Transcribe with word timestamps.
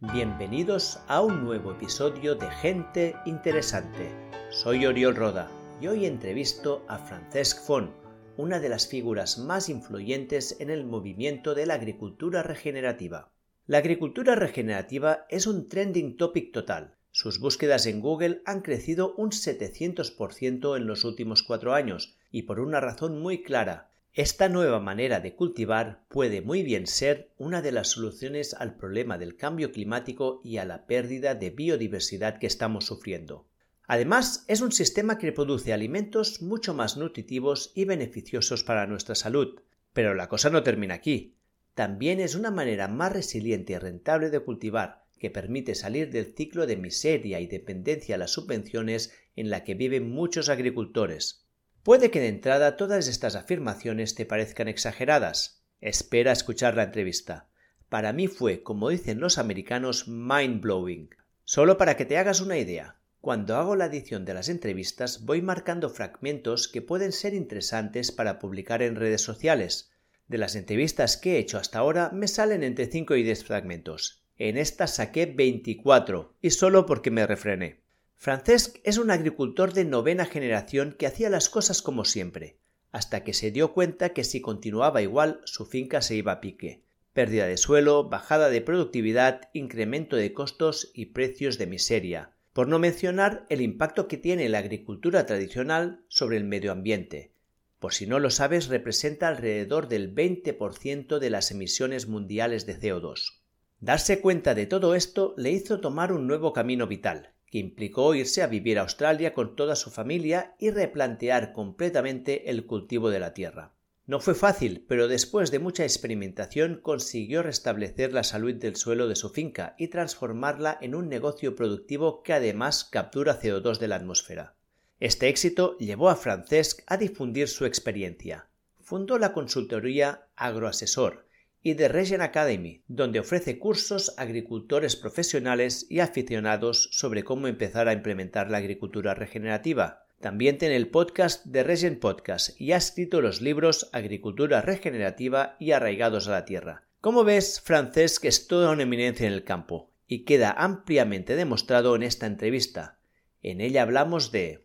Bienvenidos 0.00 1.00
a 1.08 1.22
un 1.22 1.42
nuevo 1.42 1.72
episodio 1.72 2.36
de 2.36 2.48
Gente 2.48 3.16
Interesante. 3.26 4.14
Soy 4.48 4.86
Oriol 4.86 5.16
Roda 5.16 5.50
y 5.80 5.88
hoy 5.88 6.06
entrevisto 6.06 6.84
a 6.86 6.98
Francesc 6.98 7.66
Font, 7.66 7.90
una 8.36 8.60
de 8.60 8.68
las 8.68 8.86
figuras 8.86 9.38
más 9.38 9.68
influyentes 9.68 10.60
en 10.60 10.70
el 10.70 10.84
movimiento 10.84 11.56
de 11.56 11.66
la 11.66 11.74
agricultura 11.74 12.44
regenerativa. 12.44 13.32
La 13.66 13.78
agricultura 13.78 14.36
regenerativa 14.36 15.26
es 15.30 15.48
un 15.48 15.68
trending 15.68 16.16
topic 16.16 16.52
total. 16.52 16.94
Sus 17.10 17.40
búsquedas 17.40 17.86
en 17.86 18.00
Google 18.00 18.40
han 18.44 18.60
crecido 18.60 19.16
un 19.16 19.30
700% 19.30 20.76
en 20.76 20.86
los 20.86 21.02
últimos 21.02 21.42
cuatro 21.42 21.74
años 21.74 22.16
y 22.30 22.42
por 22.42 22.60
una 22.60 22.78
razón 22.78 23.20
muy 23.20 23.42
clara, 23.42 23.90
esta 24.18 24.48
nueva 24.48 24.80
manera 24.80 25.20
de 25.20 25.36
cultivar 25.36 26.02
puede 26.08 26.42
muy 26.42 26.64
bien 26.64 26.88
ser 26.88 27.30
una 27.38 27.62
de 27.62 27.70
las 27.70 27.90
soluciones 27.90 28.52
al 28.52 28.74
problema 28.74 29.16
del 29.16 29.36
cambio 29.36 29.70
climático 29.70 30.40
y 30.42 30.56
a 30.56 30.64
la 30.64 30.88
pérdida 30.88 31.36
de 31.36 31.50
biodiversidad 31.50 32.40
que 32.40 32.48
estamos 32.48 32.84
sufriendo. 32.84 33.46
Además, 33.86 34.44
es 34.48 34.60
un 34.60 34.72
sistema 34.72 35.18
que 35.18 35.30
produce 35.30 35.72
alimentos 35.72 36.42
mucho 36.42 36.74
más 36.74 36.96
nutritivos 36.96 37.70
y 37.76 37.84
beneficiosos 37.84 38.64
para 38.64 38.88
nuestra 38.88 39.14
salud. 39.14 39.60
Pero 39.92 40.14
la 40.14 40.28
cosa 40.28 40.50
no 40.50 40.64
termina 40.64 40.94
aquí. 40.94 41.36
También 41.74 42.18
es 42.18 42.34
una 42.34 42.50
manera 42.50 42.88
más 42.88 43.12
resiliente 43.12 43.74
y 43.74 43.78
rentable 43.78 44.30
de 44.30 44.40
cultivar, 44.40 45.04
que 45.20 45.30
permite 45.30 45.76
salir 45.76 46.10
del 46.10 46.34
ciclo 46.34 46.66
de 46.66 46.76
miseria 46.76 47.38
y 47.38 47.46
dependencia 47.46 48.16
a 48.16 48.18
las 48.18 48.32
subvenciones 48.32 49.12
en 49.36 49.48
la 49.48 49.62
que 49.62 49.74
viven 49.74 50.10
muchos 50.10 50.48
agricultores. 50.48 51.47
Puede 51.82 52.10
que 52.10 52.20
de 52.20 52.28
entrada 52.28 52.76
todas 52.76 53.08
estas 53.08 53.34
afirmaciones 53.34 54.14
te 54.14 54.26
parezcan 54.26 54.68
exageradas. 54.68 55.64
Espera 55.80 56.32
escuchar 56.32 56.76
la 56.76 56.84
entrevista. 56.84 57.48
Para 57.88 58.12
mí 58.12 58.28
fue, 58.28 58.62
como 58.62 58.90
dicen 58.90 59.20
los 59.20 59.38
americanos, 59.38 60.08
mind 60.08 60.60
blowing. 60.60 61.10
Solo 61.44 61.78
para 61.78 61.96
que 61.96 62.04
te 62.04 62.18
hagas 62.18 62.40
una 62.40 62.58
idea, 62.58 62.98
cuando 63.20 63.56
hago 63.56 63.74
la 63.74 63.86
edición 63.86 64.24
de 64.24 64.34
las 64.34 64.48
entrevistas 64.48 65.24
voy 65.24 65.42
marcando 65.42 65.90
fragmentos 65.90 66.68
que 66.68 66.82
pueden 66.82 67.12
ser 67.12 67.34
interesantes 67.34 68.12
para 68.12 68.38
publicar 68.38 68.82
en 68.82 68.96
redes 68.96 69.22
sociales. 69.22 69.90
De 70.28 70.38
las 70.38 70.54
entrevistas 70.54 71.16
que 71.16 71.36
he 71.36 71.38
hecho 71.38 71.58
hasta 71.58 71.78
ahora 71.78 72.10
me 72.12 72.28
salen 72.28 72.62
entre 72.62 72.86
5 72.86 73.16
y 73.16 73.22
10 73.22 73.44
fragmentos. 73.44 74.22
En 74.36 74.56
esta 74.56 74.86
saqué 74.86 75.26
24 75.26 76.36
y 76.40 76.50
solo 76.50 76.86
porque 76.86 77.10
me 77.10 77.26
refrené. 77.26 77.80
Francesc 78.20 78.80
es 78.82 78.98
un 78.98 79.12
agricultor 79.12 79.72
de 79.72 79.84
novena 79.84 80.24
generación 80.26 80.96
que 80.98 81.06
hacía 81.06 81.30
las 81.30 81.48
cosas 81.48 81.82
como 81.82 82.04
siempre, 82.04 82.58
hasta 82.90 83.22
que 83.22 83.32
se 83.32 83.52
dio 83.52 83.72
cuenta 83.72 84.08
que 84.08 84.24
si 84.24 84.40
continuaba 84.40 85.02
igual 85.02 85.40
su 85.44 85.66
finca 85.66 86.02
se 86.02 86.16
iba 86.16 86.32
a 86.32 86.40
pique. 86.40 86.82
Pérdida 87.12 87.46
de 87.46 87.56
suelo, 87.56 88.08
bajada 88.08 88.50
de 88.50 88.60
productividad, 88.60 89.42
incremento 89.52 90.16
de 90.16 90.32
costos 90.32 90.90
y 90.94 91.06
precios 91.06 91.58
de 91.58 91.68
miseria, 91.68 92.32
por 92.52 92.66
no 92.66 92.80
mencionar 92.80 93.46
el 93.50 93.60
impacto 93.60 94.08
que 94.08 94.16
tiene 94.16 94.48
la 94.48 94.58
agricultura 94.58 95.24
tradicional 95.24 96.04
sobre 96.08 96.38
el 96.38 96.44
medio 96.44 96.72
ambiente. 96.72 97.30
Por 97.78 97.94
si 97.94 98.08
no 98.08 98.18
lo 98.18 98.30
sabes, 98.30 98.66
representa 98.66 99.28
alrededor 99.28 99.86
del 99.86 100.12
20% 100.12 101.20
de 101.20 101.30
las 101.30 101.52
emisiones 101.52 102.08
mundiales 102.08 102.66
de 102.66 102.80
CO2. 102.80 103.42
Darse 103.78 104.20
cuenta 104.20 104.56
de 104.56 104.66
todo 104.66 104.96
esto 104.96 105.34
le 105.36 105.52
hizo 105.52 105.80
tomar 105.80 106.12
un 106.12 106.26
nuevo 106.26 106.52
camino 106.52 106.88
vital, 106.88 107.34
que 107.50 107.58
implicó 107.58 108.14
irse 108.14 108.42
a 108.42 108.46
vivir 108.46 108.78
a 108.78 108.82
Australia 108.82 109.34
con 109.34 109.56
toda 109.56 109.76
su 109.76 109.90
familia 109.90 110.54
y 110.58 110.70
replantear 110.70 111.52
completamente 111.52 112.50
el 112.50 112.66
cultivo 112.66 113.10
de 113.10 113.20
la 113.20 113.34
tierra. 113.34 113.74
No 114.08 114.20
fue 114.20 114.34
fácil, 114.34 114.86
pero 114.88 115.06
después 115.06 115.50
de 115.50 115.58
mucha 115.58 115.82
experimentación 115.82 116.80
consiguió 116.82 117.42
restablecer 117.42 118.14
la 118.14 118.24
salud 118.24 118.54
del 118.54 118.76
suelo 118.76 119.06
de 119.06 119.16
su 119.16 119.28
finca 119.28 119.74
y 119.76 119.88
transformarla 119.88 120.78
en 120.80 120.94
un 120.94 121.10
negocio 121.10 121.54
productivo 121.54 122.22
que 122.22 122.32
además 122.32 122.84
captura 122.84 123.38
CO2 123.38 123.78
de 123.78 123.88
la 123.88 123.96
atmósfera. 123.96 124.56
Este 124.98 125.28
éxito 125.28 125.76
llevó 125.76 126.08
a 126.08 126.16
Francesc 126.16 126.80
a 126.86 126.96
difundir 126.96 127.48
su 127.48 127.66
experiencia. 127.66 128.48
Fundó 128.80 129.18
la 129.18 129.34
consultoría 129.34 130.28
Agroasesor, 130.36 131.27
y 131.68 131.74
de 131.74 131.88
Regen 131.88 132.22
Academy, 132.22 132.82
donde 132.88 133.20
ofrece 133.20 133.58
cursos 133.58 134.14
a 134.16 134.22
agricultores 134.22 134.96
profesionales 134.96 135.86
y 135.90 136.00
aficionados 136.00 136.88
sobre 136.92 137.24
cómo 137.24 137.46
empezar 137.46 137.88
a 137.88 137.92
implementar 137.92 138.50
la 138.50 138.56
agricultura 138.56 139.12
regenerativa. 139.12 140.06
También 140.18 140.56
tiene 140.56 140.76
el 140.76 140.88
podcast 140.88 141.44
de 141.44 141.62
Regen 141.64 142.00
Podcast 142.00 142.58
y 142.58 142.72
ha 142.72 142.78
escrito 142.78 143.20
los 143.20 143.42
libros 143.42 143.90
Agricultura 143.92 144.62
Regenerativa 144.62 145.56
y 145.60 145.72
Arraigados 145.72 146.26
a 146.26 146.30
la 146.30 146.46
Tierra. 146.46 146.84
Como 147.02 147.22
ves, 147.22 147.60
Francesc 147.60 148.24
es 148.24 148.48
toda 148.48 148.70
una 148.70 148.84
eminencia 148.84 149.26
en 149.26 149.34
el 149.34 149.44
campo 149.44 149.90
y 150.06 150.24
queda 150.24 150.52
ampliamente 150.52 151.36
demostrado 151.36 151.94
en 151.96 152.02
esta 152.02 152.24
entrevista. 152.24 152.98
En 153.42 153.60
ella 153.60 153.82
hablamos 153.82 154.32
de 154.32 154.64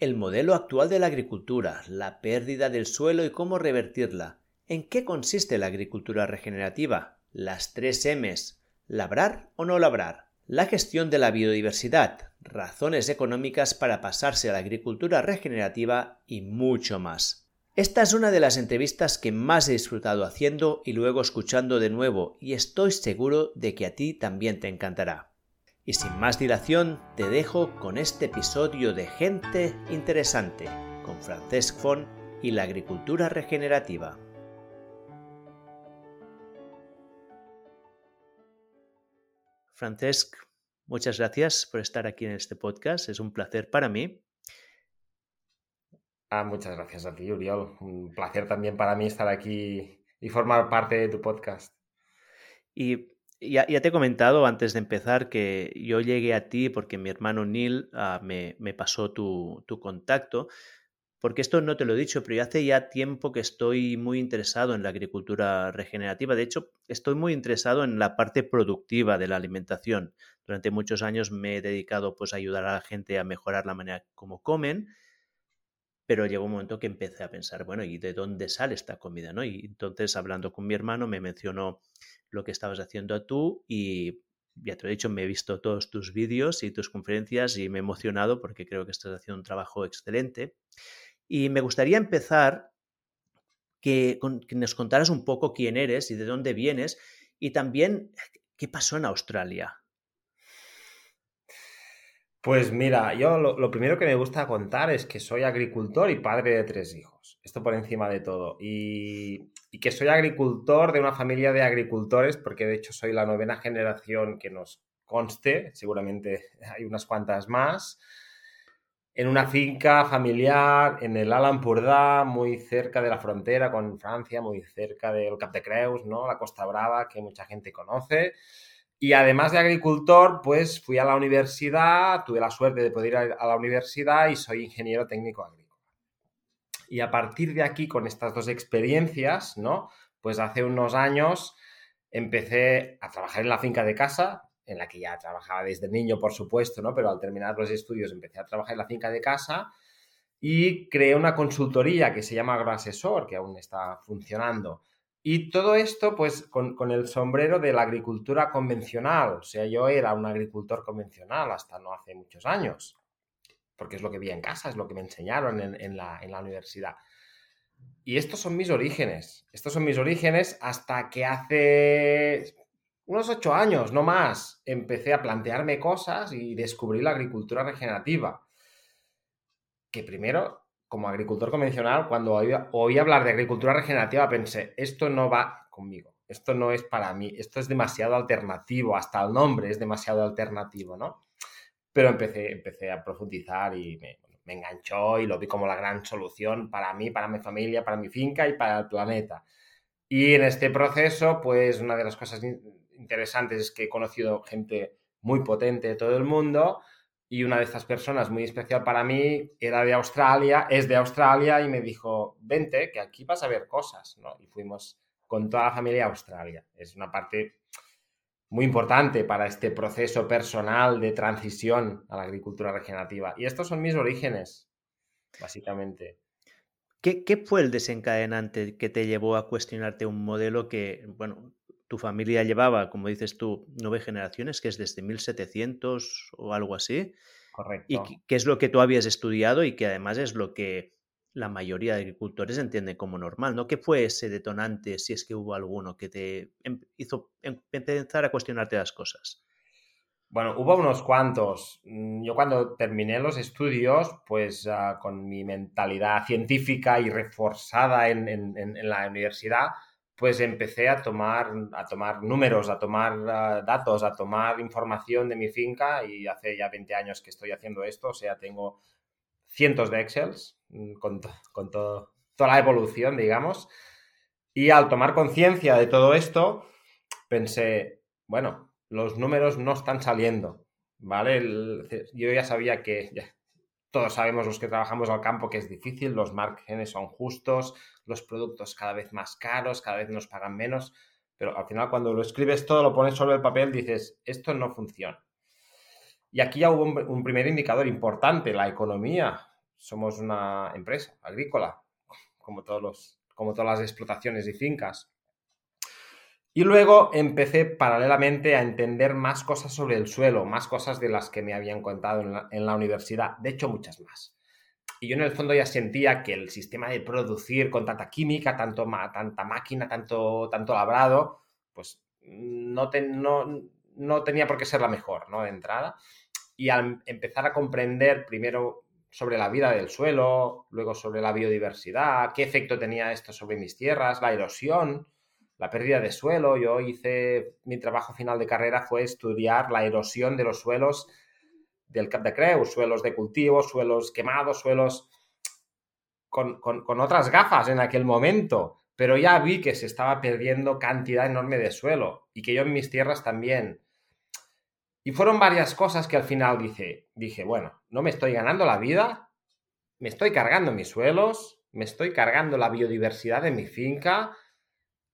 el 0.00 0.16
modelo 0.16 0.56
actual 0.56 0.88
de 0.88 0.98
la 0.98 1.06
agricultura, 1.06 1.82
la 1.86 2.20
pérdida 2.20 2.70
del 2.70 2.86
suelo 2.86 3.24
y 3.24 3.30
cómo 3.30 3.56
revertirla, 3.56 4.39
¿En 4.70 4.84
qué 4.84 5.04
consiste 5.04 5.58
la 5.58 5.66
agricultura 5.66 6.28
regenerativa? 6.28 7.18
Las 7.32 7.74
tres 7.74 8.06
M's. 8.06 8.62
¿Labrar 8.86 9.50
o 9.56 9.64
no 9.64 9.80
labrar? 9.80 10.26
La 10.46 10.66
gestión 10.66 11.10
de 11.10 11.18
la 11.18 11.32
biodiversidad, 11.32 12.30
razones 12.40 13.08
económicas 13.08 13.74
para 13.74 14.00
pasarse 14.00 14.48
a 14.48 14.52
la 14.52 14.60
agricultura 14.60 15.22
regenerativa 15.22 16.20
y 16.24 16.42
mucho 16.42 17.00
más. 17.00 17.48
Esta 17.74 18.02
es 18.02 18.12
una 18.12 18.30
de 18.30 18.38
las 18.38 18.56
entrevistas 18.56 19.18
que 19.18 19.32
más 19.32 19.68
he 19.68 19.72
disfrutado 19.72 20.24
haciendo 20.24 20.82
y 20.84 20.92
luego 20.92 21.20
escuchando 21.20 21.80
de 21.80 21.90
nuevo 21.90 22.38
y 22.40 22.52
estoy 22.52 22.92
seguro 22.92 23.50
de 23.56 23.74
que 23.74 23.86
a 23.86 23.96
ti 23.96 24.14
también 24.14 24.60
te 24.60 24.68
encantará. 24.68 25.32
Y 25.84 25.94
sin 25.94 26.16
más 26.20 26.38
dilación, 26.38 27.00
te 27.16 27.28
dejo 27.28 27.74
con 27.80 27.98
este 27.98 28.26
episodio 28.26 28.92
de 28.92 29.08
Gente 29.08 29.74
Interesante 29.90 30.66
con 31.04 31.20
Francesc 31.20 31.76
Font 31.76 32.06
y 32.40 32.52
la 32.52 32.62
agricultura 32.62 33.28
regenerativa. 33.28 34.16
Francesc, 39.80 40.36
muchas 40.88 41.16
gracias 41.16 41.64
por 41.64 41.80
estar 41.80 42.06
aquí 42.06 42.26
en 42.26 42.32
este 42.32 42.54
podcast. 42.54 43.08
Es 43.08 43.18
un 43.18 43.32
placer 43.32 43.70
para 43.70 43.88
mí. 43.88 44.22
Ah, 46.28 46.44
muchas 46.44 46.76
gracias 46.76 47.06
a 47.06 47.14
ti, 47.14 47.32
Uriol. 47.32 47.78
Un 47.80 48.12
placer 48.14 48.46
también 48.46 48.76
para 48.76 48.94
mí 48.94 49.06
estar 49.06 49.26
aquí 49.26 50.04
y 50.20 50.28
formar 50.28 50.68
parte 50.68 50.96
de 50.96 51.08
tu 51.08 51.22
podcast. 51.22 51.74
Y 52.74 53.08
ya, 53.40 53.64
te 53.64 53.88
he 53.88 53.90
comentado 53.90 54.44
antes 54.44 54.74
de 54.74 54.80
empezar 54.80 55.30
que 55.30 55.72
yo 55.74 56.02
llegué 56.02 56.34
a 56.34 56.50
ti 56.50 56.68
porque 56.68 56.98
mi 56.98 57.08
hermano 57.08 57.46
Neil 57.46 57.88
ah, 57.94 58.20
me, 58.22 58.74
pasó 58.74 59.12
tu, 59.12 59.64
tu 59.66 59.80
contacto 59.80 60.48
porque 61.20 61.42
esto 61.42 61.60
no 61.60 61.76
te 61.76 61.84
lo 61.84 61.94
he 61.94 61.98
dicho, 61.98 62.22
pero 62.22 62.36
yo 62.36 62.42
hace 62.42 62.64
ya 62.64 62.88
tiempo 62.88 63.30
que 63.30 63.40
estoy 63.40 63.98
muy 63.98 64.18
interesado 64.18 64.74
en 64.74 64.82
la 64.82 64.88
agricultura 64.88 65.70
regenerativa. 65.70 66.34
De 66.34 66.42
hecho, 66.42 66.72
estoy 66.88 67.14
muy 67.14 67.34
interesado 67.34 67.84
en 67.84 67.98
la 67.98 68.16
parte 68.16 68.42
productiva 68.42 69.18
de 69.18 69.28
la 69.28 69.36
alimentación. 69.36 70.14
Durante 70.46 70.70
muchos 70.70 71.02
años 71.02 71.30
me 71.30 71.56
he 71.56 71.62
dedicado 71.62 72.16
pues, 72.16 72.32
a 72.32 72.36
ayudar 72.36 72.64
a 72.64 72.72
la 72.72 72.80
gente 72.80 73.18
a 73.18 73.24
mejorar 73.24 73.66
la 73.66 73.74
manera 73.74 74.04
como 74.14 74.42
comen, 74.42 74.88
pero 76.06 76.26
llegó 76.26 76.46
un 76.46 76.52
momento 76.52 76.78
que 76.78 76.86
empecé 76.86 77.22
a 77.22 77.30
pensar, 77.30 77.64
bueno, 77.64 77.84
¿y 77.84 77.98
de 77.98 78.14
dónde 78.14 78.48
sale 78.48 78.74
esta 78.74 78.98
comida? 78.98 79.32
¿no? 79.32 79.44
Y 79.44 79.60
entonces, 79.66 80.16
hablando 80.16 80.52
con 80.52 80.66
mi 80.66 80.74
hermano, 80.74 81.06
me 81.06 81.20
mencionó 81.20 81.82
lo 82.30 82.44
que 82.44 82.50
estabas 82.50 82.80
haciendo 82.80 83.26
tú 83.26 83.64
y 83.68 84.22
ya 84.54 84.76
te 84.76 84.84
lo 84.84 84.88
he 84.88 84.92
dicho, 84.92 85.08
me 85.08 85.22
he 85.22 85.26
visto 85.26 85.60
todos 85.60 85.90
tus 85.90 86.12
vídeos 86.12 86.62
y 86.62 86.70
tus 86.70 86.90
conferencias 86.90 87.56
y 87.58 87.68
me 87.68 87.78
he 87.78 87.80
emocionado 87.80 88.40
porque 88.40 88.66
creo 88.66 88.84
que 88.84 88.90
estás 88.90 89.14
haciendo 89.14 89.38
un 89.38 89.44
trabajo 89.44 89.84
excelente. 89.84 90.56
Y 91.32 91.48
me 91.48 91.60
gustaría 91.60 91.96
empezar 91.96 92.72
que, 93.80 94.18
nos 94.50 94.74
contaras 94.74 95.10
un 95.10 95.24
poco 95.24 95.54
quién 95.54 95.76
eres 95.76 96.10
y 96.10 96.16
de 96.16 96.24
dónde 96.24 96.54
vienes 96.54 96.98
y 97.38 97.52
también 97.52 98.10
qué 98.56 98.66
pasó 98.66 98.96
en 98.96 99.04
Australia. 99.04 99.76
Pues 102.40 102.72
mira, 102.72 103.14
yo 103.14 103.38
lo, 103.38 103.70
primero 103.70 103.96
que 103.96 104.06
me 104.06 104.16
gusta 104.16 104.48
contar 104.48 104.90
es 104.90 105.06
que 105.06 105.20
soy 105.20 105.44
agricultor 105.44 106.10
y 106.10 106.18
padre 106.18 106.56
de 106.56 106.64
tres 106.64 106.96
hijos. 106.96 107.38
Esto 107.44 107.62
por 107.62 107.74
encima 107.74 108.08
de 108.08 108.18
todo. 108.18 108.56
Y, 108.58 109.52
que 109.80 109.92
soy 109.92 110.08
agricultor 110.08 110.90
de 110.90 110.98
una 110.98 111.12
familia 111.12 111.52
de 111.52 111.62
agricultores, 111.62 112.38
porque 112.38 112.66
de 112.66 112.74
hecho 112.74 112.92
soy 112.92 113.12
la 113.12 113.24
novena 113.24 113.58
generación 113.58 114.40
que 114.40 114.50
nos 114.50 114.82
conste, 115.04 115.70
seguramente 115.74 116.46
hay 116.76 116.84
unas 116.84 117.06
cuantas 117.06 117.48
más 117.48 118.00
en 119.14 119.28
una 119.28 119.46
finca 119.46 120.04
familiar 120.04 120.98
en 121.02 121.16
el 121.16 121.32
Alan 121.32 121.60
Purdá, 121.60 122.24
muy 122.24 122.58
cerca 122.60 123.02
de 123.02 123.08
la 123.08 123.18
frontera 123.18 123.70
con 123.70 123.98
Francia, 123.98 124.40
muy 124.40 124.62
cerca 124.62 125.12
del 125.12 125.36
Cap 125.36 125.52
de 125.52 125.62
Creus, 125.62 126.06
¿no? 126.06 126.26
La 126.26 126.38
Costa 126.38 126.64
Brava, 126.66 127.08
que 127.08 127.20
mucha 127.20 127.44
gente 127.44 127.72
conoce. 127.72 128.34
Y 128.98 129.12
además 129.14 129.52
de 129.52 129.58
agricultor, 129.58 130.40
pues 130.42 130.80
fui 130.80 130.98
a 130.98 131.04
la 131.04 131.16
universidad, 131.16 132.24
tuve 132.24 132.38
la 132.38 132.50
suerte 132.50 132.82
de 132.82 132.90
poder 132.90 133.12
ir 133.12 133.16
a 133.38 133.46
la 133.46 133.56
universidad 133.56 134.28
y 134.28 134.36
soy 134.36 134.64
ingeniero 134.64 135.06
técnico 135.06 135.44
agrícola. 135.44 135.82
Y 136.88 137.00
a 137.00 137.10
partir 137.10 137.54
de 137.54 137.62
aquí, 137.62 137.88
con 137.88 138.06
estas 138.06 138.34
dos 138.34 138.48
experiencias, 138.48 139.56
¿no? 139.56 139.90
Pues 140.20 140.38
hace 140.38 140.64
unos 140.64 140.94
años 140.94 141.56
empecé 142.10 142.98
a 143.00 143.10
trabajar 143.10 143.42
en 143.42 143.48
la 143.48 143.58
finca 143.58 143.84
de 143.84 143.94
casa, 143.94 144.49
en 144.72 144.78
la 144.78 144.88
que 144.88 145.00
ya 145.00 145.18
trabajaba 145.18 145.64
desde 145.64 145.88
niño, 145.88 146.18
por 146.18 146.32
supuesto, 146.32 146.82
¿no? 146.82 146.94
Pero 146.94 147.10
al 147.10 147.20
terminar 147.20 147.56
los 147.58 147.70
estudios 147.70 148.12
empecé 148.12 148.40
a 148.40 148.46
trabajar 148.46 148.72
en 148.72 148.78
la 148.78 148.86
finca 148.86 149.10
de 149.10 149.20
casa 149.20 149.72
y 150.40 150.88
creé 150.88 151.14
una 151.14 151.34
consultoría 151.34 152.14
que 152.14 152.22
se 152.22 152.34
llama 152.34 152.54
Agroasesor, 152.54 153.26
que 153.26 153.36
aún 153.36 153.56
está 153.58 153.98
funcionando. 154.04 154.82
Y 155.22 155.50
todo 155.50 155.74
esto, 155.74 156.16
pues, 156.16 156.44
con, 156.44 156.90
el 156.90 157.06
sombrero 157.06 157.58
de 157.58 157.74
la 157.74 157.82
agricultura 157.82 158.50
convencional. 158.50 159.34
O 159.34 159.42
sea, 159.42 159.66
yo 159.66 159.88
era 159.88 160.14
un 160.14 160.24
agricultor 160.24 160.82
convencional 160.82 161.50
hasta 161.50 161.78
no 161.78 161.92
hace 161.92 162.14
muchos 162.14 162.46
años, 162.46 162.96
porque 163.76 163.96
es 163.96 164.02
lo 164.02 164.10
que 164.10 164.18
vi 164.18 164.30
en 164.30 164.40
casa, 164.40 164.70
es 164.70 164.76
lo 164.76 164.88
que 164.88 164.94
me 164.94 165.00
enseñaron 165.00 165.60
en, 165.60 165.74
en 165.74 165.96
la 165.96 166.40
universidad. 166.40 166.96
Y 168.04 168.16
estos 168.16 168.40
son 168.40 168.56
mis 168.56 168.70
orígenes. 168.70 169.46
Estos 169.52 169.74
son 169.74 169.84
mis 169.84 169.98
orígenes 169.98 170.58
hasta 170.62 171.10
que 171.10 171.26
hace 171.26 172.54
unos 173.10 173.28
ocho 173.28 173.52
años, 173.52 173.92
no 173.92 174.04
más, 174.04 174.62
empecé 174.64 175.12
a 175.12 175.20
plantearme 175.20 175.80
cosas 175.80 176.32
y 176.32 176.54
descubrí 176.54 177.02
la 177.02 177.10
agricultura 177.10 177.64
regenerativa. 177.64 178.46
Que 179.90 180.04
primero, 180.04 180.60
como 180.86 181.08
agricultor 181.08 181.50
convencional, 181.50 182.06
cuando 182.06 182.34
oí, 182.34 182.98
hablar 182.98 183.24
de 183.24 183.30
agricultura 183.30 183.72
regenerativa, 183.72 184.28
pensé, 184.28 184.74
esto 184.76 185.10
no 185.10 185.28
va 185.28 185.66
conmigo, 185.70 186.14
esto 186.28 186.54
no 186.54 186.70
es 186.70 186.84
para 186.84 187.12
mí, 187.12 187.32
esto 187.36 187.58
es 187.58 187.66
demasiado 187.66 188.14
alternativo, 188.14 188.96
hasta 188.96 189.24
el 189.24 189.32
nombre 189.32 189.70
es 189.70 189.80
demasiado 189.80 190.22
alternativo, 190.22 190.96
¿no? 190.96 191.26
Pero 191.92 192.10
empecé, 192.10 192.52
empecé 192.52 192.92
a 192.92 193.02
profundizar 193.02 193.76
y 193.76 193.96
me, 193.96 194.20
me 194.44 194.52
enganchó 194.52 195.18
y 195.18 195.26
lo 195.26 195.36
vi 195.36 195.48
como 195.48 195.66
la 195.66 195.74
gran 195.74 196.04
solución 196.04 196.70
para 196.70 196.94
mí, 196.94 197.10
para 197.10 197.26
mi 197.26 197.40
familia, 197.40 197.84
para 197.84 197.96
mi 197.96 198.08
finca 198.08 198.46
y 198.46 198.52
para 198.52 198.78
el 198.78 198.86
planeta. 198.86 199.42
Y 200.08 200.34
en 200.34 200.44
este 200.44 200.70
proceso, 200.70 201.40
pues 201.40 201.80
una 201.80 201.96
de 201.96 202.04
las 202.04 202.16
cosas 202.16 202.40
interesantes 203.00 203.60
es 203.60 203.70
que 203.70 203.84
he 203.84 203.88
conocido 203.88 204.42
gente 204.42 204.96
muy 205.22 205.42
potente 205.42 205.88
de 205.88 205.94
todo 205.96 206.16
el 206.16 206.24
mundo 206.24 206.80
y 207.28 207.44
una 207.44 207.58
de 207.58 207.64
estas 207.64 207.84
personas 207.84 208.28
muy 208.28 208.42
especial 208.42 208.82
para 208.82 209.04
mí 209.04 209.52
era 209.60 209.84
de 209.84 209.92
Australia, 209.92 210.66
es 210.68 210.88
de 210.88 210.96
Australia 210.96 211.60
y 211.60 211.68
me 211.68 211.80
dijo, 211.80 212.36
vente, 212.40 212.90
que 212.90 213.00
aquí 213.00 213.24
vas 213.24 213.42
a 213.42 213.48
ver 213.48 213.68
cosas, 213.68 214.18
¿no? 214.18 214.36
Y 214.40 214.46
fuimos 214.46 215.00
con 215.28 215.48
toda 215.48 215.66
la 215.66 215.72
familia 215.72 216.06
a 216.06 216.08
Australia. 216.08 216.66
Es 216.76 216.96
una 216.96 217.12
parte 217.12 217.60
muy 218.48 218.64
importante 218.64 219.22
para 219.22 219.46
este 219.46 219.70
proceso 219.70 220.26
personal 220.26 221.00
de 221.00 221.12
transición 221.12 222.04
a 222.08 222.16
la 222.16 222.22
agricultura 222.22 222.72
regenerativa. 222.72 223.34
Y 223.36 223.44
estos 223.44 223.68
son 223.68 223.80
mis 223.80 223.94
orígenes, 223.94 224.68
básicamente. 225.40 226.18
¿Qué, 227.00 227.22
¿Qué, 227.22 227.36
fue 227.36 227.60
el 227.60 227.70
desencadenante 227.70 228.76
que 228.76 228.88
te 228.88 229.06
llevó 229.06 229.36
a 229.36 229.48
cuestionarte 229.48 230.04
un 230.04 230.24
modelo 230.24 230.68
que, 230.68 231.04
bueno, 231.06 231.54
tu 231.90 231.98
familia 231.98 232.44
llevaba, 232.44 232.88
como 232.88 233.08
dices 233.08 233.36
tú, 233.36 233.66
nueve 233.82 233.98
generaciones, 233.98 234.60
que 234.60 234.68
es 234.68 234.78
desde 234.78 235.02
1700 235.02 236.30
o 236.36 236.54
algo 236.54 236.76
así? 236.76 237.14
Correcto. 237.50 237.86
Y 237.88 238.20
qué 238.28 238.36
es 238.36 238.46
lo 238.46 238.58
que 238.58 238.68
tú 238.68 238.80
habías 238.80 239.06
estudiado 239.06 239.64
y 239.64 239.74
que 239.74 239.86
además 239.86 240.16
es 240.16 240.36
lo 240.36 240.54
que 240.54 240.94
la 241.32 241.48
mayoría 241.48 241.96
de 241.96 242.02
agricultores 242.02 242.58
entienden 242.58 242.96
como 242.96 243.18
normal, 243.18 243.56
¿no? 243.56 243.66
¿Qué 243.66 243.76
fue 243.76 244.04
ese 244.04 244.28
detonante, 244.28 245.00
si 245.00 245.14
es 245.14 245.24
que 245.24 245.34
hubo 245.34 245.52
alguno, 245.52 245.96
que 245.96 246.08
te 246.08 246.52
em, 246.62 246.80
hizo 246.96 247.32
em, 247.42 247.60
empezar 247.72 248.24
a 248.24 248.30
cuestionarte 248.30 248.76
las 248.76 248.92
cosas? 248.92 249.44
Bueno, 250.28 250.54
hubo 250.58 250.76
unos 250.76 251.02
cuantos. 251.02 251.80
Mm, 251.82 252.22
yo 252.22 252.36
cuando 252.36 252.76
terminé 252.76 253.18
los 253.18 253.36
estudios, 253.36 254.14
pues 254.28 254.64
uh, 254.64 254.96
con 255.00 255.28
mi 255.28 255.42
mentalidad 255.42 256.24
científica 256.24 257.00
y 257.00 257.10
reforzada 257.10 258.08
en, 258.10 258.28
en, 258.28 258.56
en, 258.56 258.88
la 258.88 259.08
universidad, 259.08 259.70
pues 260.20 260.38
empecé 260.40 260.86
a 260.86 261.00
tomar, 261.00 261.50
a 261.72 261.86
tomar 261.86 262.22
números, 262.22 262.68
a 262.68 262.78
tomar 262.78 263.18
uh, 263.20 263.64
datos, 263.64 264.02
a 264.02 264.14
tomar 264.14 264.60
información 264.60 265.30
de 265.30 265.36
mi 265.36 265.48
finca 265.48 266.04
y 266.04 266.26
hace 266.26 266.58
ya 266.58 266.68
20 266.68 266.94
años 266.94 267.22
que 267.22 267.30
estoy 267.30 267.52
haciendo 267.52 267.84
esto, 267.84 268.08
o 268.08 268.12
sea, 268.12 268.38
tengo 268.38 268.82
cientos 269.46 269.90
de 269.90 270.02
Excels 270.02 270.60
mm, 270.68 270.92
con, 270.96 271.22
con 271.52 271.70
todo, 271.70 272.12
toda 272.36 272.50
la 272.50 272.58
evolución, 272.58 273.16
digamos. 273.16 273.66
Y 274.52 274.68
al 274.68 274.90
tomar 274.90 275.14
conciencia 275.14 275.76
de 275.76 275.86
todo 275.86 276.12
esto, 276.12 276.66
pensé, 277.30 278.02
bueno, 278.26 278.74
los 278.90 279.16
números 279.16 279.56
no 279.56 279.72
están 279.72 280.02
saliendo, 280.02 280.66
¿vale? 280.98 281.88
yo 282.12 282.30
ya 282.30 282.44
sabía 282.44 282.82
que 282.82 283.10
todos 283.90 284.12
sabemos 284.12 284.46
los 284.46 284.58
que 284.58 284.68
trabajamos 284.68 285.08
al 285.08 285.22
campo 285.22 285.48
que 285.48 285.56
es 285.56 285.68
difícil, 285.70 286.12
los 286.12 286.34
márgenes 286.34 286.90
son 286.90 287.06
justos, 287.06 287.74
los 288.10 288.20
productos 288.22 288.74
cada 288.74 288.92
vez 288.92 289.12
más 289.14 289.36
caros, 289.36 289.80
cada 289.80 289.96
vez 289.96 290.10
nos 290.10 290.26
pagan 290.26 290.56
menos, 290.56 290.92
pero 291.38 291.56
al 291.56 291.66
final 291.66 291.88
cuando 291.88 292.12
lo 292.12 292.20
escribes 292.20 292.66
todo, 292.66 292.82
lo 292.82 292.92
pones 292.92 293.14
sobre 293.14 293.36
el 293.36 293.40
papel, 293.40 293.72
dices, 293.72 294.20
esto 294.26 294.52
no 294.52 294.74
funciona. 294.74 295.24
Y 296.30 296.40
aquí 296.40 296.60
ya 296.60 296.70
hubo 296.70 296.84
un, 296.84 297.24
primer 297.24 297.46
indicador 297.46 297.86
importante, 297.86 298.52
la 298.52 298.68
economía. 298.68 299.40
Somos 299.76 300.18
una 300.18 300.72
empresa 300.74 301.16
agrícola, 301.22 301.80
como, 302.38 302.62
todos 302.62 302.82
los, 302.82 303.18
como 303.34 303.54
todas 303.54 303.78
las 303.78 303.88
explotaciones 303.88 304.46
y 304.46 304.52
fincas. 304.52 305.10
Y 306.52 306.64
luego 306.64 307.10
empecé 307.14 307.64
paralelamente 307.64 308.56
a 308.56 308.62
entender 308.62 309.14
más 309.14 309.44
cosas 309.44 309.72
sobre 309.72 309.96
el 309.96 310.08
suelo, 310.08 310.44
más 310.44 310.66
cosas 310.66 311.00
de 311.00 311.08
las 311.08 311.30
que 311.30 311.42
me 311.42 311.54
habían 311.54 311.80
contado 311.80 312.22
en 312.50 312.66
la, 312.66 312.74
universidad, 312.74 313.38
de 313.38 313.50
hecho 313.50 313.68
muchas 313.68 314.00
más. 314.00 314.36
Y 315.00 315.08
yo 315.08 315.16
en 315.16 315.22
el 315.22 315.32
fondo 315.32 315.54
ya 315.54 315.66
sentía 315.66 316.22
que 316.22 316.34
el 316.34 316.50
sistema 316.50 316.88
de 316.90 317.00
producir 317.00 317.70
con 317.70 317.84
tanta 317.84 318.10
química, 318.10 318.56
tanto, 318.56 318.86
tanta 319.12 319.44
máquina, 319.44 319.88
tanto, 319.88 320.48
tanto 320.50 320.74
labrado, 320.74 321.40
pues 321.72 322.02
no, 322.22 322.90
no, 322.92 323.62
no 323.96 324.22
tenía 324.22 324.46
por 324.46 324.58
qué 324.58 324.66
ser 324.66 324.82
la 324.82 324.88
mejor, 324.88 325.28
¿no? 325.30 325.42
De 325.42 325.48
entrada 325.48 325.96
y 326.60 326.68
al 326.68 327.00
empezar 327.06 327.46
a 327.46 327.54
comprender 327.54 328.26
primero 328.26 328.84
sobre 329.08 329.38
la 329.38 329.48
vida 329.48 329.72
del 329.72 329.88
suelo, 329.88 330.66
luego 330.72 330.94
sobre 330.94 331.22
la 331.22 331.32
biodiversidad, 331.32 332.34
qué 332.34 332.42
efecto 332.42 332.78
tenía 332.78 333.12
esto 333.12 333.32
sobre 333.32 333.56
mis 333.56 333.78
tierras, 333.78 334.20
la 334.20 334.34
erosión, 334.34 335.06
la 335.56 335.70
pérdida 335.70 336.00
de 336.00 336.12
suelo. 336.12 336.58
Yo 336.58 336.80
hice, 336.80 337.56
mi 337.64 337.80
trabajo 337.80 338.12
final 338.12 338.38
de 338.38 338.46
carrera 338.46 338.82
fue 338.82 339.04
estudiar 339.04 339.70
la 339.70 339.86
erosión 339.86 340.36
de 340.36 340.44
los 340.44 340.60
suelos 340.60 341.06
del 341.90 342.08
Cap 342.08 342.22
de 342.22 342.32
Creus, 342.32 342.72
suelos 342.72 343.02
de 343.02 343.14
cultivo, 343.14 343.62
suelos 343.62 344.12
quemados, 344.12 344.60
suelos 344.60 345.08
con, 346.28 346.60
con 346.60 347.00
otras 347.00 347.30
gafas 347.30 347.68
en 347.68 347.80
aquel 347.80 348.04
momento, 348.04 348.78
pero 348.96 349.16
ya 349.16 349.38
vi 349.40 349.60
que 349.60 349.74
se 349.74 349.86
estaba 349.86 350.20
perdiendo 350.20 350.78
cantidad 350.78 351.26
enorme 351.26 351.58
de 351.58 351.70
suelo 351.70 352.28
y 352.32 352.42
que 352.42 352.54
yo 352.54 352.62
en 352.62 352.72
mis 352.72 352.90
tierras 352.90 353.22
también 353.22 353.80
y 355.02 355.12
fueron 355.12 355.38
varias 355.38 355.74
cosas 355.74 356.06
que 356.06 356.16
al 356.16 356.24
final 356.24 356.58
dije, 356.58 357.08
dije, 357.14 357.44
bueno, 357.44 357.82
no 357.88 358.02
me 358.02 358.10
estoy 358.10 358.32
ganando 358.32 358.66
la 358.66 358.76
vida, 358.76 359.30
me 359.98 360.08
estoy 360.08 360.30
cargando 360.30 360.72
mis 360.72 360.88
suelos, 360.88 361.62
me 361.72 361.84
estoy 361.84 362.12
cargando 362.12 362.58
la 362.58 362.68
biodiversidad 362.68 363.42
de 363.42 363.50
mi 363.50 363.66
finca, 363.66 364.36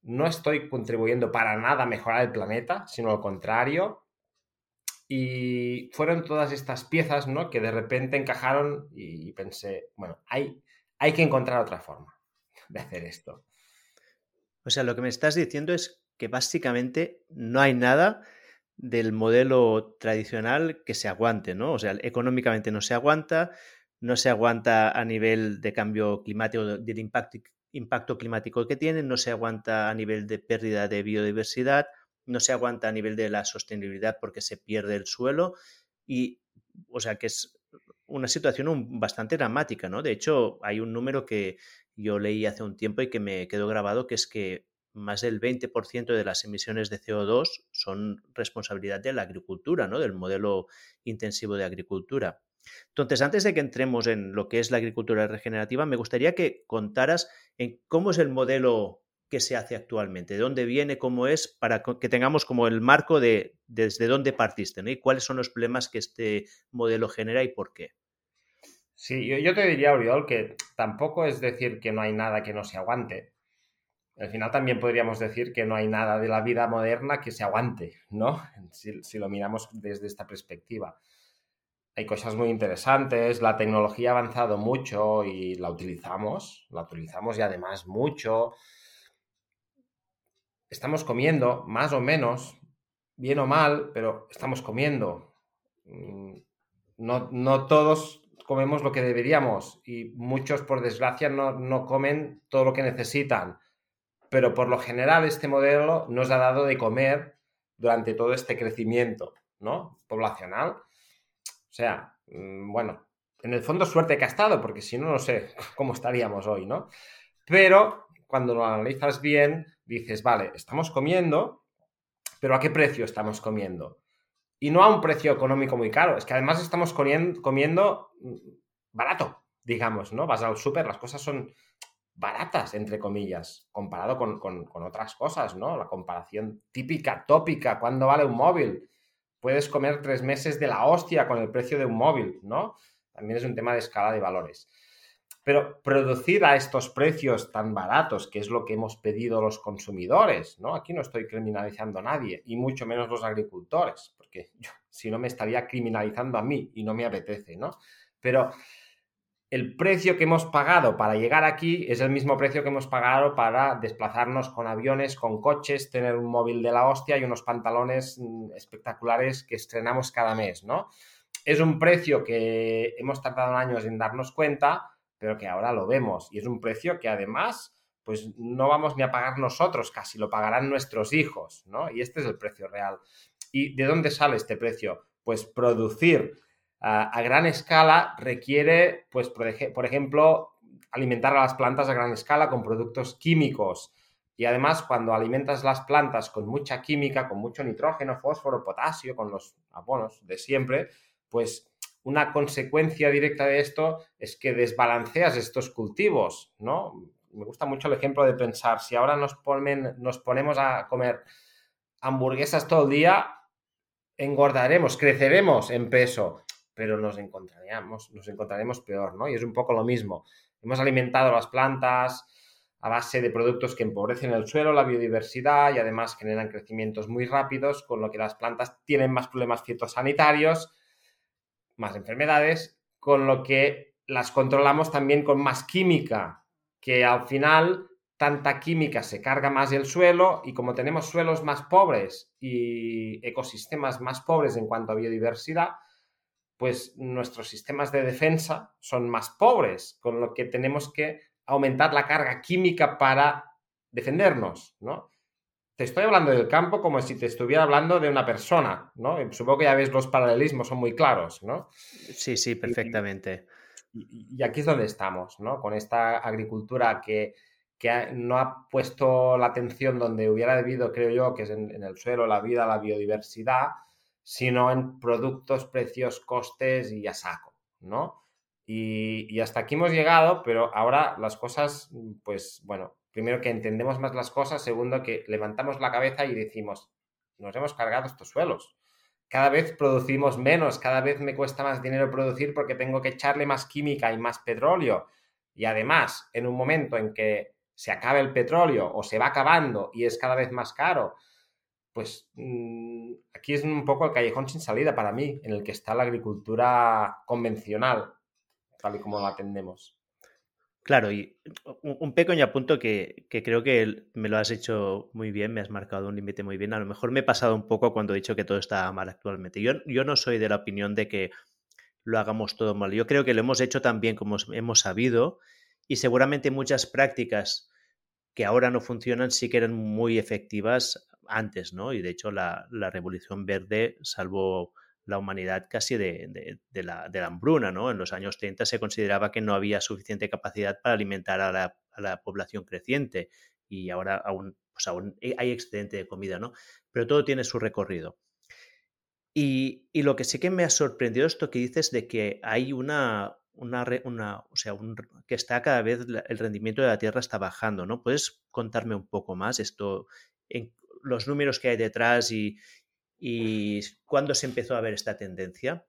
no 0.03 0.27
estoy 0.27 0.69
contribuyendo 0.69 1.31
para 1.31 1.57
nada 1.57 1.85
a 1.85 1.87
mejorar 1.87 2.23
el 2.23 2.33
planeta, 2.33 2.87
sino 2.89 3.11
al 3.11 3.21
contrario. 3.21 4.06
Y 5.09 5.91
fueron 5.93 6.25
todas 6.25 6.53
estas 6.53 6.85
piezas, 6.85 7.29
¿no? 7.29 7.49
Que 7.51 7.61
de 7.61 7.71
repente 7.71 8.17
encajaron 8.17 8.89
y 8.93 9.33
pensé, 9.33 9.91
bueno, 9.97 10.19
hay, 10.27 10.61
hay 10.99 11.13
que 11.13 11.23
encontrar 11.23 11.61
otra 11.61 11.81
forma 11.81 12.15
de 12.69 12.81
hacer 12.81 13.05
esto. 13.05 13.45
O 14.65 14.71
sea, 14.71 14.83
lo 14.83 14.97
que 14.97 15.03
me 15.03 15.09
estás 15.09 15.37
diciendo 15.37 15.73
es 15.73 16.03
que 16.17 16.29
básicamente 16.29 17.23
no 17.29 17.61
hay 17.61 17.75
nada 17.75 18.23
del 18.77 19.13
modelo 19.13 19.97
tradicional 20.01 20.83
que 20.85 20.95
se 20.95 21.09
aguante, 21.09 21.55
¿no? 21.55 21.73
O 21.73 21.79
sea, 21.79 21.97
económicamente 22.03 22.71
no 22.71 22.81
se 22.81 22.95
aguanta, 22.95 23.53
no 24.01 24.17
se 24.17 24.29
aguanta 24.29 24.91
a 24.91 25.05
nivel 25.05 25.61
de 25.61 25.73
cambio 25.73 26.23
climático, 26.23 26.79
del 26.79 26.99
impacto, 26.99 27.39
impacto 27.73 28.19
climático 28.19 28.67
que 28.67 28.77
tiene, 28.77 29.03
no 29.03 29.17
se 29.17 29.31
aguanta 29.31 29.89
a 29.89 29.95
nivel 29.95 30.27
de 30.27 30.39
pérdida 30.39 30.89
de 30.89 31.03
biodiversidad, 31.03 31.87
no 32.27 32.41
se 32.41 32.53
aguanta 32.53 32.89
a 32.89 32.93
nivel 32.93 33.17
de 33.17 33.31
la 33.31 33.45
sostenibilidad 33.45 34.19
porque 34.21 34.41
se 34.41 34.57
pierde 34.57 34.97
el 34.97 35.07
suelo 35.07 35.55
y, 36.07 36.41
o 36.91 37.01
sea, 37.01 37.17
que 37.17 37.27
es 37.27 37.57
una 38.07 38.29
situación 38.29 39.01
bastante 39.01 39.37
dramática, 39.37 39.89
¿no? 39.89 40.03
De 40.03 40.13
hecho, 40.13 40.59
hay 40.63 40.81
un 40.81 40.93
número 40.93 41.27
que 41.27 41.59
yo 41.97 42.19
leí 42.19 42.47
hace 42.47 42.63
un 42.63 42.77
tiempo 42.77 43.03
y 43.03 43.11
que 43.11 43.21
me 43.21 43.49
quedó 43.49 43.67
grabado, 43.67 44.07
que 44.07 44.15
es 44.15 44.27
que 44.27 44.67
más 44.93 45.21
del 45.21 45.41
20% 45.41 46.07
de 46.07 46.25
las 46.25 46.45
emisiones 46.45 46.89
de 46.91 47.01
CO2 47.01 47.65
son 47.71 48.23
responsabilidad 48.35 49.01
de 49.01 49.13
la 49.13 49.23
agricultura, 49.23 49.89
¿no? 49.89 49.99
del 49.99 50.15
modelo 50.15 50.67
intensivo 51.05 51.57
de 51.57 51.65
agricultura. 51.65 52.41
Entonces, 52.89 53.23
antes 53.23 53.45
de 53.45 53.55
que 53.55 53.61
entremos 53.61 54.07
en 54.07 54.33
lo 54.33 54.49
que 54.49 54.59
es 54.59 54.71
la 54.71 54.79
agricultura 54.79 55.27
regenerativa, 55.29 55.87
me 55.87 55.97
gustaría 55.97 56.35
que 56.35 56.65
contaras 56.67 57.29
en 57.59 57.81
cómo 57.89 58.11
es 58.11 58.19
el 58.19 58.29
modelo 58.29 59.06
que 59.29 59.41
se 59.41 59.57
hace 59.57 59.77
actualmente, 59.77 60.35
de 60.35 60.41
dónde 60.41 60.65
viene, 60.65 60.99
cómo 60.99 61.27
es, 61.27 61.49
para 61.49 61.83
que 61.83 62.09
tengamos 62.09 62.45
como 62.45 62.67
el 62.67 62.81
marco 62.81 63.21
de 63.21 63.57
desde 63.67 64.07
dónde 64.07 64.33
partiste 64.33 64.83
¿no? 64.83 64.91
y 64.91 65.01
cuáles 65.01 65.25
son 65.25 65.37
los 65.37 65.51
problemas 65.51 65.89
que 65.89 65.99
este 65.99 66.47
modelo 66.71 67.09
genera 67.09 67.43
y 67.43 67.49
por 67.49 67.73
qué. 67.73 67.93
Sí, 68.95 69.27
yo, 69.27 69.37
yo 69.39 69.55
te 69.55 69.67
diría, 69.67 69.93
Oriol, 69.93 70.27
que 70.27 70.57
tampoco 70.77 71.27
es 71.27 71.41
decir 71.41 71.81
que 71.81 71.93
no 71.93 72.01
hay 72.01 72.13
nada 72.13 72.43
que 72.43 72.55
no 72.55 72.65
se 72.65 72.79
aguante 72.79 73.37
al 74.19 74.31
final 74.31 74.51
también 74.51 74.81
podríamos 74.81 75.19
decir 75.19 75.53
que 75.53 75.67
no 75.67 75.75
hay 75.75 75.89
nada 75.89 76.19
de 76.19 76.29
la 76.29 76.41
vida 76.41 76.67
moderna 76.67 77.21
que 77.21 77.31
se 77.31 77.45
aguante, 77.45 78.01
¿no? 78.11 78.43
Si, 78.73 79.19
lo 79.19 79.29
miramos 79.29 79.69
desde 79.73 80.07
esta 80.07 80.27
perspectiva. 80.27 80.99
Hay 81.95 82.05
cosas 82.05 82.35
muy 82.35 82.49
interesantes, 82.51 83.41
la 83.41 83.57
tecnología 83.57 84.11
ha 84.11 84.19
avanzado 84.19 84.59
mucho 84.59 85.25
y 85.25 85.55
la 85.55 85.71
utilizamos, 85.71 86.67
la 86.71 86.83
utilizamos 86.83 87.39
y 87.39 87.43
además 87.43 87.87
mucho. 87.87 88.55
Estamos 90.71 91.05
comiendo, 91.05 91.65
más 91.67 91.93
o 91.93 92.01
menos, 92.01 92.59
bien 93.17 93.39
o 93.39 93.47
mal, 93.47 93.91
pero 93.95 94.27
estamos 94.31 94.63
comiendo. 94.63 95.35
Mm, 95.85 96.39
no, 96.99 97.29
no 97.31 97.67
todos 97.67 98.23
comemos 98.47 98.83
lo 98.83 98.93
que 98.93 99.03
deberíamos 99.03 99.81
y 99.85 100.07
muchos, 100.15 100.63
por 100.63 100.81
desgracia, 100.81 101.29
no, 101.29 101.53
no 101.53 101.85
comen 101.87 102.43
todo 102.49 102.65
lo 102.65 102.73
que 102.73 102.83
necesitan 102.83 103.59
pero 104.31 104.55
por 104.55 104.69
lo 104.69 104.79
general 104.79 105.25
este 105.25 105.49
modelo 105.49 106.07
nos 106.09 106.31
ha 106.31 106.39
dado 106.39 106.65
de 106.65 106.79
comer 106.79 107.37
durante 107.77 108.15
todo 108.15 108.33
este 108.33 108.57
crecimiento 108.59 109.35
¿no? 109.61 110.01
poblacional. 110.07 110.71
O 110.71 111.73
sea, 111.77 112.17
mm, 112.27 112.73
bueno, 112.73 113.07
en 113.43 113.55
el 113.55 113.63
fondo 113.63 113.87
suerte 113.87 114.17
que 114.17 114.25
ha 114.25 114.29
estado, 114.29 114.61
porque 114.61 114.83
si 114.83 114.99
no, 114.99 115.11
no 115.11 115.19
sé 115.19 115.55
cómo 115.77 115.93
estaríamos 115.93 116.47
hoy, 116.47 116.67
¿no? 116.67 116.89
Pero 117.45 118.06
cuando 118.27 118.55
lo 118.55 118.65
analizas 118.65 119.21
bien, 119.21 119.67
dices, 119.85 120.23
vale, 120.23 120.53
estamos 120.55 120.91
comiendo, 120.91 121.65
pero 122.41 122.55
¿a 122.55 122.61
qué 122.61 122.71
precio 122.71 123.05
estamos 123.05 123.41
comiendo? 123.41 124.01
Y 124.59 124.71
no 124.71 124.83
a 124.83 124.95
un 124.95 125.01
precio 125.01 125.33
económico 125.33 125.77
muy 125.77 125.91
caro, 125.91 126.17
es 126.17 126.25
que 126.25 126.35
además 126.35 126.63
estamos 126.63 126.93
comiendo 126.93 128.11
mm, 128.21 128.37
barato, 128.93 129.45
digamos, 129.63 130.13
¿no? 130.13 130.27
Vas 130.27 130.43
al 130.43 130.57
súper, 130.57 130.87
las 130.87 130.99
cosas 130.99 131.21
son 131.21 131.53
baratas, 132.17 132.75
entre 132.75 132.99
comillas, 132.99 133.69
comparado 133.71 134.17
con, 134.17 134.67
otras 134.73 135.15
cosas, 135.15 135.55
¿no? 135.55 135.77
La 135.77 135.87
comparación 135.87 136.63
típica, 136.73 137.25
tópica, 137.27 137.79
¿cuándo 137.79 138.07
vale 138.07 138.25
un 138.25 138.35
móvil? 138.35 138.89
Puedes 139.39 139.69
comer 139.69 140.01
tres 140.01 140.23
meses 140.23 140.59
de 140.59 140.67
la 140.67 140.87
hostia 140.87 141.29
con 141.29 141.39
el 141.39 141.51
precio 141.51 141.79
de 141.79 141.85
un 141.85 141.95
móvil, 141.95 142.41
¿no? 142.43 142.77
También 143.13 143.37
es 143.37 143.45
un 143.45 143.55
tema 143.55 143.75
de 143.75 143.81
escala 143.81 144.13
de 144.13 144.21
valores. 144.21 144.69
Pero 145.47 145.81
producir 145.81 146.45
a 146.45 146.57
estos 146.57 146.91
precios 146.91 147.53
tan 147.53 147.73
baratos, 147.73 148.27
que 148.27 148.41
es 148.41 148.51
lo 148.51 148.65
que 148.65 148.75
hemos 148.75 148.97
pedido 148.97 149.41
los 149.41 149.61
consumidores, 149.61 150.59
¿no? 150.59 150.75
Aquí 150.75 150.93
no 150.93 151.03
estoy 151.03 151.29
criminalizando 151.29 152.01
a 152.01 152.03
nadie, 152.03 152.43
y 152.47 152.57
mucho 152.57 152.85
menos 152.85 153.09
los 153.09 153.23
agricultores, 153.23 154.13
porque 154.17 154.51
si 154.91 155.09
no 155.09 155.21
me 155.21 155.29
estaría 155.29 155.69
criminalizando 155.69 156.37
a 156.37 156.43
mí 156.43 156.73
y 156.75 156.83
no 156.83 156.95
me 156.95 157.05
apetece, 157.05 157.57
¿no? 157.57 157.79
Pero 158.19 158.51
el 159.49 159.77
precio 159.77 160.17
que 160.19 160.25
hemos 160.25 160.47
pagado 160.47 160.97
para 160.97 161.15
llegar 161.15 161.45
aquí 161.45 161.87
es 161.89 162.01
el 162.01 162.11
mismo 162.11 162.37
precio 162.37 162.65
que 162.65 162.71
hemos 162.71 162.89
pagado 162.89 163.37
para 163.37 163.77
desplazarnos 163.77 164.49
con 164.49 164.67
aviones, 164.67 165.15
con 165.15 165.41
coches, 165.41 165.93
tener 165.93 166.17
un 166.17 166.27
móvil 166.27 166.61
de 166.61 166.73
la 166.73 166.89
hostia 166.89 167.19
y 167.19 167.23
unos 167.23 167.43
pantalones 167.43 168.19
mm, 168.19 168.51
espectaculares 168.57 169.45
que 169.45 169.55
estrenamos 169.55 170.11
cada 170.11 170.35
mes, 170.35 170.65
¿no? 170.65 170.89
Es 171.45 171.61
un 171.61 171.79
precio 171.79 172.25
que 172.25 172.97
hemos 172.99 173.23
tardado 173.23 173.55
años 173.55 173.85
en 173.85 173.97
darnos 173.97 174.33
cuenta, 174.33 174.91
pero 175.19 175.37
que 175.37 175.49
ahora 175.49 175.73
lo 175.73 175.87
vemos. 175.87 176.29
Y 176.31 176.39
es 176.39 176.47
un 176.47 176.61
precio 176.61 176.99
que 176.99 177.09
además, 177.09 177.75
pues 178.05 178.31
no 178.37 178.69
vamos 178.69 178.97
ni 178.97 179.03
a 179.03 179.11
pagar 179.11 179.39
nosotros, 179.39 179.91
casi 179.91 180.19
lo 180.19 180.31
pagarán 180.31 180.69
nuestros 180.69 181.13
hijos, 181.13 181.65
¿no? 181.67 181.91
Y 181.91 182.01
este 182.01 182.21
es 182.21 182.27
el 182.27 182.39
precio 182.39 182.69
real. 182.69 182.99
¿Y 183.53 183.75
de 183.75 183.85
dónde 183.85 184.11
sale 184.11 184.37
este 184.37 184.57
precio? 184.57 185.05
Pues 185.25 185.45
producir 185.45 186.35
a, 186.81 187.23
gran 187.23 187.47
escala 187.47 188.15
requiere, 188.19 189.07
pues, 189.11 189.29
por, 189.31 189.47
ejemplo, 189.87 190.59
alimentar 190.93 191.37
a 191.37 191.41
las 191.43 191.55
plantas 191.55 191.89
a 191.89 191.95
gran 191.95 192.13
escala 192.13 192.49
con 192.49 192.63
productos 192.63 193.15
químicos. 193.15 193.93
Y 194.37 194.45
además, 194.45 194.83
cuando 194.83 195.15
alimentas 195.15 195.65
las 195.65 195.81
plantas 195.81 196.29
con 196.29 196.47
mucha 196.47 196.83
química, 196.83 197.29
con 197.29 197.39
mucho 197.39 197.65
nitrógeno, 197.65 198.19
fósforo, 198.19 198.63
potasio, 198.63 199.17
con 199.17 199.31
los 199.31 199.57
abonos 199.73 200.25
de 200.27 200.37
siempre, 200.37 200.91
pues 201.29 201.73
una 202.07 202.33
consecuencia 202.33 203.11
directa 203.11 203.47
de 203.47 203.61
esto 203.61 204.05
es 204.19 204.37
que 204.37 204.55
desbalanceas 204.55 205.37
estos 205.37 205.71
cultivos, 205.71 206.53
¿no? 206.59 207.05
Me 207.33 207.45
gusta 207.45 207.67
mucho 207.67 207.89
el 207.89 207.95
ejemplo 207.95 208.25
de 208.25 208.35
pensar, 208.35 208.81
si 208.81 208.97
ahora 208.97 209.17
nos, 209.17 209.35
ponen, 209.35 209.95
nos 209.99 210.19
ponemos 210.19 210.57
a 210.59 210.87
comer 210.89 211.23
hamburguesas 212.01 212.69
todo 212.69 212.85
el 212.85 212.91
día, 212.91 213.27
engordaremos, 214.17 214.97
creceremos 214.97 215.71
en 215.71 215.91
peso 215.91 216.43
pero 216.77 216.99
nos 216.99 217.17
encontraríamos, 217.17 218.13
nos 218.13 218.29
encontraremos 218.29 218.83
peor, 218.83 219.15
¿no? 219.15 219.27
Y 219.29 219.35
es 219.35 219.43
un 219.43 219.55
poco 219.55 219.73
lo 219.73 219.83
mismo. 219.83 220.27
Hemos 220.61 220.79
alimentado 220.79 221.33
las 221.33 221.47
plantas 221.47 222.27
a 222.83 222.91
base 222.91 223.23
de 223.23 223.31
productos 223.31 223.75
que 223.75 223.83
empobrecen 223.83 224.33
el 224.33 224.47
suelo, 224.47 224.75
la 224.75 224.85
biodiversidad 224.85 225.75
y 225.75 225.79
además 225.79 226.17
generan 226.17 226.51
crecimientos 226.51 227.09
muy 227.09 227.25
rápidos, 227.25 227.83
con 227.83 228.03
lo 228.03 228.11
que 228.11 228.19
las 228.19 228.35
plantas 228.35 228.85
tienen 228.85 229.11
más 229.11 229.29
problemas 229.29 229.63
fitosanitarios, 229.63 230.76
más 231.77 231.97
enfermedades, 231.97 232.79
con 232.99 233.27
lo 233.27 233.43
que 233.43 233.95
las 234.07 234.31
controlamos 234.31 234.91
también 234.91 235.25
con 235.25 235.41
más 235.41 235.65
química, 235.65 236.45
que 236.81 237.05
al 237.05 237.27
final 237.27 237.89
tanta 238.17 238.61
química 238.61 239.03
se 239.03 239.21
carga 239.21 239.51
más 239.51 239.73
el 239.73 239.85
suelo 239.85 240.43
y 240.45 240.55
como 240.55 240.75
tenemos 240.75 241.07
suelos 241.07 241.43
más 241.43 241.63
pobres 241.65 242.33
y 242.41 243.27
ecosistemas 243.27 244.01
más 244.01 244.23
pobres 244.23 244.57
en 244.57 244.67
cuanto 244.67 244.93
a 244.93 244.95
biodiversidad, 244.95 245.71
pues 246.57 246.97
nuestros 246.97 247.49
sistemas 247.49 247.93
de 247.93 248.03
defensa 248.03 248.75
son 248.81 249.11
más 249.11 249.31
pobres, 249.31 249.99
con 250.01 250.21
lo 250.21 250.33
que 250.33 250.47
tenemos 250.47 250.93
que 250.93 251.21
aumentar 251.45 251.93
la 251.93 252.07
carga 252.07 252.41
química 252.41 252.97
para 252.97 253.45
defendernos, 253.91 254.77
¿no? 254.81 255.11
Te 255.77 255.85
estoy 255.85 256.05
hablando 256.05 256.31
del 256.31 256.49
campo 256.49 256.81
como 256.81 257.01
si 257.03 257.17
te 257.17 257.27
estuviera 257.27 257.63
hablando 257.63 258.01
de 258.01 258.09
una 258.09 258.25
persona, 258.25 258.91
¿no? 258.95 259.19
supongo 259.33 259.59
que 259.59 259.65
ya 259.65 259.75
ves 259.75 259.93
los 259.93 260.07
paralelismos, 260.07 260.69
son 260.69 260.79
muy 260.79 260.95
claros, 260.95 261.43
¿no? 261.43 261.69
Sí, 261.71 262.37
sí, 262.37 262.55
perfectamente. 262.55 263.47
Y, 263.93 264.43
aquí 264.43 264.61
es 264.61 264.67
donde 264.67 264.87
estamos, 264.87 265.39
¿no? 265.39 265.61
Con 265.61 265.75
esta 265.75 266.19
agricultura 266.19 267.01
que, 267.01 267.35
no 268.15 268.39
ha 268.39 268.67
puesto 268.71 269.37
la 269.37 269.47
atención 269.47 269.99
donde 269.99 270.31
hubiera 270.31 270.57
debido, 270.57 270.93
creo 270.93 271.11
yo, 271.11 271.35
que 271.35 271.43
es 271.43 271.51
en 271.51 271.83
el 271.83 271.97
suelo, 271.99 272.27
la 272.27 272.41
vida, 272.41 272.67
la 272.67 272.79
biodiversidad, 272.79 273.69
sino 274.27 274.73
en 274.73 274.99
productos, 274.99 275.67
precios, 275.67 276.19
costes 276.19 276.91
y 276.91 277.07
a 277.07 277.15
saco, 277.15 277.55
¿no? 277.79 278.25
Y, 278.67 279.39
hasta 279.39 279.61
aquí 279.61 279.77
hemos 279.77 279.93
llegado, 279.93 280.43
pero 280.43 280.75
ahora 280.75 281.17
las 281.21 281.37
cosas, 281.37 281.93
pues 282.25 282.61
bueno, 282.65 282.97
primero 283.17 283.41
que 283.41 283.49
entendemos 283.49 283.99
más 283.99 284.15
las 284.15 284.31
cosas, 284.31 284.63
segundo 284.63 285.03
que 285.03 285.25
levantamos 285.27 285.81
la 285.81 285.91
cabeza 285.91 286.27
y 286.27 286.35
decimos, 286.35 286.93
nos 287.39 287.57
hemos 287.57 287.73
cargado 287.73 288.05
estos 288.05 288.29
suelos. 288.29 288.77
Cada 289.27 289.49
vez 289.49 289.73
producimos 289.73 290.37
menos, 290.37 290.79
cada 290.79 291.01
vez 291.01 291.19
me 291.21 291.35
cuesta 291.35 291.63
más 291.63 291.81
dinero 291.81 292.11
producir 292.11 292.53
porque 292.53 292.75
tengo 292.75 293.01
que 293.01 293.09
echarle 293.09 293.47
más 293.47 293.65
química 293.65 294.13
y 294.13 294.19
más 294.19 294.41
petróleo. 294.41 295.07
Y 295.55 295.65
además, 295.65 296.29
en 296.35 296.47
un 296.47 296.55
momento 296.55 296.99
en 296.99 297.15
que 297.15 297.55
se 297.75 297.91
acabe 297.91 298.21
el 298.21 298.35
petróleo 298.35 298.93
o 298.95 299.03
se 299.03 299.19
va 299.19 299.29
acabando 299.29 299.91
y 299.95 300.05
es 300.05 300.19
cada 300.19 300.35
vez 300.35 300.53
más 300.53 300.75
caro 300.75 301.17
pues 301.97 302.29
mm, 302.35 303.15
aquí 303.33 303.55
es 303.55 303.65
un 303.65 303.87
poco 303.87 304.05
el 304.05 304.13
callejón 304.13 304.47
sin 304.51 304.61
salida 304.61 304.95
para 304.95 305.13
mí, 305.13 305.41
en 305.43 305.51
el 305.51 305.63
que 305.63 305.73
está 305.73 305.95
la 305.95 306.03
agricultura 306.03 307.23
convencional, 307.25 308.13
tal 308.79 308.97
y 308.97 309.01
como 309.01 309.19
la 309.19 309.29
atendemos. 309.29 309.96
Claro, 310.87 311.11
y 311.11 311.37
un 311.83 312.15
pequeño 312.15 312.45
apunto 312.45 312.79
que, 312.79 313.27
que, 313.29 313.43
creo 313.43 313.65
que 313.65 314.05
me 314.15 314.29
lo 314.29 314.39
has 314.39 314.53
hecho 314.53 315.11
muy 315.15 315.33
bien, 315.33 315.53
me 315.53 315.61
has 315.61 315.69
marcado 315.69 316.07
un 316.07 316.15
límite 316.15 316.45
muy 316.45 316.57
bien. 316.59 316.73
A 316.75 316.79
lo 316.79 316.87
mejor 316.87 317.11
me 317.11 317.21
he 317.21 317.25
pasado 317.25 317.57
un 317.57 317.67
poco 317.67 317.93
cuando 317.93 318.13
he 318.13 318.17
dicho 318.17 318.37
que 318.37 318.45
todo 318.45 318.59
está 318.59 318.93
mal 318.93 319.09
actualmente. 319.09 319.61
Yo, 319.61 319.73
yo 319.85 320.05
no 320.05 320.15
soy 320.15 320.39
de 320.39 320.49
la 320.49 320.55
opinión 320.55 320.95
de 320.95 321.09
que 321.09 321.33
lo 322.05 322.21
hagamos 322.21 322.55
todo 322.55 322.77
mal. 322.77 322.93
Yo 322.93 323.09
creo 323.09 323.25
que 323.25 323.35
lo 323.35 323.41
hemos 323.41 323.61
hecho 323.61 323.83
tan 323.83 324.01
bien 324.01 324.15
como 324.15 324.37
hemos 324.53 324.79
sabido 324.79 325.41
y 325.89 325.97
seguramente 325.97 326.53
muchas 326.53 326.87
prácticas 326.87 327.69
que 328.33 328.45
ahora 328.45 328.71
no 328.71 328.81
funcionan 328.81 329.33
sí 329.33 329.49
que 329.49 329.57
eran 329.57 329.73
muy 329.75 330.21
efectivas 330.21 331.09
antes, 331.27 331.73
¿no? 331.73 331.95
Y 331.95 332.01
de 332.01 332.11
hecho 332.11 332.31
la, 332.31 332.69
revolución 332.71 333.45
verde 333.45 333.99
salvó 334.03 334.73
la 335.07 335.19
humanidad 335.19 335.69
casi 335.71 335.97
de, 335.97 336.59
la, 336.73 337.11
hambruna, 337.25 337.73
¿no? 337.73 337.91
En 337.91 337.99
los 337.99 338.13
años 338.13 338.39
30 338.39 338.67
se 338.67 338.81
consideraba 338.81 339.31
que 339.33 339.41
no 339.41 339.55
había 339.55 339.81
suficiente 339.81 340.29
capacidad 340.29 340.79
para 340.83 340.95
alimentar 340.95 341.41
a 341.41 341.53
la, 341.97 342.23
población 342.23 342.65
creciente 342.65 343.31
y 343.69 343.91
ahora 343.91 344.17
aún, 344.17 344.57
pues 344.73 344.87
aún 344.87 345.17
hay 345.39 345.51
excedente 345.51 345.97
de 345.97 346.07
comida, 346.07 346.39
¿no? 346.39 346.53
Pero 346.93 347.07
todo 347.07 347.25
tiene 347.25 347.45
su 347.45 347.59
recorrido. 347.59 348.19
Y, 349.33 349.87
lo 349.95 350.17
que 350.17 350.25
sí 350.25 350.39
que 350.39 350.51
me 350.51 350.65
ha 350.65 350.71
sorprendido 350.71 351.27
esto 351.27 351.51
que 351.51 351.59
dices 351.59 351.91
de 351.91 352.07
que 352.07 352.41
hay 352.43 352.73
una, 352.73 353.39
una, 353.53 353.85
una 354.05 354.39
o 354.39 354.57
sea, 354.57 354.75
que 355.27 355.35
está 355.35 355.63
cada 355.63 355.83
vez 355.83 356.01
el 356.29 356.39
rendimiento 356.39 356.83
de 356.83 356.89
la 356.89 356.99
tierra 356.99 357.21
está 357.21 357.39
bajando, 357.39 357.87
¿no? 357.87 358.03
¿Puedes 358.03 358.43
contarme 358.51 358.95
un 358.95 359.07
poco 359.07 359.37
más 359.37 359.61
esto? 359.61 360.07
En, 360.49 360.73
los 361.07 361.29
números 361.29 361.61
que 361.61 361.69
hay 361.69 361.77
detrás 361.77 362.33
y, 362.33 362.59
cuándo 364.05 364.35
se 364.35 364.47
empezó 364.47 364.77
a 364.77 364.81
ver 364.81 364.95
esta 364.95 365.17
tendencia? 365.17 365.85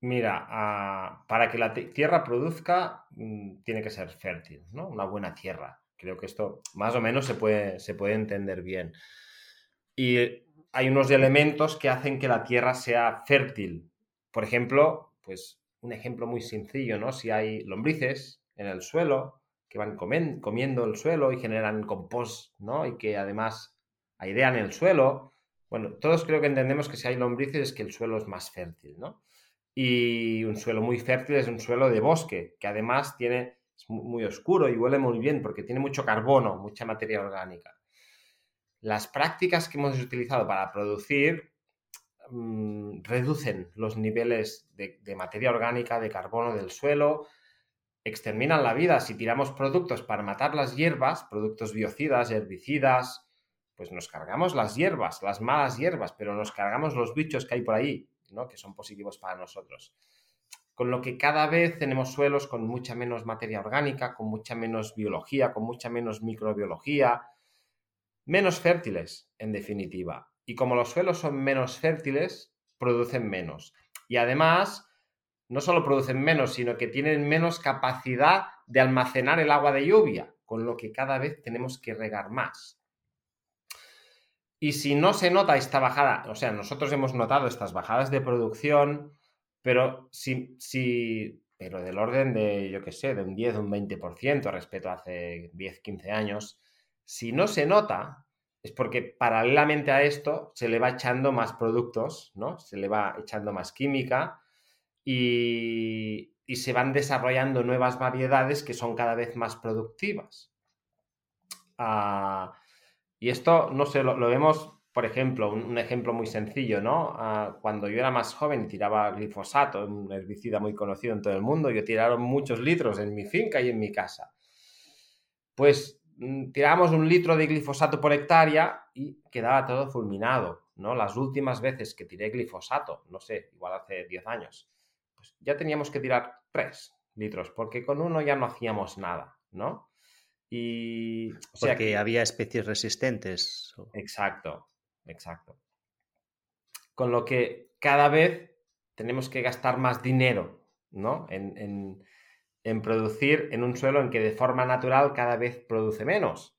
Mira, 0.00 0.46
ah, 0.48 1.24
para 1.26 1.50
que 1.50 1.58
la 1.58 1.74
tierra 1.74 2.22
produzca 2.22 3.06
mm, 3.10 3.62
tiene 3.62 3.82
que 3.82 3.90
ser 3.90 4.10
fértil, 4.10 4.64
¿no? 4.70 4.88
Una 4.88 5.04
buena 5.04 5.34
tierra. 5.34 5.80
Creo 5.96 6.16
que 6.16 6.26
esto 6.26 6.62
más 6.74 6.94
o 6.94 7.00
menos 7.00 7.26
se 7.26 7.34
puede, 7.34 7.80
se 7.80 7.94
puede 7.94 8.14
entender 8.14 8.62
bien. 8.62 8.92
Y 9.96 10.18
hay 10.72 10.88
unos 10.88 11.10
elementos 11.10 11.76
que 11.76 11.88
hacen 11.88 12.20
que 12.20 12.28
la 12.28 12.44
tierra 12.44 12.74
sea 12.74 13.24
fértil. 13.26 13.90
Por 14.30 14.44
ejemplo, 14.44 15.14
pues 15.22 15.60
un 15.80 15.92
ejemplo 15.92 16.26
muy 16.26 16.40
sencillo, 16.40 16.98
¿no? 16.98 17.12
Si 17.12 17.30
hay 17.30 17.64
lombrices 17.64 18.40
en 18.54 18.66
el 18.66 18.82
suelo 18.82 19.42
que 19.68 19.78
van 19.78 19.96
comiendo 19.96 20.84
el 20.84 20.96
suelo 20.96 21.32
y 21.32 21.40
generan 21.40 21.82
compost, 21.82 22.54
¿no? 22.58 22.86
Y 22.86 22.96
que 22.96 23.16
además 23.16 23.76
airean 24.18 24.56
el 24.56 24.72
suelo. 24.72 25.34
Bueno, 25.70 25.94
todos 25.94 26.24
creo 26.24 26.40
que 26.40 26.46
entendemos 26.46 26.88
que 26.88 26.96
si 26.96 27.08
hay 27.08 27.16
lombrices 27.16 27.68
es 27.68 27.72
que 27.72 27.82
el 27.82 27.92
suelo 27.92 28.16
es 28.16 28.26
más 28.26 28.50
fértil, 28.50 28.98
¿no? 28.98 29.22
Y 29.74 30.44
un 30.44 30.56
suelo 30.56 30.80
muy 30.82 30.98
fértil 30.98 31.36
es 31.36 31.46
un 31.46 31.60
suelo 31.60 31.90
de 31.90 32.00
bosque, 32.00 32.56
que 32.58 32.66
además 32.66 33.16
tiene, 33.16 33.58
es 33.76 33.88
muy 33.88 34.24
oscuro 34.24 34.68
y 34.68 34.76
huele 34.76 34.98
muy 34.98 35.18
bien 35.18 35.42
porque 35.42 35.62
tiene 35.62 35.80
mucho 35.80 36.04
carbono, 36.04 36.56
mucha 36.56 36.84
materia 36.84 37.20
orgánica. 37.20 37.78
Las 38.80 39.06
prácticas 39.08 39.68
que 39.68 39.78
hemos 39.78 40.00
utilizado 40.00 40.46
para 40.46 40.72
producir 40.72 41.52
mm, 42.30 43.02
reducen 43.02 43.70
los 43.74 43.96
niveles 43.96 44.68
de, 44.74 44.98
de 45.02 45.14
materia 45.14 45.50
orgánica, 45.50 46.00
de 46.00 46.08
carbono 46.08 46.54
del 46.56 46.70
suelo, 46.70 47.26
exterminan 48.04 48.64
la 48.64 48.74
vida. 48.74 49.00
Si 49.00 49.14
tiramos 49.14 49.52
productos 49.52 50.02
para 50.02 50.22
matar 50.22 50.54
las 50.54 50.76
hierbas, 50.76 51.24
productos 51.24 51.72
biocidas, 51.72 52.30
herbicidas, 52.30 53.27
pues 53.78 53.92
nos 53.92 54.08
cargamos 54.08 54.54
las 54.54 54.74
hierbas, 54.74 55.22
las 55.22 55.40
malas 55.40 55.78
hierbas, 55.78 56.12
pero 56.12 56.34
nos 56.34 56.52
cargamos 56.52 56.94
los 56.94 57.14
bichos 57.14 57.46
que 57.46 57.54
hay 57.54 57.62
por 57.62 57.76
ahí 57.76 58.06
que 58.48 58.56
son 58.56 58.74
positivos 58.74 59.18
para 59.18 59.36
nosotros. 59.36 59.94
Con 60.74 60.90
lo 60.90 61.00
que 61.00 61.16
cada 61.16 61.46
vez 61.46 61.78
tenemos 61.78 62.12
suelos 62.12 62.46
con 62.46 62.66
mucha 62.66 62.94
menos 62.94 63.24
materia 63.24 63.60
orgánica, 63.60 64.14
con 64.14 64.28
mucha 64.28 64.54
menos 64.54 64.94
biología, 64.94 65.52
con 65.52 65.64
mucha 65.64 65.88
menos 65.88 66.22
microbiología, 66.22 67.22
menos 68.26 68.60
fértiles, 68.60 69.32
en 69.38 69.52
definitiva. 69.52 70.30
Y 70.44 70.54
como 70.54 70.74
los 70.74 70.90
suelos 70.90 71.18
son 71.18 71.42
menos 71.42 71.78
fértiles, 71.78 72.54
producen 72.78 73.28
menos. 73.28 73.74
Y 74.06 74.18
además, 74.18 74.88
no 75.48 75.60
solo 75.60 75.84
producen 75.84 76.20
menos, 76.20 76.54
sino 76.54 76.76
que 76.76 76.86
tienen 76.86 77.28
menos 77.28 77.58
capacidad 77.58 78.48
de 78.66 78.80
almacenar 78.80 79.40
el 79.40 79.50
agua 79.50 79.72
de 79.72 79.86
lluvia, 79.86 80.34
con 80.44 80.64
lo 80.64 80.76
que 80.76 80.92
cada 80.92 81.18
vez 81.18 81.42
tenemos 81.42 81.80
que 81.80 81.94
regar 81.94 82.30
más. 82.30 82.77
Y 84.60 84.72
si 84.72 84.94
no 84.94 85.14
se 85.14 85.30
nota 85.30 85.56
esta 85.56 85.78
bajada, 85.78 86.24
o 86.28 86.34
sea, 86.34 86.50
nosotros 86.52 86.92
hemos 86.92 87.14
notado 87.14 87.46
estas 87.46 87.72
bajadas 87.72 88.10
de 88.10 88.20
producción, 88.20 89.16
pero 89.62 90.08
si, 90.10 90.56
si 90.58 91.42
pero 91.58 91.82
del 91.82 91.98
orden 91.98 92.32
de, 92.32 92.70
yo 92.70 92.82
qué 92.82 92.92
sé, 92.92 93.14
de 93.14 93.22
un 93.22 93.34
10 93.34 93.56
o 93.56 93.60
un 93.60 93.70
20% 93.70 94.50
respecto 94.50 94.90
a 94.90 94.94
hace 94.94 95.50
10, 95.52 95.80
15 95.80 96.10
años, 96.10 96.60
si 97.04 97.32
no 97.32 97.48
se 97.48 97.66
nota, 97.66 98.26
es 98.62 98.72
porque 98.72 99.02
paralelamente 99.02 99.90
a 99.90 100.02
esto 100.02 100.52
se 100.54 100.68
le 100.68 100.78
va 100.78 100.90
echando 100.90 101.32
más 101.32 101.52
productos, 101.54 102.32
¿no? 102.34 102.58
Se 102.58 102.76
le 102.76 102.88
va 102.88 103.16
echando 103.18 103.52
más 103.52 103.72
química 103.72 104.40
y, 105.04 106.32
y 106.46 106.56
se 106.56 106.72
van 106.72 106.92
desarrollando 106.92 107.62
nuevas 107.64 107.98
variedades 107.98 108.62
que 108.62 108.74
son 108.74 108.94
cada 108.94 109.14
vez 109.14 109.36
más 109.36 109.56
productivas. 109.56 110.52
Ah, 111.76 112.52
y 113.20 113.30
esto, 113.30 113.70
no 113.70 113.84
sé, 113.84 114.02
lo, 114.02 114.16
vemos, 114.16 114.72
por 114.92 115.04
ejemplo, 115.04 115.52
un, 115.52 115.76
ejemplo 115.76 116.12
muy 116.12 116.26
sencillo, 116.26 116.80
¿no? 116.80 117.14
Ah, 117.16 117.58
cuando 117.60 117.88
yo 117.88 117.98
era 117.98 118.10
más 118.10 118.34
joven 118.34 118.68
tiraba 118.68 119.10
glifosato, 119.10 119.84
un 119.86 120.12
herbicida 120.12 120.60
muy 120.60 120.74
conocido 120.74 121.14
en 121.14 121.22
todo 121.22 121.34
el 121.34 121.42
mundo, 121.42 121.70
yo 121.70 121.84
tiraron 121.84 122.22
muchos 122.22 122.60
litros 122.60 122.98
en 123.00 123.14
mi 123.14 123.24
finca 123.24 123.60
y 123.60 123.70
en 123.70 123.78
mi 123.78 123.90
casa. 123.90 124.32
Pues 125.54 126.00
mm, 126.16 126.52
tirábamos 126.52 126.92
un 126.92 127.08
litro 127.08 127.36
de 127.36 127.46
glifosato 127.46 128.00
por 128.00 128.12
hectárea 128.12 128.84
y 128.94 129.20
quedaba 129.30 129.66
todo 129.66 129.88
fulminado, 129.88 130.68
¿no? 130.76 130.94
Las 130.94 131.16
últimas 131.16 131.60
veces 131.60 131.94
que 131.94 132.04
tiré 132.04 132.30
glifosato, 132.30 133.04
no 133.10 133.18
sé, 133.18 133.50
igual 133.52 133.74
hace 133.74 134.06
10 134.06 134.26
años, 134.28 134.70
pues 135.16 135.36
ya 135.40 135.56
teníamos 135.56 135.90
que 135.90 135.98
tirar 135.98 136.34
3 136.52 136.94
litros, 137.16 137.50
porque 137.50 137.84
con 137.84 138.00
uno 138.00 138.20
ya 138.20 138.36
no 138.36 138.46
hacíamos 138.46 138.96
nada, 138.96 139.36
¿no? 139.50 139.87
Y, 140.50 141.32
o 141.32 141.56
sea 141.56 141.72
Porque 141.72 141.86
que... 141.86 141.96
había 141.96 142.22
especies 142.22 142.66
resistentes. 142.66 143.74
Exacto, 143.92 144.68
exacto. 145.04 145.60
Con 146.94 147.10
lo 147.12 147.24
que 147.24 147.72
cada 147.78 148.08
vez 148.08 148.50
tenemos 148.94 149.28
que 149.28 149.42
gastar 149.42 149.78
más 149.78 150.02
dinero, 150.02 150.66
¿no? 150.90 151.26
En, 151.30 152.02
producir 152.82 153.48
en 153.52 153.62
un 153.64 153.76
suelo 153.76 154.00
en 154.02 154.10
que 154.10 154.20
de 154.20 154.32
forma 154.32 154.66
natural 154.66 155.14
cada 155.14 155.36
vez 155.36 155.56
produce 155.56 156.04
menos. 156.04 156.58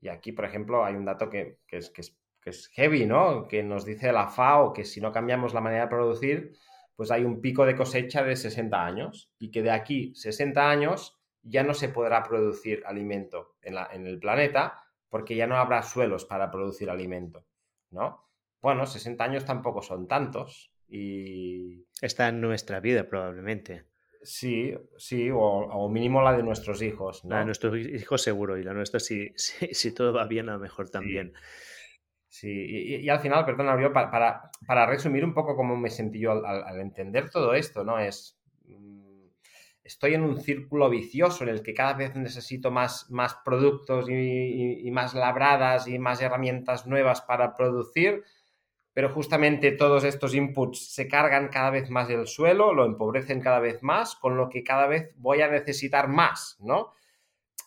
Y 0.00 0.08
aquí, 0.08 0.32
por 0.32 0.44
ejemplo, 0.44 0.84
hay 0.84 0.96
un 0.96 1.04
dato 1.04 1.30
que, 1.30 1.60
es, 1.68 1.90
que, 1.90 2.00
es, 2.00 2.18
que 2.40 2.50
es 2.50 2.68
heavy, 2.68 3.06
¿no? 3.06 3.46
Que 3.46 3.62
nos 3.62 3.84
dice 3.84 4.10
la 4.10 4.28
FAO 4.28 4.72
que 4.72 4.84
si 4.84 5.00
no 5.00 5.12
cambiamos 5.12 5.54
la 5.54 5.60
manera 5.60 5.82
de 5.82 5.90
producir, 5.90 6.56
pues 6.96 7.10
hay 7.10 7.24
un 7.24 7.40
pico 7.40 7.64
de 7.64 7.76
cosecha 7.76 8.24
de 8.24 8.34
60 8.34 8.84
años 8.84 9.30
y 9.38 9.50
que 9.50 9.62
de 9.62 9.70
aquí 9.70 10.12
60 10.14 10.68
años 10.68 11.21
ya 11.42 11.62
no 11.62 11.74
se 11.74 11.88
podrá 11.88 12.22
producir 12.22 12.82
alimento 12.86 13.56
en, 13.62 13.74
la, 13.74 13.88
en 13.92 14.06
el 14.06 14.18
planeta 14.18 14.82
porque 15.08 15.36
ya 15.36 15.46
no 15.46 15.56
habrá 15.56 15.82
suelos 15.82 16.24
para 16.24 16.50
producir 16.50 16.88
alimento, 16.88 17.44
¿no? 17.90 18.28
Bueno, 18.60 18.86
60 18.86 19.22
años 19.22 19.44
tampoco 19.44 19.82
son 19.82 20.06
tantos 20.06 20.72
y... 20.88 21.84
Está 22.00 22.28
en 22.28 22.40
nuestra 22.40 22.80
vida 22.80 23.08
probablemente. 23.08 23.86
Sí, 24.22 24.72
sí, 24.96 25.30
o, 25.34 25.88
mínimo 25.88 26.22
la 26.22 26.36
de 26.36 26.44
nuestros 26.44 26.80
hijos. 26.80 27.24
¿no? 27.24 27.30
La 27.30 27.40
de 27.40 27.46
nuestros 27.46 27.76
hijos 27.76 28.22
seguro, 28.22 28.56
y 28.56 28.62
la 28.62 28.72
nuestra 28.72 29.00
si, 29.00 29.32
si, 29.36 29.94
todo 29.94 30.12
va 30.12 30.26
bien, 30.26 30.48
a 30.48 30.54
lo 30.54 30.60
mejor 30.60 30.90
también. 30.90 31.34
Sí, 32.28 32.48
Y, 33.02 33.08
al 33.10 33.20
final, 33.20 33.44
perdón, 33.44 33.66
para, 33.92 34.10
para, 34.10 34.50
para, 34.66 34.86
resumir 34.86 35.24
un 35.24 35.34
poco 35.34 35.54
cómo 35.54 35.76
me 35.76 35.90
sentí 35.90 36.20
yo 36.20 36.32
al, 36.32 36.64
al 36.64 36.80
entender 36.80 37.28
todo 37.28 37.52
esto, 37.52 37.84
¿no? 37.84 37.98
Es, 37.98 38.38
estoy 39.84 40.14
en 40.14 40.22
un 40.22 40.40
círculo 40.40 40.88
vicioso 40.88 41.44
en 41.44 41.50
el 41.50 41.62
que 41.62 41.74
cada 41.74 41.94
vez 41.94 42.14
necesito 42.14 42.70
más, 42.70 43.10
más 43.10 43.36
productos 43.44 44.08
y, 44.08 44.88
más 44.90 45.14
labradas 45.14 45.88
y 45.88 45.98
más 45.98 46.20
herramientas 46.20 46.86
nuevas 46.86 47.22
para 47.22 47.54
producir, 47.54 48.24
pero 48.92 49.12
justamente 49.12 49.72
todos 49.72 50.04
estos 50.04 50.34
inputs 50.34 50.92
se 50.92 51.08
cargan 51.08 51.48
cada 51.48 51.70
vez 51.70 51.90
más 51.90 52.10
el 52.10 52.26
suelo, 52.26 52.74
lo 52.74 52.84
empobrecen 52.84 53.40
cada 53.40 53.58
vez 53.58 53.82
más, 53.82 54.14
con 54.14 54.36
lo 54.36 54.48
que 54.48 54.62
cada 54.62 54.86
vez 54.86 55.12
voy 55.16 55.40
a 55.42 55.48
necesitar 55.48 56.08
más, 56.08 56.58
¿no? 56.60 56.92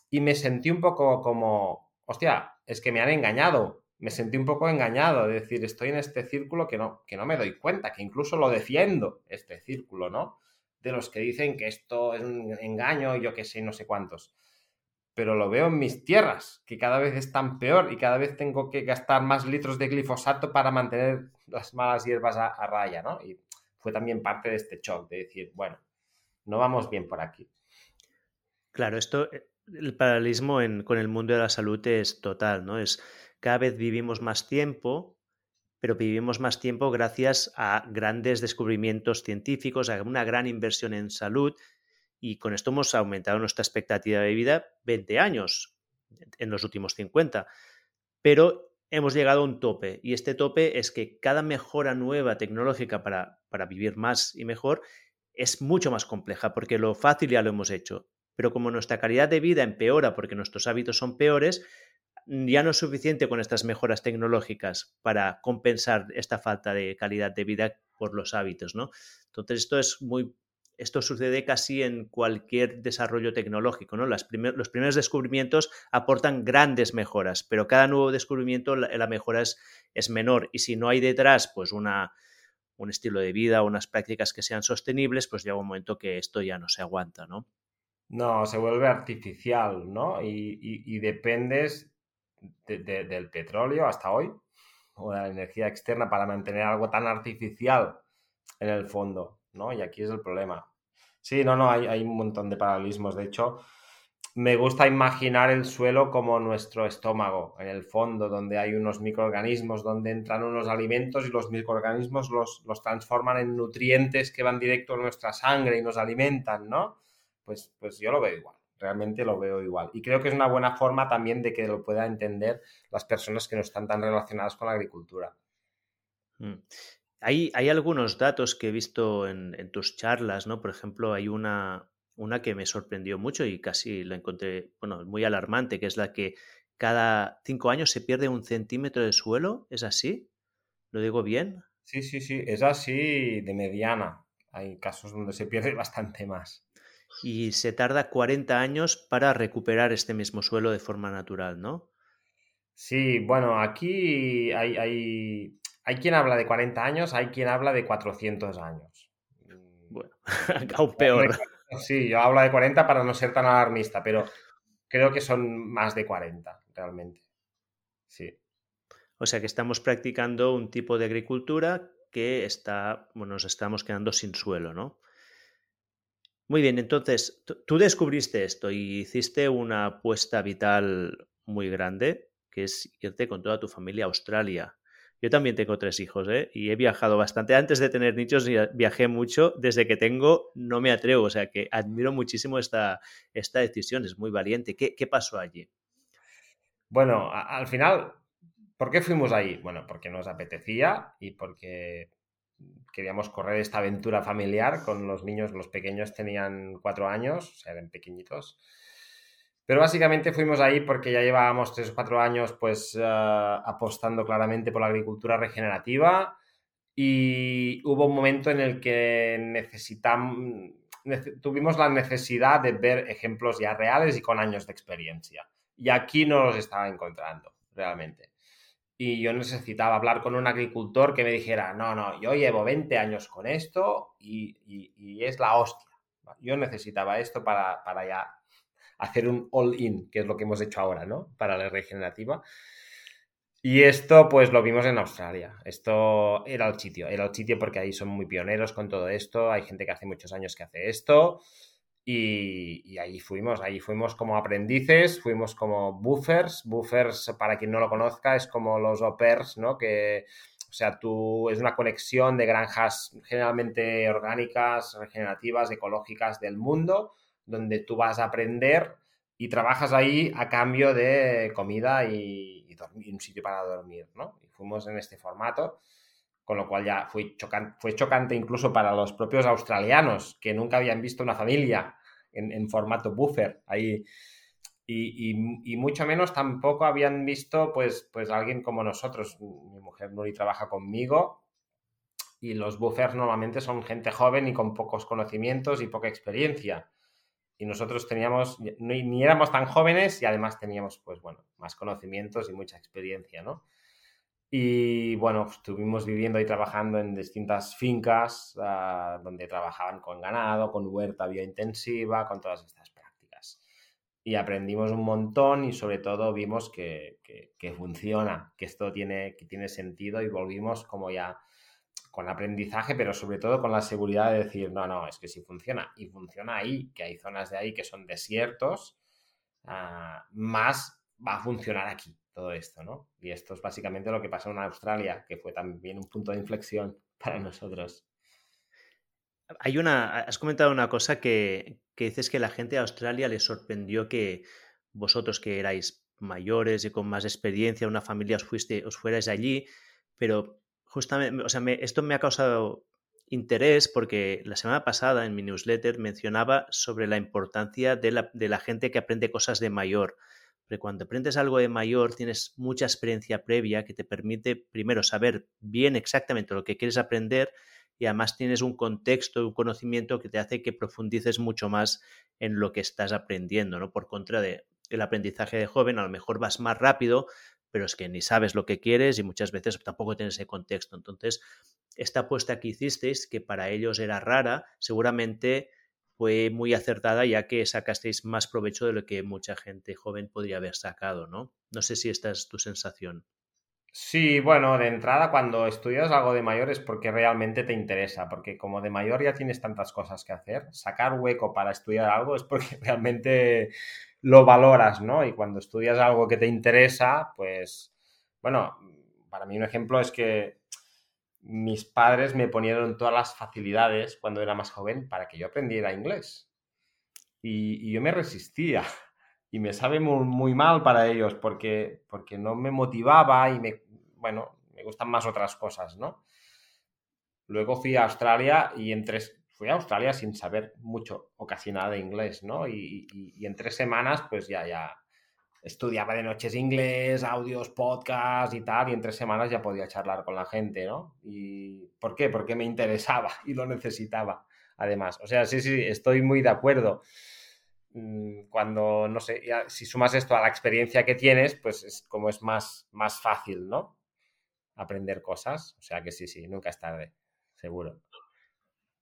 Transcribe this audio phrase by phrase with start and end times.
[0.10, 4.45] Y me sentí un poco como, hostia, es que me han engañado, me sentí un
[4.45, 7.91] poco engañado, es decir, estoy en este círculo que no, que no me doy cuenta,
[7.91, 10.38] que incluso lo defiendo, este círculo, ¿no?
[10.86, 14.36] De los que dicen que esto es un engaño, yo qué sé, no sé cuántos.
[15.15, 18.69] Pero lo veo en mis tierras, que cada vez están peor y cada vez tengo
[18.69, 23.19] que gastar más litros de glifosato para mantener las malas hierbas a, raya, ¿no?
[23.24, 23.41] Y
[23.80, 25.80] fue también parte de este shock, de decir, bueno,
[26.45, 27.50] no vamos bien por aquí.
[28.71, 29.28] Claro, esto,
[29.65, 32.78] el paralelismo con el mundo de la salud es total, ¿no?
[32.78, 33.02] Es
[33.39, 35.14] cada vez vivimos más tiempo,
[35.80, 41.56] pero vivimos más tiempo gracias a grandes descubrimientos científicos, a una gran inversión en salud
[42.20, 45.78] y con esto hemos aumentado nuestra expectativa de vida 20 años
[46.38, 47.48] en los últimos 50.
[48.22, 53.04] Pero hemos llegado a un tope y este tope es que cada mejora nueva tecnológica
[53.04, 54.82] para, para vivir más y mejor
[55.34, 58.08] es mucho más compleja porque lo fácil ya lo hemos hecho.
[58.36, 61.66] Pero como nuestra calidad de vida empeora porque nuestros hábitos son peores,
[62.26, 67.44] ya no es suficiente con estas mejoras tecnológicas para compensar esta falta de calidad de
[67.44, 68.90] vida por los hábitos, ¿no?
[69.28, 70.36] Entonces esto es muy
[70.78, 74.06] esto sucede casi en cualquier desarrollo tecnológico, ¿no?
[74.06, 80.60] los primeros descubrimientos aportan grandes mejoras, pero cada nuevo descubrimiento la, mejora es, menor y
[80.60, 82.14] si no hay detrás pues una,
[82.78, 86.42] un estilo de vida, unas prácticas que sean sostenibles, pues llega un momento que esto
[86.42, 87.48] ya no se aguanta, ¿no?
[88.08, 90.22] No, se vuelve artificial, ¿no?
[90.22, 91.92] Y, dependes
[92.65, 94.31] del petróleo hasta hoy,
[94.95, 97.99] o de la energía externa para mantener algo tan artificial
[98.60, 99.73] en el fondo, ¿no?
[99.73, 100.65] Y aquí es el problema.
[101.21, 103.15] Sí, no, no, hay, hay un montón de paralelismos.
[103.15, 103.60] De hecho,
[104.36, 109.81] me gusta imaginar el suelo como nuestro estómago, en el fondo, donde hay unos microorganismos,
[109.81, 114.95] donde entran unos alimentos y los microorganismos los, los transforman en nutrientes que van directo
[114.95, 116.97] a nuestra sangre y nos alimentan, ¿no?
[117.45, 119.89] Pues, pues yo lo veo igual, realmente lo veo igual.
[119.93, 123.48] Y creo que es una buena forma también de que lo puedan entender las personas
[123.48, 125.36] que no están tan relacionadas con la agricultura.
[126.38, 126.54] Mm.
[127.21, 130.62] Hay, hay, algunos datos que he visto en, en, tus charlas, ¿no?
[130.62, 135.24] Por ejemplo, hay una, una que me sorprendió mucho y casi la encontré, bueno, muy
[135.24, 136.36] alarmante, que es la que
[136.78, 140.30] cada cinco años se pierde un centímetro de suelo, ¿es así?
[140.91, 141.63] ¿Lo digo bien?
[141.84, 144.24] Sí, sí, sí, es así de mediana.
[144.52, 146.65] Hay casos donde se pierde bastante más.
[147.23, 151.89] Y se tarda 40 años para recuperar este mismo suelo de forma natural, ¿no?
[152.73, 157.86] Sí, bueno, aquí hay, hay, hay quien habla de 40 años, hay quien habla de
[157.86, 159.10] 400 años.
[159.89, 160.12] Bueno,
[160.75, 161.38] aún peor.
[161.80, 164.25] Sí, yo hablo de 40 para no ser tan alarmista, pero
[164.88, 167.23] creo que son más de 40 realmente.
[168.08, 168.38] Sí.
[169.17, 174.12] O sea que estamos practicando un tipo de agricultura que está, bueno, nos estamos quedando
[174.12, 174.99] sin suelo, ¿no?
[176.47, 182.95] Muy bien, entonces tú descubriste esto y hiciste una apuesta vital muy grande, que es
[183.01, 184.77] irte con toda tu familia a Australia.
[185.21, 186.51] Yo también tengo tres hijos, ¿eh?
[186.53, 187.55] Y he viajado bastante.
[187.55, 189.55] Antes de tener nichos viajé mucho.
[189.58, 191.23] Desde que tengo no me atrevo.
[191.23, 192.99] O sea que admiro muchísimo esta,
[193.34, 194.05] esta decisión.
[194.05, 194.75] Es muy valiente.
[194.75, 195.67] ¿Qué, qué pasó allí?
[196.89, 198.13] Bueno, al final,
[198.77, 199.58] ¿por qué fuimos ahí?
[199.63, 202.12] Bueno, porque nos apetecía y porque
[202.91, 205.52] queríamos correr esta aventura familiar con los niños.
[205.52, 208.58] Los pequeños tenían cuatro años, o sea, eran pequeñitos.
[209.65, 214.72] Pero básicamente fuimos ahí porque ya llevábamos tres o cuatro años pues eh, apostando claramente
[214.72, 216.38] por la agricultura regenerativa
[216.96, 220.72] y hubo un momento en el que necesitamos,
[221.41, 225.50] tuvimos la necesidad de ver ejemplos ya reales y con años de experiencia.
[225.78, 228.35] Y aquí no los estaba encontrando realmente.
[228.97, 232.97] Y yo necesitaba hablar con un agricultor que me dijera, no, no, yo llevo 20
[232.97, 235.89] años con esto y, y, es la hostia.
[236.39, 238.31] Yo necesitaba esto para, para ya
[238.97, 241.29] hacer un all-in, que es lo que hemos hecho ahora, ¿no?
[241.38, 242.41] Para la regenerativa.
[243.62, 245.55] Y esto, pues lo vimos en Australia.
[245.65, 249.51] Esto era el sitio, era el sitio porque ahí son muy pioneros con todo esto.
[249.51, 251.41] Hay gente que hace muchos años que hace esto.
[252.08, 256.63] Y, y ahí fuimos, ahí fuimos como aprendices, fuimos como buffers.
[256.63, 259.78] Buffers, para quien no lo conozca, es como los opers, ¿no?
[259.78, 260.26] Que,
[260.70, 267.13] o sea, tú es una conexión de granjas generalmente orgánicas, regenerativas, ecológicas del mundo
[267.46, 268.96] donde tú vas a aprender
[269.38, 272.63] y trabajas ahí a cambio de comida y,
[273.08, 274.38] un sitio para dormir, ¿no?
[274.44, 275.80] Y fuimos en este formato,
[276.45, 280.77] con lo cual ya fue chocante, fue chocante incluso para los propios australianos, que nunca
[280.77, 281.95] habían visto una familia
[282.31, 284.05] en, formato buffer ahí.
[284.88, 285.34] Y,
[285.77, 289.38] mucho menos tampoco habían visto pues, pues alguien como nosotros.
[289.41, 291.43] Mi mujer Nuri trabaja conmigo
[292.39, 296.89] y los buffers normalmente son gente joven y con pocos conocimientos y poca experiencia
[297.58, 302.53] y nosotros teníamos, ni, éramos tan jóvenes y además teníamos, pues bueno, más conocimientos y
[302.53, 303.63] mucha experiencia, ¿no?
[304.58, 310.88] Y bueno, estuvimos viviendo y trabajando en distintas fincas ah, donde trabajaban con ganado, con
[310.88, 313.62] huerta biointensiva, con todas estas prácticas.
[314.24, 319.36] Y aprendimos un montón y sobre todo vimos que, que, que funciona, que esto tiene,
[319.38, 321.38] que tiene sentido y volvimos como ya
[322.10, 325.41] con aprendizaje, pero sobre todo con la seguridad de decir, no, no, es que si
[325.41, 328.98] funciona y funciona ahí, que hay zonas de ahí que son desiertos,
[329.65, 333.10] ah, más va a funcionar aquí todo esto, ¿no?
[333.17, 336.38] Y esto es básicamente lo que pasó en Australia, que fue también un punto de
[336.38, 338.06] inflexión para nosotros.
[339.60, 343.39] Hay una, has comentado una cosa que, que dices que la gente de Australia le
[343.39, 344.43] sorprendió que
[344.91, 349.67] vosotros que erais mayores y con más experiencia, una familia os fuiste, fuerais allí,
[350.17, 352.86] pero justamente, o sea, esto me ha causado
[353.28, 358.50] interés porque la semana pasada en mi newsletter mencionaba sobre la importancia de la, de
[358.50, 360.17] la gente que aprende cosas de mayor.
[360.67, 365.47] Porque cuando aprendes algo de mayor tienes mucha experiencia previa que te permite primero saber
[365.60, 367.51] bien exactamente lo que quieres aprender
[367.97, 372.01] y además tienes un contexto, un conocimiento que te hace que profundices mucho más
[372.39, 373.91] en lo que estás aprendiendo, ¿no?
[373.91, 377.28] Por contra de el aprendizaje de joven, a lo mejor vas más rápido,
[377.71, 380.95] pero es que ni sabes lo que quieres y muchas veces tampoco tienes ese contexto.
[380.95, 381.41] Entonces,
[381.95, 385.69] esta apuesta que hicisteis, que para ellos era rara, seguramente
[386.17, 390.58] fue muy acertada ya que sacasteis más provecho de lo que mucha gente joven podría
[390.58, 391.54] haber sacado, ¿no?
[391.71, 393.25] No sé si esta es tu sensación.
[393.97, 398.58] Sí, bueno, de entrada cuando estudias algo de mayor es porque realmente te interesa, porque
[398.58, 402.43] como de mayor ya tienes tantas cosas que hacer, sacar hueco para estudiar algo es
[402.43, 403.69] porque realmente
[404.21, 405.23] lo valoras, ¿no?
[405.25, 407.93] Y cuando estudias algo que te interesa, pues,
[408.41, 408.75] bueno,
[409.30, 410.58] para mí un ejemplo es que
[411.45, 415.93] mis padres me ponieron todas las facilidades cuando era más joven para que yo aprendiera
[415.93, 416.49] inglés.
[417.41, 418.84] Y, yo me resistía.
[419.51, 423.84] Y me sabe muy, mal para ellos porque, porque no me motivaba y me,
[424.17, 426.25] bueno, me gustan más otras cosas, ¿no?
[427.47, 431.71] Luego fui a Australia y en tres, fui a Australia sin saber mucho o casi
[431.71, 432.67] nada de inglés, ¿no?
[432.67, 434.93] Y, y en tres semanas pues ya, ya,
[435.65, 440.23] estudiaba de noches inglés, audios, podcasts y tal, y en tres semanas ya podía charlar
[440.23, 441.17] con la gente, ¿no?
[441.23, 442.30] ¿Y por qué?
[442.30, 444.45] Porque me interesaba y lo necesitaba,
[444.78, 445.19] además.
[445.23, 447.01] O sea, sí, sí, estoy muy de acuerdo.
[447.93, 452.30] Mm, cuando, no sé, si sumas esto a la experiencia que tienes, pues es como
[452.30, 453.97] es más, más fácil, ¿no?
[454.75, 455.75] Aprender cosas.
[455.80, 457.12] O sea que sí, sí, nunca es tarde,
[457.56, 457.99] seguro.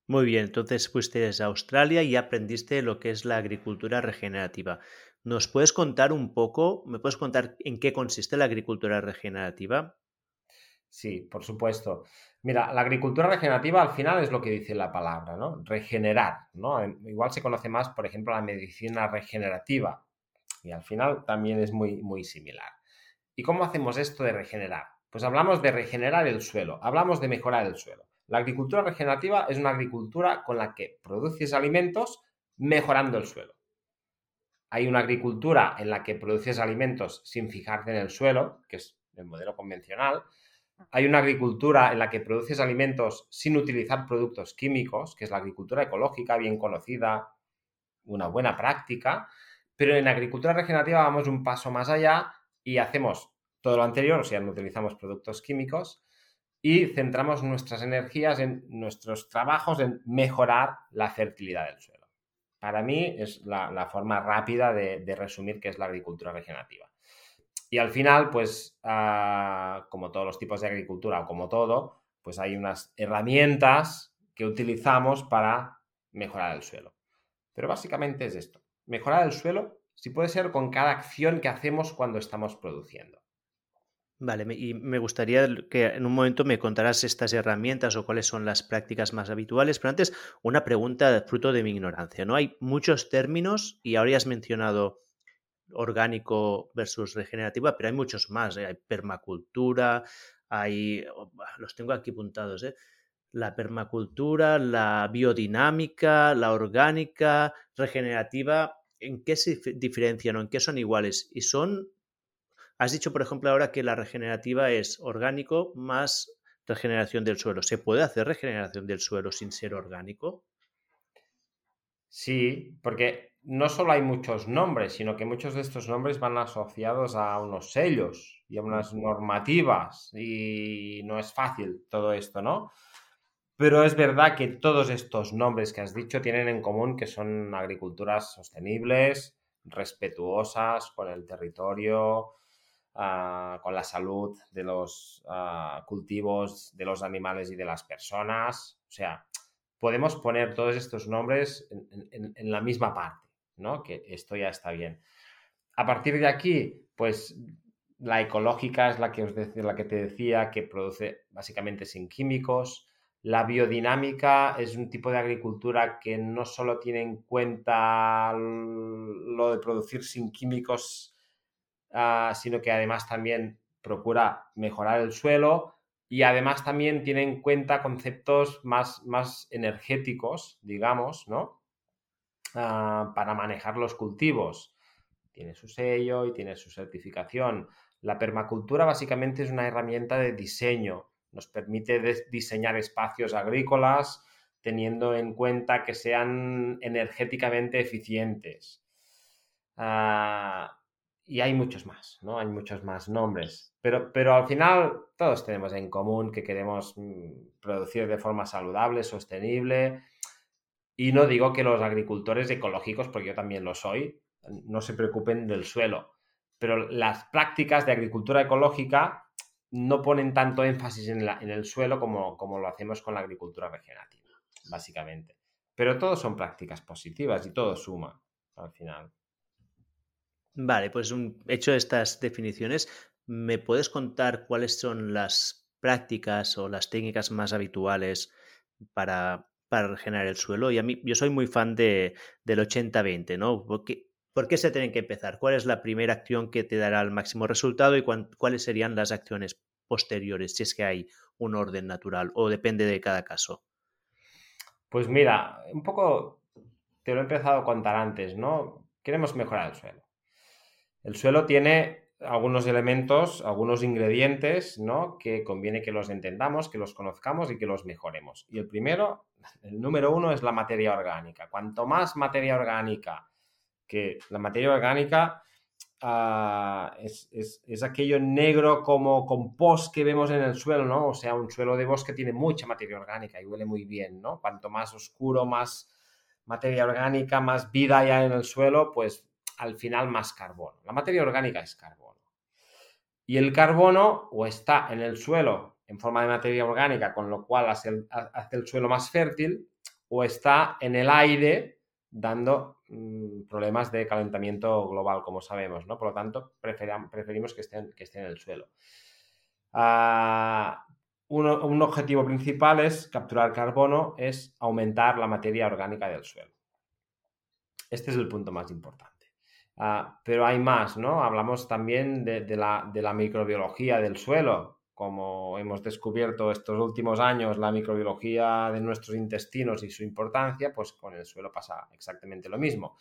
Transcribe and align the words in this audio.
Muy 0.06 0.26
bien, 0.26 0.46
entonces 0.46 0.90
fuiste 0.90 1.30
a 1.40 1.46
Australia 1.46 2.04
y 2.04 2.16
aprendiste 2.16 2.82
lo 2.82 3.00
que 3.00 3.10
es 3.10 3.24
la 3.26 3.38
agricultura 3.38 4.02
regenerativa. 4.02 4.80
¿Nos 5.24 5.48
puedes 5.48 5.72
contar 5.72 6.12
un 6.12 6.34
poco, 6.34 6.84
me 6.86 7.00
puedes 7.00 7.16
contar 7.16 7.56
en 7.60 7.80
qué 7.80 7.94
consiste 7.94 8.36
la 8.36 8.46
agricultura 8.46 9.00
regenerativa? 9.00 9.96
Sí, 10.90 11.22
por 11.22 11.44
supuesto. 11.44 12.04
Mira, 12.42 12.74
la 12.74 12.82
agricultura 12.82 13.28
regenerativa 13.28 13.82
al 13.82 13.92
final 13.92 14.22
es 14.22 14.32
lo 14.32 14.42
que 14.42 14.50
dice 14.50 14.76
la 14.76 14.92
palabra, 14.92 15.38
¿no? 15.38 15.64
Regenerar, 15.64 16.50
¿no? 16.54 16.84
Igual 17.06 17.32
se 17.32 17.42
conoce 17.42 17.70
más, 17.70 17.90
por 17.90 18.06
ejemplo, 18.06 18.34
la 18.34 18.42
medicina 18.42 19.08
regenerativa 19.08 20.06
y 20.62 20.72
al 20.72 20.84
final 20.84 21.24
también 21.26 21.60
es 21.62 21.72
muy, 21.72 22.02
muy 22.02 22.24
similar. 22.24 22.70
¿Y 23.36 23.44
cómo 23.44 23.64
hacemos 23.64 23.98
esto 23.98 24.24
de 24.24 24.34
regenerar? 24.34 24.88
Pues 25.10 25.24
hablamos 25.24 25.62
de 25.62 25.72
regenerar 25.72 26.28
el 26.28 26.42
suelo, 26.42 26.80
hablamos 26.84 27.22
de 27.22 27.28
mejorar 27.28 27.66
el 27.66 27.78
suelo. 27.78 28.04
La 28.28 28.40
agricultura 28.40 28.82
regenerativa 28.82 29.46
es 29.50 29.58
una 29.58 29.72
agricultura 29.72 30.44
con 30.44 30.58
la 30.58 30.74
que 30.74 31.00
produces 31.02 31.54
alimentos 31.54 32.20
mejorando 32.58 33.18
el 33.18 33.26
suelo. 33.26 33.54
Hay 34.74 34.88
una 34.88 35.02
agricultura 35.02 35.76
en 35.78 35.92
la 35.92 36.02
que 36.02 36.16
produces 36.16 36.58
alimentos 36.58 37.22
sin 37.26 37.48
fijarte 37.52 37.92
en 37.92 37.98
el 37.98 38.10
suelo, 38.10 38.64
que 38.68 38.78
es 38.78 38.98
el 39.16 39.26
modelo 39.26 39.56
convencional. 39.56 40.24
Hay 40.90 41.06
una 41.06 41.20
agricultura 41.20 41.92
en 41.92 42.00
la 42.00 42.10
que 42.10 42.22
produces 42.22 42.60
alimentos 42.60 43.28
sin 43.30 43.56
utilizar 43.56 44.08
productos 44.08 44.56
químicos, 44.56 45.16
que 45.16 45.26
es 45.26 45.30
la 45.30 45.38
agricultura 45.38 45.84
ecológica, 45.84 46.38
bien 46.38 46.58
conocida, 46.58 47.36
una 48.06 48.26
buena 48.26 48.58
práctica. 48.58 49.30
Pero 49.76 49.96
en 49.96 50.08
agricultura 50.08 50.54
regenerativa 50.54 51.04
vamos 51.04 51.28
un 51.28 51.44
paso 51.44 51.70
más 51.70 51.90
allá 51.90 52.34
y 52.64 52.80
hacemos 52.80 53.30
todo 53.62 53.78
lo 53.78 53.84
anterior, 53.84 54.22
o 54.22 54.24
sea, 54.24 54.40
no 54.40 54.54
utilizamos 54.54 54.96
productos 54.96 55.44
químicos 55.44 56.04
y 56.64 56.88
centramos 56.88 57.44
nuestras 57.44 57.84
energías 57.84 58.40
en 58.40 58.66
nuestros 58.70 59.30
trabajos 59.30 59.82
en 59.82 60.02
mejorar 60.08 60.80
la 60.90 61.12
fertilidad 61.12 61.68
del 61.68 61.80
suelo. 61.80 61.93
Para 62.64 62.82
mí 62.82 63.14
es 63.20 63.42
la, 63.46 63.90
forma 63.92 64.22
rápida 64.22 64.72
de, 64.72 65.16
resumir 65.18 65.60
qué 65.60 65.68
es 65.68 65.78
la 65.78 65.84
agricultura 65.84 66.32
regenerativa. 66.32 66.90
Y 67.70 67.78
al 67.78 67.90
final, 67.90 68.30
pues, 68.30 68.80
ah, 68.84 69.86
como 69.90 70.14
todos 70.14 70.26
los 70.26 70.40
tipos 70.40 70.62
de 70.62 70.68
agricultura 70.68 71.20
o 71.20 71.26
como 71.26 71.50
todo, 71.50 72.00
pues 72.22 72.40
hay 72.40 72.56
unas 72.56 72.94
herramientas 72.96 74.16
que 74.34 74.46
utilizamos 74.46 75.24
para 75.24 75.82
mejorar 76.14 76.56
el 76.56 76.64
suelo. 76.64 76.96
Pero 77.52 77.68
básicamente 77.68 78.28
es 78.28 78.36
esto. 78.36 78.64
Mejorar 78.86 79.26
el 79.26 79.34
suelo, 79.34 79.82
si 79.96 80.12
puede 80.12 80.30
ser 80.30 80.52
con 80.52 80.72
cada 80.72 80.92
acción 80.92 81.42
que 81.42 81.50
hacemos 81.50 81.92
cuando 81.92 82.18
estamos 82.18 82.56
produciendo. 82.56 83.23
Vale, 84.26 84.46
y 84.56 84.74
me 84.74 85.00
gustaría 85.00 85.50
que 85.70 85.88
en 85.88 86.06
un 86.06 86.14
momento 86.14 86.46
me 86.46 86.58
contaras 86.58 87.04
estas 87.04 87.34
herramientas 87.34 87.98
o 87.98 88.06
cuáles 88.06 88.26
son 88.26 88.46
las 88.46 88.64
prácticas 88.64 89.12
más 89.12 89.30
habituales, 89.30 89.80
pero 89.80 89.90
antes 89.90 90.14
una 90.42 90.64
pregunta 90.64 91.26
fruto 91.28 91.52
de 91.52 91.62
mi 91.62 91.72
ignorancia, 91.72 92.24
¿no? 92.24 92.36
Hay 92.36 92.56
muchos 92.62 93.10
términos 93.10 93.82
y 93.84 93.98
ahora 93.98 94.12
ya 94.12 94.18
has 94.18 94.26
mencionado 94.26 95.02
orgánico 95.74 96.72
versus 96.74 97.16
regenerativa, 97.16 97.76
pero 97.76 97.90
hay 97.90 97.96
muchos 97.96 98.30
más, 98.30 98.56
¿eh? 98.56 98.66
hay 98.66 98.76
permacultura, 98.88 100.06
hay, 100.48 101.04
oh, 101.14 101.30
los 101.58 101.76
tengo 101.76 101.92
aquí 101.92 102.12
apuntados, 102.12 102.64
¿eh? 102.64 102.76
la 103.34 103.58
permacultura, 103.58 104.58
la 104.58 105.10
biodinámica, 105.12 106.34
la 106.34 106.54
orgánica, 106.54 107.54
regenerativa, 107.76 108.78
¿en 109.02 109.22
qué 109.26 109.36
se 109.36 109.60
diferencian 109.76 110.38
o 110.38 110.42
en 110.42 110.48
qué 110.48 110.62
son 110.62 110.78
iguales? 110.78 111.30
¿Y 111.34 111.42
son 111.42 111.90
Has 112.78 112.92
dicho, 112.92 113.14
por 113.14 113.22
ejemplo, 113.22 113.50
ahora 113.50 113.72
que 113.72 113.84
la 113.84 113.96
regenerativa 113.96 114.72
es 114.72 115.00
orgánico 115.00 115.72
más 115.76 116.32
regeneración 116.66 117.24
del 117.24 117.38
suelo. 117.38 117.62
¿Se 117.62 117.78
puede 117.78 118.04
hacer 118.04 118.28
regeneración 118.28 118.88
del 118.88 119.00
suelo 119.00 119.32
sin 119.32 119.52
ser 119.52 119.74
orgánico? 119.74 120.44
Sí, 122.08 122.78
porque 122.82 123.34
no 123.44 123.70
solo 123.70 123.92
hay 123.92 124.02
muchos 124.02 124.48
nombres, 124.48 124.94
sino 124.94 125.16
que 125.16 125.26
muchos 125.26 125.56
de 125.56 125.62
estos 125.62 125.90
nombres 125.90 126.20
van 126.20 126.38
asociados 126.38 127.16
a 127.16 127.40
unos 127.40 127.72
sellos 127.72 128.44
y 128.48 128.58
a 128.58 128.62
unas 128.62 128.94
normativas 128.94 130.12
y 130.14 131.02
no 131.04 131.20
es 131.20 131.34
fácil 131.34 131.86
todo 131.90 132.14
esto, 132.14 132.42
¿no? 132.42 132.72
Pero 133.58 133.84
es 133.84 133.96
verdad 133.96 134.36
que 134.36 134.48
todos 134.48 134.90
estos 134.90 135.34
nombres 135.34 135.74
que 135.74 135.82
has 135.82 135.94
dicho 135.94 136.22
tienen 136.22 136.48
en 136.48 136.62
común 136.62 136.96
que 136.96 137.08
son 137.08 137.54
agriculturas 137.54 138.34
sostenibles, 138.34 139.38
respetuosas 139.66 140.92
con 140.92 141.10
el 141.10 141.26
territorio, 141.26 142.34
Ah, 142.96 143.60
con 143.64 143.74
la 143.74 143.84
salud 143.84 144.38
de 144.52 144.64
los 144.64 145.24
ah, 145.28 145.84
cultivos, 145.88 146.78
de 146.78 146.86
los 146.86 147.02
animales 147.02 147.52
y 147.52 147.56
de 147.56 147.66
las 147.66 147.84
personas. 147.84 148.80
O 148.88 148.92
sea, 148.92 149.26
podemos 149.80 150.16
poner 150.18 150.54
todos 150.54 150.76
estos 150.76 151.08
nombres 151.08 151.68
en, 152.12 152.52
la 152.52 152.62
misma 152.62 152.94
parte, 152.94 153.28
¿no? 153.58 153.82
Que 153.82 154.04
esto 154.08 154.36
ya 154.36 154.50
está 154.50 154.72
bien. 154.72 155.02
A 155.76 155.88
partir 155.88 156.20
de 156.20 156.28
aquí, 156.28 156.88
pues 156.96 157.36
la 157.98 158.22
ecológica 158.22 158.92
es 158.92 159.00
la 159.00 159.12
que, 159.12 159.26
la 159.56 159.74
que 159.74 159.86
te 159.86 159.96
decía, 159.96 160.52
que 160.52 160.62
produce 160.62 161.22
básicamente 161.32 161.86
sin 161.86 162.08
químicos. 162.08 162.88
La 163.24 163.44
biodinámica 163.44 164.56
es 164.60 164.76
un 164.76 164.92
tipo 164.92 165.10
de 165.10 165.18
agricultura 165.18 165.98
que 166.00 166.20
no 166.20 166.46
solo 166.46 166.78
tiene 166.78 167.02
en 167.02 167.24
cuenta 167.24 168.34
lo 168.34 169.52
de 169.52 169.58
producir 169.58 170.04
sin 170.04 170.32
químicos 170.32 171.13
Ah, 171.94 172.34
sino 172.36 172.60
que 172.60 172.72
además 172.72 173.08
también 173.08 173.60
procura 173.82 174.52
mejorar 174.56 175.02
el 175.02 175.12
suelo 175.12 175.76
y 176.10 176.24
además 176.24 176.64
también 176.64 177.04
tiene 177.04 177.22
en 177.22 177.40
cuenta 177.40 177.84
conceptos 177.84 178.62
más, 178.64 179.04
más 179.06 179.48
energéticos, 179.52 180.58
digamos, 180.64 181.28
¿no? 181.28 181.62
Ah, 182.56 183.12
para 183.16 183.36
manejar 183.36 183.78
los 183.78 183.94
cultivos. 183.94 184.76
Tiene 185.34 185.54
su 185.54 185.68
sello 185.68 186.26
y 186.26 186.34
tiene 186.34 186.56
su 186.56 186.72
certificación. 186.72 187.68
La 188.02 188.18
permacultura 188.18 188.86
básicamente 188.86 189.44
es 189.44 189.52
una 189.52 189.68
herramienta 189.68 190.18
de 190.18 190.34
diseño. 190.34 191.10
Nos 191.32 191.48
permite 191.48 192.00
diseñar 192.32 192.76
espacios 192.76 193.36
agrícolas 193.36 194.26
teniendo 194.62 195.16
en 195.16 195.34
cuenta 195.34 195.84
que 195.84 195.94
sean 195.94 196.80
energéticamente 196.82 197.80
eficientes. 197.80 198.84
Ah, 199.78 200.80
y 201.26 201.42
hay 201.42 201.54
muchos 201.54 201.86
más, 201.86 202.20
¿no? 202.22 202.38
Hay 202.40 202.48
muchos 202.48 202.84
más 202.84 203.08
nombres. 203.08 203.74
Pero, 203.82 204.12
pero 204.12 204.36
al 204.36 204.48
final 204.48 205.00
todos 205.16 205.46
tenemos 205.46 205.74
en 205.74 205.90
común 205.90 206.32
que 206.32 206.44
queremos 206.44 206.94
mm, 206.98 207.60
producir 207.62 208.08
de 208.08 208.18
forma 208.18 208.46
saludable, 208.46 209.04
sostenible. 209.04 210.04
Y 210.96 211.12
no 211.12 211.26
digo 211.26 211.54
que 211.54 211.64
los 211.64 211.82
agricultores 211.82 212.50
ecológicos, 212.50 213.08
porque 213.08 213.30
yo 213.30 213.36
también 213.36 213.64
lo 213.64 213.74
soy, 213.74 214.20
no 214.66 214.82
se 214.82 214.94
preocupen 214.94 215.48
del 215.48 215.64
suelo. 215.64 216.14
Pero 216.60 216.90
las 216.90 217.26
prácticas 217.26 217.86
de 217.86 217.94
agricultura 217.94 218.42
ecológica 218.42 219.26
no 219.72 220.02
ponen 220.02 220.34
tanto 220.34 220.64
énfasis 220.64 221.08
en, 221.08 221.28
en 221.28 221.50
el 221.50 221.66
suelo 221.66 222.00
como, 222.00 222.38
como 222.38 222.60
lo 222.60 222.68
hacemos 222.68 223.02
con 223.02 223.16
la 223.16 223.22
agricultura 223.22 223.70
regenerativa, 223.70 224.30
básicamente. 224.70 225.36
pero 225.76 225.98
todo 225.98 226.16
son 226.16 226.36
prácticas 226.36 226.82
positivas 226.82 227.46
y 227.48 227.52
todo 227.52 227.76
suma 227.76 228.22
al 228.56 228.72
final. 228.72 229.12
Vale, 230.56 230.90
pues 230.92 231.12
un, 231.12 231.42
hecho 231.48 231.74
estas 231.74 232.20
definiciones, 232.20 232.88
¿me 233.26 233.58
puedes 233.58 233.90
contar 233.90 234.46
cuáles 234.46 234.80
son 234.80 235.14
las 235.14 235.68
prácticas 235.80 236.58
o 236.58 236.70
las 236.70 236.90
técnicas 236.90 237.32
más 237.32 237.54
habituales 237.54 238.32
para, 238.94 239.50
para 239.70 239.88
regenerar 239.88 240.28
el 240.28 240.36
suelo? 240.36 240.70
Y 240.72 240.78
a 240.78 240.84
mí, 240.84 241.02
yo 241.04 241.16
soy 241.16 241.30
muy 241.30 241.48
fan 241.48 241.76
de, 241.76 242.16
del 242.44 242.60
80-20, 242.60 243.38
¿no? 243.38 243.66
Porque, 243.66 244.10
¿Por 244.34 244.48
qué 244.48 244.58
se 244.58 244.72
tienen 244.72 244.92
que 244.92 245.00
empezar? 245.00 245.38
¿Cuál 245.38 245.54
es 245.54 245.66
la 245.66 245.84
primera 245.84 246.14
acción 246.14 246.50
que 246.50 246.64
te 246.64 246.78
dará 246.78 247.02
el 247.02 247.12
máximo 247.12 247.46
resultado 247.46 247.96
y 247.96 248.04
cuáles 248.04 248.64
serían 248.64 248.96
las 248.96 249.12
acciones 249.12 249.62
posteriores, 249.88 250.56
si 250.56 250.64
es 250.64 250.74
que 250.74 250.84
hay 250.84 251.08
un 251.38 251.54
orden 251.54 251.86
natural 251.86 252.32
o 252.34 252.50
depende 252.50 252.86
de 252.86 253.00
cada 253.00 253.24
caso? 253.24 253.64
Pues 254.90 255.08
mira, 255.08 255.64
un 255.72 255.84
poco 255.84 256.42
te 257.04 257.14
lo 257.14 257.20
he 257.20 257.24
empezado 257.24 257.60
a 257.60 257.64
contar 257.64 257.96
antes, 257.96 258.36
¿no? 258.36 258.88
Queremos 259.04 259.36
mejorar 259.36 259.70
el 259.72 259.76
suelo. 259.76 260.03
El 261.04 261.16
suelo 261.16 261.46
tiene 261.46 262.04
algunos 262.22 262.66
elementos, 262.68 263.44
algunos 263.46 263.84
ingredientes, 263.84 264.80
¿no? 264.80 265.18
Que 265.18 265.44
conviene 265.44 265.82
que 265.82 265.92
los 265.92 266.10
entendamos, 266.10 266.70
que 266.70 266.78
los 266.78 266.94
conozcamos 266.94 267.52
y 267.52 267.58
que 267.58 267.66
los 267.66 267.86
mejoremos. 267.86 268.48
Y 268.50 268.60
el 268.60 268.68
primero, 268.68 269.26
el 269.62 269.82
número 269.82 270.16
uno, 270.16 270.32
es 270.32 270.42
la 270.44 270.52
materia 270.52 270.98
orgánica. 270.98 271.50
Cuanto 271.50 271.86
más 271.86 272.16
materia 272.16 272.56
orgánica, 272.56 273.30
que 273.86 274.20
la 274.30 274.40
materia 274.40 274.72
orgánica 274.72 275.44
ah, 276.02 276.96
es, 277.00 277.30
es, 277.34 277.84
aquello 277.84 278.20
negro 278.20 278.82
como 278.82 279.26
compost 279.26 279.94
que 279.94 280.04
vemos 280.04 280.32
en 280.32 280.42
el 280.42 280.56
suelo, 280.56 280.86
¿no? 280.86 281.08
O 281.10 281.14
sea, 281.14 281.36
un 281.36 281.52
suelo 281.52 281.76
de 281.76 281.86
bosque 281.86 282.14
tiene 282.14 282.32
mucha 282.32 282.66
materia 282.66 282.98
orgánica 282.98 283.42
y 283.42 283.46
huele 283.46 283.66
muy 283.66 283.84
bien, 283.84 284.22
¿no? 284.22 284.40
Cuanto 284.40 284.70
más 284.70 284.94
oscuro, 284.94 285.46
más 285.46 285.90
materia 286.46 286.86
orgánica, 286.86 287.42
más 287.42 287.72
vida 287.72 288.00
hay 288.00 288.26
en 288.26 288.32
el 288.32 288.44
suelo, 288.46 288.92
pues 288.92 289.28
al 289.58 289.76
final 289.76 290.10
más 290.10 290.34
carbono. 290.34 290.80
La 290.86 290.94
materia 290.94 291.22
orgánica 291.22 291.60
es 291.60 291.76
carbono. 291.76 292.20
Y 293.26 293.38
el 293.38 293.54
carbono 293.54 294.30
o 294.32 294.46
está 294.46 294.88
en 294.92 295.02
el 295.02 295.18
suelo 295.18 295.74
en 295.88 296.00
forma 296.00 296.22
de 296.22 296.28
materia 296.28 296.66
orgánica, 296.66 297.14
con 297.14 297.30
lo 297.30 297.46
cual 297.46 297.70
hace 297.70 297.90
el, 298.52 298.68
suelo 298.68 298.90
más 298.90 299.10
fértil, 299.12 299.70
o 300.10 300.24
está 300.24 300.78
en 300.80 300.96
el 300.96 301.10
aire 301.10 301.82
dando 302.10 302.82
mm, 302.90 303.44
problemas 303.48 303.92
de 303.92 304.08
calentamiento 304.08 304.88
global, 304.88 305.24
como 305.24 305.42
sabemos, 305.42 305.86
¿no? 305.86 305.98
Por 305.98 306.10
lo 306.10 306.14
tanto, 306.14 306.54
preferimos 306.60 307.54
que 307.54 307.62
esté, 307.62 307.90
que 307.96 308.10
en 308.14 308.26
el 308.26 308.38
suelo. 308.38 308.70
Ah, 309.74 310.86
un 311.28 311.82
objetivo 311.82 312.24
principal 312.26 312.80
es 312.82 313.08
capturar 313.08 313.54
carbono, 313.54 314.14
es 314.18 314.56
aumentar 314.60 315.18
la 315.18 315.26
materia 315.26 315.66
orgánica 315.66 316.08
del 316.08 316.24
suelo. 316.24 316.52
Este 317.90 318.12
es 318.12 318.18
el 318.18 318.28
punto 318.28 318.52
más 318.52 318.70
importante. 318.70 319.13
Ah, 319.78 320.22
pero 320.24 320.46
hay 320.46 320.60
más, 320.60 320.98
¿no? 320.98 321.24
Hablamos 321.24 321.68
también 321.68 322.24
de, 322.24 322.56
la, 322.56 323.14
microbiología 323.14 324.00
del 324.00 324.18
suelo, 324.18 324.82
como 324.94 325.58
hemos 325.58 325.82
descubierto 325.82 326.52
estos 326.52 326.80
últimos 326.80 327.20
años 327.20 327.58
la 327.58 327.72
microbiología 327.72 328.70
de 328.72 328.80
nuestros 328.82 329.16
intestinos 329.16 329.84
y 329.84 329.90
su 329.90 330.04
importancia, 330.04 330.72
pues 330.74 330.94
con 330.94 331.16
el 331.16 331.26
suelo 331.26 331.52
pasa 331.52 331.88
exactamente 331.92 332.50
lo 332.50 332.60
mismo. 332.60 332.98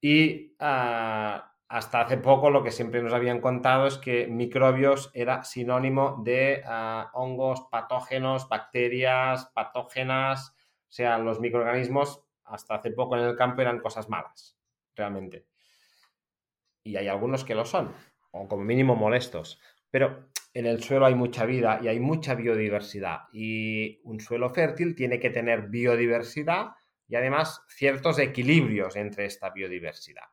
Y 0.00 0.56
ah, 0.58 1.52
hasta 1.68 2.00
hace 2.00 2.18
poco 2.18 2.50
lo 2.50 2.62
que 2.64 2.72
siempre 2.72 3.02
nos 3.02 3.12
habían 3.12 3.40
contado 3.40 3.86
es 3.86 3.98
que 3.98 4.26
microbios 4.26 5.10
era 5.14 5.44
sinónimo 5.44 6.20
de 6.24 6.62
ah, 6.66 7.10
hongos, 7.14 7.68
patógenos, 7.70 8.48
bacterias, 8.48 9.46
patógenas, 9.54 10.50
o 10.88 10.92
sea, 10.92 11.18
los 11.18 11.40
microorganismos 11.40 12.24
hasta 12.44 12.74
hace 12.76 12.90
poco 12.90 13.16
en 13.16 13.24
el 13.24 13.36
campo 13.36 13.62
eran 13.62 13.80
cosas 13.80 14.08
malas, 14.08 14.58
realmente 14.94 15.46
y 16.86 16.96
hay 16.96 17.08
algunos 17.08 17.44
que 17.44 17.54
lo 17.54 17.64
son, 17.64 17.92
o 18.30 18.48
como 18.48 18.64
mínimo 18.64 18.94
molestos. 18.94 19.60
Pero 19.90 20.30
en 20.54 20.66
el 20.66 20.82
suelo 20.82 21.06
hay 21.06 21.14
mucha 21.14 21.44
vida 21.44 21.80
y 21.82 21.88
hay 21.88 22.00
mucha 22.00 22.34
biodiversidad. 22.34 23.24
Y 23.32 24.00
un 24.04 24.20
suelo 24.20 24.50
fértil 24.50 24.94
tiene 24.94 25.20
que 25.20 25.30
tener 25.30 25.68
biodiversidad 25.68 26.68
y 27.08 27.16
además 27.16 27.62
ciertos 27.68 28.18
equilibrios 28.18 28.96
entre 28.96 29.26
esta 29.26 29.50
biodiversidad. 29.50 30.24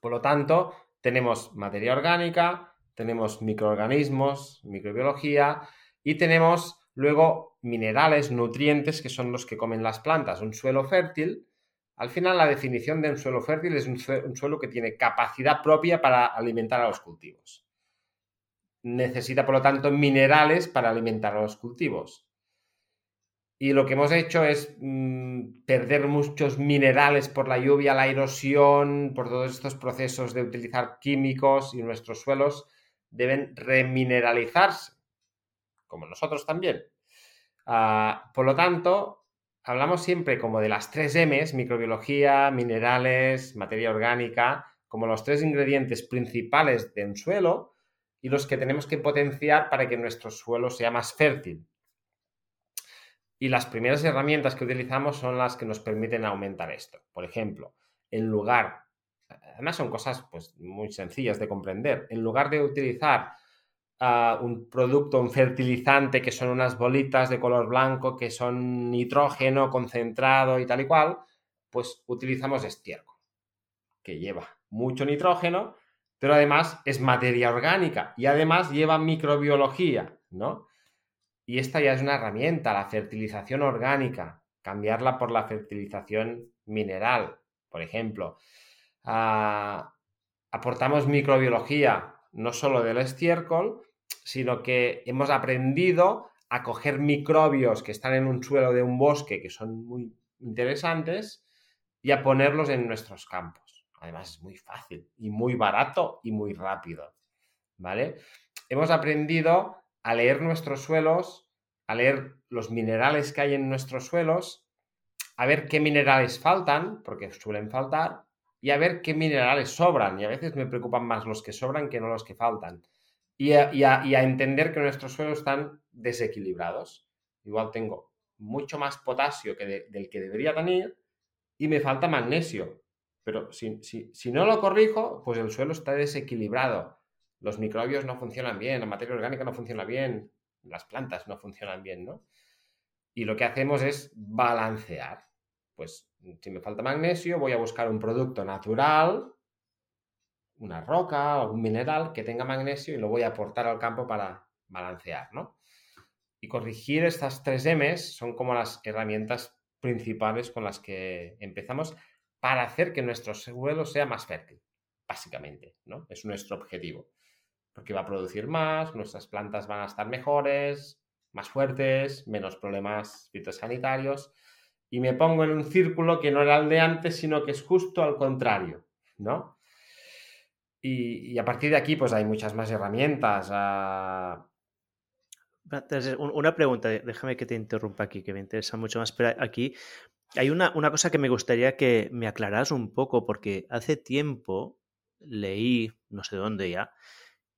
Por 0.00 0.12
lo 0.12 0.20
tanto, 0.20 0.74
tenemos 1.00 1.54
materia 1.54 1.92
orgánica, 1.92 2.74
tenemos 2.94 3.42
microorganismos, 3.42 4.64
microbiología 4.64 5.62
y 6.02 6.16
tenemos 6.16 6.80
luego 6.94 7.58
minerales, 7.62 8.30
nutrientes 8.30 9.02
que 9.02 9.08
son 9.08 9.32
los 9.32 9.46
que 9.46 9.56
comen 9.56 9.82
las 9.82 10.00
plantas. 10.00 10.40
Un 10.40 10.52
suelo 10.54 10.84
fértil 10.84 11.46
al 12.02 12.10
final, 12.10 12.36
la 12.36 12.48
definición 12.48 13.00
de 13.00 13.10
un 13.10 13.16
suelo 13.16 13.40
fértil 13.40 13.76
es 13.76 13.86
un, 13.86 13.96
suelo 14.36 14.58
que 14.58 14.66
tiene 14.66 14.96
capacidad 14.96 15.62
propia 15.62 16.02
para 16.02 16.26
alimentar 16.26 16.80
a 16.80 16.88
los 16.88 16.98
cultivos. 16.98 17.64
Necesita, 18.82 19.46
por 19.46 19.54
lo 19.54 19.62
tanto, 19.62 19.88
minerales 19.92 20.66
para 20.66 20.90
alimentar 20.90 21.36
a 21.36 21.42
los 21.42 21.56
cultivos. 21.56 22.26
Y 23.56 23.72
lo 23.72 23.86
que 23.86 23.92
hemos 23.92 24.10
hecho 24.10 24.44
es 24.44 24.76
mm, 24.80 25.62
perder 25.64 26.08
muchos 26.08 26.58
minerales 26.58 27.28
por 27.28 27.46
la 27.46 27.58
lluvia, 27.58 27.94
la 27.94 28.08
erosión, 28.08 29.12
por 29.14 29.28
todos 29.28 29.52
estos 29.52 29.76
procesos 29.76 30.34
de 30.34 30.42
utilizar 30.42 30.98
químicos 31.00 31.72
y 31.72 31.84
nuestros 31.84 32.20
suelos 32.20 32.66
deben 33.10 33.54
remineralizarse, 33.54 34.94
como 35.86 36.06
nosotros 36.06 36.44
también. 36.44 36.82
Ah, 37.64 38.32
por 38.34 38.44
lo 38.44 38.56
tanto, 38.56 39.21
hablamos 39.64 40.02
siempre 40.02 40.38
como 40.38 40.60
de 40.60 40.68
las 40.68 40.90
tres 40.90 41.14
M's, 41.14 41.54
microbiología, 41.54 42.50
minerales, 42.50 43.56
materia 43.56 43.90
orgánica, 43.90 44.66
como 44.88 45.06
los 45.06 45.24
tres 45.24 45.42
ingredientes 45.42 46.02
principales 46.02 46.94
de 46.94 47.04
un 47.04 47.16
suelo 47.16 47.74
y 48.20 48.28
los 48.28 48.46
que 48.46 48.56
tenemos 48.56 48.86
que 48.86 48.98
potenciar 48.98 49.70
para 49.70 49.88
que 49.88 49.96
nuestro 49.96 50.30
suelo 50.30 50.70
sea 50.70 50.90
más 50.90 51.14
fértil. 51.14 51.66
Y 53.38 53.48
las 53.48 53.66
primeras 53.66 54.04
herramientas 54.04 54.54
que 54.54 54.64
utilizamos 54.64 55.16
son 55.16 55.36
las 55.36 55.56
que 55.56 55.66
nos 55.66 55.80
permiten 55.80 56.24
aumentar 56.24 56.70
esto. 56.70 57.00
Por 57.12 57.24
ejemplo, 57.24 57.74
en 58.10 58.28
lugar, 58.28 58.84
además 59.28 59.76
son 59.76 59.90
cosas 59.90 60.24
pues, 60.30 60.54
muy 60.58 60.92
sencillas 60.92 61.40
de 61.40 61.48
comprender, 61.48 62.06
en 62.10 62.20
lugar 62.20 62.50
de 62.50 62.62
utilizar 62.62 63.32
un 64.40 64.68
producto, 64.68 65.20
un 65.20 65.30
fertilizante, 65.30 66.20
que 66.20 66.32
son 66.32 66.48
unas 66.48 66.76
bolitas 66.76 67.30
de 67.30 67.38
color 67.38 67.68
blanco, 67.68 68.16
que 68.16 68.30
son 68.30 68.90
nitrógeno 68.90 69.70
concentrado 69.70 70.58
y 70.58 70.66
tal 70.66 70.80
y 70.80 70.86
cual, 70.86 71.18
pues 71.70 72.02
utilizamos 72.06 72.64
estiércol, 72.64 73.16
que 74.02 74.18
lleva 74.18 74.48
mucho 74.70 75.04
nitrógeno, 75.04 75.76
pero 76.18 76.34
además 76.34 76.80
es 76.84 77.00
materia 77.00 77.50
orgánica 77.50 78.14
y 78.16 78.26
además 78.26 78.70
lleva 78.72 78.98
microbiología, 78.98 80.18
¿no? 80.30 80.66
Y 81.46 81.58
esta 81.58 81.80
ya 81.80 81.92
es 81.92 82.02
una 82.02 82.16
herramienta, 82.16 82.72
la 82.72 82.88
fertilización 82.88 83.62
orgánica, 83.62 84.42
cambiarla 84.62 85.18
por 85.18 85.30
la 85.30 85.44
fertilización 85.44 86.52
mineral, 86.64 87.38
por 87.68 87.82
ejemplo. 87.82 88.38
Ah, 89.04 89.94
aportamos 90.50 91.06
microbiología 91.06 92.16
no 92.32 92.52
solo 92.52 92.82
del 92.82 92.98
estiércol, 92.98 93.82
sino 94.24 94.62
que 94.62 95.02
hemos 95.06 95.30
aprendido 95.30 96.30
a 96.48 96.62
coger 96.62 96.98
microbios 96.98 97.82
que 97.82 97.92
están 97.92 98.14
en 98.14 98.26
un 98.26 98.42
suelo 98.42 98.72
de 98.72 98.82
un 98.82 98.98
bosque 98.98 99.40
que 99.40 99.50
son 99.50 99.86
muy 99.86 100.14
interesantes 100.40 101.44
y 102.02 102.10
a 102.10 102.22
ponerlos 102.22 102.68
en 102.68 102.86
nuestros 102.86 103.26
campos. 103.26 103.86
Además 104.00 104.30
es 104.30 104.42
muy 104.42 104.56
fácil 104.56 105.08
y 105.16 105.30
muy 105.30 105.54
barato 105.54 106.20
y 106.22 106.32
muy 106.32 106.52
rápido. 106.52 107.14
¿Vale? 107.78 108.16
Hemos 108.68 108.90
aprendido 108.90 109.76
a 110.02 110.14
leer 110.14 110.42
nuestros 110.42 110.82
suelos, 110.82 111.48
a 111.86 111.94
leer 111.94 112.36
los 112.48 112.70
minerales 112.70 113.32
que 113.32 113.40
hay 113.40 113.54
en 113.54 113.68
nuestros 113.68 114.06
suelos, 114.06 114.66
a 115.36 115.46
ver 115.46 115.66
qué 115.66 115.80
minerales 115.80 116.38
faltan, 116.38 117.02
porque 117.02 117.32
suelen 117.32 117.70
faltar, 117.70 118.24
y 118.60 118.70
a 118.70 118.76
ver 118.76 119.00
qué 119.02 119.14
minerales 119.14 119.70
sobran. 119.70 120.20
Y 120.20 120.24
a 120.24 120.28
veces 120.28 120.54
me 120.54 120.66
preocupan 120.66 121.06
más 121.06 121.24
los 121.24 121.42
que 121.42 121.52
sobran 121.52 121.88
que 121.88 122.00
no 122.00 122.08
los 122.08 122.24
que 122.24 122.34
faltan 122.34 122.82
y 123.36 123.52
a, 123.52 124.22
entender 124.22 124.72
que 124.72 124.80
nuestros 124.80 125.12
suelos 125.12 125.38
están 125.38 125.80
desequilibrados. 125.90 127.08
Igual 127.44 127.70
tengo 127.70 128.12
mucho 128.38 128.78
más 128.78 128.98
potasio 128.98 129.56
que 129.56 129.86
del 129.88 130.08
que 130.08 130.20
debería 130.20 130.54
tener 130.54 130.96
y 131.58 131.68
me 131.68 131.80
falta 131.80 132.08
magnesio. 132.08 132.82
Pero 133.24 133.52
si, 133.52 133.80
si, 133.82 134.32
no 134.32 134.44
lo 134.44 134.60
corrijo, 134.60 135.22
pues 135.24 135.38
el 135.38 135.50
suelo 135.50 135.72
está 135.72 135.92
desequilibrado. 135.92 136.98
Los 137.40 137.58
microbios 137.58 138.04
no 138.04 138.16
funcionan 138.16 138.58
bien, 138.58 138.80
la 138.80 138.86
materia 138.86 139.14
orgánica 139.14 139.44
no 139.44 139.52
funciona 139.52 139.84
bien, 139.84 140.30
las 140.62 140.84
plantas 140.84 141.26
no 141.28 141.36
funcionan 141.36 141.82
bien, 141.82 142.04
¿no? 142.04 142.24
Y 143.14 143.24
lo 143.24 143.36
que 143.36 143.44
hacemos 143.44 143.82
es 143.82 144.12
balancear. 144.14 145.26
Pues 145.74 146.08
si 146.40 146.50
me 146.50 146.60
falta 146.60 146.82
magnesio, 146.82 147.38
voy 147.38 147.52
a 147.52 147.56
buscar 147.56 147.90
un 147.90 147.98
producto 147.98 148.44
natural 148.44 149.32
una 150.62 150.80
roca, 150.80 151.40
algún 151.40 151.60
mineral 151.60 152.12
que 152.12 152.22
tenga 152.22 152.44
magnesio 152.44 152.94
y 152.94 152.98
lo 152.98 153.08
voy 153.08 153.22
a 153.22 153.28
aportar 153.28 153.66
al 153.66 153.80
campo 153.80 154.06
para 154.06 154.46
balancear, 154.68 155.28
¿no? 155.32 155.58
Y 156.40 156.48
corregir 156.48 157.04
estas 157.04 157.42
tres 157.42 157.66
M's 157.66 158.14
son 158.14 158.34
como 158.34 158.54
las 158.54 158.80
herramientas 158.84 159.58
principales 159.80 160.50
con 160.52 160.64
las 160.64 160.78
que 160.78 161.36
empezamos 161.40 161.96
para 162.38 162.62
hacer 162.62 162.92
que 162.92 163.02
nuestro 163.02 163.34
suelo 163.34 163.84
sea 163.84 164.06
más 164.06 164.26
fértil, 164.26 164.62
básicamente, 165.06 165.76
¿no? 165.84 166.06
Es 166.08 166.24
nuestro 166.24 166.56
objetivo. 166.56 167.08
Porque 167.72 167.92
va 167.92 168.00
a 168.00 168.06
producir 168.06 168.46
más, 168.46 168.94
nuestras 168.94 169.26
plantas 169.26 169.66
van 169.66 169.80
a 169.80 169.86
estar 169.86 170.06
mejores, 170.08 171.02
más 171.32 171.48
fuertes, 171.48 172.26
menos 172.28 172.56
problemas 172.56 173.30
fitosanitarios. 173.32 174.32
Y 174.90 175.00
me 175.00 175.14
pongo 175.14 175.42
en 175.44 175.50
un 175.50 175.64
círculo 175.64 176.20
que 176.20 176.30
no 176.30 176.42
era 176.42 176.58
el 176.58 176.68
de 176.68 176.80
antes, 176.80 177.16
sino 177.16 177.44
que 177.44 177.50
es 177.50 177.62
justo 177.62 178.02
al 178.02 178.16
contrario, 178.16 178.84
¿no? 179.16 179.58
Y, 180.82 181.38
a 181.38 181.44
partir 181.44 181.70
de 181.70 181.76
aquí, 181.76 181.94
pues 181.94 182.12
hay 182.12 182.24
muchas 182.24 182.54
más 182.54 182.70
herramientas. 182.70 183.48
Ah. 183.52 184.48
Una 186.18 186.54
pregunta, 186.56 186.88
déjame 186.88 187.36
que 187.36 187.46
te 187.46 187.54
interrumpa 187.54 188.04
aquí, 188.04 188.22
que 188.22 188.34
me 188.34 188.40
interesa 188.40 188.76
mucho 188.76 188.98
más. 188.98 189.12
Pero 189.12 189.34
aquí 189.40 189.74
hay 190.34 190.50
una, 190.50 190.72
cosa 190.72 191.10
que 191.10 191.18
me 191.18 191.28
gustaría 191.28 191.76
que 191.76 192.10
me 192.12 192.26
aclaras 192.26 192.72
un 192.72 192.92
poco, 192.92 193.24
porque 193.24 193.66
hace 193.70 193.96
tiempo 193.96 194.78
leí, 195.20 195.92
no 196.10 196.24
sé 196.24 196.36
dónde 196.36 196.68
ya, 196.68 196.90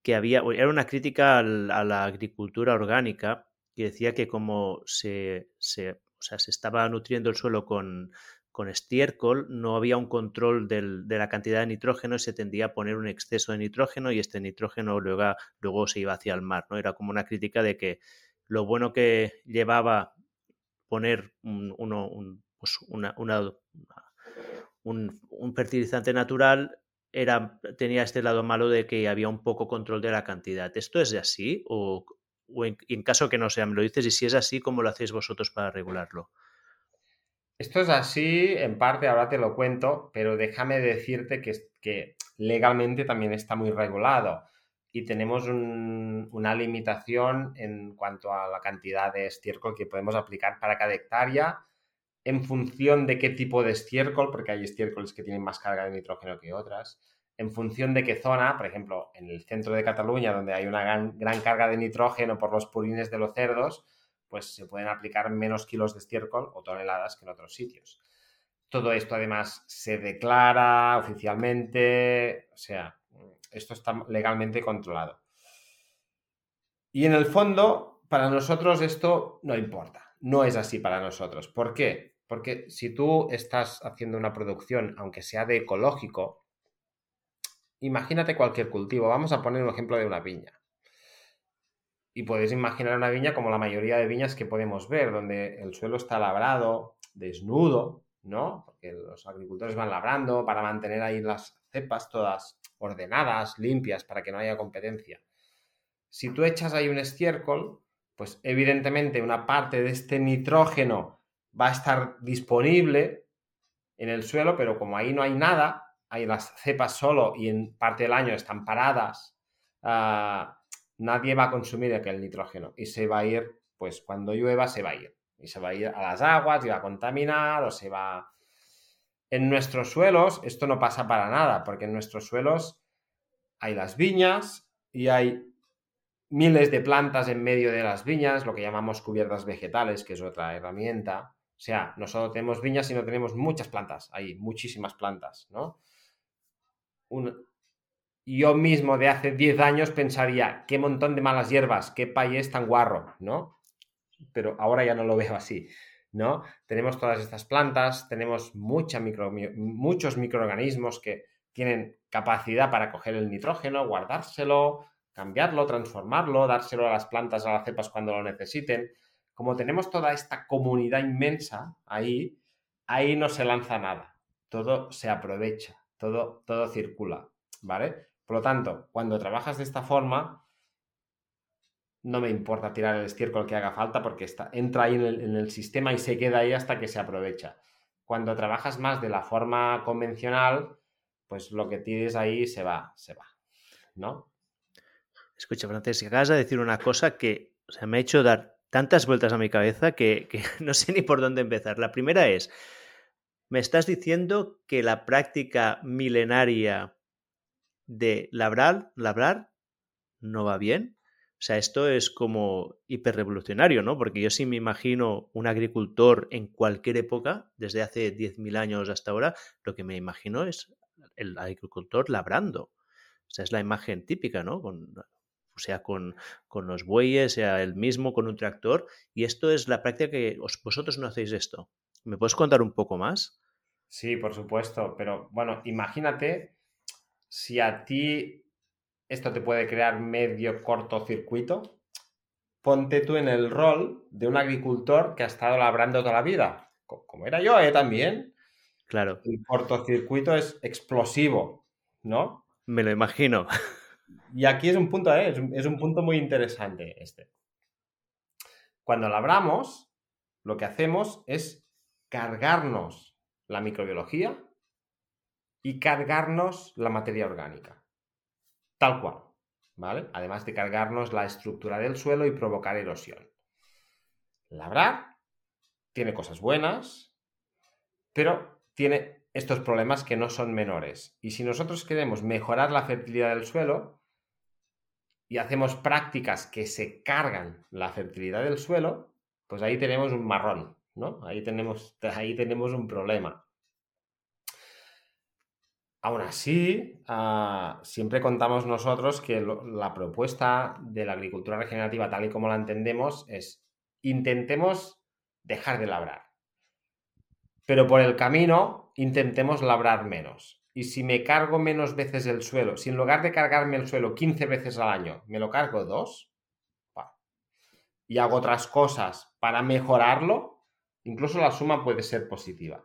que 0.02 0.14
había, 0.14 0.42
era 0.54 0.68
una 0.68 0.86
crítica 0.86 1.38
a 1.38 1.42
la 1.42 2.04
agricultura 2.04 2.74
orgánica 2.74 3.48
que 3.74 3.84
decía 3.84 4.14
que 4.14 4.28
como 4.28 4.82
se, 4.84 5.48
se, 5.58 5.98
se 6.20 6.50
estaba 6.50 6.86
nutriendo 6.90 7.30
el 7.30 7.36
suelo 7.36 7.64
con, 7.64 8.12
con 8.54 8.68
estiércol 8.68 9.46
no 9.48 9.74
había 9.74 9.96
un 9.96 10.06
control 10.06 10.68
de 10.68 11.18
la 11.18 11.28
cantidad 11.28 11.58
de 11.58 11.66
nitrógeno 11.66 12.14
y 12.14 12.20
se 12.20 12.32
tendía 12.32 12.66
a 12.66 12.72
poner 12.72 12.94
un 12.94 13.08
exceso 13.08 13.50
de 13.50 13.58
nitrógeno 13.58 14.12
y 14.12 14.20
este 14.20 14.40
nitrógeno 14.40 15.00
luego, 15.00 15.86
se 15.88 15.98
iba 15.98 16.12
hacia 16.12 16.34
el 16.34 16.40
mar. 16.40 16.64
¿no? 16.70 16.78
Era 16.78 16.92
como 16.92 17.10
una 17.10 17.24
crítica 17.24 17.64
de 17.64 17.76
que 17.76 17.98
lo 18.46 18.64
bueno 18.64 18.92
que 18.92 19.42
llevaba 19.44 20.14
poner 20.86 21.34
un, 21.42 21.74
uno, 21.78 22.06
un, 22.06 22.44
pues 22.56 22.78
un, 24.84 25.54
fertilizante 25.56 26.12
natural 26.12 26.78
era, 27.10 27.58
tenía 27.76 28.04
este 28.04 28.22
lado 28.22 28.44
malo 28.44 28.68
de 28.68 28.86
que 28.86 29.08
había 29.08 29.28
un 29.28 29.42
poco 29.42 29.66
control 29.66 30.00
de 30.00 30.12
la 30.12 30.22
cantidad. 30.22 30.70
¿Esto 30.76 31.00
es 31.00 31.12
así? 31.14 31.64
¿O, 31.66 32.06
en, 32.64 32.78
en, 32.86 33.02
caso 33.02 33.28
que 33.28 33.36
no 33.36 33.50
sea, 33.50 33.66
me 33.66 33.74
lo 33.74 33.82
dices? 33.82 34.06
Y 34.06 34.12
si 34.12 34.26
es 34.26 34.34
así, 34.34 34.60
¿cómo 34.60 34.80
lo 34.80 34.90
hacéis 34.90 35.10
vosotros 35.10 35.50
para 35.50 35.72
regularlo? 35.72 36.30
Esto 37.58 37.80
es 37.80 37.88
así, 37.88 38.54
en 38.56 38.78
parte, 38.78 39.06
ahora 39.06 39.28
te 39.28 39.38
lo 39.38 39.54
cuento, 39.54 40.10
pero 40.12 40.36
déjame 40.36 40.80
decirte 40.80 41.40
que, 41.40 41.52
que 41.80 42.16
legalmente 42.36 43.04
también 43.04 43.32
está 43.32 43.54
muy 43.54 43.70
regulado 43.70 44.42
y 44.90 45.04
tenemos 45.04 45.48
una 45.48 46.54
limitación 46.54 47.52
en 47.56 47.96
cuanto 47.96 48.32
a 48.32 48.48
la 48.48 48.60
cantidad 48.60 49.12
de 49.12 49.26
estiércol 49.26 49.74
que 49.74 49.86
podemos 49.86 50.14
aplicar 50.14 50.58
para 50.60 50.78
cada 50.78 50.94
hectárea 50.94 51.66
en 52.24 52.44
función 52.44 53.06
de 53.06 53.18
qué 53.18 53.30
tipo 53.30 53.62
de 53.62 53.72
estiércol, 53.72 54.30
porque 54.30 54.52
hay 54.52 54.64
estiércoles 54.64 55.12
que 55.12 55.22
tienen 55.22 55.42
más 55.42 55.58
carga 55.58 55.84
de 55.84 55.90
nitrógeno 55.90 56.38
que 56.38 56.52
otras, 56.52 56.98
en 57.36 57.50
función 57.52 57.92
de 57.92 58.04
qué 58.04 58.14
zona, 58.14 58.56
por 58.56 58.66
ejemplo, 58.66 59.10
en 59.14 59.28
el 59.30 59.42
centro 59.42 59.74
de 59.74 59.84
Cataluña, 59.84 60.32
donde 60.32 60.54
hay 60.54 60.66
una 60.66 60.82
gran, 60.82 61.18
gran 61.18 61.40
carga 61.40 61.68
de 61.68 61.76
nitrógeno 61.76 62.38
por 62.38 62.52
los 62.52 62.66
purines 62.66 63.10
de 63.10 63.18
los 63.18 63.34
cerdos, 63.34 63.84
pues 64.28 64.54
se 64.54 64.66
pueden 64.66 64.88
aplicar 64.88 65.30
menos 65.30 65.66
kilos 65.66 65.94
de 65.94 66.00
estiércol 66.00 66.50
o 66.54 66.62
toneladas 66.62 67.16
que 67.16 67.24
en 67.24 67.30
otros 67.30 67.54
sitios. 67.54 68.00
Todo 68.68 68.92
esto 68.92 69.14
además 69.14 69.64
se 69.66 69.98
declara 69.98 70.98
oficialmente, 70.98 72.48
o 72.52 72.56
sea, 72.56 72.98
esto 73.50 73.74
está 73.74 74.04
legalmente 74.08 74.60
controlado. 74.60 75.20
Y 76.90 77.06
en 77.06 77.12
el 77.12 77.26
fondo, 77.26 78.02
para 78.08 78.30
nosotros 78.30 78.80
esto 78.80 79.40
no 79.42 79.56
importa, 79.56 80.16
no 80.20 80.44
es 80.44 80.56
así 80.56 80.78
para 80.78 81.00
nosotros. 81.00 81.48
¿Por 81.48 81.74
qué? 81.74 82.16
Porque 82.26 82.66
si 82.68 82.94
tú 82.94 83.28
estás 83.30 83.80
haciendo 83.84 84.18
una 84.18 84.32
producción, 84.32 84.94
aunque 84.98 85.22
sea 85.22 85.44
de 85.44 85.58
ecológico, 85.58 86.46
imagínate 87.80 88.36
cualquier 88.36 88.70
cultivo. 88.70 89.08
Vamos 89.08 89.32
a 89.32 89.42
poner 89.42 89.62
un 89.62 89.70
ejemplo 89.70 89.96
de 89.96 90.06
una 90.06 90.20
viña. 90.20 90.52
Y 92.14 92.22
podéis 92.22 92.52
imaginar 92.52 92.96
una 92.96 93.10
viña 93.10 93.34
como 93.34 93.50
la 93.50 93.58
mayoría 93.58 93.98
de 93.98 94.06
viñas 94.06 94.36
que 94.36 94.46
podemos 94.46 94.88
ver, 94.88 95.10
donde 95.10 95.60
el 95.60 95.74
suelo 95.74 95.96
está 95.96 96.18
labrado, 96.18 96.96
desnudo, 97.12 98.04
¿no? 98.22 98.62
Porque 98.64 98.92
los 98.92 99.26
agricultores 99.26 99.74
van 99.74 99.90
labrando 99.90 100.46
para 100.46 100.62
mantener 100.62 101.02
ahí 101.02 101.20
las 101.20 101.60
cepas 101.70 102.08
todas 102.08 102.58
ordenadas, 102.78 103.58
limpias, 103.58 104.04
para 104.04 104.22
que 104.22 104.30
no 104.30 104.38
haya 104.38 104.56
competencia. 104.56 105.20
Si 106.08 106.30
tú 106.30 106.44
echas 106.44 106.72
ahí 106.72 106.88
un 106.88 106.98
estiércol, 106.98 107.80
pues 108.16 108.40
evidentemente 108.42 109.20
una 109.20 109.46
parte 109.46 109.82
de 109.82 109.90
este 109.90 110.18
nitrógeno 110.20 111.20
va 111.58 111.68
a 111.68 111.72
estar 111.72 112.16
disponible 112.20 113.26
en 113.98 114.08
el 114.08 114.22
suelo, 114.22 114.56
pero 114.56 114.78
como 114.78 114.96
ahí 114.96 115.12
no 115.12 115.22
hay 115.22 115.34
nada, 115.34 115.96
hay 116.08 116.26
las 116.26 116.54
cepas 116.56 116.96
solo 116.96 117.34
y 117.36 117.48
en 117.48 117.76
parte 117.76 118.04
del 118.04 118.12
año 118.12 118.34
están 118.34 118.64
paradas, 118.64 119.36
uh, 119.82 120.44
nadie 121.04 121.34
va 121.34 121.44
a 121.44 121.50
consumir 121.50 121.94
aquel 121.94 122.20
nitrógeno 122.20 122.72
y 122.76 122.86
se 122.86 123.06
va 123.06 123.18
a 123.18 123.26
ir, 123.26 123.60
pues 123.76 124.00
cuando 124.00 124.32
llueva 124.32 124.66
se 124.66 124.82
va 124.82 124.90
a 124.90 124.94
ir. 124.94 125.16
Y 125.38 125.46
se 125.46 125.60
va 125.60 125.68
a 125.68 125.74
ir 125.74 125.88
a 125.88 126.02
las 126.02 126.22
aguas 126.22 126.64
y 126.64 126.68
va 126.68 126.76
a 126.76 126.82
contaminar 126.82 127.62
o 127.64 127.70
se 127.70 127.88
va... 127.88 128.30
En 129.30 129.50
nuestros 129.50 129.90
suelos 129.90 130.40
esto 130.44 130.66
no 130.66 130.78
pasa 130.78 131.06
para 131.06 131.28
nada, 131.28 131.64
porque 131.64 131.84
en 131.84 131.92
nuestros 131.92 132.26
suelos 132.26 132.80
hay 133.58 133.74
las 133.74 133.96
viñas 133.96 134.68
y 134.92 135.08
hay 135.08 135.44
miles 136.30 136.70
de 136.70 136.80
plantas 136.80 137.28
en 137.28 137.42
medio 137.42 137.70
de 137.70 137.82
las 137.82 138.04
viñas, 138.04 138.46
lo 138.46 138.54
que 138.54 138.62
llamamos 138.62 139.02
cubiertas 139.02 139.44
vegetales, 139.44 140.04
que 140.04 140.14
es 140.14 140.22
otra 140.22 140.56
herramienta. 140.56 141.34
O 141.56 141.60
sea, 141.60 141.94
no 141.96 142.06
solo 142.06 142.30
tenemos 142.30 142.60
viñas, 142.60 142.86
sino 142.86 143.04
tenemos 143.04 143.34
muchas 143.34 143.68
plantas, 143.68 144.10
hay 144.12 144.34
muchísimas 144.36 144.94
plantas, 144.94 145.48
¿no? 145.50 145.78
Yo 148.26 148.54
mismo 148.54 148.96
de 148.98 149.08
hace 149.08 149.32
10 149.32 149.60
años 149.60 149.90
pensaría, 149.90 150.64
qué 150.66 150.78
montón 150.78 151.14
de 151.14 151.22
malas 151.22 151.50
hierbas, 151.50 151.90
qué 151.90 152.06
país 152.06 152.50
tan 152.50 152.66
guarro, 152.66 153.14
¿no? 153.18 153.58
Pero 154.32 154.56
ahora 154.58 154.84
ya 154.84 154.94
no 154.94 155.04
lo 155.04 155.16
veo 155.16 155.34
así, 155.34 155.68
¿no? 156.12 156.44
Tenemos 156.66 156.98
todas 156.98 157.20
estas 157.20 157.44
plantas, 157.44 158.08
tenemos 158.08 158.54
mucha 158.54 159.00
micro, 159.00 159.30
muchos 159.54 160.16
microorganismos 160.16 161.00
que 161.00 161.24
tienen 161.52 161.96
capacidad 162.08 162.70
para 162.70 162.90
coger 162.90 163.14
el 163.14 163.30
nitrógeno, 163.30 163.86
guardárselo, 163.86 164.86
cambiarlo, 165.12 165.66
transformarlo, 165.66 166.46
dárselo 166.46 166.88
a 166.88 166.92
las 166.92 167.06
plantas, 167.06 167.46
a 167.46 167.52
las 167.52 167.64
cepas 167.64 167.90
cuando 167.90 168.12
lo 168.12 168.22
necesiten. 168.22 168.90
Como 169.34 169.54
tenemos 169.54 169.90
toda 169.90 170.12
esta 170.12 170.46
comunidad 170.46 171.00
inmensa 171.00 171.76
ahí, 171.86 172.38
ahí 172.86 173.16
no 173.16 173.28
se 173.28 173.44
lanza 173.44 173.78
nada, 173.78 174.16
todo 174.48 174.90
se 174.92 175.08
aprovecha, 175.08 175.76
todo, 175.96 176.42
todo 176.46 176.68
circula, 176.68 177.28
¿vale? 177.62 178.13
Por 178.26 178.36
lo 178.36 178.42
tanto, 178.42 178.88
cuando 178.92 179.18
trabajas 179.18 179.58
de 179.58 179.64
esta 179.64 179.82
forma, 179.82 180.46
no 182.02 182.20
me 182.20 182.30
importa 182.30 182.72
tirar 182.72 182.96
el 182.96 183.06
estiércol 183.06 183.46
que 183.46 183.56
haga 183.56 183.72
falta 183.72 184.02
porque 184.02 184.26
entra 184.52 184.84
ahí 184.84 184.94
en 184.94 185.36
el, 185.36 185.50
sistema 185.50 185.92
y 185.92 185.98
se 185.98 186.18
queda 186.18 186.38
ahí 186.38 186.52
hasta 186.52 186.78
que 186.78 186.88
se 186.88 186.98
aprovecha. 186.98 187.56
Cuando 188.04 188.36
trabajas 188.36 188.78
más 188.78 189.00
de 189.00 189.08
la 189.08 189.22
forma 189.22 189.82
convencional, 189.84 190.76
pues 191.26 191.50
lo 191.50 191.68
que 191.68 191.78
tires 191.78 192.14
ahí 192.14 192.46
se 192.46 192.62
va, 192.62 192.92
se 192.96 193.14
va, 193.14 193.24
¿no? 193.94 194.30
Escucha, 195.36 195.66
Francesc, 195.66 196.06
acabas 196.06 196.28
de 196.28 196.36
decir 196.36 196.58
una 196.58 196.78
cosa 196.78 197.16
que 197.16 197.54
me 197.86 197.96
ha 197.96 198.00
hecho 198.00 198.22
dar 198.22 198.58
tantas 198.68 199.06
vueltas 199.06 199.32
a 199.32 199.38
mi 199.38 199.48
cabeza 199.48 199.92
que 199.92 200.28
no 200.60 200.74
sé 200.74 200.92
ni 200.92 201.00
por 201.00 201.20
dónde 201.20 201.40
empezar. 201.40 201.78
La 201.78 201.90
primera 201.90 202.28
es, 202.28 202.50
me 203.48 203.60
estás 203.60 203.86
diciendo 203.86 204.60
que 204.66 204.82
la 204.82 205.06
práctica 205.06 205.80
milenaria 205.82 206.94
de 207.86 208.28
labrar, 208.32 208.92
labrar 208.96 209.50
no 210.20 210.44
va 210.44 210.58
bien. 210.58 210.96
O 211.32 211.46
sea, 211.46 211.58
esto 211.58 211.88
es 211.88 212.10
como 212.10 212.76
hiperrevolucionario, 212.86 213.82
¿no? 213.82 213.98
Porque 213.98 214.22
yo 214.22 214.30
sí 214.30 214.46
me 214.46 214.56
imagino 214.56 215.30
un 215.34 215.46
agricultor 215.46 216.28
en 216.30 216.46
cualquier 216.46 216.96
época, 216.96 217.50
desde 217.56 217.82
hace 217.82 218.16
10.000 218.16 218.56
años 218.56 218.88
hasta 218.88 219.10
ahora, 219.10 219.34
lo 219.62 219.74
que 219.74 219.84
me 219.84 219.96
imagino 219.96 220.44
es 220.44 220.72
el 221.16 221.36
agricultor 221.36 222.08
labrando. 222.08 222.62
O 222.62 223.30
sea, 223.34 223.42
es 223.42 223.52
la 223.52 223.60
imagen 223.60 224.06
típica, 224.06 224.42
¿no? 224.42 224.62
Con, 224.62 224.94
o 224.96 225.58
sea, 225.58 225.82
con, 225.82 226.14
con, 226.46 226.66
los 226.66 226.84
bueyes, 226.84 227.34
sea 227.34 227.62
el 227.62 227.74
mismo, 227.74 228.14
con 228.14 228.26
un 228.26 228.36
tractor. 228.36 228.86
Y 229.12 229.24
esto 229.24 229.50
es 229.50 229.68
la 229.68 229.82
práctica 229.82 230.10
que 230.10 230.38
vosotros 230.62 230.98
no 230.98 231.08
hacéis 231.08 231.32
esto. 231.32 231.68
¿Me 232.04 232.16
puedes 232.16 232.34
contar 232.34 232.62
un 232.62 232.72
poco 232.72 232.96
más? 232.96 233.42
Sí, 233.88 234.16
por 234.16 234.34
supuesto, 234.34 234.94
pero 234.96 235.28
bueno, 235.30 235.62
imagínate 235.64 236.53
si 237.34 237.58
a 237.58 237.84
ti 237.84 238.44
esto 239.08 239.32
te 239.32 239.40
puede 239.40 239.66
crear 239.66 239.98
medio 239.98 240.62
cortocircuito, 240.62 241.80
ponte 242.62 243.00
tú 243.00 243.16
en 243.16 243.26
el 243.26 243.50
rol 243.50 244.06
de 244.12 244.28
un 244.28 244.36
agricultor 244.36 245.16
que 245.16 245.24
ha 245.24 245.26
estado 245.26 245.58
labrando 245.58 245.98
toda 245.98 246.12
la 246.12 246.22
vida, 246.22 246.70
como 246.86 247.26
era 247.26 247.42
yo 247.42 247.58
¿eh? 247.58 247.72
también. 247.72 248.36
Claro. 248.86 249.20
El 249.24 249.44
cortocircuito 249.44 250.36
es 250.36 250.60
explosivo, 250.62 251.66
¿no? 252.04 252.46
Me 252.66 252.84
lo 252.84 252.92
imagino. 252.92 253.48
Y 254.32 254.44
aquí 254.44 254.68
es 254.68 254.76
un 254.76 254.88
punto, 254.88 255.12
¿eh? 255.12 255.30
es, 255.30 255.38
un, 255.38 255.52
es 255.54 255.66
un 255.66 255.76
punto 255.76 256.02
muy 256.02 256.18
interesante 256.18 257.02
este. 257.02 257.30
Cuando 258.84 259.08
labramos, 259.08 259.90
lo 260.44 260.56
que 260.56 260.66
hacemos 260.66 261.24
es 261.26 261.66
cargarnos 262.08 263.16
la 263.48 263.60
microbiología 263.60 264.38
y 265.64 265.80
cargarnos 265.80 266.74
la 266.76 266.90
materia 266.90 267.24
orgánica. 267.24 267.82
Tal 268.78 269.00
cual. 269.00 269.24
¿Vale? 269.76 270.08
Además 270.12 270.44
de 270.44 270.54
cargarnos 270.54 271.12
la 271.12 271.24
estructura 271.24 271.78
del 271.78 271.96
suelo 271.96 272.26
y 272.26 272.30
provocar 272.30 272.76
erosión. 272.76 273.28
Labrar 274.50 275.16
tiene 275.94 276.12
cosas 276.12 276.40
buenas, 276.40 277.16
pero 278.12 278.62
tiene 278.74 279.24
estos 279.32 279.60
problemas 279.60 280.04
que 280.04 280.16
no 280.16 280.28
son 280.28 280.52
menores. 280.52 281.16
Y 281.22 281.30
si 281.30 281.44
nosotros 281.44 281.84
queremos 281.84 282.22
mejorar 282.22 282.70
la 282.70 282.84
fertilidad 282.84 283.34
del 283.34 283.46
suelo 283.46 284.02
y 285.28 285.38
hacemos 285.38 285.76
prácticas 285.76 286.46
que 286.46 286.66
se 286.66 287.02
cargan 287.02 287.66
la 287.70 287.88
fertilidad 287.88 288.44
del 288.44 288.58
suelo, 288.58 289.14
pues 289.46 289.62
ahí 289.62 289.78
tenemos 289.78 290.12
un 290.12 290.26
marrón, 290.26 290.76
¿no? 290.94 291.24
Ahí 291.24 291.42
tenemos, 291.42 291.96
ahí 292.02 292.36
tenemos 292.36 292.72
un 292.72 292.86
problema. 292.86 293.43
Aún 296.04 296.20
así, 296.20 297.02
ah, 297.08 297.80
siempre 297.82 298.20
contamos 298.20 298.66
nosotros 298.66 299.22
que 299.22 299.40
la 299.40 299.94
propuesta 299.94 300.76
de 300.82 301.06
la 301.06 301.14
agricultura 301.14 301.56
regenerativa, 301.56 302.10
tal 302.10 302.26
y 302.26 302.28
como 302.28 302.46
la 302.46 302.56
entendemos, 302.56 303.24
es 303.26 303.64
intentemos 304.02 305.00
dejar 305.44 305.78
de 305.78 305.86
labrar. 305.86 306.26
Pero 307.64 307.86
por 307.86 308.02
el 308.02 308.16
camino, 308.16 308.92
intentemos 308.96 309.62
labrar 309.62 310.04
menos. 310.04 310.62
Y 310.74 310.84
si 310.84 311.02
me 311.02 311.24
cargo 311.24 311.58
menos 311.58 311.96
veces 311.96 312.26
el 312.26 312.42
suelo, 312.42 312.76
si 312.76 312.90
en 312.90 312.98
lugar 312.98 313.22
de 313.22 313.32
cargarme 313.32 313.78
el 313.78 313.88
suelo 313.88 314.14
15 314.14 314.44
veces 314.44 314.76
al 314.76 314.90
año, 314.90 315.22
me 315.26 315.38
lo 315.38 315.48
cargo 315.48 315.86
dos, 315.86 316.30
y 318.06 318.18
hago 318.18 318.36
otras 318.36 318.66
cosas 318.66 319.34
para 319.40 319.62
mejorarlo, 319.62 320.66
incluso 321.04 321.40
la 321.40 321.50
suma 321.50 321.82
puede 321.82 322.02
ser 322.02 322.28
positiva. 322.28 322.84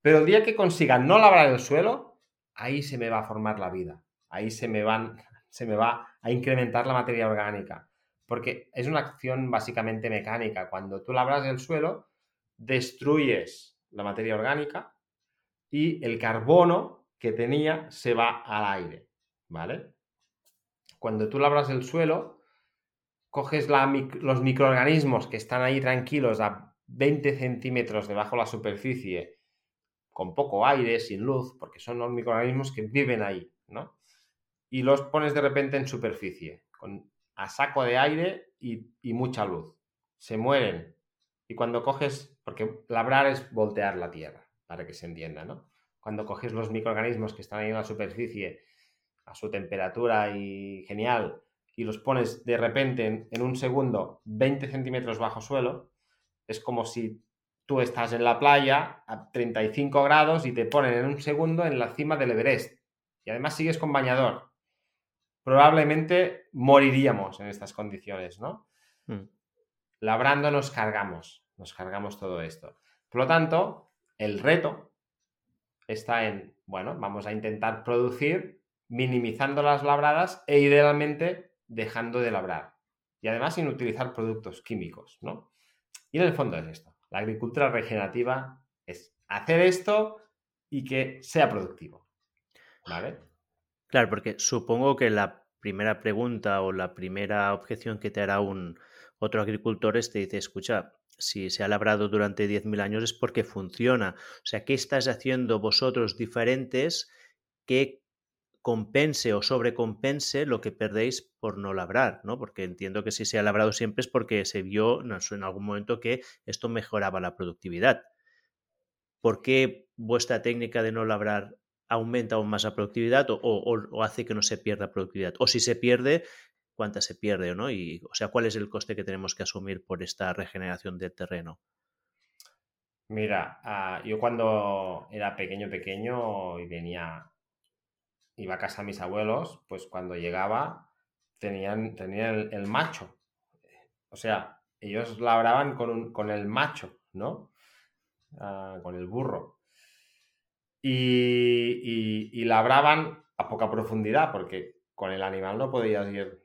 Pero 0.00 0.18
el 0.18 0.26
día 0.26 0.44
que 0.44 0.54
consiga 0.54 1.00
no 1.00 1.18
labrar 1.18 1.48
el 1.48 1.58
suelo, 1.58 2.11
ahí 2.54 2.82
se 2.82 2.98
me 2.98 3.08
va 3.10 3.20
a 3.20 3.24
formar 3.24 3.58
la 3.58 3.70
vida. 3.70 4.02
Ahí 4.28 4.50
se 4.50 4.68
me, 4.68 4.84
se 5.48 5.66
me 5.66 5.76
va 5.76 6.06
a 6.20 6.30
incrementar 6.30 6.86
la 6.86 6.94
materia 6.94 7.28
orgánica. 7.28 7.88
Porque 8.26 8.70
es 8.72 8.86
una 8.86 9.00
acción 9.00 9.50
básicamente 9.50 10.08
mecánica. 10.08 10.70
Cuando 10.70 11.02
tú 11.02 11.12
labras 11.12 11.44
el 11.46 11.58
suelo, 11.58 12.08
destruyes 12.56 13.78
la 13.90 14.04
materia 14.04 14.34
orgánica 14.34 14.94
y 15.70 16.04
el 16.04 16.18
carbono 16.18 17.08
que 17.18 17.32
tenía 17.32 17.90
se 17.90 18.14
va 18.14 18.42
al 18.42 18.82
aire. 18.82 19.08
¿Vale? 19.48 19.94
Cuando 20.98 21.28
tú 21.28 21.38
labras 21.38 21.68
el 21.68 21.82
suelo, 21.82 22.40
coges 23.28 23.68
los 23.68 24.42
microorganismos 24.42 25.26
que 25.26 25.36
están 25.36 25.62
ahí 25.62 25.80
tranquilos 25.80 26.40
a 26.40 26.76
20 26.86 27.36
centímetros 27.38 28.08
debajo 28.08 28.36
de 28.36 28.42
la 28.42 28.46
superficie, 28.46 29.40
con 30.12 30.34
poco 30.34 30.66
aire, 30.66 31.00
sin 31.00 31.22
luz, 31.22 31.56
porque 31.58 31.78
son 31.78 31.98
los 31.98 32.10
microorganismos 32.10 32.72
que 32.72 32.82
viven 32.82 33.22
ahí, 33.22 33.50
¿no? 33.68 33.96
Y 34.70 34.82
los 34.82 35.02
pones 35.02 35.34
de 35.34 35.40
repente 35.40 35.76
en 35.76 35.88
superficie, 35.88 36.64
con, 36.78 37.10
a 37.36 37.48
saco 37.48 37.82
de 37.82 37.98
aire 37.98 38.52
y, 38.60 39.12
mucha 39.12 39.44
luz. 39.44 39.74
Se 40.18 40.36
mueren. 40.36 40.96
Y 41.48 41.54
cuando 41.54 41.82
coges, 41.82 42.38
porque 42.44 42.84
labrar 42.88 43.26
es 43.26 43.52
voltear 43.52 43.96
la 43.96 44.10
tierra, 44.10 44.48
para 44.66 44.86
que 44.86 44.94
se 44.94 45.06
entienda, 45.06 45.44
¿no? 45.44 45.70
Cuando 46.00 46.24
coges 46.24 46.52
los 46.52 46.70
microorganismos 46.70 47.34
que 47.34 47.42
están 47.42 47.60
ahí 47.60 47.68
en 47.68 47.74
la 47.74 47.84
superficie 47.84 48.60
a 49.24 49.34
su 49.34 49.50
temperatura 49.50 50.36
y 50.36 50.84
genial, 50.86 51.42
y 51.74 51.84
los 51.84 51.98
pones 51.98 52.44
de 52.44 52.56
repente 52.56 53.28
en, 53.30 53.42
un 53.42 53.56
segundo 53.56 54.20
20 54.24 54.68
centímetros 54.68 55.18
bajo 55.18 55.40
suelo, 55.40 55.90
es 56.46 56.60
como 56.60 56.84
si 56.84 57.22
tú 57.66 57.80
estás 57.80 58.12
en 58.12 58.24
la 58.24 58.38
playa 58.38 59.02
a 59.06 59.30
35 59.30 60.02
grados 60.04 60.46
y 60.46 60.52
te 60.52 60.64
ponen 60.64 60.94
en 60.94 61.06
un 61.06 61.20
segundo 61.20 61.64
en 61.64 61.78
la 61.78 61.94
cima 61.94 62.16
del 62.16 62.32
Everest. 62.32 62.78
Y 63.24 63.30
además 63.30 63.54
sigues 63.54 63.78
con 63.78 63.92
bañador. 63.92 64.50
Probablemente 65.44 66.48
moriríamos 66.52 67.40
en 67.40 67.48
estas 67.48 67.72
condiciones, 67.72 68.40
¿no? 68.40 68.68
Hmm. 69.06 69.28
Labrando 70.00 70.50
nos 70.50 70.70
cargamos, 70.70 71.44
nos 71.56 71.74
cargamos 71.74 72.18
todo 72.18 72.42
esto. 72.42 72.78
Por 73.08 73.22
lo 73.22 73.26
tanto, 73.26 73.92
el 74.18 74.38
reto 74.38 74.92
está 75.86 76.26
en, 76.26 76.56
bueno, 76.66 76.96
vamos 76.98 77.26
a 77.26 77.32
intentar 77.32 77.84
producir 77.84 78.62
minimizando 78.88 79.62
las 79.62 79.82
labradas 79.82 80.44
e 80.46 80.60
idealmente 80.60 81.54
dejando 81.66 82.20
de 82.20 82.30
labrar. 82.30 82.74
Y 83.20 83.28
además 83.28 83.54
sin 83.54 83.68
utilizar 83.68 84.12
productos 84.12 84.62
químicos, 84.62 85.18
¿no? 85.22 85.52
Y 86.10 86.18
en 86.18 86.24
el 86.24 86.34
fondo 86.34 86.56
es 86.58 86.66
esto. 86.66 86.91
La 87.12 87.18
agricultura 87.18 87.70
regenerativa 87.70 88.64
es 88.86 89.14
hacer 89.28 89.60
esto 89.60 90.16
y 90.70 90.84
que 90.84 91.22
sea 91.22 91.48
productivo. 91.50 92.08
¿Vale? 92.88 93.18
Claro, 93.86 94.08
porque 94.08 94.36
supongo 94.38 94.96
que 94.96 95.10
la 95.10 95.46
primera 95.60 96.00
pregunta 96.00 96.62
o 96.62 96.72
la 96.72 96.94
primera 96.94 97.52
objeción 97.52 98.00
que 98.00 98.10
te 98.10 98.22
hará 98.22 98.40
un 98.40 98.80
otro 99.18 99.42
agricultor 99.42 99.98
es 99.98 100.10
te 100.10 100.20
dice, 100.20 100.38
escucha, 100.38 100.94
si 101.18 101.50
se 101.50 101.62
ha 101.62 101.68
labrado 101.68 102.08
durante 102.08 102.48
10.000 102.48 102.80
años 102.80 103.04
es 103.04 103.12
porque 103.12 103.44
funciona. 103.44 104.16
O 104.18 104.46
sea, 104.46 104.64
¿qué 104.64 104.72
estás 104.72 105.06
haciendo 105.06 105.60
vosotros 105.60 106.16
diferentes 106.16 107.10
que 107.66 108.01
compense 108.62 109.34
o 109.34 109.42
sobrecompense 109.42 110.46
lo 110.46 110.60
que 110.60 110.70
perdéis 110.70 111.34
por 111.40 111.58
no 111.58 111.74
labrar, 111.74 112.20
¿no? 112.22 112.38
Porque 112.38 112.62
entiendo 112.62 113.02
que 113.02 113.10
si 113.10 113.24
se 113.24 113.38
ha 113.38 113.42
labrado 113.42 113.72
siempre 113.72 114.02
es 114.02 114.08
porque 114.08 114.44
se 114.44 114.62
vio 114.62 115.02
en 115.02 115.42
algún 115.42 115.64
momento 115.64 115.98
que 115.98 116.22
esto 116.46 116.68
mejoraba 116.68 117.20
la 117.20 117.36
productividad. 117.36 118.04
¿Por 119.20 119.42
qué 119.42 119.88
vuestra 119.96 120.42
técnica 120.42 120.82
de 120.82 120.92
no 120.92 121.04
labrar 121.04 121.56
aumenta 121.88 122.36
aún 122.36 122.48
más 122.48 122.64
la 122.64 122.74
productividad 122.74 123.26
o, 123.30 124.02
hace 124.02 124.24
que 124.24 124.34
no 124.34 124.42
se 124.42 124.58
pierda 124.58 124.92
productividad? 124.92 125.34
O 125.40 125.48
si 125.48 125.58
se 125.58 125.74
pierde, 125.74 126.22
¿cuánta 126.76 127.00
se 127.00 127.16
pierde? 127.16 127.54
¿no? 127.56 127.68
Y, 127.68 128.00
o 128.08 128.14
sea, 128.14 128.28
¿cuál 128.28 128.46
es 128.46 128.54
el 128.54 128.68
coste 128.68 128.94
que 128.94 129.04
tenemos 129.04 129.34
que 129.34 129.42
asumir 129.42 129.84
por 129.84 130.04
esta 130.04 130.32
regeneración 130.32 130.98
del 130.98 131.14
terreno? 131.14 131.60
Mira, 133.08 133.60
ah, 133.64 134.02
yo 134.06 134.18
cuando 134.18 135.08
era 135.10 135.36
pequeño, 135.36 135.68
pequeño 135.68 136.58
y 136.60 136.66
venía 136.66 137.31
iba 138.36 138.54
a 138.54 138.58
casa 138.58 138.82
mis 138.82 139.00
abuelos, 139.00 139.60
pues 139.68 139.86
cuando 139.86 140.14
llegaba 140.14 140.88
tenían, 141.38 141.96
tenían 141.96 142.52
el, 142.52 142.66
macho. 142.66 143.16
O 144.10 144.16
sea, 144.16 144.60
ellos 144.80 145.20
labraban 145.20 145.74
con, 145.74 146.12
con 146.12 146.30
el 146.30 146.46
macho, 146.46 146.98
¿no? 147.12 147.50
Ah, 148.38 148.78
con 148.82 148.96
el 148.96 149.06
burro. 149.06 149.58
Y, 150.80 152.30
y, 152.32 152.44
labraban 152.44 153.22
a 153.36 153.48
poca 153.48 153.70
profundidad, 153.70 154.32
porque 154.32 154.80
con 154.94 155.12
el 155.12 155.22
animal 155.22 155.58
no 155.58 155.70
podías 155.70 156.12
ir 156.12 156.42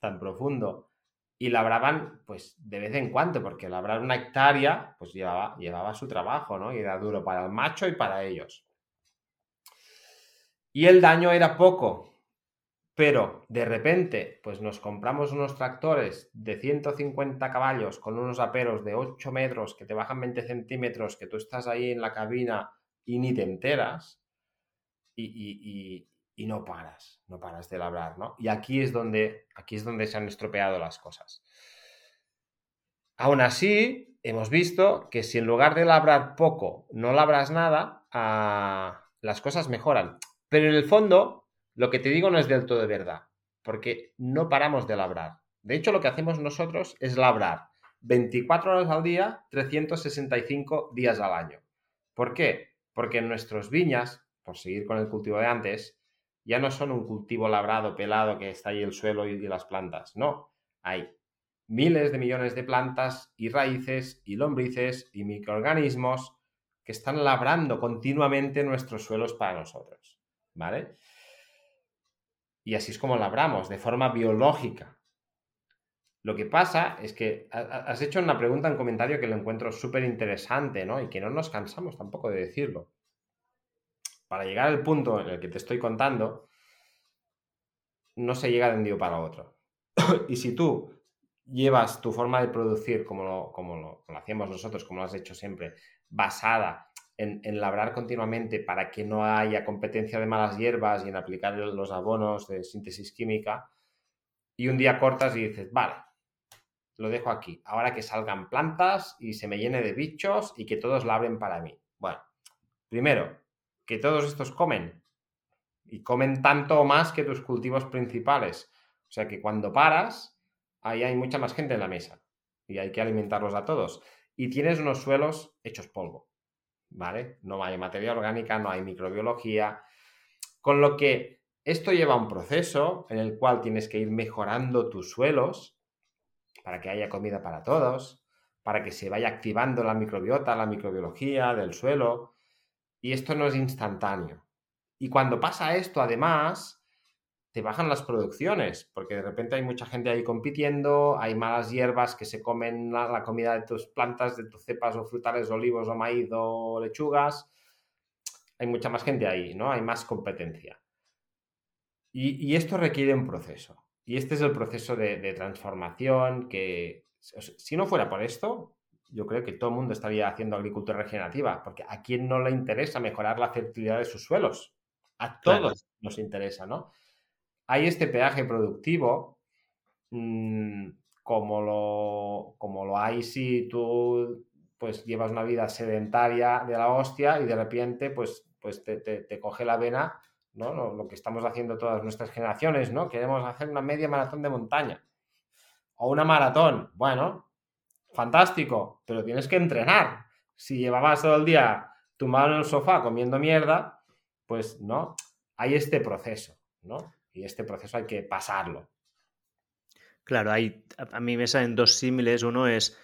tan 0.00 0.18
profundo. 0.20 0.90
Y 1.38 1.50
labraban, 1.50 2.22
pues, 2.26 2.56
de 2.58 2.78
vez 2.78 2.94
en 2.94 3.10
cuando, 3.10 3.42
porque 3.42 3.68
labrar 3.68 4.00
una 4.00 4.14
hectárea, 4.16 4.96
pues 4.98 5.12
llevaba, 5.12 5.56
llevaba 5.58 5.94
su 5.94 6.08
trabajo, 6.08 6.58
¿no? 6.58 6.72
Y 6.72 6.78
era 6.78 6.98
duro 6.98 7.24
para 7.24 7.44
el 7.44 7.52
macho 7.52 7.86
y 7.86 7.92
para 7.92 8.22
ellos. 8.24 8.65
Y 10.76 10.88
el 10.88 11.00
daño 11.00 11.32
era 11.32 11.56
poco, 11.56 12.20
pero 12.94 13.46
de 13.48 13.64
repente, 13.64 14.40
pues 14.42 14.60
nos 14.60 14.78
compramos 14.78 15.32
unos 15.32 15.56
tractores 15.56 16.28
de 16.34 16.60
150 16.60 17.50
caballos 17.50 17.98
con 17.98 18.18
unos 18.18 18.38
aperos 18.40 18.84
de 18.84 18.94
8 18.94 19.32
metros 19.32 19.74
que 19.74 19.86
te 19.86 19.94
bajan 19.94 20.20
20 20.20 20.46
centímetros, 20.46 21.16
que 21.16 21.28
tú 21.28 21.38
estás 21.38 21.66
ahí 21.66 21.92
en 21.92 22.02
la 22.02 22.12
cabina 22.12 22.74
y 23.06 23.18
ni 23.18 23.32
te 23.32 23.42
enteras 23.42 24.22
y, 25.16 26.10
no 26.36 26.62
paras, 26.62 27.22
no 27.26 27.40
paras 27.40 27.70
de 27.70 27.78
labrar, 27.78 28.18
¿no? 28.18 28.36
Y 28.38 28.48
aquí 28.48 28.82
es 28.82 28.92
donde, 28.92 29.46
aquí 29.54 29.76
es 29.76 29.84
donde 29.84 30.06
se 30.06 30.18
han 30.18 30.28
estropeado 30.28 30.78
las 30.78 30.98
cosas. 30.98 31.42
Aún 33.16 33.40
así, 33.40 34.18
hemos 34.22 34.50
visto 34.50 35.08
que 35.08 35.22
si 35.22 35.38
en 35.38 35.46
lugar 35.46 35.74
de 35.74 35.86
labrar 35.86 36.36
poco 36.36 36.86
no 36.92 37.14
labras 37.14 37.50
nada, 37.50 38.06
ah, 38.12 39.06
las 39.22 39.40
cosas 39.40 39.70
mejoran. 39.70 40.18
Pero 40.48 40.68
en 40.68 40.74
el 40.74 40.84
fondo, 40.84 41.48
lo 41.74 41.90
que 41.90 41.98
te 41.98 42.10
digo 42.10 42.30
no 42.30 42.38
es 42.38 42.48
del 42.48 42.66
todo 42.66 42.80
de 42.80 42.86
verdad, 42.86 43.22
porque 43.62 44.14
no 44.18 44.48
paramos 44.48 44.86
de 44.86 44.96
labrar. 44.96 45.38
De 45.62 45.74
hecho, 45.74 45.92
lo 45.92 46.00
que 46.00 46.08
hacemos 46.08 46.38
nosotros 46.38 46.94
es 47.00 47.16
labrar 47.16 47.68
24 48.00 48.72
horas 48.72 48.88
al 48.88 49.02
día, 49.02 49.44
365 49.50 50.92
días 50.94 51.18
al 51.18 51.34
año. 51.34 51.60
¿Por 52.14 52.34
qué? 52.34 52.74
Porque 52.92 53.18
en 53.18 53.28
nuestras 53.28 53.68
viñas, 53.70 54.24
por 54.42 54.56
seguir 54.56 54.86
con 54.86 54.98
el 54.98 55.08
cultivo 55.08 55.38
de 55.38 55.46
antes, 55.46 55.98
ya 56.44 56.60
no 56.60 56.70
son 56.70 56.92
un 56.92 57.06
cultivo 57.06 57.48
labrado, 57.48 57.96
pelado, 57.96 58.38
que 58.38 58.50
está 58.50 58.70
ahí 58.70 58.82
el 58.82 58.92
suelo 58.92 59.26
y 59.26 59.36
las 59.48 59.64
plantas. 59.64 60.16
No, 60.16 60.52
hay 60.82 61.10
miles 61.66 62.12
de 62.12 62.18
millones 62.18 62.54
de 62.54 62.62
plantas 62.62 63.32
y 63.36 63.48
raíces 63.48 64.22
y 64.24 64.36
lombrices 64.36 65.10
y 65.12 65.24
microorganismos 65.24 66.36
que 66.84 66.92
están 66.92 67.24
labrando 67.24 67.80
continuamente 67.80 68.62
nuestros 68.62 69.04
suelos 69.04 69.34
para 69.34 69.58
nosotros. 69.58 70.20
¿Vale? 70.56 70.96
Y 72.64 72.74
así 72.74 72.90
es 72.90 72.98
como 72.98 73.16
labramos, 73.16 73.68
de 73.68 73.78
forma 73.78 74.08
biológica. 74.08 74.98
Lo 76.22 76.34
que 76.34 76.46
pasa 76.46 76.98
es 77.00 77.12
que 77.12 77.46
has 77.52 78.02
hecho 78.02 78.18
una 78.18 78.36
pregunta 78.36 78.66
en 78.66 78.76
comentario 78.76 79.20
que 79.20 79.28
lo 79.28 79.36
encuentro 79.36 79.70
súper 79.70 80.02
interesante, 80.02 80.84
¿no? 80.84 81.00
Y 81.00 81.08
que 81.08 81.20
no 81.20 81.30
nos 81.30 81.50
cansamos 81.50 81.96
tampoco 81.96 82.30
de 82.30 82.40
decirlo. 82.40 82.90
Para 84.26 84.44
llegar 84.44 84.66
al 84.66 84.82
punto 84.82 85.20
en 85.20 85.28
el 85.28 85.38
que 85.38 85.46
te 85.46 85.58
estoy 85.58 85.78
contando, 85.78 86.48
no 88.16 88.34
se 88.34 88.50
llega 88.50 88.70
de 88.70 88.78
un 88.78 88.82
día 88.84 88.98
para 88.98 89.20
otro. 89.20 89.56
y 90.28 90.34
si 90.34 90.56
tú 90.56 90.92
llevas 91.44 92.00
tu 92.00 92.10
forma 92.10 92.40
de 92.40 92.48
producir 92.48 93.04
como 93.04 93.22
lo, 93.22 93.52
como 93.52 93.76
lo, 93.76 94.16
hacíamos 94.16 94.48
nosotros, 94.48 94.84
como 94.84 95.00
lo 95.00 95.06
has 95.06 95.14
hecho 95.14 95.34
siempre, 95.34 95.74
basada 96.08 96.90
en, 97.16 97.60
labrar 97.60 97.92
continuamente 97.92 98.60
para 98.60 98.90
que 98.90 99.04
no 99.04 99.24
haya 99.24 99.64
competencia 99.64 100.20
de 100.20 100.26
malas 100.26 100.58
hierbas 100.58 101.04
y 101.04 101.08
en 101.08 101.16
aplicar 101.16 101.54
los 101.54 101.90
abonos 101.90 102.48
de 102.48 102.62
síntesis 102.62 103.12
química, 103.12 103.70
y 104.56 104.68
un 104.68 104.78
día 104.78 104.98
cortas 104.98 105.36
y 105.36 105.48
dices, 105.48 105.72
vale, 105.72 105.94
lo 106.96 107.10
dejo 107.10 107.30
aquí, 107.30 107.60
ahora 107.64 107.94
que 107.94 108.02
salgan 108.02 108.48
plantas 108.48 109.16
y 109.20 109.34
se 109.34 109.48
me 109.48 109.58
llene 109.58 109.82
de 109.82 109.92
bichos 109.92 110.54
y 110.56 110.64
que 110.64 110.76
todos 110.76 111.04
labren 111.04 111.38
para 111.38 111.60
mí. 111.60 111.78
Bueno, 111.98 112.18
primero, 112.88 113.38
que 113.84 113.98
todos 113.98 114.24
estos 114.24 114.50
comen 114.50 115.02
y 115.84 116.02
comen 116.02 116.42
tanto 116.42 116.80
o 116.80 116.84
más 116.84 117.12
que 117.12 117.24
tus 117.24 117.40
cultivos 117.42 117.84
principales. 117.86 118.72
O 119.08 119.12
sea 119.12 119.28
que 119.28 119.40
cuando 119.40 119.72
paras, 119.72 120.40
ahí 120.80 121.02
hay 121.02 121.14
mucha 121.14 121.38
más 121.38 121.54
gente 121.54 121.74
en 121.74 121.80
la 121.80 121.88
mesa 121.88 122.20
y 122.66 122.78
hay 122.78 122.90
que 122.90 123.00
alimentarlos 123.00 123.54
a 123.54 123.64
todos. 123.64 124.02
Y 124.34 124.48
tienes 124.50 124.80
unos 124.80 125.02
suelos 125.02 125.54
hechos 125.62 125.88
polvo, 125.88 126.28
¿vale? 126.90 127.38
No 127.42 127.62
hay 127.62 127.78
materia 127.78 128.12
orgánica, 128.12 128.58
no 128.58 128.70
hay 128.70 128.82
microbiología, 128.82 129.82
con 130.60 130.80
lo 130.80 130.96
que 130.96 131.42
esto 131.64 131.92
lleva 131.92 132.14
un 132.14 132.28
proceso 132.28 133.06
en 133.10 133.18
el 133.18 133.38
cual 133.38 133.60
tienes 133.60 133.88
que 133.88 133.98
ir 133.98 134.10
mejorando 134.10 134.88
tus 134.88 135.10
suelos 135.10 135.76
para 136.62 136.80
que 136.80 136.90
haya 136.90 137.08
comida 137.08 137.42
para 137.42 137.62
todos, 137.62 138.24
para 138.62 138.82
que 138.82 138.90
se 138.90 139.08
vaya 139.08 139.28
activando 139.28 139.84
la 139.84 139.94
microbiota, 139.94 140.56
la 140.56 140.66
microbiología 140.66 141.54
del 141.54 141.74
suelo. 141.74 142.34
Y 143.00 143.12
esto 143.12 143.34
no 143.34 143.46
es 143.46 143.54
instantáneo. 143.54 144.44
Y 144.98 145.08
cuando 145.08 145.38
pasa 145.38 145.76
esto, 145.76 146.00
además, 146.00 146.75
te 147.56 147.62
bajan 147.62 147.88
las 147.88 148.02
producciones, 148.02 148.90
porque 148.92 149.14
de 149.14 149.22
repente 149.22 149.54
hay 149.54 149.62
mucha 149.62 149.86
gente 149.86 150.10
ahí 150.10 150.22
compitiendo, 150.22 151.18
hay 151.18 151.34
malas 151.34 151.70
hierbas 151.70 152.14
que 152.14 152.26
se 152.26 152.42
comen 152.42 152.92
la, 152.92 153.22
comida 153.22 153.54
de 153.54 153.62
tus 153.62 153.86
plantas, 153.86 154.36
de 154.36 154.44
tus 154.44 154.62
cepas 154.62 154.94
o 154.94 155.06
frutales, 155.06 155.50
olivos 155.50 155.88
o 155.88 155.94
maíz 155.94 156.28
o 156.32 156.78
lechugas. 156.78 157.48
Hay 158.58 158.66
mucha 158.66 158.90
más 158.90 159.02
gente 159.02 159.26
ahí, 159.26 159.54
¿no? 159.54 159.72
Hay 159.72 159.80
más 159.80 160.04
competencia. 160.04 160.78
Y, 162.12 162.54
esto 162.54 162.76
requiere 162.76 163.14
un 163.14 163.26
proceso. 163.26 163.86
Y 164.04 164.18
este 164.18 164.34
es 164.34 164.42
el 164.42 164.52
proceso 164.52 164.94
de, 164.94 165.16
de 165.16 165.32
transformación 165.32 166.50
que, 166.50 167.06
si 167.18 167.74
no 167.74 167.86
fuera 167.86 168.10
por 168.10 168.22
esto, 168.22 168.76
yo 169.08 169.24
creo 169.24 169.42
que 169.42 169.52
todo 169.52 169.70
el 169.70 169.76
mundo 169.76 169.94
estaría 169.94 170.28
haciendo 170.28 170.56
agricultura 170.56 170.98
regenerativa, 170.98 171.62
porque 171.62 171.86
a 171.88 172.02
quién 172.02 172.28
no 172.28 172.38
le 172.38 172.50
interesa 172.50 173.00
mejorar 173.00 173.38
la 173.38 173.48
fertilidad 173.48 173.96
de 173.96 174.04
sus 174.04 174.22
suelos. 174.22 174.74
A 175.16 175.40
todos 175.40 175.86
nos 176.02 176.18
interesa, 176.18 176.66
¿no? 176.66 176.92
Hay 177.66 177.86
este 177.86 178.06
peaje 178.06 178.44
productivo, 178.44 179.38
mm, 180.10 180.88
como, 181.22 181.60
lo, 181.60 182.54
como 182.58 182.84
lo 182.84 182.96
hay 182.96 183.22
si 183.22 183.68
tú 183.68 184.46
pues 184.78 185.04
llevas 185.04 185.30
una 185.30 185.42
vida 185.42 185.68
sedentaria 185.68 186.62
de 186.66 186.74
la 186.74 186.92
hostia 186.92 187.40
y 187.40 187.46
de 187.46 187.56
repente 187.56 188.10
pues, 188.10 188.46
pues 188.60 188.84
te, 188.84 189.40
coge 189.40 189.64
la 189.64 189.76
vena, 189.76 190.20
¿no? 190.52 190.72
Lo, 190.72 191.08
que 191.08 191.14
estamos 191.14 191.44
haciendo 191.44 191.78
todas 191.78 192.02
nuestras 192.02 192.30
generaciones, 192.30 192.92
¿no? 192.92 193.08
Queremos 193.08 193.44
hacer 193.44 193.68
una 193.68 193.80
media 193.80 194.08
maratón 194.08 194.42
de 194.42 194.50
montaña 194.50 195.04
o 195.96 196.10
una 196.10 196.24
maratón. 196.24 196.90
Bueno, 196.94 197.48
fantástico, 198.12 199.02
pero 199.06 199.24
tienes 199.24 199.48
que 199.48 199.56
entrenar. 199.56 200.26
Si 200.54 200.78
llevabas 200.78 201.22
todo 201.22 201.36
el 201.36 201.44
día 201.44 201.90
tumbado 202.16 202.52
en 202.52 202.58
el 202.58 202.64
sofá 202.64 203.02
comiendo 203.02 203.38
mierda, 203.38 204.02
pues 204.46 204.80
no, 204.80 205.16
hay 205.56 205.74
este 205.74 206.00
proceso, 206.00 206.56
¿no? 206.82 207.12
Y 207.36 207.44
este 207.44 207.64
proceso 207.64 207.98
hay 207.98 208.06
que 208.06 208.22
pasarlo. 208.22 208.90
Claro, 210.24 210.50
hay, 210.50 210.84
a 210.96 211.20
mí 211.20 211.36
me 211.36 211.46
salen 211.46 211.76
dos 211.76 211.94
símiles. 211.94 212.42
Uno 212.42 212.66
es 212.66 212.98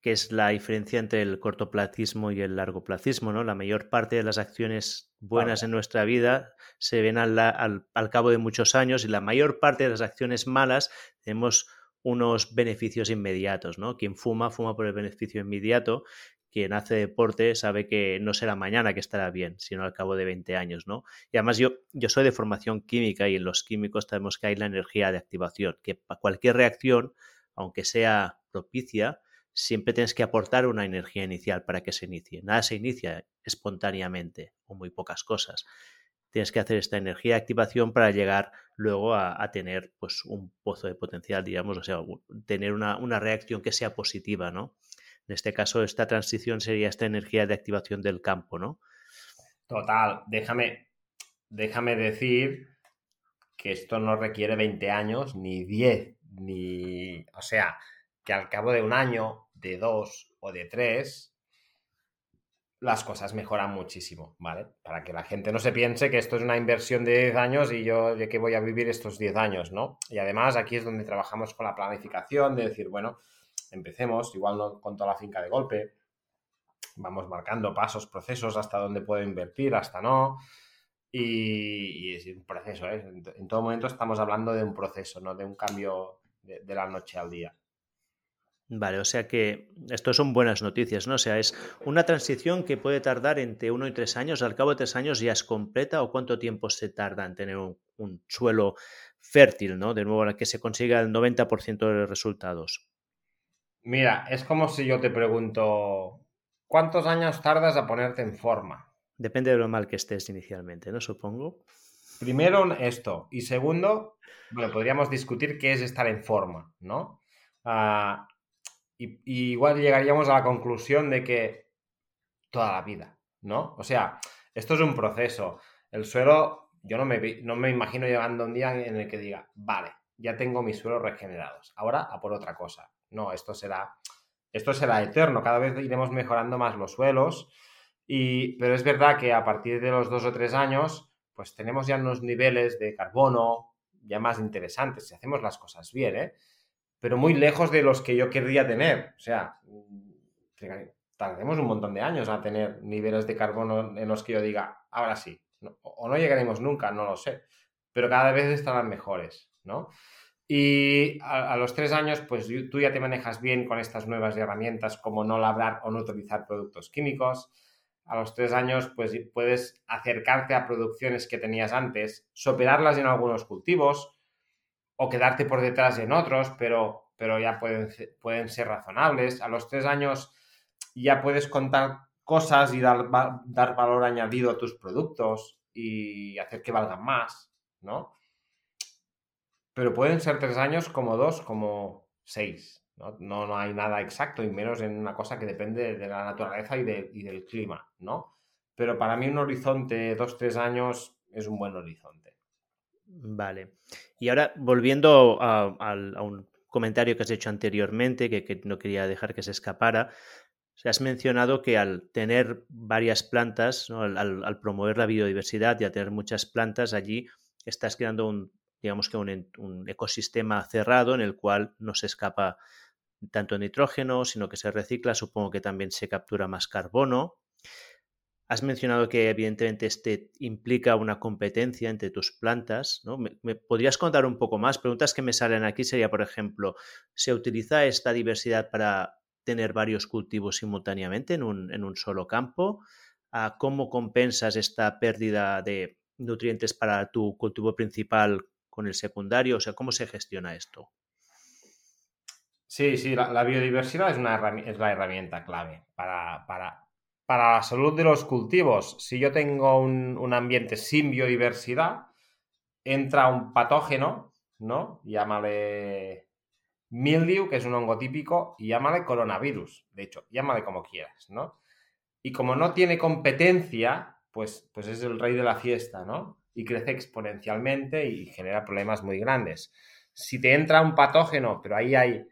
que 0.00 0.12
es 0.12 0.32
la 0.32 0.48
diferencia 0.48 0.98
entre 0.98 1.22
el 1.22 1.38
cortoplacismo 1.38 2.30
y 2.30 2.40
el 2.40 2.56
largoplacismo, 2.56 3.32
¿no? 3.32 3.44
La 3.44 3.54
mayor 3.54 3.88
parte 3.88 4.16
de 4.16 4.22
las 4.22 4.38
acciones 4.38 5.14
buenas 5.20 5.62
en 5.62 5.70
nuestra 5.70 6.04
vida 6.04 6.54
se 6.78 7.00
ven 7.00 7.16
al, 7.16 7.38
al, 7.38 8.10
cabo 8.10 8.30
de 8.30 8.38
muchos 8.38 8.74
años 8.74 9.04
y 9.04 9.08
la 9.08 9.22
mayor 9.22 9.60
parte 9.60 9.84
de 9.84 9.90
las 9.90 10.02
acciones 10.02 10.46
malas 10.46 10.90
tenemos 11.22 11.68
unos 12.02 12.54
beneficios 12.54 13.08
inmediatos, 13.08 13.78
¿no? 13.78 13.96
Quien 13.96 14.14
fuma, 14.16 14.50
fuma 14.50 14.76
por 14.76 14.86
el 14.86 14.92
beneficio 14.92 15.40
inmediato 15.40 16.04
quien 16.54 16.72
hace 16.72 16.94
deporte 16.94 17.56
sabe 17.56 17.88
que 17.88 18.20
no 18.20 18.32
será 18.32 18.54
mañana 18.54 18.94
que 18.94 19.00
estará 19.00 19.28
bien, 19.32 19.56
sino 19.58 19.82
al 19.82 19.92
cabo 19.92 20.14
de 20.14 20.24
20 20.24 20.54
años, 20.54 20.86
¿no? 20.86 21.02
Y 21.32 21.36
además 21.36 21.58
yo, 21.58 21.72
yo 21.92 22.08
soy 22.08 22.22
de 22.22 22.30
formación 22.30 22.80
química 22.80 23.28
y 23.28 23.34
en 23.34 23.42
los 23.42 23.64
químicos 23.64 24.06
sabemos 24.08 24.38
que 24.38 24.46
hay 24.46 24.54
la 24.54 24.66
energía 24.66 25.10
de 25.10 25.18
activación, 25.18 25.76
que 25.82 25.96
para 25.96 26.20
cualquier 26.20 26.54
reacción, 26.54 27.12
aunque 27.56 27.84
sea 27.84 28.38
propicia, 28.52 29.20
siempre 29.52 29.94
tienes 29.94 30.14
que 30.14 30.22
aportar 30.22 30.68
una 30.68 30.84
energía 30.84 31.24
inicial 31.24 31.64
para 31.64 31.82
que 31.82 31.90
se 31.90 32.04
inicie. 32.06 32.40
Nada 32.44 32.62
se 32.62 32.76
inicia 32.76 33.26
espontáneamente, 33.42 34.52
o 34.66 34.76
muy 34.76 34.90
pocas 34.90 35.24
cosas. 35.24 35.66
Tienes 36.30 36.52
que 36.52 36.60
hacer 36.60 36.76
esta 36.76 36.98
energía 36.98 37.34
de 37.34 37.40
activación 37.40 37.92
para 37.92 38.12
llegar 38.12 38.52
luego 38.76 39.16
a, 39.16 39.50
tener 39.50 39.92
pues, 39.98 40.24
un 40.24 40.52
pozo 40.62 40.86
de 40.86 40.94
potencial, 40.94 41.42
digamos, 41.42 41.78
o 41.78 41.82
sea, 41.82 41.98
tener 42.46 42.72
una, 42.72 42.96
una 42.96 43.18
reacción 43.18 43.60
que 43.60 43.72
sea 43.72 43.96
positiva, 43.96 44.52
¿no? 44.52 44.76
En 45.28 45.34
este 45.34 45.52
caso, 45.52 45.82
esta 45.82 46.06
transición 46.06 46.60
sería 46.60 46.88
esta 46.88 47.06
energía 47.06 47.46
de 47.46 47.54
activación 47.54 48.02
del 48.02 48.20
campo, 48.20 48.58
¿no? 48.58 48.78
Total, 49.66 50.22
déjame, 50.26 50.88
déjame 51.48 51.96
decir 51.96 52.76
que 53.56 53.72
esto 53.72 53.98
no 53.98 54.16
requiere 54.16 54.56
20 54.56 54.90
años, 54.90 55.34
ni 55.34 55.64
10, 55.64 56.16
ni... 56.40 57.24
O 57.34 57.40
sea, 57.40 57.78
que 58.22 58.32
al 58.32 58.48
cabo 58.48 58.72
de 58.72 58.82
un 58.82 58.92
año, 58.92 59.48
de 59.54 59.78
dos 59.78 60.34
o 60.40 60.52
de 60.52 60.66
tres, 60.66 61.34
las 62.80 63.02
cosas 63.02 63.32
mejoran 63.32 63.72
muchísimo, 63.72 64.36
¿vale? 64.38 64.66
Para 64.82 65.02
que 65.02 65.14
la 65.14 65.22
gente 65.22 65.52
no 65.52 65.58
se 65.58 65.72
piense 65.72 66.10
que 66.10 66.18
esto 66.18 66.36
es 66.36 66.42
una 66.42 66.58
inversión 66.58 67.02
de 67.02 67.22
10 67.22 67.36
años 67.36 67.72
y 67.72 67.82
yo 67.82 68.14
de 68.14 68.28
qué 68.28 68.36
voy 68.36 68.52
a 68.52 68.60
vivir 68.60 68.90
estos 68.90 69.18
10 69.18 69.36
años, 69.36 69.72
¿no? 69.72 69.98
Y 70.10 70.18
además 70.18 70.56
aquí 70.56 70.76
es 70.76 70.84
donde 70.84 71.04
trabajamos 71.04 71.54
con 71.54 71.64
la 71.64 71.74
planificación, 71.74 72.54
de 72.54 72.68
decir, 72.68 72.90
bueno, 72.90 73.20
empecemos, 73.74 74.34
igual 74.34 74.56
no 74.56 74.80
con 74.80 74.96
toda 74.96 75.12
la 75.12 75.18
finca 75.18 75.42
de 75.42 75.48
golpe, 75.48 75.94
vamos 76.96 77.28
marcando 77.28 77.74
pasos, 77.74 78.06
procesos, 78.06 78.56
hasta 78.56 78.78
dónde 78.78 79.00
puedo 79.00 79.22
invertir, 79.22 79.74
hasta 79.74 80.00
no. 80.00 80.38
Y, 81.10 82.14
es 82.14 82.26
un 82.26 82.44
proceso, 82.44 82.88
¿eh? 82.88 83.04
en, 83.36 83.48
todo 83.48 83.62
momento 83.62 83.86
estamos 83.86 84.18
hablando 84.18 84.52
de 84.52 84.64
un 84.64 84.74
proceso, 84.74 85.20
no 85.20 85.34
de 85.34 85.44
un 85.44 85.54
cambio 85.54 86.20
de, 86.42 86.74
la 86.74 86.88
noche 86.88 87.18
al 87.18 87.30
día. 87.30 87.54
Vale, 88.66 88.98
o 88.98 89.04
sea 89.04 89.28
que 89.28 89.72
esto 89.90 90.12
son 90.12 90.32
buenas 90.32 90.62
noticias, 90.62 91.06
¿no? 91.06 91.14
O 91.14 91.18
sea, 91.18 91.38
es 91.38 91.54
una 91.84 92.04
transición 92.04 92.64
que 92.64 92.76
puede 92.76 93.00
tardar 93.00 93.38
entre 93.38 93.70
uno 93.70 93.86
y 93.86 93.92
tres 93.92 94.16
años, 94.16 94.42
al 94.42 94.56
cabo 94.56 94.70
de 94.70 94.76
tres 94.76 94.96
años 94.96 95.20
ya 95.20 95.32
es 95.32 95.44
completa 95.44 96.02
o 96.02 96.10
cuánto 96.10 96.38
tiempo 96.38 96.70
se 96.70 96.88
tarda 96.88 97.26
en 97.26 97.36
tener 97.36 97.58
un, 97.58 97.78
un 97.96 98.24
suelo 98.26 98.74
fértil, 99.20 99.78
¿no? 99.78 99.94
De 99.94 100.04
nuevo, 100.04 100.36
que 100.36 100.46
se 100.46 100.60
consiga 100.60 101.00
el 101.00 101.12
90% 101.12 101.78
de 101.78 101.94
los 101.94 102.08
resultados. 102.08 102.88
Mira, 103.84 104.24
es 104.30 104.44
como 104.44 104.68
si 104.68 104.86
yo 104.86 104.98
te 104.98 105.10
pregunto, 105.10 106.20
¿cuántos 106.66 107.06
años 107.06 107.42
tardas 107.42 107.76
a 107.76 107.86
ponerte 107.86 108.22
en 108.22 108.34
forma? 108.34 108.90
Depende 109.18 109.50
de 109.50 109.58
lo 109.58 109.68
mal 109.68 109.86
que 109.86 109.96
estés 109.96 110.28
inicialmente, 110.30 110.90
¿no? 110.90 111.02
Supongo. 111.02 111.58
Primero 112.18 112.72
esto. 112.74 113.28
Y 113.30 113.42
segundo, 113.42 114.16
bueno, 114.50 114.72
podríamos 114.72 115.10
discutir 115.10 115.58
qué 115.58 115.72
es 115.72 115.82
estar 115.82 116.06
en 116.06 116.24
forma, 116.24 116.72
¿no? 116.80 117.20
Ah, 117.62 118.26
y, 118.96 119.20
igual 119.52 119.78
llegaríamos 119.78 120.30
a 120.30 120.34
la 120.34 120.42
conclusión 120.42 121.10
de 121.10 121.22
que 121.22 121.68
toda 122.50 122.72
la 122.72 122.82
vida, 122.82 123.18
¿no? 123.42 123.74
O 123.76 123.84
sea, 123.84 124.18
esto 124.54 124.74
es 124.74 124.80
un 124.80 124.94
proceso. 124.94 125.60
El 125.90 126.06
suelo, 126.06 126.70
yo 126.82 126.96
no 126.96 127.04
me, 127.04 127.42
no 127.42 127.54
me 127.54 127.68
imagino 127.68 128.06
llegando 128.06 128.46
un 128.46 128.54
día 128.54 128.72
en 128.72 128.96
el 128.96 129.08
que 129.08 129.18
diga, 129.18 129.50
vale, 129.54 129.92
ya 130.16 130.36
tengo 130.36 130.62
mis 130.62 130.78
suelos 130.78 131.02
regenerados, 131.02 131.74
ahora 131.76 132.02
a 132.02 132.18
por 132.18 132.32
otra 132.32 132.54
cosa. 132.54 132.90
No, 133.14 133.32
esto 133.32 133.54
será, 133.54 133.94
esto 134.52 134.72
será 134.72 135.02
eterno, 135.02 135.42
cada 135.42 135.58
vez 135.58 135.78
iremos 135.78 136.10
mejorando 136.10 136.58
más 136.58 136.76
los 136.76 136.92
suelos, 136.92 137.48
y, 138.06 138.58
pero 138.58 138.74
es 138.74 138.84
verdad 138.84 139.18
que 139.18 139.32
a 139.32 139.44
partir 139.44 139.80
de 139.80 139.90
los 139.90 140.10
dos 140.10 140.24
o 140.24 140.32
tres 140.32 140.52
años, 140.52 141.10
pues 141.34 141.54
tenemos 141.56 141.86
ya 141.86 141.96
unos 141.96 142.22
niveles 142.22 142.78
de 142.78 142.94
carbono 142.94 143.74
ya 144.02 144.20
más 144.20 144.38
interesantes, 144.38 145.08
si 145.08 145.14
hacemos 145.14 145.42
las 145.42 145.58
cosas 145.58 145.90
bien, 145.92 146.16
¿eh? 146.16 146.34
pero 147.00 147.16
muy 147.16 147.34
lejos 147.34 147.70
de 147.70 147.82
los 147.82 148.00
que 148.02 148.16
yo 148.16 148.30
querría 148.30 148.66
tener. 148.66 149.14
O 149.16 149.20
sea, 149.20 149.60
tardaremos 151.16 151.58
un 151.58 151.66
montón 151.66 151.94
de 151.94 152.00
años 152.00 152.28
a 152.28 152.40
tener 152.40 152.82
niveles 152.82 153.26
de 153.26 153.36
carbono 153.36 153.96
en 153.96 154.08
los 154.08 154.22
que 154.22 154.34
yo 154.34 154.40
diga, 154.40 154.86
ahora 154.90 155.16
sí, 155.16 155.40
o 155.82 156.08
no 156.08 156.16
llegaremos 156.16 156.60
nunca, 156.60 156.90
no 156.90 157.04
lo 157.04 157.16
sé, 157.16 157.42
pero 157.92 158.08
cada 158.08 158.32
vez 158.32 158.46
estarán 158.46 158.88
mejores, 158.88 159.50
¿no? 159.64 159.88
Y 160.56 161.18
a, 161.20 161.56
los 161.56 161.74
tres 161.74 161.90
años, 161.90 162.20
pues 162.20 162.46
tú 162.70 162.78
ya 162.78 162.92
te 162.92 163.00
manejas 163.00 163.40
bien 163.40 163.66
con 163.66 163.80
estas 163.80 164.06
nuevas 164.06 164.36
herramientas 164.36 164.96
como 164.98 165.24
no 165.24 165.36
labrar 165.36 165.80
o 165.82 165.90
no 165.90 165.98
utilizar 165.98 166.46
productos 166.46 166.90
químicos. 166.90 167.50
A 168.04 168.14
los 168.14 168.36
tres 168.36 168.52
años, 168.52 168.88
pues 168.94 169.10
puedes 169.32 169.82
acercarte 169.88 170.54
a 170.54 170.64
producciones 170.64 171.26
que 171.26 171.38
tenías 171.38 171.72
antes, 171.72 172.28
superarlas 172.34 172.98
en 172.98 173.06
algunos 173.06 173.44
cultivos 173.44 174.16
o 174.94 175.08
quedarte 175.08 175.44
por 175.44 175.60
detrás 175.60 175.98
en 175.98 176.12
otros, 176.12 176.52
pero, 176.56 177.10
pero 177.16 177.40
ya 177.40 177.58
pueden, 177.58 177.88
pueden 178.20 178.48
ser 178.48 178.68
razonables. 178.68 179.40
A 179.40 179.48
los 179.48 179.66
tres 179.66 179.84
años 179.86 180.32
ya 180.94 181.20
puedes 181.20 181.48
contar 181.48 181.98
cosas 182.22 182.72
y 182.74 182.80
dar, 182.80 183.08
dar 183.44 183.74
valor 183.74 184.04
añadido 184.04 184.52
a 184.52 184.58
tus 184.58 184.76
productos 184.76 185.58
y 185.72 186.38
hacer 186.38 186.62
que 186.62 186.70
valgan 186.70 187.04
más, 187.04 187.52
¿no? 187.80 188.14
Pero 189.74 189.92
pueden 189.92 190.20
ser 190.20 190.38
tres 190.38 190.56
años 190.56 190.88
como 190.88 191.16
dos, 191.16 191.40
como 191.42 192.08
seis. 192.22 192.82
¿no? 192.96 193.16
No, 193.18 193.56
hay 193.56 193.74
nada 193.74 194.00
exacto 194.00 194.42
y 194.42 194.48
menos 194.48 194.80
en 194.80 194.96
una 194.96 195.14
cosa 195.14 195.38
que 195.38 195.46
depende 195.46 195.96
de 195.96 196.08
la 196.08 196.24
naturaleza 196.24 196.76
y, 196.76 196.84
del 196.84 197.44
clima, 197.44 197.86
¿no? 197.98 198.36
Pero 198.76 198.96
para 198.96 199.16
mí 199.16 199.28
un 199.28 199.38
horizonte 199.38 199.96
de 199.96 200.14
dos, 200.14 200.38
tres 200.38 200.56
años 200.56 201.16
es 201.32 201.48
un 201.48 201.58
buen 201.58 201.74
horizonte. 201.74 202.34
Vale. 203.06 203.74
Y 204.18 204.28
ahora, 204.28 204.52
volviendo 204.56 205.38
a, 205.40 205.94
un 206.22 206.48
comentario 206.68 207.16
que 207.16 207.22
has 207.22 207.30
hecho 207.30 207.50
anteriormente, 207.50 208.30
que, 208.30 208.60
no 208.64 208.78
quería 208.78 209.06
dejar 209.08 209.34
que 209.34 209.42
se 209.42 209.50
escapara, 209.50 210.10
has 210.84 211.00
mencionado 211.00 211.62
que 211.62 211.78
al 211.78 212.10
tener 212.10 212.64
varias 212.68 213.22
plantas, 213.22 213.90
al, 213.90 214.16
al, 214.18 214.60
promover 214.60 214.98
la 214.98 215.06
biodiversidad 215.06 215.80
y 215.80 215.84
al 215.84 215.92
tener 215.92 216.10
muchas 216.10 216.46
plantas 216.46 216.94
allí, 216.94 217.26
estás 217.64 217.96
creando 217.96 218.28
un, 218.28 218.52
digamos 218.84 219.08
que 219.08 219.16
un, 219.16 219.88
ecosistema 219.88 220.62
cerrado 220.70 221.14
en 221.14 221.22
el 221.22 221.36
cual 221.36 221.74
no 221.78 221.94
se 221.94 222.04
escapa 222.04 222.58
tanto 223.30 223.58
nitrógeno, 223.58 224.26
sino 224.26 224.50
que 224.50 224.58
se 224.58 224.70
recicla, 224.70 225.14
supongo 225.14 225.50
que 225.50 225.62
también 225.62 225.90
se 225.90 226.06
captura 226.06 226.48
más 226.48 226.68
carbono. 226.68 227.38
Has 228.46 228.62
mencionado 228.62 229.08
que 229.08 229.30
evidentemente 229.30 229.86
este 229.86 230.30
implica 230.38 230.96
una 230.96 231.18
competencia 231.18 231.88
entre 231.88 232.10
tus 232.10 232.32
plantas. 232.32 233.00
¿no? 233.04 233.16
¿Me, 233.16 233.54
podrías 233.54 233.96
contar 233.96 234.26
un 234.26 234.36
poco 234.36 234.58
más? 234.58 234.76
Preguntas 234.76 235.14
que 235.14 235.22
me 235.22 235.32
salen 235.32 235.64
aquí 235.64 235.82
sería, 235.82 236.10
por 236.10 236.20
ejemplo, 236.20 236.76
¿se 237.14 237.32
utiliza 237.32 237.86
esta 237.86 238.12
diversidad 238.12 238.68
para 238.70 239.14
tener 239.44 239.72
varios 239.72 240.06
cultivos 240.06 240.58
simultáneamente 240.58 241.32
en 241.32 241.42
un, 241.42 241.72
en 241.72 241.84
un 241.84 241.96
solo 241.96 242.26
campo? 242.26 242.84
¿Cómo 243.58 243.88
compensas 243.88 244.56
esta 244.56 245.00
pérdida 245.00 245.62
de 245.62 245.98
nutrientes 246.18 246.74
para 246.74 247.10
tu 247.10 247.36
cultivo 247.38 247.74
principal 247.74 248.44
con 248.74 248.88
el 248.88 248.94
secundario? 248.94 249.58
O 249.58 249.60
sea, 249.60 249.72
¿cómo 249.72 249.92
se 249.92 250.08
gestiona 250.08 250.56
esto? 250.56 250.90
Sí, 252.66 252.96
sí, 252.96 253.14
la, 253.14 253.44
biodiversidad 253.44 254.10
es, 254.10 254.18
una 254.18 254.34
es 254.66 254.78
la 254.78 254.90
herramienta 254.90 255.44
clave 255.44 255.84
para, 255.94 256.44
para, 256.44 257.54
la 257.54 257.62
salud 257.62 257.96
de 257.96 258.02
los 258.02 258.24
cultivos. 258.24 258.96
Si 258.98 259.20
yo 259.20 259.30
tengo 259.30 259.78
un, 259.78 260.34
ambiente 260.34 260.76
sin 260.76 261.12
biodiversidad, 261.12 262.08
entra 262.82 263.28
un 263.28 263.52
patógeno, 263.52 264.32
¿no? 264.58 265.00
Llámale 265.04 266.30
mildew, 266.90 267.48
que 267.48 267.56
es 267.56 267.64
un 267.64 267.74
hongo 267.74 267.96
típico, 267.96 268.56
y 268.58 268.66
llámale 268.68 269.04
coronavirus. 269.04 269.86
De 269.92 270.02
hecho, 270.02 270.26
llámale 270.30 270.64
como 270.64 270.82
quieras, 270.82 271.30
¿no? 271.30 271.60
Y 272.24 272.32
como 272.32 272.56
no 272.56 272.74
tiene 272.74 272.98
competencia, 272.98 274.16
pues, 274.32 274.68
pues 274.74 274.88
es 274.88 275.00
el 275.04 275.20
rey 275.20 275.34
de 275.34 275.44
la 275.44 275.54
fiesta, 275.54 276.04
¿no? 276.04 276.43
Y 276.54 276.64
crece 276.64 276.92
exponencialmente 276.92 278.06
y 278.06 278.26
genera 278.26 278.64
problemas 278.64 279.02
muy 279.02 279.18
grandes. 279.18 279.72
Si 280.12 280.40
te 280.40 280.54
entra 280.54 280.80
un 280.80 280.94
patógeno, 280.94 281.60
pero 281.62 281.76
ahí 281.76 281.94
hay 281.94 282.24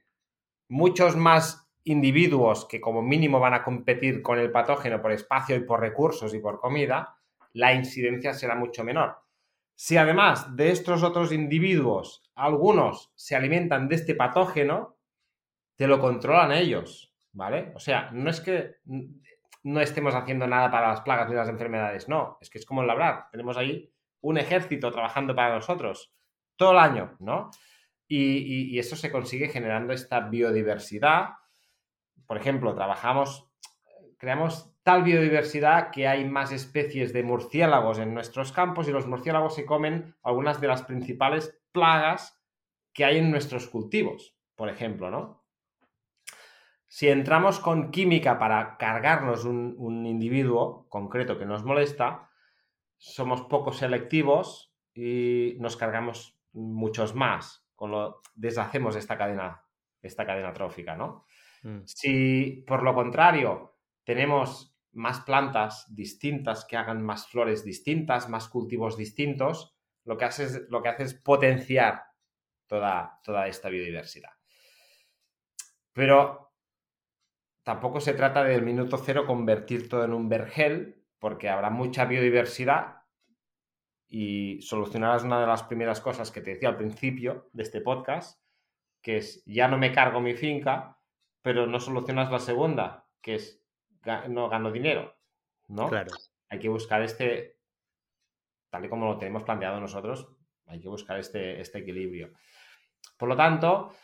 muchos 0.69 1.17
más 1.17 1.69
individuos 1.85 2.67
que 2.67 2.81
como 2.81 3.03
mínimo 3.03 3.41
van 3.41 3.55
a 3.55 3.65
competir 3.65 4.23
con 4.23 4.39
el 4.39 4.53
patógeno 4.53 5.03
por 5.03 5.13
espacio 5.13 5.57
y 5.57 5.65
por 5.65 5.81
recursos 5.81 6.33
y 6.35 6.39
por 6.39 6.61
comida, 6.61 7.17
la 7.55 7.75
incidencia 7.75 8.33
será 8.33 8.55
mucho 8.55 8.85
menor. 8.85 9.17
Si 9.75 9.97
además 9.97 10.55
de 10.57 10.71
estos 10.71 11.03
otros 11.03 11.33
individuos, 11.33 12.23
algunos 12.35 13.13
se 13.17 13.35
alimentan 13.35 13.89
de 13.89 13.97
este 13.97 14.15
patógeno, 14.15 14.97
te 15.77 15.87
lo 15.87 15.99
controlan 15.99 16.53
ellos, 16.53 17.13
¿vale? 17.33 17.73
O 17.75 17.81
sea, 17.81 18.11
no 18.13 18.31
es 18.31 18.41
que 18.41 18.77
no 19.65 19.81
estemos 19.81 20.15
haciendo 20.15 20.47
nada 20.47 20.71
para 20.71 20.89
las 20.89 21.01
plagas 21.01 21.29
ni 21.29 21.35
las 21.35 21.49
enfermedades, 21.49 22.09
no, 22.09 22.39
es 22.41 22.51
que 22.51 22.59
es 22.59 22.67
como 22.67 22.83
el 22.83 22.87
labrar. 22.87 23.29
Tenemos 23.31 23.57
ahí 23.57 23.92
un 24.23 24.39
ejército 24.39 24.91
trabajando 24.91 25.35
para 25.35 25.55
nosotros 25.55 26.15
todo 26.57 26.73
el 26.73 26.79
año, 26.79 27.17
¿no? 27.19 27.51
Y, 28.09 28.79
eso 28.79 28.95
se 28.95 29.11
consigue 29.11 29.49
generando 29.49 29.93
esta 29.93 30.21
biodiversidad. 30.21 31.31
Por 32.27 32.37
ejemplo, 32.37 32.75
trabajamos, 32.75 33.51
creamos 34.19 34.71
tal 34.83 35.03
biodiversidad 35.03 35.91
que 35.91 36.07
hay 36.07 36.29
más 36.29 36.53
especies 36.53 37.13
de 37.13 37.23
murciélagos 37.23 37.99
en 37.99 38.13
nuestros 38.13 38.53
campos 38.53 38.87
y 38.87 38.93
los 38.93 39.07
murciélagos 39.07 39.55
se 39.55 39.65
comen 39.65 40.15
algunas 40.23 40.61
de 40.61 40.69
las 40.69 40.83
principales 40.83 41.59
plagas 41.73 42.39
que 42.93 43.05
hay 43.05 43.19
en 43.19 43.31
nuestros 43.31 43.67
cultivos, 43.67 44.37
por 44.57 44.69
ejemplo, 44.69 45.11
¿no? 45.11 45.43
Si 46.87 47.09
entramos 47.09 47.59
con 47.59 47.91
química 47.91 48.39
para 48.39 48.77
cargarnos 48.77 49.47
un 49.47 50.05
individuo 50.05 50.87
concreto 50.91 51.39
que 51.39 51.47
nos 51.47 51.65
molesta, 51.65 52.29
somos 53.03 53.43
poco 53.43 53.73
selectivos 53.73 54.73
y 54.95 55.57
nos 55.59 55.77
cargamos 55.77 56.39
muchos 56.53 57.17
más, 57.17 57.67
con 57.75 57.91
lo 57.91 58.23
deshacemos 58.35 58.95
esta 58.95 59.19
cadena, 59.19 59.65
esta 60.01 60.25
cadena 60.25 60.53
trófica, 60.53 60.95
¿no? 60.95 61.27
Mm. 61.65 61.81
Si 61.85 62.65
por 62.65 62.85
lo 62.85 62.95
contrario 62.95 63.77
tenemos 64.05 64.79
más 64.93 65.21
plantas 65.21 65.93
distintas 65.93 66.65
que 66.65 66.77
hagan 66.77 67.03
más 67.03 67.27
flores 67.27 67.65
distintas, 67.65 68.29
más 68.29 68.49
cultivos 68.49 68.97
distintos, 68.97 69.77
lo 70.05 70.17
que 70.17 70.25
hace 70.25 70.45
es, 70.45 70.63
lo 70.69 70.81
que 70.81 70.91
hace 70.91 71.03
es 71.03 71.15
potenciar 71.15 72.05
toda, 72.69 73.21
toda 73.25 73.49
esta 73.49 73.69
biodiversidad. 73.69 74.31
Pero 75.93 76.53
tampoco 77.65 77.99
se 77.99 78.15
trata 78.15 78.45
del 78.45 78.63
minuto 78.63 78.97
cero 78.97 79.27
convertir 79.27 79.89
todo 79.89 80.05
en 80.05 80.13
un 80.13 80.29
vergel, 80.29 81.02
porque 81.23 81.49
habrá 81.49 81.71
mucha 81.71 82.05
biodiversidad 82.05 83.05
y 84.09 84.61
solucionarás 84.61 85.23
una 85.23 85.41
de 85.41 85.47
las 85.47 85.63
primeras 85.63 86.01
cosas 86.01 86.33
que 86.33 86.41
te 86.41 86.55
decía 86.55 86.69
al 86.69 86.77
principio 86.77 87.49
de 87.53 87.63
este 87.63 87.81
podcast, 87.81 88.43
que 89.01 89.19
es 89.19 89.41
ya 89.47 89.69
no 89.69 89.79
me 89.79 89.93
cargo 89.93 90.21
mi 90.21 90.35
finca, 90.35 90.99
pero 91.41 91.69
no 91.69 91.79
solucionas 91.79 92.29
la 92.29 92.41
segunda, 92.41 93.07
que 93.21 93.37
es 93.37 93.65
no 94.31 94.49
gano 94.49 94.73
dinero, 94.73 95.15
¿no? 95.69 95.89
Claro. 95.89 96.11
Hay 96.49 96.59
que 96.59 96.69
buscar 96.69 97.03
este, 97.03 97.57
tal 98.69 98.85
y 98.85 98.89
como 98.89 99.07
lo 99.07 99.17
tenemos 99.17 99.45
planteado 99.45 99.79
nosotros, 99.79 100.29
hay 100.67 100.81
que 100.81 100.89
buscar 100.89 101.21
este, 101.21 101.61
este 101.61 101.79
equilibrio. 101.79 102.33
Por 103.17 103.29
lo 103.29 103.37
tanto, 103.37 103.95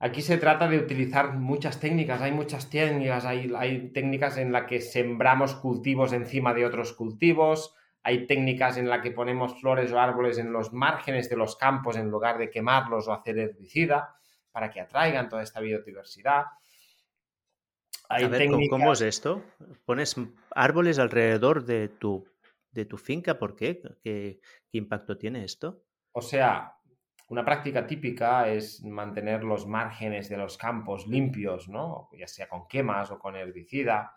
Aquí 0.00 0.22
se 0.22 0.38
trata 0.38 0.68
de 0.68 0.78
utilizar 0.78 1.34
muchas 1.34 1.80
técnicas, 1.80 2.20
hay 2.22 2.30
muchas 2.30 2.70
técnicas, 2.70 3.24
hay, 3.24 3.52
hay 3.56 3.90
técnicas 3.90 4.36
en 4.36 4.52
las 4.52 4.66
que 4.66 4.80
sembramos 4.80 5.56
cultivos 5.56 6.12
encima 6.12 6.54
de 6.54 6.64
otros 6.64 6.92
cultivos, 6.92 7.74
hay 8.04 8.26
técnicas 8.26 8.76
en 8.76 8.88
las 8.88 9.02
que 9.02 9.10
ponemos 9.10 9.60
flores 9.60 9.90
o 9.90 9.98
árboles 9.98 10.38
en 10.38 10.52
los 10.52 10.72
márgenes 10.72 11.28
de 11.28 11.36
los 11.36 11.56
campos 11.56 11.96
en 11.96 12.10
lugar 12.10 12.38
de 12.38 12.48
quemarlos 12.48 13.08
o 13.08 13.12
hacer 13.12 13.38
herbicida 13.38 14.14
para 14.52 14.70
que 14.70 14.80
atraigan 14.80 15.28
toda 15.28 15.42
esta 15.42 15.60
biodiversidad. 15.60 16.44
¿cómo 18.70 18.92
es 18.92 19.00
esto? 19.00 19.42
¿Pones 19.84 20.16
árboles 20.52 20.98
alrededor 20.98 21.64
de 21.64 21.88
tu, 21.88 22.24
de 22.70 22.84
tu 22.84 22.98
finca? 22.98 23.38
¿Por 23.38 23.56
qué? 23.56 23.82
¿Qué 24.02 24.40
impacto 24.72 25.18
tiene 25.18 25.44
esto? 25.44 25.82
O 26.12 26.22
sea, 26.22 26.77
una 27.28 27.44
práctica 27.44 27.86
típica 27.86 28.48
es 28.48 28.82
mantener 28.82 29.44
los 29.44 29.66
márgenes 29.66 30.30
de 30.30 30.38
los 30.38 30.56
campos 30.56 31.06
limpios, 31.06 31.68
¿no? 31.68 32.08
Ya 32.12 32.26
sea 32.26 32.48
con 32.48 32.66
quemas 32.66 33.10
o 33.10 33.18
con 33.18 33.36
herbicida. 33.36 34.16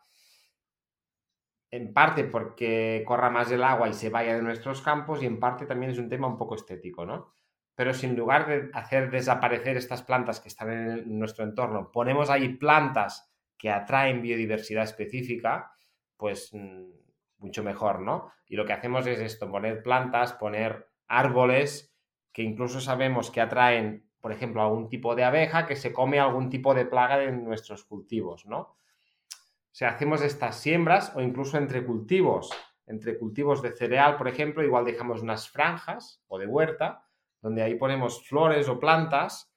En 1.70 1.94
parte 1.94 2.24
porque 2.24 3.04
corra 3.06 3.30
más 3.30 3.52
el 3.52 3.64
agua 3.64 3.90
y 3.90 3.94
se 3.94 4.10
vaya 4.10 4.36
de 4.36 4.42
nuestros 4.42 4.82
campos 4.82 5.22
y 5.22 5.26
en 5.26 5.40
parte 5.40 5.66
también 5.66 5.92
es 5.92 5.98
un 5.98 6.08
tema 6.08 6.28
un 6.28 6.38
poco 6.38 6.56
estético, 6.56 7.06
¿no? 7.06 7.34
Pero 7.76 7.94
si 7.94 8.06
en 8.06 8.16
lugar 8.16 8.48
de 8.48 8.70
hacer 8.74 9.12
desaparecer 9.12 9.76
estas 9.76 10.04
plantas 10.04 10.40
que 10.40 10.48
están 10.48 10.72
en 10.72 11.20
nuestro 11.20 11.44
entorno, 11.44 11.92
ponemos 11.92 12.30
ahí 12.30 12.56
plantas 12.56 13.30
que 13.58 13.70
atraen 13.70 14.22
biodiversidad 14.22 14.84
específica, 14.84 15.74
pues 16.16 16.54
mm, 16.54 16.90
mucho 17.40 17.64
mejor, 17.64 18.02
¿no? 18.02 18.32
Y 18.48 18.56
lo 18.56 18.66
que 18.66 18.74
hacemos 18.74 19.06
es 19.08 19.20
esto, 19.20 19.50
poner 19.52 19.84
plantas, 19.84 20.34
poner 20.34 20.88
árboles 21.08 21.91
que 22.32 22.44
incluso 22.44 22.80
sabemos 22.80 23.32
que 23.32 23.42
atraen, 23.42 24.10
por 24.20 24.32
ejemplo, 24.32 24.62
algún 24.62 24.90
tipo 24.90 25.16
de 25.16 25.24
abeja 25.24 25.66
que 25.66 25.76
se 25.76 25.92
come 25.92 26.20
algún 26.20 26.50
tipo 26.50 26.74
de 26.74 26.86
plaga 26.86 27.18
de 27.18 27.32
nuestros 27.32 27.84
cultivos, 27.86 28.46
¿no? 28.46 28.60
O 28.60 29.74
sea, 29.74 29.90
hacemos 29.90 30.22
estas 30.22 30.58
siembras 30.58 31.14
o 31.16 31.22
incluso 31.22 31.58
entre 31.58 31.86
cultivos, 31.86 32.52
entre 32.88 33.18
cultivos 33.18 33.62
de 33.62 33.72
cereal, 33.72 34.18
por 34.18 34.28
ejemplo, 34.28 34.64
igual 34.64 34.86
dejamos 34.86 35.22
unas 35.22 35.50
franjas 35.50 36.22
o 36.28 36.38
de 36.38 36.48
huerta 36.48 37.06
donde 37.42 37.64
ahí 37.64 37.76
ponemos 37.76 38.28
flores 38.28 38.70
o 38.70 38.80
plantas 38.80 39.52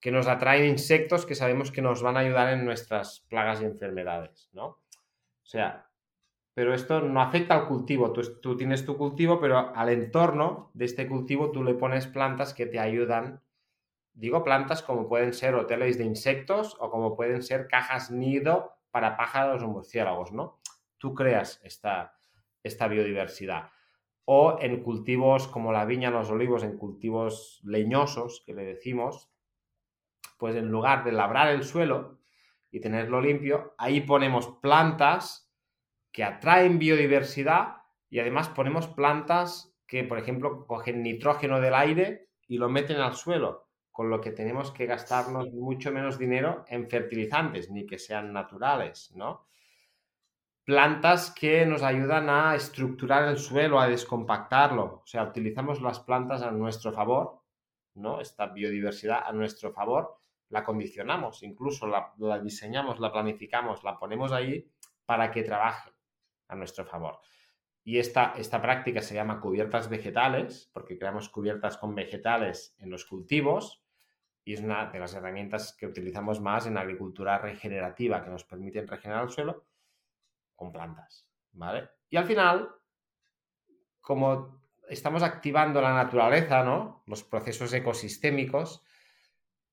que 0.00 0.12
nos 0.12 0.26
atraen 0.26 0.66
insectos 0.66 1.26
que 1.26 1.34
sabemos 1.34 1.72
que 1.72 1.82
nos 1.82 2.02
van 2.02 2.16
a 2.16 2.20
ayudar 2.20 2.52
en 2.52 2.64
nuestras 2.64 3.20
plagas 3.20 3.60
y 3.60 3.64
enfermedades, 3.64 4.50
¿no? 4.52 4.66
O 4.66 5.46
sea, 5.46 5.88
pero 6.54 6.72
esto 6.72 7.00
no 7.00 7.20
afecta 7.20 7.54
al 7.54 7.66
cultivo. 7.66 8.12
Tú, 8.12 8.40
tú, 8.40 8.56
tienes 8.56 8.86
tu 8.86 8.96
cultivo, 8.96 9.40
pero 9.40 9.74
al 9.74 9.88
entorno 9.88 10.70
de 10.72 10.84
este 10.84 11.08
cultivo 11.08 11.50
tú 11.50 11.64
le 11.64 11.74
pones 11.74 12.06
plantas 12.06 12.54
que 12.54 12.66
te 12.66 12.78
ayudan. 12.78 13.42
Digo 14.12 14.44
plantas 14.44 14.82
como 14.82 15.08
pueden 15.08 15.32
ser 15.32 15.56
hoteles 15.56 15.98
de 15.98 16.04
insectos 16.04 16.76
o 16.78 16.90
como 16.90 17.16
pueden 17.16 17.42
ser 17.42 17.66
cajas 17.66 18.12
nido 18.12 18.76
para 18.92 19.16
pájaros 19.16 19.62
o 19.64 19.68
murciélagos, 19.68 20.32
¿no? 20.32 20.60
Tú 20.98 21.14
creas 21.14 21.60
esta, 21.64 22.14
esta 22.62 22.86
biodiversidad. 22.86 23.70
O 24.24 24.56
en 24.60 24.84
cultivos 24.84 25.48
como 25.48 25.72
la 25.72 25.84
viña, 25.84 26.10
los 26.10 26.30
olivos, 26.30 26.62
en 26.62 26.78
cultivos 26.78 27.60
leñosos, 27.64 28.44
que 28.46 28.54
le 28.54 28.64
decimos, 28.64 29.28
pues 30.38 30.54
en 30.54 30.70
lugar 30.70 31.02
de 31.02 31.10
labrar 31.10 31.48
el 31.48 31.64
suelo 31.64 32.20
y 32.70 32.80
tenerlo 32.80 33.20
limpio, 33.20 33.74
ahí 33.76 34.00
ponemos 34.00 34.46
plantas 34.62 35.43
que 36.14 36.22
atraen 36.22 36.78
biodiversidad 36.78 37.78
y 38.08 38.20
además 38.20 38.48
ponemos 38.48 38.86
plantas 38.86 39.74
que, 39.84 40.04
por 40.04 40.16
ejemplo, 40.16 40.64
cogen 40.64 41.02
nitrógeno 41.02 41.60
del 41.60 41.74
aire 41.74 42.28
y 42.46 42.58
lo 42.58 42.68
meten 42.68 43.00
al 43.00 43.16
suelo, 43.16 43.66
con 43.90 44.10
lo 44.10 44.20
que 44.20 44.30
tenemos 44.30 44.70
que 44.70 44.86
gastarnos 44.86 45.52
mucho 45.52 45.90
menos 45.90 46.16
dinero 46.16 46.64
en 46.68 46.88
fertilizantes, 46.88 47.68
ni 47.68 47.84
que 47.84 47.98
sean 47.98 48.32
naturales, 48.32 49.10
¿no? 49.16 49.48
plantas 50.62 51.32
que 51.32 51.66
nos 51.66 51.82
ayudan 51.82 52.30
a 52.30 52.54
estructurar 52.54 53.28
el 53.28 53.36
suelo, 53.36 53.80
a 53.80 53.88
descompactarlo. 53.88 55.02
O 55.02 55.06
sea, 55.06 55.24
utilizamos 55.24 55.82
las 55.82 55.98
plantas 55.98 56.42
a 56.42 56.52
nuestro 56.52 56.92
favor, 56.92 57.42
¿no? 57.94 58.20
Esta 58.20 58.46
biodiversidad 58.46 59.24
a 59.26 59.32
nuestro 59.32 59.72
favor, 59.72 60.16
la 60.50 60.62
condicionamos, 60.62 61.42
incluso 61.42 61.88
la, 61.88 62.14
diseñamos, 62.40 63.00
la 63.00 63.12
planificamos, 63.12 63.82
la 63.82 63.98
ponemos 63.98 64.30
ahí 64.30 64.70
para 65.04 65.30
que 65.30 65.42
trabaje 65.42 65.93
a 66.48 66.56
nuestro 66.56 66.84
favor. 66.84 67.20
Y 67.82 67.98
esta, 67.98 68.34
esta 68.36 68.62
práctica 68.62 69.02
se 69.02 69.14
llama 69.14 69.40
cubiertas 69.40 69.88
vegetales, 69.88 70.70
porque 70.72 70.98
creamos 70.98 71.28
cubiertas 71.28 71.76
con 71.76 71.94
vegetales 71.94 72.74
en 72.78 72.90
los 72.90 73.04
cultivos 73.04 73.84
y 74.44 74.54
es 74.54 74.60
una 74.60 74.86
de 74.86 74.98
las 74.98 75.14
herramientas 75.14 75.74
que 75.78 75.86
utilizamos 75.86 76.40
más 76.40 76.66
en 76.66 76.76
agricultura 76.76 77.38
regenerativa, 77.38 78.22
que 78.22 78.30
nos 78.30 78.44
permiten 78.44 78.86
regenerar 78.86 79.24
el 79.24 79.30
suelo 79.30 79.66
con 80.54 80.70
plantas, 80.70 81.26
¿vale? 81.52 81.88
Y 82.10 82.16
al 82.16 82.26
final, 82.26 82.68
como 84.00 84.60
estamos 84.88 85.22
activando 85.22 85.80
la 85.80 85.94
naturaleza, 85.94 86.62
¿no? 86.62 87.02
Los 87.06 87.24
procesos 87.24 87.72
ecosistémicos, 87.72 88.84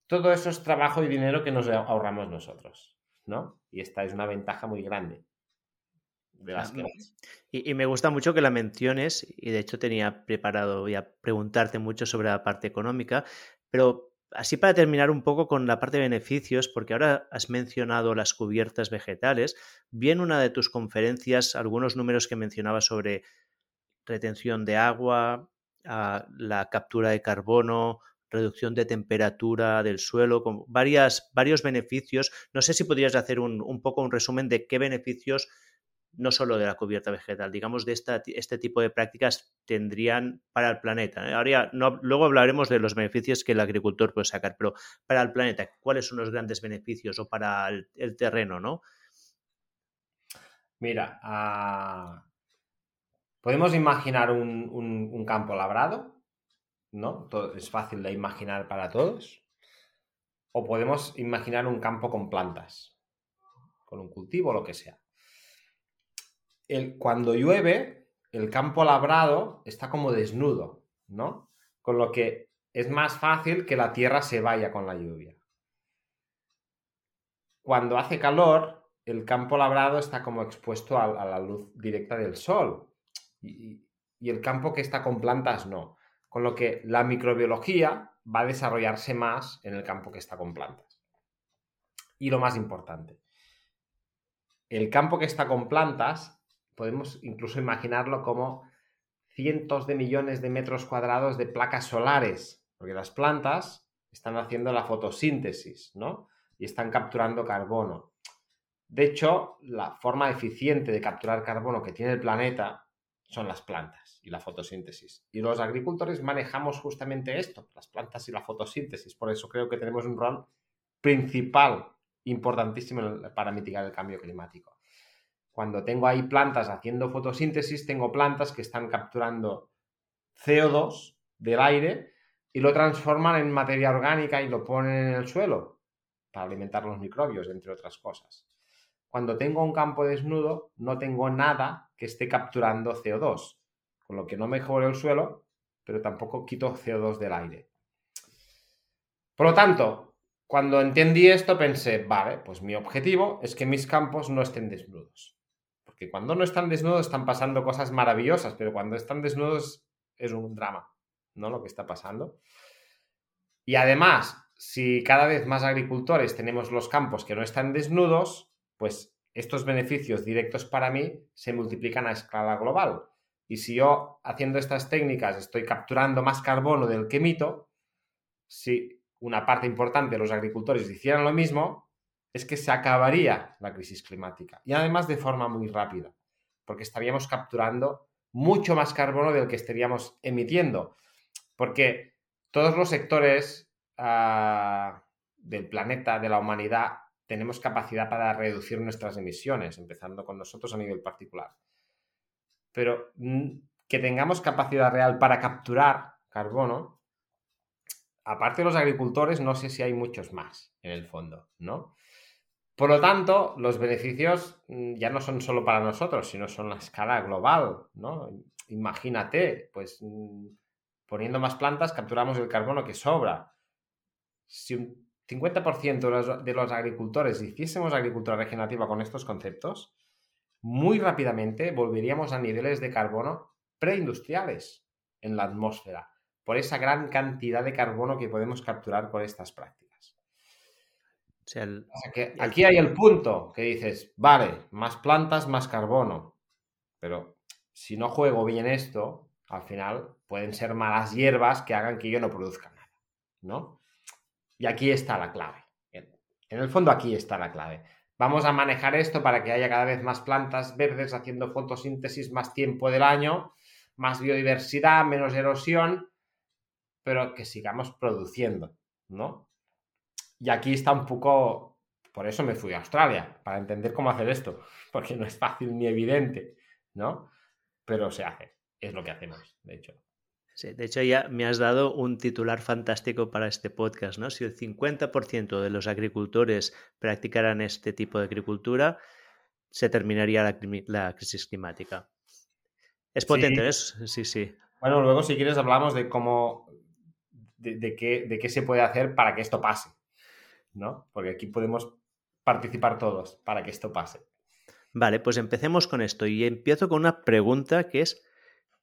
todo 0.08 0.32
eso 0.32 0.50
es 0.50 0.64
trabajo 0.64 1.04
y 1.04 1.08
dinero 1.08 1.44
que 1.44 1.52
nos 1.52 1.70
ahorramos 1.70 2.30
nosotros, 2.30 2.98
¿no? 3.26 3.62
Y 3.72 3.82
esta 3.82 4.04
es 4.04 4.14
una 4.14 4.26
ventaja 4.26 4.68
muy 4.68 4.82
grande. 4.82 5.24
Que... 6.46 6.84
y, 7.52 7.70
y, 7.70 7.74
me 7.74 7.86
gusta 7.86 8.10
mucho 8.10 8.34
que 8.34 8.42
la 8.42 8.50
menciones, 8.50 9.28
y 9.38 9.52
de 9.52 9.60
hecho 9.60 9.80
tenía 9.80 10.26
preparado 10.26 10.82
voy 10.82 10.96
a 10.96 11.12
preguntarte 11.22 11.80
mucho 11.80 12.06
sobre 12.06 12.30
la 12.30 12.44
parte 12.44 12.68
económica, 12.68 13.26
pero 13.70 14.12
así 14.32 14.58
para 14.58 14.74
terminar 14.74 15.12
un 15.12 15.24
poco 15.24 15.48
con 15.48 15.68
la 15.68 15.80
parte 15.80 15.98
de 15.98 16.04
beneficios, 16.04 16.68
porque 16.68 16.94
ahora 16.94 17.28
has 17.32 17.50
mencionado 17.50 18.16
las 18.16 18.34
cubiertas 18.34 18.90
vegetales, 18.90 19.56
vi 19.92 20.12
en 20.12 20.22
una 20.22 20.42
de 20.42 20.50
tus 20.50 20.70
conferencias 20.70 21.56
algunos 21.56 21.96
números 21.96 22.28
que 22.28 22.36
mencionabas 22.36 22.86
sobre 22.86 23.24
retención 24.06 24.66
de 24.66 24.78
agua, 24.78 25.50
ah, 25.86 26.28
la 26.38 26.70
captura 26.70 27.10
de 27.10 27.22
carbono, 27.22 28.00
reducción 28.30 28.74
de 28.74 28.86
temperatura 28.86 29.84
del 29.84 30.00
suelo, 30.00 30.42
con 30.42 30.64
varias, 30.68 31.30
varios 31.34 31.62
beneficios. 31.64 32.32
No 32.54 32.62
sé 32.62 32.74
si 32.74 32.86
podrías 32.86 33.16
hacer 33.16 33.40
un, 33.40 33.62
un 33.62 33.82
poco 33.82 34.02
un 34.02 34.12
resumen 34.12 34.48
de 34.48 34.68
qué 34.68 34.80
beneficios 34.80 35.50
no 36.18 36.32
solo 36.32 36.58
de 36.58 36.66
la 36.66 36.76
cubierta 36.76 37.12
vegetal, 37.12 37.52
digamos, 37.52 37.86
de 37.86 37.94
esta, 37.94 38.22
este 38.26 38.58
tipo 38.58 38.82
de 38.82 38.90
prácticas 38.90 39.54
tendrían 39.66 40.42
para 40.52 40.70
el 40.70 40.80
planeta. 40.80 41.28
¿eh? 41.30 41.34
Ahora 41.34 41.70
no, 41.74 42.00
luego 42.02 42.26
hablaremos 42.26 42.70
de 42.70 42.80
los 42.80 42.96
beneficios 42.96 43.44
que 43.44 43.54
el 43.54 43.60
agricultor 43.60 44.14
puede 44.14 44.26
sacar, 44.26 44.56
pero 44.58 44.74
para 45.06 45.22
el 45.22 45.32
planeta, 45.32 45.70
¿cuáles 45.80 46.08
son 46.08 46.18
los 46.18 46.30
grandes 46.30 46.62
beneficios 46.62 47.20
o 47.20 47.30
para 47.30 47.70
el, 47.70 48.16
terreno, 48.18 48.60
no? 48.60 48.82
Mira, 50.80 51.20
ah, 51.24 52.26
podemos 53.40 53.74
imaginar 53.74 54.32
un, 54.32 55.26
campo 55.26 55.56
labrado, 55.56 56.22
¿no? 56.92 57.30
es 57.56 57.70
fácil 57.70 58.04
de 58.04 58.12
imaginar 58.12 58.68
para 58.68 58.90
todos. 58.90 59.44
O 60.54 60.66
podemos 60.66 61.18
imaginar 61.18 61.66
un 61.66 61.80
campo 61.80 62.10
con 62.10 62.30
plantas, 62.30 62.98
con 63.86 64.02
un 64.02 64.10
cultivo, 64.10 64.52
lo 64.52 64.64
que 64.64 64.74
sea 64.74 65.01
cuando 66.98 67.34
llueve, 67.34 68.08
el 68.32 68.50
campo 68.50 68.84
labrado 68.86 69.62
está 69.66 69.90
como 69.90 70.12
desnudo, 70.12 70.86
¿no? 71.08 71.52
Con 71.82 71.98
lo 71.98 72.12
que 72.12 72.50
es 72.74 72.90
más 72.90 73.18
fácil 73.18 73.66
que 73.66 73.76
la 73.76 73.92
tierra 73.92 74.22
se 74.22 74.40
vaya 74.40 74.72
con 74.72 74.86
la 74.86 74.96
lluvia. 74.96 75.36
Cuando 77.62 77.98
hace 77.98 78.20
calor, 78.20 78.90
el 79.06 79.26
campo 79.26 79.58
labrado 79.58 80.00
está 80.00 80.24
como 80.24 80.42
expuesto 80.44 80.98
a, 80.98 81.26
la 81.26 81.40
luz 81.40 81.72
directa 81.76 82.16
del 82.16 82.36
sol 82.36 82.88
y, 83.42 83.86
y 84.20 84.30
el 84.30 84.40
campo 84.40 84.72
que 84.72 84.82
está 84.82 85.04
con 85.04 85.20
plantas 85.20 85.66
no. 85.66 85.98
Con 86.30 86.44
lo 86.44 86.56
que 86.56 86.82
la 86.86 87.04
microbiología 87.04 88.14
va 88.34 88.42
a 88.42 88.46
desarrollarse 88.46 89.14
más 89.14 89.60
en 89.64 89.76
el 89.76 89.84
campo 89.84 90.12
que 90.12 90.20
está 90.20 90.38
con 90.38 90.54
plantas. 90.54 91.02
Y 92.18 92.30
lo 92.30 92.40
más 92.40 92.56
importante, 92.56 93.20
el 94.70 94.90
campo 94.90 95.20
que 95.20 95.26
está 95.26 95.48
con 95.48 95.68
plantas 95.68 96.41
podemos 96.76 97.20
incluso 97.24 97.60
imaginarlo 97.60 98.24
como 98.24 98.64
cientos 99.28 99.88
de 99.88 99.96
millones 99.96 100.42
de 100.42 100.50
metros 100.50 100.86
cuadrados 100.86 101.38
de 101.38 101.48
placas 101.48 101.86
solares, 101.86 102.66
porque 102.78 102.94
las 102.94 103.12
plantas 103.12 103.88
están 104.12 104.38
haciendo 104.38 104.74
la 104.74 104.84
fotosíntesis, 104.84 105.92
¿no? 105.96 106.28
Y 106.58 106.66
están 106.66 106.92
capturando 106.92 107.46
carbono. 107.46 108.12
De 108.88 109.06
hecho, 109.06 109.58
la 109.62 109.96
forma 109.96 110.30
eficiente 110.30 110.92
de 110.92 111.00
capturar 111.00 111.44
carbono 111.44 111.82
que 111.82 111.94
tiene 111.94 112.12
el 112.12 112.20
planeta 112.20 112.86
son 113.24 113.48
las 113.48 113.62
plantas 113.62 114.20
y 114.22 114.30
la 114.30 114.42
fotosíntesis. 114.42 115.26
Y 115.32 115.40
los 115.40 115.62
agricultores 115.62 116.22
manejamos 116.22 116.80
justamente 116.82 117.40
esto, 117.40 117.70
las 117.74 117.88
plantas 117.88 118.28
y 118.28 118.34
la 118.34 118.42
fotosíntesis. 118.42 119.16
Por 119.16 119.32
eso 119.32 119.48
creo 119.48 119.70
que 119.70 119.78
tenemos 119.78 120.06
un 120.06 120.18
rol 120.18 120.46
principal, 121.00 121.88
importantísimo 122.26 123.02
para 123.34 123.52
mitigar 123.52 123.86
el 123.86 123.94
cambio 123.94 124.20
climático. 124.20 124.78
Cuando 125.52 125.84
tengo 125.84 126.08
ahí 126.08 126.24
plantas 126.24 126.70
haciendo 126.70 127.10
fotosíntesis, 127.10 127.86
tengo 127.86 128.12
plantas 128.12 128.54
que 128.54 128.62
están 128.62 128.88
capturando 128.88 129.70
CO2 130.46 131.18
del 131.38 131.60
aire 131.60 132.14
y 132.54 132.62
lo 132.62 132.72
transforman 132.72 133.42
en 133.42 133.52
materia 133.52 133.90
orgánica 133.90 134.42
y 134.42 134.48
lo 134.48 134.64
ponen 134.64 135.10
en 135.10 135.14
el 135.16 135.28
suelo 135.28 135.82
para 136.32 136.46
alimentar 136.46 136.86
los 136.86 137.00
microbios, 137.00 137.50
entre 137.50 137.74
otras 137.74 137.98
cosas. 137.98 138.48
Cuando 139.10 139.38
tengo 139.38 139.62
un 139.62 139.74
campo 139.74 140.06
desnudo, 140.06 140.72
no 140.78 140.98
tengo 140.98 141.30
nada 141.30 141.92
que 141.98 142.06
esté 142.06 142.30
capturando 142.30 142.94
CO2, 142.94 143.58
con 144.06 144.16
lo 144.16 144.26
que 144.26 144.38
no 144.38 144.48
mejoro 144.48 144.88
el 144.88 144.96
suelo, 144.96 145.46
pero 145.84 146.02
tampoco 146.02 146.46
quito 146.46 146.74
CO2 146.74 147.18
del 147.18 147.34
aire. 147.34 147.70
Por 149.36 149.48
lo 149.48 149.54
tanto, 149.54 150.16
cuando 150.48 150.80
entendí 150.80 151.28
esto 151.28 151.58
pensé, 151.58 152.06
vale, 152.06 152.38
pues 152.38 152.62
mi 152.62 152.74
objetivo 152.74 153.42
es 153.44 153.54
que 153.54 153.66
mis 153.66 153.86
campos 153.86 154.30
no 154.30 154.42
estén 154.42 154.70
desnudos 154.70 155.41
que 156.02 156.10
cuando 156.10 156.34
no 156.34 156.44
están 156.44 156.68
desnudos 156.68 157.02
están 157.02 157.28
pasando 157.28 157.64
cosas 157.64 157.92
maravillosas, 157.92 158.56
pero 158.56 158.74
cuando 158.74 158.96
están 158.96 159.22
desnudos 159.22 159.86
es 160.18 160.32
un 160.32 160.56
drama, 160.56 160.92
¿no? 161.36 161.52
Lo 161.52 161.62
que 161.62 161.68
está 161.68 161.86
pasando. 161.86 162.40
Y 163.68 163.76
además, 163.76 164.36
si 164.56 165.04
cada 165.04 165.28
vez 165.28 165.46
más 165.46 165.62
agricultores 165.62 166.36
tenemos 166.36 166.72
los 166.72 166.90
campos 166.90 167.24
que 167.24 167.36
no 167.36 167.44
están 167.44 167.72
desnudos, 167.72 168.52
pues 168.78 169.16
estos 169.36 169.64
beneficios 169.64 170.26
directos 170.26 170.66
para 170.66 170.90
mí 170.90 171.24
se 171.36 171.54
multiplican 171.54 172.08
a 172.08 172.14
escala 172.14 172.58
global. 172.58 173.04
Y 173.48 173.58
si 173.58 173.76
yo 173.76 174.22
haciendo 174.24 174.58
estas 174.58 174.90
técnicas 174.90 175.38
estoy 175.38 175.66
capturando 175.66 176.24
más 176.24 176.42
carbono 176.42 176.88
del 176.88 177.08
que 177.08 177.18
emito, 177.18 177.70
si 178.48 179.04
una 179.20 179.46
parte 179.46 179.68
importante 179.68 180.16
de 180.16 180.20
los 180.20 180.32
agricultores 180.32 180.90
hicieran 180.90 181.24
lo 181.24 181.32
mismo, 181.32 181.91
es 182.34 182.46
que 182.46 182.58
se 182.58 182.72
acabaría 182.72 183.56
la 183.60 183.74
crisis 183.74 184.04
climática 184.04 184.62
y 184.66 184.74
además 184.74 185.08
de 185.08 185.18
forma 185.18 185.48
muy 185.48 185.68
rápida, 185.68 186.14
porque 186.66 186.84
estaríamos 186.84 187.28
capturando 187.28 188.08
mucho 188.32 188.76
más 188.76 188.94
carbono 188.94 189.32
del 189.34 189.48
que 189.48 189.58
estaríamos 189.58 190.18
emitiendo, 190.22 190.96
porque 191.56 192.16
todos 192.52 192.78
los 192.78 192.90
sectores 192.90 193.70
ah, 193.98 195.04
del 195.38 195.68
planeta, 195.68 196.20
de 196.20 196.30
la 196.30 196.40
humanidad, 196.40 197.00
tenemos 197.28 197.60
capacidad 197.60 198.10
para 198.10 198.34
reducir 198.34 198.80
nuestras 198.80 199.18
emisiones, 199.18 199.78
empezando 199.78 200.26
con 200.26 200.38
nosotros 200.38 200.74
a 200.74 200.78
nivel 200.78 201.02
particular. 201.02 201.56
Pero 202.72 203.12
mm, 203.16 203.52
que 203.88 204.00
tengamos 204.00 204.42
capacidad 204.42 204.92
real 204.92 205.18
para 205.18 205.40
capturar 205.40 206.16
carbono 206.30 207.02
aparte 208.24 208.62
de 208.62 208.66
los 208.66 208.76
agricultores, 208.76 209.40
no 209.40 209.56
sé 209.56 209.70
si 209.70 209.84
hay 209.84 209.94
muchos 209.94 210.32
más 210.34 210.74
en 210.82 210.92
el 210.92 211.06
fondo, 211.06 211.50
¿no? 211.60 211.96
Por 212.76 212.90
lo 212.90 213.00
tanto, 213.00 213.56
los 213.58 213.78
beneficios 213.78 214.62
mm, 214.68 214.96
ya 214.96 215.10
no 215.10 215.22
son 215.22 215.42
solo 215.42 215.64
para 215.64 215.82
nosotros, 215.82 216.30
sino 216.30 216.48
son 216.48 216.70
la 216.70 216.78
escala 216.78 217.22
global, 217.22 217.88
¿no? 217.94 218.32
Imagínate, 218.68 219.70
pues 219.74 220.00
mm, 220.02 220.48
poniendo 221.06 221.40
más 221.40 221.56
plantas 221.56 221.94
capturamos 221.94 222.38
el 222.38 222.48
carbono 222.48 222.84
que 222.84 222.94
sobra. 222.94 223.54
Si 224.48 224.76
un 224.76 225.08
50% 225.28 226.00
de 226.00 226.10
los, 226.10 226.44
de 226.44 226.54
los 226.54 226.72
agricultores 226.72 227.42
hiciésemos 227.42 227.94
agricultura 227.94 228.38
regenerativa 228.38 228.88
con 228.88 229.02
estos 229.02 229.26
conceptos, 229.26 229.94
muy 230.62 231.00
rápidamente 231.00 231.72
volveríamos 231.72 232.34
a 232.34 232.40
niveles 232.40 232.80
de 232.80 232.92
carbono 232.92 233.52
preindustriales 233.80 234.86
en 235.22 235.36
la 235.36 235.44
atmósfera, 235.44 236.10
por 236.44 236.58
esa 236.58 236.78
gran 236.78 237.10
cantidad 237.10 237.64
de 237.64 237.74
carbono 237.74 238.18
que 238.18 238.30
podemos 238.30 238.62
capturar 238.62 239.10
con 239.10 239.22
estas 239.22 239.52
prácticas. 239.52 239.81
O 241.94 242.00
sea, 242.00 242.12
que 242.14 242.36
aquí 242.40 242.64
hay 242.64 242.78
el 242.78 242.94
punto 242.94 243.52
que 243.54 243.64
dices, 243.64 244.14
vale, 244.16 244.68
más 244.72 244.98
plantas, 244.98 245.48
más 245.48 245.68
carbono, 245.68 246.38
pero 247.00 247.38
si 247.74 247.98
no 247.98 248.10
juego 248.10 248.46
bien 248.46 248.68
esto, 248.68 249.30
al 249.48 249.64
final 249.64 250.16
pueden 250.28 250.54
ser 250.54 250.74
malas 250.74 251.14
hierbas 251.14 251.62
que 251.64 251.74
hagan 251.74 252.00
que 252.00 252.10
yo 252.10 252.20
no 252.20 252.30
produzca 252.30 252.70
nada, 252.70 252.92
¿no? 253.42 253.82
Y 254.58 254.66
aquí 254.66 254.92
está 254.92 255.18
la 255.18 255.32
clave. 255.32 255.66
En 255.92 256.60
el 256.60 256.70
fondo 256.70 256.92
aquí 256.92 257.16
está 257.16 257.38
la 257.38 257.52
clave. 257.52 257.84
Vamos 258.18 258.46
a 258.46 258.52
manejar 258.52 258.96
esto 258.96 259.24
para 259.24 259.44
que 259.44 259.52
haya 259.52 259.70
cada 259.70 259.86
vez 259.86 260.04
más 260.04 260.20
plantas 260.22 260.78
verdes 260.78 261.14
haciendo 261.14 261.52
fotosíntesis 261.52 262.32
más 262.32 262.54
tiempo 262.54 262.92
del 262.92 263.04
año, 263.04 263.54
más 263.96 264.20
biodiversidad, 264.20 265.06
menos 265.06 265.34
erosión, 265.34 266.12
pero 267.04 267.34
que 267.34 267.46
sigamos 267.46 267.92
produciendo, 267.94 268.76
¿no? 269.08 269.50
Y 270.42 270.50
aquí 270.50 270.74
está 270.74 270.92
un 270.92 271.06
poco, 271.06 271.78
por 272.12 272.26
eso 272.28 272.44
me 272.44 272.56
fui 272.56 272.74
a 272.74 272.80
Australia, 272.80 273.40
para 273.44 273.60
entender 273.60 273.94
cómo 273.94 274.10
hacer 274.10 274.28
esto, 274.28 274.60
porque 274.92 275.16
no 275.16 275.26
es 275.26 275.38
fácil 275.38 275.78
ni 275.78 275.86
evidente, 275.86 276.56
¿no? 276.96 277.30
Pero 277.86 278.10
se 278.10 278.24
hace, 278.24 278.56
es 278.80 278.94
lo 278.94 279.04
que 279.04 279.12
hacemos, 279.12 279.56
de 279.64 279.76
hecho. 279.76 279.94
Sí, 280.54 280.74
de 280.74 280.86
hecho 280.86 281.02
ya 281.02 281.28
me 281.30 281.46
has 281.46 281.60
dado 281.60 281.94
un 281.94 282.18
titular 282.18 282.60
fantástico 282.60 283.32
para 283.32 283.48
este 283.48 283.70
podcast, 283.70 284.20
¿no? 284.20 284.30
Si 284.30 284.44
el 284.44 284.56
50% 284.56 285.62
de 285.62 285.70
los 285.70 285.88
agricultores 285.88 286.76
practicaran 287.00 287.62
este 287.62 287.94
tipo 287.94 288.20
de 288.20 288.26
agricultura, 288.26 288.98
se 289.70 289.90
terminaría 289.90 290.44
la, 290.88 291.16
crisis 291.16 291.48
climática. 291.48 292.10
Es 293.14 293.26
potente, 293.26 293.68
eso, 293.68 294.06
sí, 294.08 294.26
sí. 294.26 294.56
Bueno, 294.82 295.02
luego 295.02 295.24
si 295.24 295.36
quieres 295.36 295.58
hablamos 295.58 295.94
de 295.94 296.10
cómo, 296.10 296.70
de, 297.58 297.96
qué, 297.96 298.26
de 298.28 298.40
qué 298.40 298.50
se 298.50 298.64
puede 298.64 298.82
hacer 298.82 299.16
para 299.16 299.36
que 299.36 299.42
esto 299.42 299.62
pase, 299.62 299.90
¿no? 300.74 301.10
Porque 301.14 301.32
aquí 301.32 301.48
podemos 301.48 301.94
participar 302.44 302.98
todos 302.98 303.36
para 303.44 303.64
que 303.64 303.72
esto 303.72 303.94
pase. 303.94 304.26
Vale, 304.94 305.20
pues 305.20 305.38
empecemos 305.38 305.88
con 305.88 306.02
esto 306.02 306.28
y 306.28 306.44
empiezo 306.44 306.90
con 306.90 307.00
una 307.00 307.22
pregunta 307.22 307.88
que 307.88 308.02
es 308.02 308.22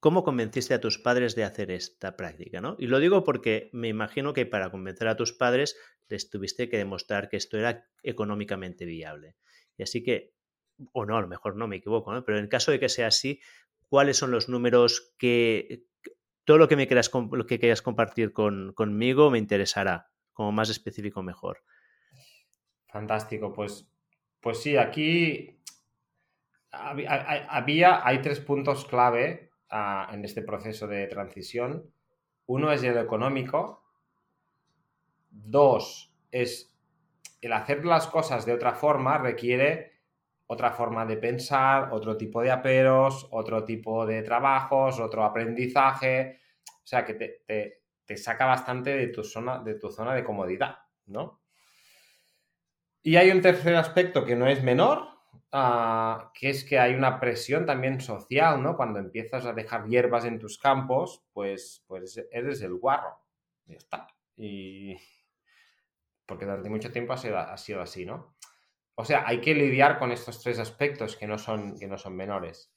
¿Cómo 0.01 0.23
convenciste 0.23 0.75
a 0.75 0.81
tus 0.81 0.99
padres 0.99 1.35
de 1.35 1.43
hacer 1.43 1.73
esta 1.73 2.17
práctica? 2.17 2.61
¿no? 2.61 2.77
Y 2.79 2.87
lo 2.87 3.01
digo 3.01 3.25
porque 3.25 3.69
me 3.73 3.89
imagino 3.89 4.33
que 4.33 4.47
para 4.47 4.71
convencer 4.71 5.09
a 5.09 5.17
tus 5.17 5.33
padres 5.33 5.77
les 6.09 6.31
tuviste 6.31 6.69
que 6.69 6.77
demostrar 6.77 7.29
que 7.29 7.37
esto 7.37 7.59
era 7.59 7.85
económicamente 8.05 8.85
viable. 8.85 9.35
Y 9.77 9.83
así 9.83 10.05
que, 10.05 10.35
o 10.93 11.05
no, 11.05 11.17
a 11.17 11.21
lo 11.21 11.27
mejor 11.27 11.57
no 11.57 11.67
me 11.67 11.77
equivoco, 11.77 12.13
¿no? 12.13 12.25
pero 12.25 12.39
en 12.39 12.47
caso 12.47 12.71
de 12.71 12.79
que 12.79 12.89
sea 12.89 13.09
así, 13.09 13.41
¿cuáles 13.89 14.17
son 14.17 14.31
los 14.31 14.49
números 14.49 15.15
que... 15.19 15.87
Todo 16.45 16.59
lo 16.59 16.69
que 16.69 16.77
me 16.77 16.87
quieras, 16.87 17.11
lo 17.13 17.47
que 17.47 17.59
quieras 17.59 17.83
compartir 17.83 18.33
con, 18.33 18.73
conmigo 18.75 19.31
me 19.31 19.39
interesará, 19.39 20.11
como 20.33 20.53
más 20.53 20.71
específico 20.71 21.23
mejor. 21.23 21.63
Fantástico, 22.89 23.53
pues, 23.53 23.91
pues 24.41 24.63
sí, 24.63 24.77
aquí 24.77 25.61
había, 26.71 28.07
hay 28.07 28.23
tres 28.23 28.41
puntos 28.41 28.85
clave 28.87 29.51
en 29.71 30.25
este 30.25 30.43
proceso 30.43 30.87
de 30.87 31.07
transición. 31.07 31.91
Uno 32.47 32.73
es 32.73 32.83
el 32.83 32.97
económico. 32.97 33.85
Dos 35.31 36.15
es 36.31 36.75
el 37.41 37.53
hacer 37.53 37.85
las 37.85 38.07
cosas 38.07 38.45
de 38.45 38.55
otra 38.55 38.73
forma 38.73 39.19
requiere 39.19 39.99
otra 40.51 40.73
forma 40.73 41.05
de 41.05 41.19
pensar, 41.19 41.91
otro 41.93 42.17
tipo 42.17 42.41
de 42.41 42.51
aperos, 42.51 43.29
otro 43.33 43.65
tipo 43.65 44.07
de 44.07 44.23
trabajos, 44.23 44.99
otro 44.99 45.23
aprendizaje. 45.23 46.41
O 46.67 46.87
sea 46.87 47.05
que 47.05 47.15
te, 47.15 47.83
te 48.07 48.17
saca 48.17 48.47
bastante 48.47 48.97
de 48.97 49.09
tu 49.09 49.23
zona, 49.23 49.59
de 49.59 49.75
tu 49.75 49.91
zona 49.91 50.15
de 50.15 50.25
comodidad, 50.25 50.79
¿no? 51.07 51.43
Y 53.03 53.17
hay 53.17 53.31
un 53.31 53.41
tercer 53.41 53.75
aspecto 53.77 54.25
que 54.25 54.37
no 54.37 54.47
es 54.47 54.63
menor, 54.63 55.19
Ah, 55.51 56.31
que 56.35 56.51
es 56.51 56.63
que 56.63 56.79
hay 56.79 56.95
una 56.95 57.19
presión 57.19 57.65
también 57.65 58.01
social, 58.03 58.63
¿no? 58.63 58.77
Cuando 58.77 58.99
empiezas 58.99 59.47
a 59.47 59.55
dejar 59.55 59.87
hierbas 59.87 60.27
en 60.27 60.39
tus 60.39 60.59
campos, 60.59 61.25
pues, 61.33 61.85
pues 61.87 62.23
eres 62.31 62.61
el 62.61 62.75
guarro. 62.75 63.19
Y 63.67 63.73
ya 63.73 63.79
está. 63.79 64.09
Y... 64.37 64.97
Porque 66.27 66.45
durante 66.45 66.69
mucho 66.69 66.93
tiempo 66.93 67.15
ha 67.15 67.17
sido, 67.17 67.39
ha 67.39 67.57
sido 67.57 67.81
así, 67.81 68.05
¿no? 68.05 68.37
O 68.95 69.05
sea, 69.05 69.27
hay 69.27 69.41
que 69.41 69.55
lidiar 69.55 69.99
con 69.99 70.13
estos 70.13 70.43
tres 70.43 70.59
aspectos 70.59 71.17
que 71.17 71.27
no 71.27 71.39
son, 71.39 71.79
que 71.79 71.87
no 71.87 71.97
son 71.97 72.15
menores. 72.15 72.71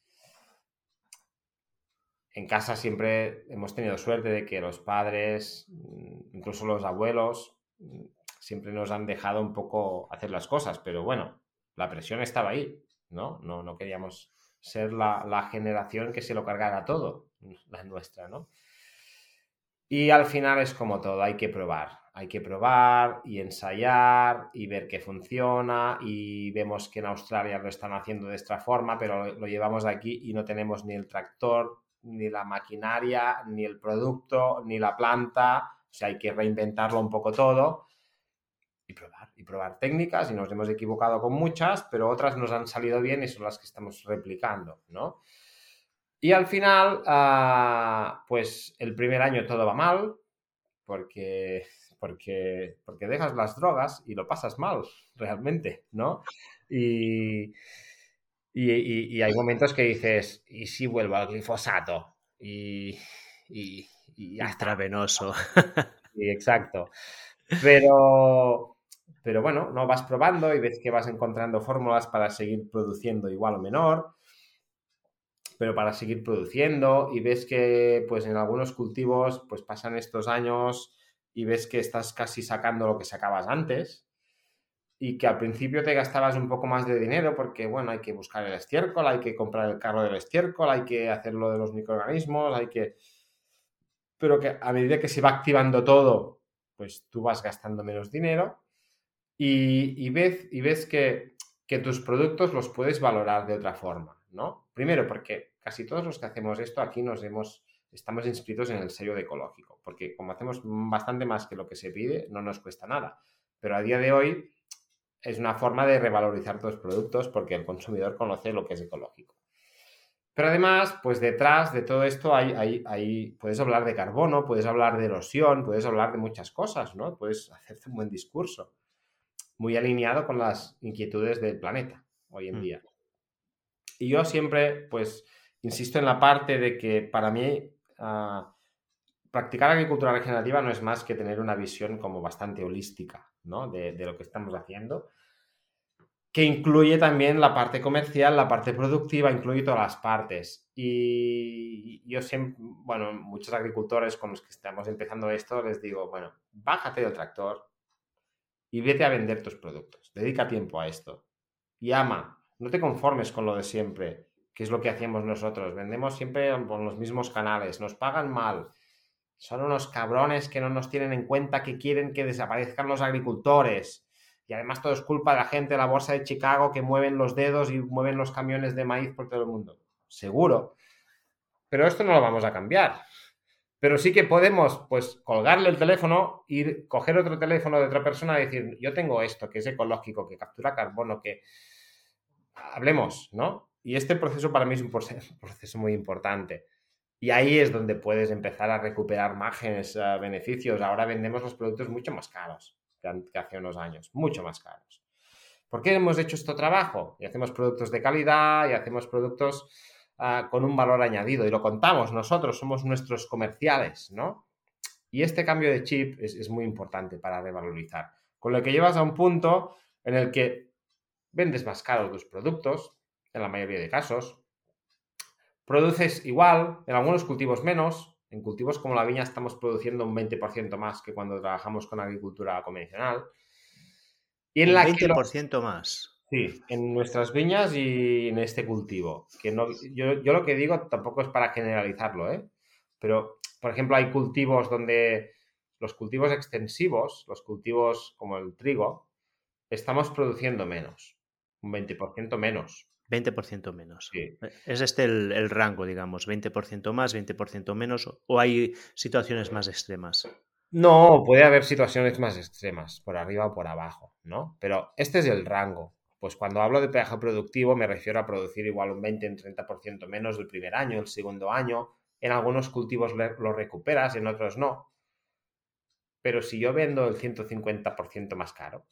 En 2.33 2.47
casa 2.47 2.77
siempre 2.77 3.43
hemos 3.49 3.75
tenido 3.75 3.97
suerte 3.97 4.29
de 4.29 4.45
que 4.45 4.61
los 4.61 4.79
padres, 4.79 5.65
mm, 5.67 6.37
incluso 6.37 6.65
los 6.65 6.85
abuelos, 6.85 7.57
mm, 7.79 8.05
siempre 8.41 8.71
nos 8.71 8.89
han 8.89 9.05
dejado 9.05 9.39
un 9.39 9.53
poco 9.53 10.11
hacer 10.11 10.31
las 10.31 10.47
cosas, 10.47 10.79
pero 10.79 11.03
bueno, 11.03 11.39
la 11.75 11.89
presión 11.89 12.21
estaba 12.21 12.49
ahí, 12.49 12.83
¿no? 13.11 13.39
No, 13.43 13.61
no 13.61 13.77
queríamos 13.77 14.33
ser 14.59 14.93
la, 14.93 15.47
generación 15.51 16.11
que 16.11 16.23
se 16.23 16.33
lo 16.33 16.43
cargara 16.43 16.83
todo, 16.83 17.27
la 17.69 17.83
nuestra, 17.83 18.27
¿no? 18.27 18.49
Y 19.87 20.09
al 20.09 20.25
final 20.25 20.59
es 20.59 20.73
como 20.73 20.99
todo, 20.99 21.21
hay 21.21 21.37
que 21.37 21.49
probar, 21.49 21.99
hay 22.13 22.27
que 22.27 22.41
probar 22.41 23.21
y 23.23 23.39
ensayar 23.39 24.49
y 24.53 24.65
ver 24.65 24.87
qué 24.87 24.99
funciona 24.99 25.99
y 26.01 26.49
vemos 26.51 26.89
que 26.89 26.99
en 26.99 27.05
Australia 27.05 27.59
lo 27.59 27.69
están 27.69 27.93
haciendo 27.93 28.27
de 28.27 28.37
esta 28.37 28.57
forma, 28.57 28.97
pero 28.97 29.33
lo 29.35 29.45
llevamos 29.45 29.85
aquí 29.85 30.19
y 30.23 30.33
no 30.33 30.43
tenemos 30.43 30.83
ni 30.83 30.95
el 30.95 31.07
tractor, 31.07 31.77
ni 32.03 32.27
la 32.27 32.43
maquinaria, 32.43 33.43
ni 33.47 33.65
el 33.65 33.79
producto, 33.79 34.63
ni 34.65 34.79
la 34.79 34.97
planta, 34.97 35.73
o 35.83 35.93
sea, 35.93 36.07
hay 36.07 36.17
que 36.17 36.33
reinventarlo 36.33 36.99
un 36.99 37.09
poco 37.09 37.31
todo 37.31 37.90
y 38.91 38.93
probar, 38.93 39.29
y 39.35 39.43
probar 39.43 39.79
técnicas 39.79 40.29
y 40.29 40.33
nos 40.33 40.51
hemos 40.51 40.69
equivocado 40.69 41.19
con 41.21 41.33
muchas, 41.33 41.83
pero 41.89 42.09
otras 42.09 42.37
nos 42.37 42.51
han 42.51 42.67
salido 42.67 43.01
bien 43.01 43.23
y 43.23 43.27
son 43.27 43.43
las 43.43 43.57
que 43.57 43.65
estamos 43.65 44.03
replicando, 44.03 44.81
¿no? 44.89 45.21
Y 46.19 46.33
al 46.33 46.45
final, 46.45 47.01
ah, 47.07 48.23
pues 48.27 48.75
el 48.77 48.93
primer 48.93 49.21
año 49.21 49.45
todo 49.45 49.65
va 49.65 49.73
mal, 49.73 50.15
porque, 50.85 51.65
porque, 51.97 52.77
porque 52.85 53.07
dejas 53.07 53.33
las 53.33 53.55
drogas 53.55 54.03
y 54.05 54.13
lo 54.13 54.27
pasas 54.27 54.59
mal, 54.59 54.83
realmente, 55.15 55.85
¿no? 55.91 56.23
Y, 56.69 57.53
y, 58.53 59.21
hay 59.21 59.33
momentos 59.33 59.73
que 59.73 59.83
dices, 59.83 60.43
¿y 60.47 60.67
si 60.67 60.85
vuelvo 60.85 61.15
al 61.15 61.27
glifosato? 61.27 62.15
Y, 62.39 62.99
y, 63.49 63.89
y 64.15 64.41
Extravenoso. 64.41 65.33
Sí, 66.13 66.29
exacto. 66.29 66.89
Pero, 67.61 68.70
pero 69.23 69.41
bueno, 69.41 69.69
no 69.71 69.87
vas 69.87 70.03
probando 70.03 70.53
y 70.53 70.59
ves 70.59 70.79
que 70.81 70.91
vas 70.91 71.07
encontrando 71.07 71.61
fórmulas 71.61 72.07
para 72.07 72.29
seguir 72.29 72.69
produciendo 72.69 73.29
igual 73.29 73.55
o 73.55 73.59
menor, 73.59 74.15
pero 75.57 75.75
para 75.75 75.93
seguir 75.93 76.23
produciendo 76.23 77.09
y 77.13 77.19
ves 77.19 77.45
que 77.45 78.05
pues 78.09 78.25
en 78.25 78.35
algunos 78.35 78.71
cultivos 78.71 79.45
pues 79.47 79.61
pasan 79.61 79.95
estos 79.95 80.27
años 80.27 80.97
y 81.33 81.45
ves 81.45 81.67
que 81.67 81.79
estás 81.79 82.13
casi 82.13 82.41
sacando 82.41 82.87
lo 82.87 82.97
que 82.97 83.05
sacabas 83.05 83.47
antes 83.47 84.07
y 84.97 85.17
que 85.17 85.27
al 85.27 85.37
principio 85.37 85.83
te 85.83 85.93
gastabas 85.93 86.35
un 86.35 86.49
poco 86.49 86.65
más 86.65 86.87
de 86.87 86.99
dinero 86.99 87.35
porque 87.35 87.67
bueno, 87.67 87.91
hay 87.91 87.99
que 87.99 88.13
buscar 88.13 88.45
el 88.45 88.53
estiércol, 88.53 89.07
hay 89.07 89.19
que 89.19 89.35
comprar 89.35 89.69
el 89.69 89.79
carro 89.79 90.03
del 90.03 90.15
estiércol, 90.15 90.69
hay 90.69 90.83
que 90.83 91.09
hacer 91.09 91.33
lo 91.33 91.51
de 91.51 91.57
los 91.57 91.73
microorganismos, 91.73 92.55
hay 92.55 92.67
que... 92.67 92.95
Pero 94.17 94.39
que 94.39 94.57
a 94.59 94.73
medida 94.73 94.99
que 94.99 95.07
se 95.07 95.21
va 95.21 95.29
activando 95.29 95.83
todo, 95.83 96.41
pues 96.75 97.07
tú 97.09 97.23
vas 97.23 97.41
gastando 97.41 97.83
menos 97.83 98.11
dinero 98.11 98.61
y, 99.43 100.09
ves, 100.11 100.47
y 100.51 100.61
ves 100.61 100.85
que, 100.85 101.35
tus 101.83 102.01
productos 102.01 102.53
los 102.53 102.69
puedes 102.69 102.99
valorar 102.99 103.47
de 103.47 103.55
otra 103.55 103.73
forma, 103.73 104.21
¿no? 104.29 104.67
Primero, 104.73 105.07
porque 105.07 105.53
casi 105.61 105.85
todos 105.85 106.03
los 106.03 106.19
que 106.19 106.27
hacemos 106.27 106.59
esto 106.59 106.81
aquí 106.81 107.01
nos 107.01 107.23
hemos, 107.23 107.65
estamos 107.91 108.27
inscritos 108.27 108.69
en 108.69 108.77
el 108.77 108.91
sello 108.91 109.15
de 109.15 109.21
ecológico, 109.21 109.79
porque 109.83 110.15
como 110.15 110.33
hacemos 110.33 110.61
bastante 110.63 111.25
más 111.25 111.47
que 111.47 111.55
lo 111.55 111.67
que 111.67 111.75
se 111.75 111.89
pide, 111.89 112.27
no 112.29 112.41
nos 112.41 112.59
cuesta 112.59 112.85
nada. 112.85 113.19
Pero 113.59 113.75
a 113.75 113.81
día 113.81 113.97
de 113.97 114.11
hoy 114.11 114.51
es 115.21 115.39
una 115.39 115.55
forma 115.55 115.87
de 115.87 115.97
revalorizar 115.97 116.59
tus 116.59 116.75
productos 116.75 117.27
porque 117.29 117.55
el 117.55 117.65
consumidor 117.65 118.15
conoce 118.15 118.53
lo 118.53 118.65
que 118.65 118.75
es 118.75 118.81
ecológico. 118.81 119.37
Pero 120.35 120.49
además, 120.49 120.99
pues 121.01 121.19
detrás 121.19 121.73
de 121.73 121.81
todo 121.81 122.03
esto 122.03 122.35
hay, 122.35 122.83
hay, 122.85 123.31
puedes 123.39 123.59
hablar 123.59 123.85
de 123.85 123.95
carbono, 123.95 124.45
puedes 124.45 124.65
hablar 124.65 124.97
de 124.97 125.05
erosión, 125.05 125.65
puedes 125.65 125.85
hablar 125.85 126.11
de 126.11 126.19
muchas 126.19 126.51
cosas, 126.51 126.95
¿no? 126.95 127.17
Puedes 127.17 127.51
hacerte 127.51 127.89
un 127.89 127.95
buen 127.95 128.09
discurso, 128.09 128.73
muy 129.61 129.77
alineado 129.77 130.25
con 130.25 130.39
las 130.39 130.75
inquietudes 130.81 131.39
del 131.39 131.59
planeta 131.59 132.03
hoy 132.31 132.47
en 132.47 132.57
mm. 132.57 132.61
día. 132.61 132.81
Y 133.99 134.09
yo 134.09 134.25
siempre, 134.25 134.87
pues, 134.89 135.23
insisto 135.61 135.99
en 135.99 136.05
la 136.05 136.19
parte 136.19 136.57
de 136.57 136.79
que 136.79 137.03
para 137.03 137.29
mí 137.29 137.71
ah, 137.99 138.55
practicar 139.29 139.69
agricultura 139.69 140.13
regenerativa 140.13 140.63
no 140.63 140.71
es 140.71 140.81
más 140.81 141.03
que 141.03 141.13
tener 141.13 141.39
una 141.39 141.53
visión 141.53 141.99
como 141.99 142.21
bastante 142.21 142.63
holística, 142.63 143.31
¿no? 143.43 143.69
De, 143.69 143.91
de 143.91 144.05
lo 144.07 144.17
que 144.17 144.23
estamos 144.23 144.55
haciendo 144.55 145.09
que 146.31 146.43
incluye 146.43 146.97
también 146.97 147.41
la 147.41 147.53
parte 147.53 147.81
comercial, 147.81 148.37
la 148.37 148.47
parte 148.47 148.73
productiva, 148.73 149.29
incluye 149.29 149.63
todas 149.63 149.81
las 149.81 149.97
partes. 149.97 150.71
Y 150.73 152.01
yo 152.09 152.21
siempre, 152.21 152.55
bueno, 152.57 153.11
muchos 153.11 153.53
agricultores 153.53 154.15
con 154.15 154.29
los 154.29 154.41
que 154.41 154.47
estamos 154.47 154.87
empezando 154.87 155.29
esto, 155.29 155.61
les 155.61 155.81
digo, 155.81 156.09
bueno, 156.09 156.31
bájate 156.53 157.01
del 157.01 157.11
tractor 157.11 157.70
y 158.71 158.81
vete 158.81 159.05
a 159.05 159.09
vender 159.09 159.43
tus 159.43 159.55
productos. 159.55 160.11
Dedica 160.15 160.47
tiempo 160.47 160.79
a 160.79 160.87
esto. 160.87 161.25
Y 161.79 161.91
ama, 161.91 162.43
no 162.57 162.69
te 162.69 162.79
conformes 162.79 163.31
con 163.31 163.45
lo 163.45 163.55
de 163.55 163.63
siempre, 163.63 164.27
que 164.53 164.63
es 164.63 164.71
lo 164.71 164.81
que 164.81 164.89
hacemos 164.89 165.23
nosotros. 165.23 165.75
Vendemos 165.75 166.15
siempre 166.15 166.57
por 166.59 166.79
los 166.79 166.97
mismos 166.97 167.29
canales, 167.29 167.79
nos 167.79 167.95
pagan 167.95 168.31
mal. 168.31 168.69
Son 169.37 169.61
unos 169.61 169.87
cabrones 169.87 170.49
que 170.49 170.61
no 170.61 170.69
nos 170.69 170.89
tienen 170.89 171.13
en 171.13 171.25
cuenta, 171.25 171.61
que 171.61 171.77
quieren 171.77 172.13
que 172.13 172.25
desaparezcan 172.25 172.87
los 172.87 173.01
agricultores 173.01 174.07
y 174.51 174.53
además 174.53 174.81
todo 174.81 174.91
es 174.91 175.01
culpa 175.01 175.31
de 175.31 175.37
la 175.37 175.45
gente 175.45 175.75
de 175.75 175.77
la 175.77 175.85
bolsa 175.85 176.11
de 176.11 176.25
Chicago 176.25 176.71
que 176.71 176.81
mueven 176.81 177.17
los 177.17 177.35
dedos 177.35 177.71
y 177.71 177.79
mueven 177.79 178.17
los 178.17 178.31
camiones 178.31 178.75
de 178.75 178.83
maíz 178.83 179.13
por 179.15 179.29
todo 179.29 179.39
el 179.39 179.47
mundo. 179.47 179.79
Seguro. 180.09 180.75
Pero 181.69 181.87
esto 181.87 182.03
no 182.03 182.11
lo 182.11 182.19
vamos 182.19 182.43
a 182.43 182.51
cambiar. 182.51 183.01
Pero 183.81 183.97
sí 183.97 184.13
que 184.13 184.23
podemos, 184.23 184.85
pues, 184.87 185.19
colgarle 185.23 185.67
el 185.67 185.77
teléfono, 185.77 186.45
ir, 186.47 186.87
coger 186.87 187.17
otro 187.17 187.39
teléfono 187.39 187.79
de 187.79 187.87
otra 187.87 188.03
persona 188.03 188.39
y 188.39 188.45
decir, 188.45 188.77
yo 188.79 188.93
tengo 188.93 189.23
esto, 189.23 189.49
que 189.49 189.57
es 189.57 189.65
ecológico, 189.65 190.29
que 190.29 190.37
captura 190.37 190.75
carbono, 190.75 191.19
que... 191.19 191.41
Hablemos, 192.53 193.29
¿no? 193.31 193.71
Y 193.81 193.95
este 193.95 194.15
proceso 194.15 194.51
para 194.51 194.65
mí 194.65 194.75
es 194.75 194.81
un 194.83 194.91
proceso 195.41 195.79
muy 195.79 195.93
importante. 195.93 196.67
Y 197.19 197.31
ahí 197.31 197.57
es 197.57 197.71
donde 197.71 197.95
puedes 197.95 198.29
empezar 198.29 198.69
a 198.69 198.77
recuperar 198.77 199.35
márgenes, 199.35 199.95
eh, 199.95 200.17
beneficios. 200.21 200.79
Ahora 200.79 201.07
vendemos 201.07 201.41
los 201.41 201.55
productos 201.55 201.89
mucho 201.89 202.11
más 202.11 202.27
caros 202.27 202.77
que, 203.01 203.39
hace 203.39 203.57
unos 203.57 203.77
años, 203.77 204.11
mucho 204.13 204.43
más 204.43 204.59
caros. 204.59 205.03
¿Por 205.67 205.81
qué 205.81 205.95
hemos 205.95 206.19
hecho 206.19 206.35
este 206.35 206.53
trabajo? 206.53 207.17
Y 207.19 207.25
hacemos 207.25 207.51
productos 207.51 207.89
de 207.89 207.99
calidad 207.99 208.69
y 208.69 208.73
hacemos 208.73 209.07
productos 209.07 209.67
ah, 210.21 210.47
con 210.49 210.63
un 210.63 210.75
valor 210.77 211.01
añadido 211.01 211.45
y 211.45 211.49
lo 211.49 211.61
contamos 211.61 212.13
nosotros, 212.13 212.57
somos 212.57 212.85
nuestros 212.85 213.27
comerciales, 213.27 214.11
¿no? 214.11 214.47
Y 215.11 215.23
este 215.23 215.43
cambio 215.43 215.69
de 215.69 215.83
chip 215.83 216.17
es, 216.21 216.35
es 216.35 216.49
muy 216.49 216.63
importante 216.63 217.17
para 217.17 217.41
revalorizar. 217.41 218.13
Con 218.39 218.53
lo 218.53 218.63
que 218.63 218.71
llevas 218.71 218.95
a 218.95 219.03
un 219.03 219.13
punto 219.13 219.75
en 220.05 220.15
el 220.15 220.31
que 220.31 220.71
vendes 221.33 221.65
más 221.65 221.83
caro 221.83 222.09
tus 222.09 222.23
productos, 222.23 222.95
en 223.33 223.41
la 223.41 223.49
mayoría 223.49 223.79
de 223.79 223.89
casos, 223.89 224.41
produces 225.65 226.25
igual, 226.25 226.79
en 226.87 226.95
algunos 226.95 227.23
cultivos 227.23 227.63
menos, 227.63 228.17
en 228.29 228.41
cultivos 228.41 228.79
como 228.79 228.95
la 228.95 229.05
viña 229.05 229.23
estamos 229.23 229.55
produciendo 229.55 230.05
un 230.05 230.15
20% 230.15 230.77
más 230.77 231.01
que 231.01 231.13
cuando 231.13 231.39
trabajamos 231.41 231.87
con 231.87 231.99
agricultura 231.99 232.63
convencional. 232.63 233.25
Y 234.53 234.63
en 234.63 234.73
la 234.73 234.85
20% 234.85 235.61
más. 235.61 236.10
Sí, 236.31 236.63
en 236.69 236.93
nuestras 236.93 237.33
viñas 237.33 237.75
y 237.75 238.29
en 238.29 238.37
este 238.37 238.65
cultivo. 238.65 239.27
Que 239.41 239.51
no, 239.51 239.67
yo, 239.93 240.13
lo 240.15 240.45
que 240.45 240.55
digo 240.55 240.87
tampoco 240.87 241.21
es 241.21 241.27
para 241.27 241.49
generalizarlo, 241.49 242.31
¿eh? 242.31 242.47
Pero, 242.99 243.39
por 243.59 243.71
ejemplo, 243.71 243.97
hay 243.97 244.11
cultivos 244.11 244.69
donde 244.69 245.33
los 245.79 245.93
cultivos 245.93 246.31
extensivos, 246.31 247.25
los 247.27 247.41
cultivos 247.41 248.13
como 248.15 248.37
el 248.37 248.55
trigo, 248.55 249.09
estamos 249.69 250.09
produciendo 250.09 250.65
menos, 250.65 251.17
un 251.61 251.73
20% 251.73 252.37
menos. 252.37 252.87
20% 253.09 253.73
menos. 253.73 254.09
Es 254.65 254.79
este 254.79 255.03
el, 255.03 255.49
rango, 255.49 255.85
digamos, 255.85 256.29
20% 256.29 256.93
más, 256.93 257.13
20% 257.13 257.75
menos, 257.75 258.09
o 258.25 258.39
hay 258.39 258.73
situaciones 258.93 259.51
más 259.51 259.67
extremas. 259.67 260.29
No, 260.69 261.23
puede 261.25 261.43
haber 261.43 261.65
situaciones 261.65 262.19
más 262.19 262.37
extremas, 262.37 263.01
por 263.01 263.17
arriba 263.17 263.47
o 263.47 263.53
por 263.53 263.67
abajo, 263.67 264.13
¿no? 264.23 264.55
Pero 264.61 264.93
este 264.95 265.19
es 265.19 265.25
el 265.25 265.45
rango. 265.45 265.93
Pues 266.21 266.35
cuando 266.35 266.61
hablo 266.61 266.81
de 266.81 266.89
peaje 266.89 267.17
productivo 267.17 267.75
me 267.75 267.87
refiero 267.87 268.19
a 268.19 268.27
producir 268.27 268.67
igual 268.67 268.91
un 268.91 269.01
20, 269.01 269.27
un 269.27 269.37
30% 269.37 270.07
menos 270.07 270.37
del 270.37 270.45
primer 270.45 270.75
año, 270.75 270.99
el 270.99 271.07
segundo 271.07 271.51
año. 271.51 271.89
En 272.19 272.31
algunos 272.31 272.69
cultivos 272.69 273.13
lo 273.13 273.53
recuperas, 273.53 274.15
en 274.15 274.27
otros 274.27 274.55
no. 274.55 274.91
Pero 276.21 276.43
si 276.43 276.59
yo 276.59 276.73
vendo 276.73 277.07
el 277.07 277.15
150% 277.15 278.35
más 278.35 278.53
caro, 278.53 278.85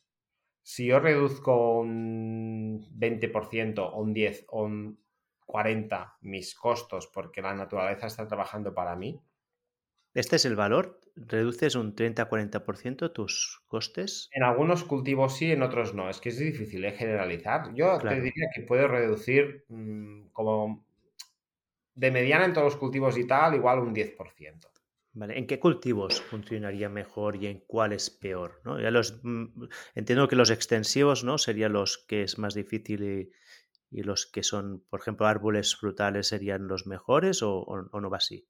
si 0.64 0.88
yo 0.88 1.00
reduzco 1.00 1.78
un 1.78 2.90
20% 2.98 3.92
o 3.94 4.02
un 4.02 4.12
10 4.12 4.46
o 4.48 4.64
un 4.64 5.00
40 5.46 6.18
mis 6.22 6.56
costos 6.56 7.06
porque 7.06 7.44
la 7.44 7.54
naturaleza 7.54 8.08
está 8.08 8.28
trabajando 8.28 8.74
para 8.74 8.96
mí. 8.96 9.22
¿Este 10.14 10.38
es 10.38 10.46
el 10.46 10.56
valor? 10.56 11.00
¿Reduces 11.16 11.76
un 11.76 11.96
30-40% 11.96 13.12
tus 13.12 13.62
costes? 13.68 14.30
En 14.32 14.44
algunos 14.44 14.84
cultivos 14.84 15.36
sí, 15.38 15.52
en 15.52 15.62
otros 15.62 15.94
no. 15.94 16.10
Es 16.10 16.20
que 16.20 16.30
es 16.30 16.40
difícil 16.40 16.86
¿eh? 16.86 16.94
generalizar. 16.94 17.74
Yo 17.76 17.98
te 18.00 18.16
diría 18.16 18.48
que 18.56 18.62
puedo 18.62 18.88
reducir 18.88 19.66
mm, 19.70 20.30
como 20.32 20.86
de 21.96 22.12
mediana 22.12 22.46
en 22.46 22.54
todos 22.54 22.66
los 22.66 22.76
cultivos 22.78 23.18
y 23.18 23.28
tal, 23.28 23.56
igual 23.56 23.80
un 23.80 23.94
10%. 23.94 24.70
¿En 25.16 25.48
qué 25.48 25.60
cultivos 25.60 26.22
funcionaría 26.22 26.88
mejor 26.88 27.36
y 27.36 27.48
en 27.48 27.60
cuáles 27.68 28.10
peor? 28.10 28.62
¿no? 28.64 28.80
Ya 28.80 28.92
los, 28.92 29.20
mm, 29.24 29.66
entiendo 29.96 30.28
que 30.28 30.36
los 30.36 30.50
extensivos 30.50 31.24
¿no? 31.24 31.38
serían 31.38 31.74
los 31.74 31.98
que 31.98 32.24
es 32.24 32.38
más 32.38 32.54
difícil 32.54 33.32
y, 33.92 34.04
los 34.04 34.28
que 34.28 34.44
son, 34.44 34.86
por 34.90 35.00
ejemplo, 35.00 35.26
árboles 35.26 35.76
frutales 35.76 36.28
serían 36.28 36.68
los 36.68 36.86
mejores 36.86 37.42
o, 37.42 37.90
no 37.92 38.10
va 38.10 38.18
así. 38.18 38.48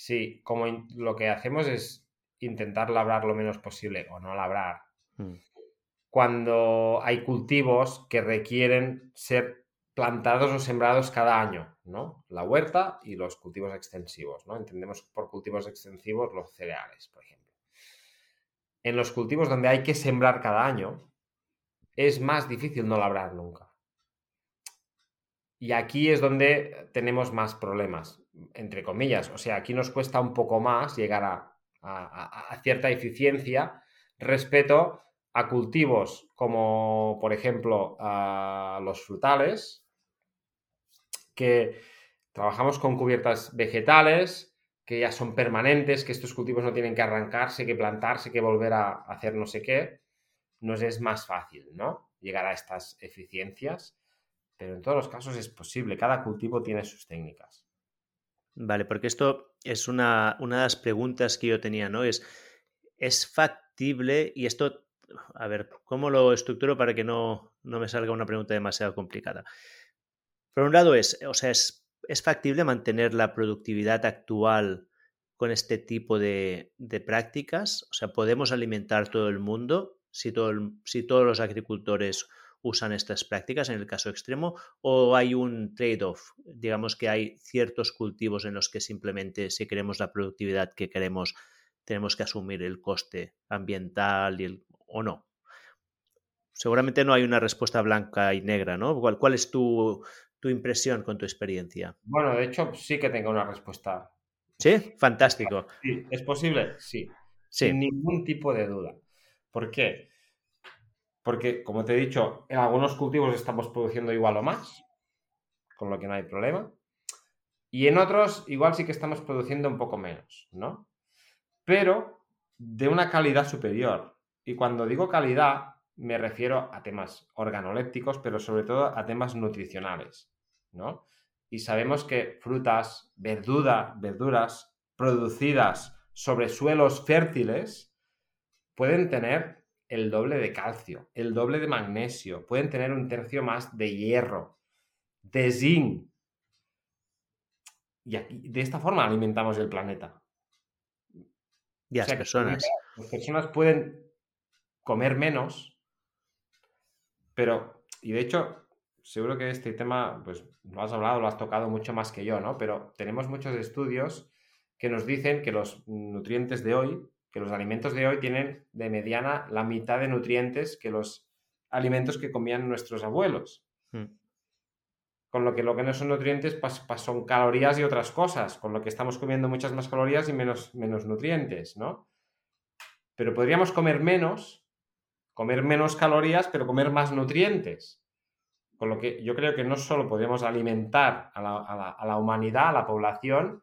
Sí, 0.00 0.40
como 0.44 0.64
lo 0.96 1.14
que 1.14 1.28
hacemos 1.28 1.66
es 1.68 2.08
intentar 2.38 2.88
labrar 2.88 3.26
lo 3.26 3.34
menos 3.34 3.58
posible 3.58 4.06
o 4.10 4.18
no 4.18 4.34
labrar. 4.34 4.80
Mm. 5.18 5.34
Cuando 6.08 7.00
hay 7.02 7.22
cultivos 7.22 8.06
que 8.08 8.22
requieren 8.22 9.12
ser 9.14 9.66
plantados 9.92 10.52
o 10.52 10.58
sembrados 10.58 11.10
cada 11.10 11.38
año, 11.38 11.76
¿no? 11.84 12.24
La 12.30 12.44
huerta 12.44 12.98
y 13.02 13.14
los 13.14 13.36
cultivos 13.36 13.74
extensivos, 13.74 14.46
¿no? 14.46 14.56
Entendemos 14.56 15.02
por 15.02 15.28
cultivos 15.28 15.66
extensivos 15.66 16.32
los 16.32 16.50
cereales, 16.54 17.08
por 17.08 17.22
ejemplo. 17.22 17.52
En 18.82 18.96
los 18.96 19.12
cultivos 19.12 19.50
donde 19.50 19.68
hay 19.68 19.82
que 19.82 19.94
sembrar 19.94 20.40
cada 20.40 20.64
año, 20.64 21.12
es 21.94 22.22
más 22.22 22.48
difícil 22.48 22.88
no 22.88 22.96
labrar 22.96 23.34
nunca. 23.34 23.70
Y 25.58 25.72
aquí 25.72 26.08
es 26.08 26.22
donde 26.22 26.88
tenemos 26.94 27.34
más 27.34 27.54
problemas, 27.54 28.19
entre 28.54 28.82
comillas. 28.82 29.30
O 29.30 29.38
sea, 29.38 29.56
aquí 29.56 29.74
nos 29.74 29.90
cuesta 29.90 30.20
un 30.20 30.34
poco 30.34 30.60
más 30.60 30.96
llegar 30.96 31.24
a, 31.24 31.46
cierta 32.62 32.90
eficiencia 32.90 33.82
respecto 34.18 35.00
a 35.32 35.48
cultivos 35.48 36.28
como, 36.34 37.18
por 37.20 37.32
ejemplo, 37.32 37.96
a 37.98 38.80
los 38.82 39.02
frutales, 39.02 39.86
que 41.34 41.80
trabajamos 42.32 42.78
con 42.78 42.98
cubiertas 42.98 43.56
vegetales, 43.56 44.58
que 44.84 45.00
ya 45.00 45.12
son 45.12 45.34
permanentes, 45.34 46.04
que 46.04 46.12
estos 46.12 46.34
cultivos 46.34 46.64
no 46.64 46.72
tienen 46.72 46.94
que 46.94 47.02
arrancarse, 47.02 47.64
que 47.64 47.76
plantarse, 47.76 48.30
que 48.30 48.40
volver 48.40 48.72
a 48.74 48.90
hacer 48.90 49.34
no 49.34 49.46
sé 49.46 49.62
qué, 49.62 50.00
nos 50.60 50.82
es 50.82 51.00
más 51.00 51.26
fácil, 51.26 51.68
¿no? 51.74 52.10
Llegar 52.20 52.44
a 52.44 52.52
estas 52.52 52.98
eficiencias, 53.00 53.96
pero 54.56 54.74
en 54.74 54.82
todos 54.82 54.96
los 54.96 55.08
casos 55.08 55.36
es 55.36 55.48
posible, 55.48 55.96
cada 55.96 56.22
cultivo 56.22 56.62
tiene 56.62 56.84
sus 56.84 57.06
técnicas. 57.06 57.69
Vale, 58.62 58.84
porque 58.84 59.06
esto 59.06 59.54
es 59.64 59.88
una, 59.88 60.36
una 60.38 60.56
de 60.56 60.62
las 60.64 60.76
preguntas 60.76 61.38
que 61.38 61.46
yo 61.46 61.60
tenía, 61.60 61.88
¿no? 61.88 62.04
Es, 62.04 62.22
¿es 62.98 63.26
factible? 63.26 64.32
Y 64.36 64.44
esto 64.44 64.84
a 65.34 65.48
ver, 65.48 65.70
¿cómo 65.84 66.10
lo 66.10 66.32
estructuro 66.32 66.76
para 66.76 66.94
que 66.94 67.04
no, 67.04 67.54
me 67.62 67.88
salga 67.88 68.12
una 68.12 68.26
pregunta 68.26 68.54
demasiado 68.54 68.94
complicada? 68.94 69.44
Por 70.54 70.64
un 70.64 70.72
lado 70.72 70.94
es, 70.94 71.18
o 71.26 71.34
sea, 71.34 71.50
es, 71.50 71.86
factible 72.22 72.64
mantener 72.64 73.14
la 73.14 73.34
productividad 73.34 74.04
actual 74.04 74.88
con 75.36 75.50
este 75.50 75.78
tipo 75.78 76.18
de, 76.18 76.74
prácticas? 77.06 77.84
O 77.90 77.94
sea, 77.94 78.08
¿podemos 78.08 78.52
alimentar 78.52 79.08
todo 79.08 79.28
el 79.28 79.38
mundo 79.38 79.98
si, 80.10 80.34
si 80.84 81.02
todos 81.06 81.24
los 81.24 81.40
agricultores 81.40 82.28
usan 82.62 82.92
estas 82.92 83.24
prácticas 83.24 83.68
en 83.68 83.76
el 83.76 83.86
caso 83.86 84.10
extremo? 84.10 84.58
¿O 84.80 85.16
hay 85.16 85.34
un 85.34 85.74
trade-off? 85.74 86.32
Digamos 86.44 86.96
que 86.96 87.08
hay 87.08 87.36
ciertos 87.38 87.92
cultivos 87.92 88.44
en 88.44 88.54
los 88.54 88.68
que 88.68 88.80
simplemente 88.80 89.50
si 89.50 89.66
queremos 89.66 89.98
la 89.98 90.12
productividad 90.12 90.74
que 90.74 90.90
queremos, 90.90 91.34
tenemos 91.84 92.16
que 92.16 92.24
asumir 92.24 92.62
el 92.62 92.80
coste 92.80 93.34
ambiental 93.48 94.40
y 94.40 94.44
el, 94.44 94.64
o 94.86 95.02
no? 95.02 95.26
Seguramente 96.52 97.04
no 97.04 97.14
hay 97.14 97.22
una 97.22 97.40
respuesta 97.40 97.80
blanca 97.80 98.34
y 98.34 98.42
negra, 98.42 98.76
¿no? 98.76 99.00
¿Cuál, 99.00 99.32
es 99.32 99.50
tu, 99.50 100.04
tu 100.40 100.50
impresión 100.50 101.02
con 101.02 101.16
tu 101.16 101.24
experiencia? 101.24 101.96
Bueno, 102.02 102.34
de 102.34 102.44
hecho, 102.44 102.74
sí 102.74 102.98
que 102.98 103.08
tengo 103.08 103.30
una 103.30 103.44
respuesta. 103.44 104.12
¿Sí? 104.58 104.94
Fantástico. 104.98 105.66
Sí, 105.80 106.06
¿Es 106.10 106.22
posible? 106.22 106.74
Sí. 106.78 107.08
Sin 107.48 107.78
ningún 107.78 108.24
tipo 108.24 108.52
de 108.52 108.66
duda. 108.66 108.94
¿Por 109.50 109.70
qué? 109.70 110.09
Porque, 111.22 111.62
como 111.62 111.84
te 111.84 111.94
he 111.94 111.96
dicho, 111.96 112.46
en 112.48 112.58
algunos 112.58 112.94
cultivos 112.96 113.34
estamos 113.34 113.68
produciendo 113.68 114.12
igual 114.12 114.36
o 114.36 114.42
más, 114.42 114.84
con 115.76 115.90
lo 115.90 115.98
que 115.98 116.06
no 116.06 116.14
hay 116.14 116.22
problema. 116.22 116.70
Y 117.70 117.86
en 117.86 117.98
otros, 117.98 118.44
igual 118.48 118.74
sí 118.74 118.84
que 118.84 118.92
estamos 118.92 119.20
produciendo 119.20 119.68
un 119.68 119.78
poco 119.78 119.96
menos, 119.96 120.48
¿no? 120.50 120.88
Pero 121.64 122.24
de 122.58 122.88
una 122.88 123.10
calidad 123.10 123.46
superior. 123.46 124.16
Y 124.44 124.56
cuando 124.56 124.86
digo 124.86 125.08
calidad, 125.08 125.76
me 125.96 126.18
refiero 126.18 126.70
a 126.72 126.82
temas 126.82 127.28
organolépticos, 127.34 128.18
pero 128.18 128.38
sobre 128.38 128.64
todo 128.64 128.86
a 128.96 129.04
temas 129.06 129.34
nutricionales, 129.34 130.32
¿no? 130.72 131.04
Y 131.50 131.58
sabemos 131.58 132.04
que 132.04 132.38
frutas, 132.40 133.12
verdura, 133.16 133.94
verduras 133.98 134.74
producidas 134.96 135.96
sobre 136.12 136.48
suelos 136.48 137.04
fértiles 137.04 137.94
pueden 138.74 139.08
tener 139.08 139.59
el 139.90 140.08
doble 140.08 140.38
de 140.38 140.52
calcio, 140.52 141.10
el 141.14 141.34
doble 141.34 141.58
de 141.58 141.66
magnesio, 141.66 142.46
pueden 142.46 142.70
tener 142.70 142.92
un 142.92 143.08
tercio 143.08 143.42
más 143.42 143.76
de 143.76 143.96
hierro, 143.96 144.56
de 145.22 145.50
zinc. 145.50 146.08
Y 148.04 148.48
de 148.48 148.60
esta 148.60 148.78
forma 148.78 149.04
alimentamos 149.04 149.58
el 149.58 149.68
planeta. 149.68 150.22
Y 151.12 151.98
las 151.98 152.14
personas. 152.14 152.64
Las 152.96 153.06
personas 153.08 153.48
pueden 153.48 154.00
comer 154.84 155.16
menos, 155.16 155.76
pero, 157.34 157.84
y 158.00 158.12
de 158.12 158.20
hecho, 158.20 158.68
seguro 159.02 159.36
que 159.36 159.50
este 159.50 159.72
tema, 159.72 160.22
pues 160.24 160.44
lo 160.62 160.82
has 160.82 160.92
hablado, 160.92 161.20
lo 161.20 161.26
has 161.26 161.36
tocado 161.36 161.68
mucho 161.68 161.92
más 161.92 162.12
que 162.12 162.24
yo, 162.24 162.38
¿no? 162.38 162.56
Pero 162.58 162.94
tenemos 162.96 163.28
muchos 163.28 163.56
estudios 163.56 164.30
que 164.78 164.88
nos 164.88 165.04
dicen 165.04 165.42
que 165.42 165.50
los 165.50 165.82
nutrientes 165.88 166.62
de 166.62 166.74
hoy, 166.74 167.10
que 167.30 167.40
los 167.40 167.52
alimentos 167.52 167.94
de 167.94 168.06
hoy 168.06 168.18
tienen 168.18 168.66
de 168.72 168.90
mediana 168.90 169.46
la 169.50 169.62
mitad 169.62 170.00
de 170.00 170.08
nutrientes 170.08 170.76
que 170.76 170.90
los 170.90 171.28
alimentos 171.70 172.18
que 172.18 172.32
comían 172.32 172.68
nuestros 172.68 173.04
abuelos. 173.04 173.64
Hmm. 173.92 174.16
Con 175.30 175.44
lo 175.44 175.54
que 175.54 175.62
lo 175.62 175.76
que 175.76 175.84
no 175.84 175.94
son 175.94 176.08
nutrientes 176.08 176.58
son 176.96 177.24
calorías 177.24 177.78
y 177.78 177.84
otras 177.84 178.10
cosas, 178.10 178.58
con 178.58 178.72
lo 178.72 178.82
que 178.82 178.88
estamos 178.88 179.16
comiendo 179.18 179.48
muchas 179.48 179.72
más 179.72 179.88
calorías 179.88 180.28
y 180.28 180.32
menos, 180.32 180.74
menos 180.74 181.06
nutrientes, 181.06 181.76
¿no? 181.76 182.08
Pero 183.14 183.32
podríamos 183.32 183.70
comer 183.70 184.00
menos, 184.00 184.66
comer 185.32 185.62
menos 185.62 185.94
calorías, 185.94 186.48
pero 186.48 186.66
comer 186.66 186.90
más 186.90 187.12
nutrientes. 187.12 188.02
Con 188.76 188.88
lo 188.88 188.98
que 188.98 189.22
yo 189.22 189.36
creo 189.36 189.54
que 189.54 189.62
no 189.62 189.76
solo 189.76 190.08
podemos 190.08 190.42
alimentar 190.42 191.30
a 191.34 191.42
la, 191.42 191.58
a 191.90 192.06
la 192.06 192.16
humanidad, 192.16 192.70
a 192.70 192.72
la 192.72 192.86
población, 192.86 193.62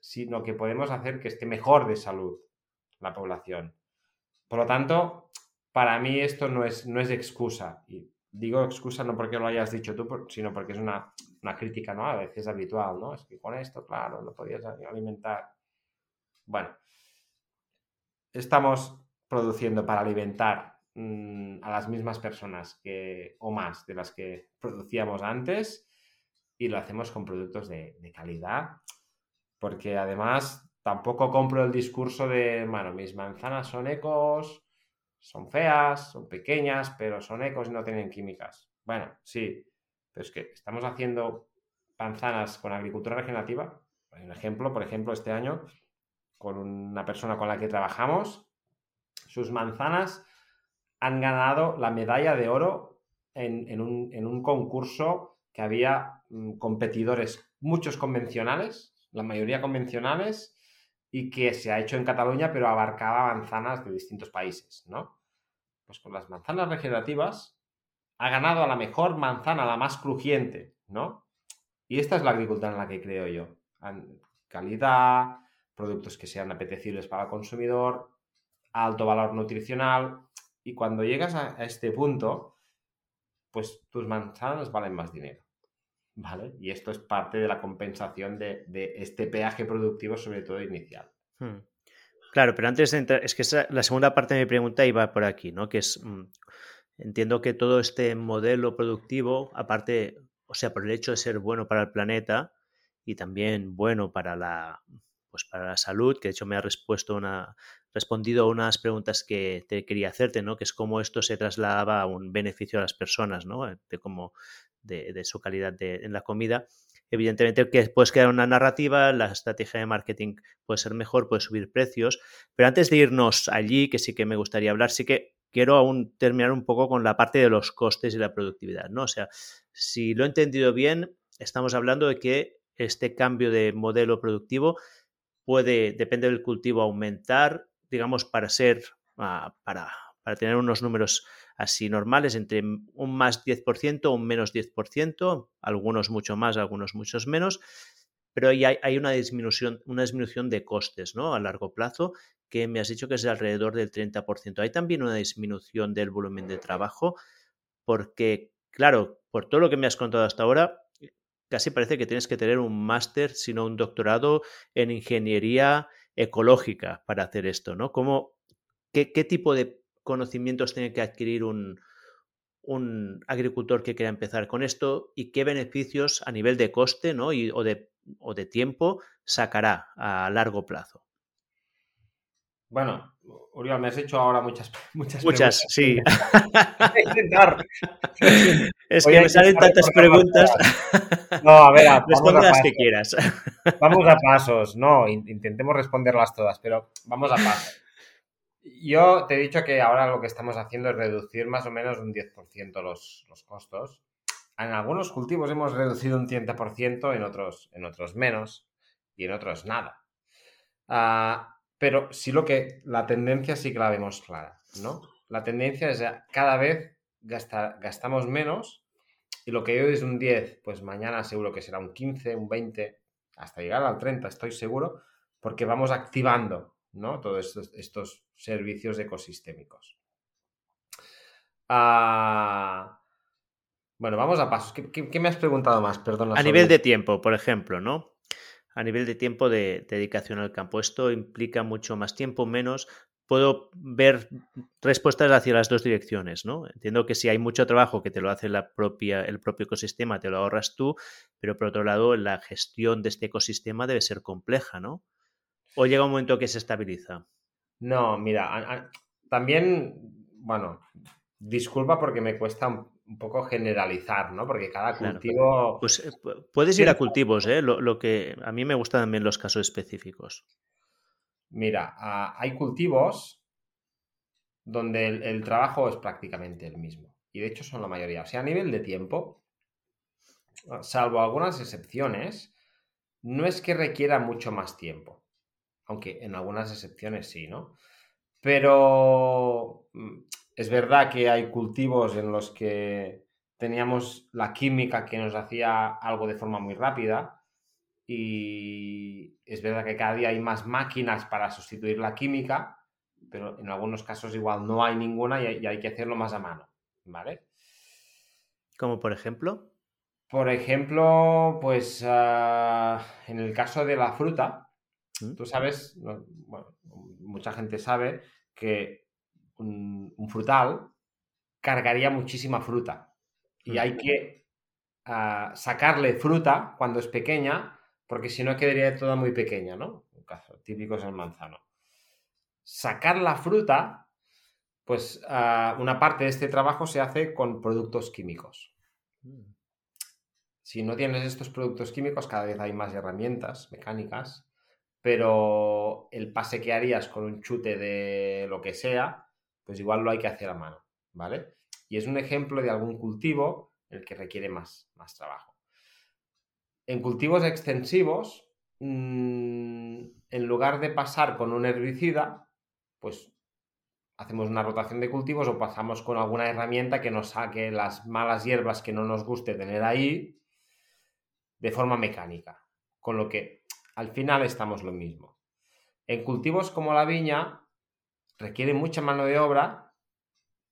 sino 0.00 0.42
que 0.42 0.54
podemos 0.54 0.90
hacer 0.90 1.20
que 1.20 1.28
esté 1.28 1.44
mejor 1.44 1.86
de 1.88 1.96
salud 1.96 2.38
la 3.02 3.12
población. 3.12 3.74
Por 4.48 4.60
lo 4.60 4.66
tanto, 4.66 5.30
para 5.72 5.98
mí 5.98 6.20
esto 6.20 6.48
no 6.48 6.64
es, 6.64 6.86
no 6.86 7.00
es 7.00 7.10
excusa. 7.10 7.84
Y 7.88 8.08
digo 8.30 8.64
excusa 8.64 9.04
no 9.04 9.16
porque 9.16 9.38
lo 9.38 9.46
hayas 9.46 9.70
dicho 9.70 9.94
tú, 9.94 10.26
sino 10.28 10.52
porque 10.52 10.72
es 10.72 10.78
una, 10.78 11.12
crítica, 11.56 11.92
¿no? 11.94 12.06
A 12.06 12.16
veces 12.16 12.46
habitual, 12.46 13.00
¿no? 13.00 13.14
Es 13.14 13.24
que 13.24 13.38
con 13.38 13.54
esto, 13.54 13.84
claro, 13.86 14.22
no 14.22 14.32
podías 14.32 14.64
alimentar. 14.64 15.50
Bueno, 16.46 16.76
estamos 18.32 18.98
produciendo 19.28 19.84
para 19.84 20.02
alimentar 20.02 20.78
mm, 20.94 21.58
a 21.62 21.70
las 21.70 21.88
mismas 21.88 22.18
personas 22.18 22.78
que, 22.82 23.36
o 23.40 23.50
más 23.50 23.84
de 23.86 23.94
las 23.94 24.12
que 24.12 24.50
producíamos 24.60 25.22
antes 25.22 25.88
y 26.58 26.68
lo 26.68 26.78
hacemos 26.78 27.10
con 27.10 27.24
productos 27.24 27.68
de 27.68 28.12
calidad, 28.14 28.76
porque 29.58 29.98
además 29.98 30.71
tampoco 30.82 31.30
compro 31.30 31.64
el 31.64 31.72
discurso 31.72 32.28
de, 32.28 32.66
bueno, 32.66 32.92
mis 32.92 33.14
manzanas 33.14 33.68
son 33.68 33.86
ecos, 33.86 34.64
son 35.18 35.48
feas, 35.50 36.10
son 36.10 36.28
pequeñas, 36.28 36.94
pero 36.98 37.20
son 37.20 37.42
ecos 37.42 37.68
y 37.68 37.72
no 37.72 37.84
tienen 37.84 38.10
químicas. 38.10 38.68
Bueno, 38.84 39.12
sí, 39.22 39.64
pero 40.12 40.24
es 40.24 40.30
que 40.32 40.50
estamos 40.52 40.84
haciendo 40.84 41.48
manzanas 41.98 42.58
con 42.58 42.72
agricultura 42.72 43.16
regenerativa. 43.16 43.80
Un 44.12 44.32
ejemplo, 44.32 44.72
por 44.72 44.82
ejemplo, 44.82 45.12
este 45.12 45.30
año, 45.30 45.64
con 46.36 46.58
una 46.58 47.04
persona 47.04 47.38
con 47.38 47.48
la 47.48 47.58
que 47.58 47.68
trabajamos, 47.68 48.46
sus 49.26 49.50
manzanas 49.50 50.26
han 51.00 51.20
ganado 51.20 51.76
la 51.78 51.90
medalla 51.90 52.36
de 52.36 52.48
oro 52.48 53.00
en, 53.34 53.80
un, 53.80 54.10
en 54.12 54.26
un, 54.26 54.42
concurso 54.42 55.38
que 55.52 55.62
había 55.62 56.22
mm, 56.28 56.58
competidores, 56.58 57.50
muchos 57.60 57.96
convencionales, 57.96 58.94
la 59.12 59.22
mayoría 59.22 59.60
convencionales, 59.60 60.51
y 61.14 61.30
que 61.30 61.52
se 61.52 61.70
ha 61.70 61.78
hecho 61.78 61.96
en 61.96 62.04
Cataluña, 62.04 62.52
pero 62.52 62.66
abarcaba 62.66 63.34
manzanas 63.34 63.84
de 63.84 63.92
distintos 63.92 64.30
países, 64.30 64.84
¿no? 64.88 65.20
Pues 65.84 66.00
con 66.00 66.14
las 66.14 66.28
manzanas 66.30 66.70
regenerativas 66.70 67.60
ha 68.16 68.30
ganado 68.30 68.64
a 68.64 68.66
la 68.66 68.76
mejor 68.76 69.18
manzana, 69.18 69.66
la 69.66 69.76
más 69.76 69.98
crujiente, 69.98 70.74
¿no? 70.88 71.26
Y 71.86 72.00
esta 72.00 72.16
es 72.16 72.22
la 72.22 72.30
agricultura 72.30 72.72
en 72.72 72.78
la 72.78 72.88
que 72.88 73.02
creo 73.02 73.26
yo. 73.26 73.56
Calidad, 74.48 75.40
productos 75.74 76.16
que 76.16 76.26
sean 76.26 76.50
apetecibles 76.50 77.06
para 77.06 77.24
el 77.24 77.28
consumidor, 77.28 78.10
alto 78.72 79.04
valor 79.04 79.34
nutricional. 79.34 80.20
Y 80.64 80.72
cuando 80.74 81.04
llegas 81.04 81.34
a, 81.34 81.62
este 81.62 81.92
punto, 81.92 82.56
pues 83.50 83.82
tus 83.90 84.06
manzanas 84.06 84.72
valen 84.72 84.94
más 84.94 85.12
dinero. 85.12 85.41
¿Vale? 86.14 86.54
Y 86.60 86.70
esto 86.70 86.90
es 86.90 86.98
parte 86.98 87.38
de 87.38 87.48
la 87.48 87.60
compensación 87.60 88.38
de, 88.38 88.64
este 88.96 89.26
peaje 89.26 89.64
productivo, 89.64 90.16
sobre 90.16 90.42
todo 90.42 90.60
inicial. 90.62 91.10
Hmm. 91.38 91.58
Claro, 92.32 92.54
pero 92.54 92.68
antes 92.68 92.90
de 92.90 92.98
entrar, 92.98 93.24
es 93.24 93.34
que 93.34 93.42
la 93.70 93.82
segunda 93.82 94.14
parte 94.14 94.34
de 94.34 94.40
mi 94.40 94.46
pregunta 94.46 94.86
iba 94.86 95.12
por 95.12 95.24
aquí, 95.24 95.52
¿no? 95.52 95.68
Que 95.68 95.78
es, 95.78 96.00
mm, 96.02 96.24
entiendo 96.98 97.42
que 97.42 97.52
todo 97.52 97.78
este 97.78 98.14
modelo 98.14 98.76
productivo, 98.76 99.50
aparte, 99.54 100.16
o 100.46 100.54
sea, 100.54 100.72
por 100.72 100.84
el 100.84 100.92
hecho 100.92 101.10
de 101.10 101.18
ser 101.18 101.38
bueno 101.38 101.68
para 101.68 101.82
el 101.82 101.90
planeta 101.90 102.52
y 103.04 103.16
también 103.16 103.76
bueno 103.76 104.12
para 104.12 104.34
la, 104.36 104.82
pues 105.30 105.44
para 105.50 105.66
la 105.66 105.76
salud, 105.76 106.18
que 106.18 106.28
de 106.28 106.32
hecho 106.32 106.46
me 106.46 106.56
ha 106.56 106.62
respuesto 106.62 107.16
una, 107.16 107.54
respondido 107.94 108.44
a 108.44 108.48
unas 108.48 108.78
preguntas 108.78 109.24
que 109.24 109.64
te 109.68 109.84
quería 109.84 110.08
hacerte, 110.08 110.42
¿no? 110.42 110.56
Que 110.56 110.64
es 110.64 110.72
cómo 110.72 111.00
esto 111.00 111.22
se 111.22 111.36
trasladaba 111.36 112.00
a 112.00 112.06
un 112.06 112.32
beneficio 112.32 112.78
a 112.78 112.82
las 112.82 112.94
personas, 112.94 113.46
¿no? 113.46 113.66
De 113.66 113.98
cómo 113.98 114.32
de, 114.82 115.24
su 115.24 115.40
calidad 115.40 115.76
en 115.80 116.12
la 116.12 116.22
comida. 116.22 116.66
Evidentemente 117.10 117.68
que 117.68 117.88
puedes 117.90 118.10
crear 118.10 118.28
una 118.28 118.46
narrativa, 118.46 119.12
la 119.12 119.30
estrategia 119.30 119.80
de 119.80 119.86
marketing 119.86 120.36
puede 120.64 120.78
ser 120.78 120.94
mejor, 120.94 121.28
puede 121.28 121.40
subir 121.40 121.70
precios, 121.70 122.20
pero 122.56 122.68
antes 122.68 122.88
de 122.88 122.96
irnos 122.96 123.48
allí, 123.48 123.90
que 123.90 123.98
sí 123.98 124.14
que 124.14 124.24
me 124.24 124.36
gustaría 124.36 124.70
hablar, 124.70 124.90
sí 124.90 125.04
que 125.04 125.34
quiero 125.50 125.76
aún 125.76 126.16
terminar 126.16 126.52
un 126.52 126.64
poco 126.64 126.88
con 126.88 127.04
la 127.04 127.16
parte 127.18 127.38
de 127.38 127.50
los 127.50 127.70
costes 127.70 128.14
y 128.14 128.18
la 128.18 128.32
productividad, 128.32 128.88
¿no? 128.88 129.02
O 129.02 129.08
sea, 129.08 129.28
si 129.72 130.14
lo 130.14 130.24
he 130.24 130.28
entendido 130.28 130.72
bien, 130.72 131.14
estamos 131.38 131.74
hablando 131.74 132.08
de 132.08 132.18
que 132.18 132.56
este 132.76 133.14
cambio 133.14 133.50
de 133.50 133.74
modelo 133.74 134.20
productivo 134.20 134.78
puede, 135.44 135.92
depende 135.92 136.28
del 136.28 136.42
cultivo, 136.42 136.80
aumentar, 136.80 137.68
digamos, 137.92 138.24
para 138.24 138.48
ser, 138.48 138.82
ah, 139.18 139.54
para, 139.62 139.92
para 140.24 140.36
tener 140.36 140.56
unos 140.56 140.82
números 140.82 141.24
así 141.56 141.90
normales, 141.90 142.34
entre 142.34 142.62
un 142.62 143.14
más 143.14 143.44
10% 143.44 144.06
o 144.06 144.12
un 144.12 144.26
menos 144.26 144.52
10%, 144.52 145.50
algunos 145.60 146.10
mucho 146.10 146.36
más, 146.36 146.56
algunos 146.56 146.94
muchos 146.94 147.26
menos, 147.26 147.60
pero 148.32 148.48
hay, 148.48 148.64
hay 148.64 148.96
una, 148.96 149.10
disminución, 149.10 149.82
una 149.84 150.02
disminución 150.02 150.48
de 150.48 150.64
costes 150.64 151.14
¿no? 151.14 151.34
a 151.34 151.40
largo 151.40 151.74
plazo 151.74 152.14
que 152.48 152.66
me 152.66 152.80
has 152.80 152.88
dicho 152.88 153.08
que 153.08 153.14
es 153.14 153.22
de 153.22 153.30
alrededor 153.30 153.74
del 153.74 153.90
30%. 153.90 154.58
Hay 154.60 154.70
también 154.70 155.02
una 155.02 155.14
disminución 155.14 155.92
del 155.92 156.10
volumen 156.10 156.48
de 156.48 156.58
trabajo 156.58 157.16
porque, 157.84 158.52
claro, 158.70 159.20
por 159.30 159.48
todo 159.48 159.60
lo 159.60 159.70
que 159.70 159.76
me 159.76 159.86
has 159.86 159.96
contado 159.96 160.24
hasta 160.24 160.42
ahora, 160.42 160.82
casi 161.50 161.70
parece 161.70 161.98
que 161.98 162.06
tienes 162.06 162.26
que 162.26 162.38
tener 162.38 162.58
un 162.58 162.86
máster, 162.86 163.32
sino 163.34 163.66
un 163.66 163.76
doctorado 163.76 164.42
en 164.74 164.90
ingeniería 164.90 165.88
ecológica 166.16 167.02
para 167.06 167.24
hacer 167.24 167.46
esto, 167.46 167.74
¿no? 167.74 167.92
¿Cómo, 167.92 168.32
qué, 168.92 169.12
¿Qué 169.12 169.24
tipo 169.24 169.54
de 169.54 169.82
conocimientos 170.02 170.74
tiene 170.74 170.92
que 170.92 171.00
adquirir 171.00 171.44
un, 171.44 171.80
agricultor 173.26 173.82
que 173.82 173.94
quiera 173.94 174.10
empezar 174.10 174.46
con 174.46 174.62
esto 174.62 175.12
y 175.16 175.32
qué 175.32 175.42
beneficios 175.44 176.22
a 176.26 176.32
nivel 176.32 176.56
de 176.56 176.70
coste 176.70 177.12
¿no? 177.12 177.32
y, 177.32 177.50
o, 177.50 177.64
de, 177.64 177.90
o 178.20 178.34
de 178.34 178.46
tiempo 178.46 179.02
sacará 179.24 179.88
a 179.96 180.30
largo 180.30 180.64
plazo. 180.64 181.04
Bueno, 182.72 183.16
Uriol, 183.52 183.78
me 183.78 183.86
has 183.88 183.98
hecho 183.98 184.18
ahora 184.18 184.40
muchas 184.40 184.72
Muchas, 184.94 185.22
muchas 185.22 185.62
sí. 185.68 185.98
es 188.88 189.06
que 189.06 189.20
me 189.20 189.28
salen 189.28 189.56
tantas 189.56 189.90
preguntas. 189.90 190.50
No, 191.42 191.50
a 191.50 191.70
ver, 191.70 191.86
responde 192.08 192.40
las 192.40 192.62
que 192.62 192.72
quieras. 192.72 193.14
Vamos 193.78 194.08
a 194.08 194.16
pasos, 194.16 194.74
no, 194.74 195.06
intentemos 195.06 195.76
responderlas 195.76 196.34
todas, 196.34 196.58
pero 196.60 196.92
vamos 197.04 197.30
a 197.30 197.36
pasos. 197.36 197.82
Yo 198.82 199.26
te 199.26 199.34
he 199.34 199.38
dicho 199.38 199.62
que 199.64 199.82
ahora 199.82 200.06
lo 200.06 200.22
que 200.22 200.28
estamos 200.28 200.56
haciendo 200.56 200.88
es 200.88 200.96
reducir 200.96 201.46
más 201.46 201.66
o 201.66 201.70
menos 201.70 201.98
un 201.98 202.14
10% 202.14 202.82
los, 202.82 203.26
los 203.28 203.42
costos. 203.42 204.00
en 204.56 204.72
algunos 204.72 205.12
cultivos 205.12 205.50
hemos 205.50 205.74
reducido 205.74 206.16
un 206.16 206.26
30%, 206.26 207.14
en 207.14 207.22
otros, 207.22 207.68
en 207.74 207.84
otros 207.84 208.16
menos 208.16 208.66
y 209.14 209.26
en 209.26 209.32
otros 209.32 209.66
nada. 209.66 209.98
Ah, 210.88 211.52
pero 211.82 212.12
sí 212.12 212.30
lo 212.30 212.44
que 212.44 212.80
la 212.84 213.08
tendencia 213.08 213.56
sí 213.56 213.72
que 213.72 213.80
la 213.80 213.90
vemos 213.90 214.22
clara, 214.22 214.60
¿no? 214.82 215.02
La 215.26 215.42
tendencia 215.42 215.90
es 215.90 216.00
cada 216.30 216.56
vez 216.56 216.96
gastamos 217.20 218.28
menos 218.28 218.84
y 219.44 219.50
lo 219.50 219.64
que 219.64 219.82
hoy 219.82 219.92
es 219.92 220.02
un 220.04 220.16
10, 220.16 220.60
pues 220.62 220.80
mañana 220.80 221.24
seguro 221.24 221.50
que 221.50 221.60
será 221.60 221.80
un 221.80 221.92
15, 221.92 222.36
un 222.36 222.48
20, 222.48 223.00
hasta 223.36 223.62
llegar 223.62 223.82
al 223.82 223.98
30, 223.98 224.28
estoy 224.28 224.52
seguro, 224.52 225.02
porque 225.40 225.64
vamos 225.64 225.90
activando 225.90 226.76
¿no? 226.92 227.18
todos 227.20 227.56
estos, 227.74 228.24
servicios 228.36 228.96
ecosistémicos. 229.00 229.98
Ah, 231.68 233.00
bueno, 233.98 234.16
vamos 234.16 234.38
a 234.38 234.48
pasos. 234.48 234.72
¿Qué, 234.72 235.18
me 235.18 235.28
has 235.28 235.36
preguntado 235.36 235.80
más? 235.80 235.98
Perdón. 235.98 236.38
A 236.38 236.42
nivel 236.44 236.68
de 236.68 236.78
tiempo, 236.78 237.20
por 237.20 237.34
ejemplo, 237.34 237.80
¿no? 237.80 238.11
A 238.74 238.82
nivel 238.82 239.06
de 239.06 239.14
tiempo 239.14 239.48
de 239.48 239.86
dedicación 239.88 240.38
al 240.38 240.52
campo. 240.52 240.80
Esto 240.80 241.10
implica 241.10 241.62
mucho 241.62 241.96
más 241.96 242.14
tiempo, 242.14 242.46
menos, 242.46 242.88
puedo 243.26 243.70
ver 243.74 244.28
respuestas 244.82 245.30
hacia 245.30 245.54
las 245.54 245.70
dos 245.70 245.82
direcciones, 245.82 246.44
¿no? 246.44 246.66
Entiendo 246.66 247.06
que 247.06 247.14
si 247.14 247.30
hay 247.30 247.38
mucho 247.38 247.66
trabajo 247.66 248.02
que 248.02 248.10
te 248.10 248.20
lo 248.20 248.30
hace 248.30 248.48
la 248.48 248.74
propia, 248.74 249.22
el 249.22 249.40
propio 249.40 249.64
ecosistema, 249.64 250.20
te 250.20 250.28
lo 250.28 250.38
ahorras 250.38 250.74
tú, 250.76 250.96
pero 251.40 251.56
por 251.56 251.68
otro 251.68 251.82
lado, 251.82 252.14
la 252.16 252.40
gestión 252.40 253.02
de 253.02 253.08
este 253.08 253.26
ecosistema 253.26 253.86
debe 253.86 254.02
ser 254.02 254.20
compleja, 254.20 254.80
¿no? 254.80 255.02
¿O 255.76 255.86
llega 255.86 256.04
un 256.04 256.10
momento 256.10 256.38
que 256.38 256.46
se 256.46 256.58
estabiliza? 256.58 257.26
No, 257.80 258.18
mira, 258.18 258.90
también, 259.30 259.94
bueno, 260.36 260.80
disculpa 261.38 261.98
porque 261.98 262.20
me 262.20 262.36
cuesta 262.36 262.84
un, 263.06 263.18
poco 263.18 263.44
generalizar, 263.44 264.32
¿no? 264.32 264.46
Porque 264.46 264.70
cada 264.70 264.96
cultivo... 264.96 265.78
Pues 265.80 266.00
eh, 266.00 266.10
puedes 266.52 266.78
ir 266.78 266.88
a 266.88 266.94
cultivos, 266.96 267.46
¿eh? 267.46 267.62
lo, 267.62 267.98
que 267.98 268.36
a 268.42 268.52
mí 268.52 268.64
me 268.64 268.74
gustan 268.74 269.02
también 269.02 269.24
los 269.24 269.38
casos 269.38 269.68
específicos. 269.68 270.46
Mira, 271.50 271.94
hay 272.38 272.54
cultivos 272.54 273.42
donde 274.64 275.06
el, 275.08 275.44
trabajo 275.44 275.88
es 275.88 275.96
prácticamente 275.96 276.66
el 276.66 276.78
mismo. 276.78 277.14
Y 277.32 277.40
de 277.40 277.46
hecho 277.46 277.64
son 277.64 277.82
la 277.82 277.88
mayoría. 277.88 278.22
O 278.22 278.26
sea, 278.26 278.40
a 278.40 278.44
nivel 278.44 278.70
de 278.70 278.80
tiempo, 278.80 279.42
salvo 280.82 281.20
algunas 281.20 281.60
excepciones, 281.60 282.54
no 283.22 283.46
es 283.46 283.60
que 283.60 283.74
requiera 283.74 284.18
mucho 284.18 284.52
más 284.52 284.76
tiempo. 284.76 285.24
Aunque 285.84 286.22
en 286.22 286.34
algunas 286.34 286.70
excepciones 286.70 287.28
sí, 287.28 287.48
¿no? 287.48 287.76
Pero 288.40 289.88
mm, 289.92 290.18
es 290.54 290.68
verdad 290.68 291.10
que 291.10 291.30
hay 291.30 291.50
cultivos 291.50 292.16
en 292.16 292.30
los 292.30 292.50
que 292.50 293.26
teníamos 293.56 294.28
la 294.32 294.52
química 294.52 295.04
que 295.04 295.18
nos 295.18 295.34
hacía 295.34 295.94
algo 295.94 296.26
de 296.26 296.34
forma 296.34 296.58
muy 296.58 296.74
rápida 296.74 297.42
y 298.06 299.38
es 299.44 299.62
verdad 299.62 299.84
que 299.84 299.96
cada 299.96 300.16
día 300.16 300.28
hay 300.30 300.40
más 300.40 300.66
máquinas 300.66 301.24
para 301.26 301.50
sustituir 301.50 301.98
la 301.98 302.14
química, 302.14 302.84
pero 303.30 303.58
en 303.58 303.70
algunos 303.70 304.02
casos 304.02 304.34
igual 304.34 304.66
no 304.66 304.84
hay 304.84 304.96
ninguna 304.96 305.40
y 305.42 305.64
hay, 305.64 305.80
que 305.80 305.88
hacerlo 305.88 306.16
más 306.16 306.32
a 306.32 306.38
mano, 306.38 306.68
¿vale? 307.04 307.46
Como 308.76 308.98
por 308.98 309.12
ejemplo. 309.12 309.70
Por 310.28 310.48
ejemplo, 310.48 311.58
pues 311.60 312.04
ah, 312.06 313.04
en 313.28 313.38
el 313.38 313.52
caso 313.52 313.84
de 313.84 313.96
la 313.96 314.12
fruta, 314.12 314.70
¿Mm? 315.20 315.34
tú 315.34 315.46
sabes, 315.46 315.96
bueno, 316.00 316.74
mucha 317.20 317.52
gente 317.52 317.78
sabe 317.78 318.22
que 318.54 319.01
un, 319.62 320.28
frutal 320.28 320.90
cargaría 321.60 322.10
muchísima 322.10 322.60
fruta 322.60 323.14
y 323.64 323.78
hay 323.78 323.96
que 323.96 324.46
ah, 325.04 325.52
sacarle 325.54 326.14
fruta 326.14 326.74
cuando 326.78 326.98
es 326.98 327.06
pequeña 327.06 327.78
porque 328.12 328.28
si 328.28 328.44
no 328.44 328.56
quedaría 328.56 328.94
toda 328.94 329.16
muy 329.16 329.32
pequeña, 329.32 329.74
¿no? 329.74 330.04
Un 330.12 330.24
caso 330.24 330.60
típico 330.62 330.96
es 330.96 331.04
el 331.04 331.12
manzano. 331.12 331.58
Sacar 332.62 333.16
la 333.16 333.36
fruta, 333.36 334.06
pues 334.84 335.22
ah, 335.28 335.76
una 335.78 335.98
parte 335.98 336.24
de 336.24 336.30
este 336.30 336.48
trabajo 336.48 336.86
se 336.86 337.00
hace 337.00 337.32
con 337.32 337.62
productos 337.62 338.10
químicos. 338.10 338.74
Mm. 339.22 339.52
Si 340.62 340.82
no 340.82 340.94
tienes 340.94 341.24
estos 341.24 341.48
productos 341.48 341.90
químicos, 341.90 342.26
cada 342.26 342.44
vez 342.44 342.60
hay 342.60 342.72
más 342.72 342.94
herramientas 342.94 343.72
mecánicas, 343.72 344.46
pero 345.00 346.08
el 346.10 346.32
pase 346.32 346.60
que 346.60 346.72
harías 346.72 347.08
con 347.08 347.24
un 347.24 347.42
chute 347.42 347.76
de 347.76 348.46
lo 348.46 348.60
que 348.60 348.74
sea, 348.74 349.21
pues 349.64 349.80
igual 349.80 350.02
lo 350.02 350.10
hay 350.10 350.18
que 350.18 350.26
hacer 350.26 350.48
a 350.48 350.54
mano, 350.54 350.78
¿vale? 351.12 351.56
Y 351.88 351.96
es 351.96 352.06
un 352.06 352.16
ejemplo 352.16 352.62
de 352.62 352.70
algún 352.70 352.98
cultivo 352.98 353.74
el 353.88 354.04
que 354.04 354.14
requiere 354.14 354.48
más, 354.48 354.90
más 354.94 355.14
trabajo. 355.14 355.54
En 356.86 357.00
cultivos 357.00 357.44
extensivos, 357.44 358.48
mm, 358.80 360.04
en 360.30 360.46
lugar 360.46 360.80
de 360.80 360.90
pasar 360.90 361.36
con 361.36 361.52
un 361.52 361.66
herbicida, 361.66 362.48
pues 362.98 363.32
hacemos 364.16 364.48
una 364.48 364.62
rotación 364.62 365.00
de 365.00 365.10
cultivos 365.10 365.48
o 365.48 365.58
pasamos 365.58 366.02
con 366.02 366.16
alguna 366.16 366.48
herramienta 366.48 367.00
que 367.00 367.10
nos 367.10 367.30
saque 367.30 367.70
las 367.70 368.06
malas 368.06 368.44
hierbas 368.44 368.82
que 368.82 368.92
no 368.92 369.04
nos 369.04 369.24
guste 369.24 369.54
tener 369.54 369.82
ahí 369.82 370.40
de 371.58 371.72
forma 371.72 371.96
mecánica. 371.96 372.64
Con 372.98 373.16
lo 373.16 373.28
que 373.28 373.64
al 373.94 374.10
final 374.12 374.42
estamos 374.42 374.82
lo 374.82 374.92
mismo. 374.92 375.38
En 376.06 376.24
cultivos 376.24 376.70
como 376.70 376.94
la 376.94 377.04
viña 377.04 377.61
requiere 378.38 378.74
mucha 378.74 379.00
mano 379.00 379.24
de 379.24 379.38
obra, 379.38 379.94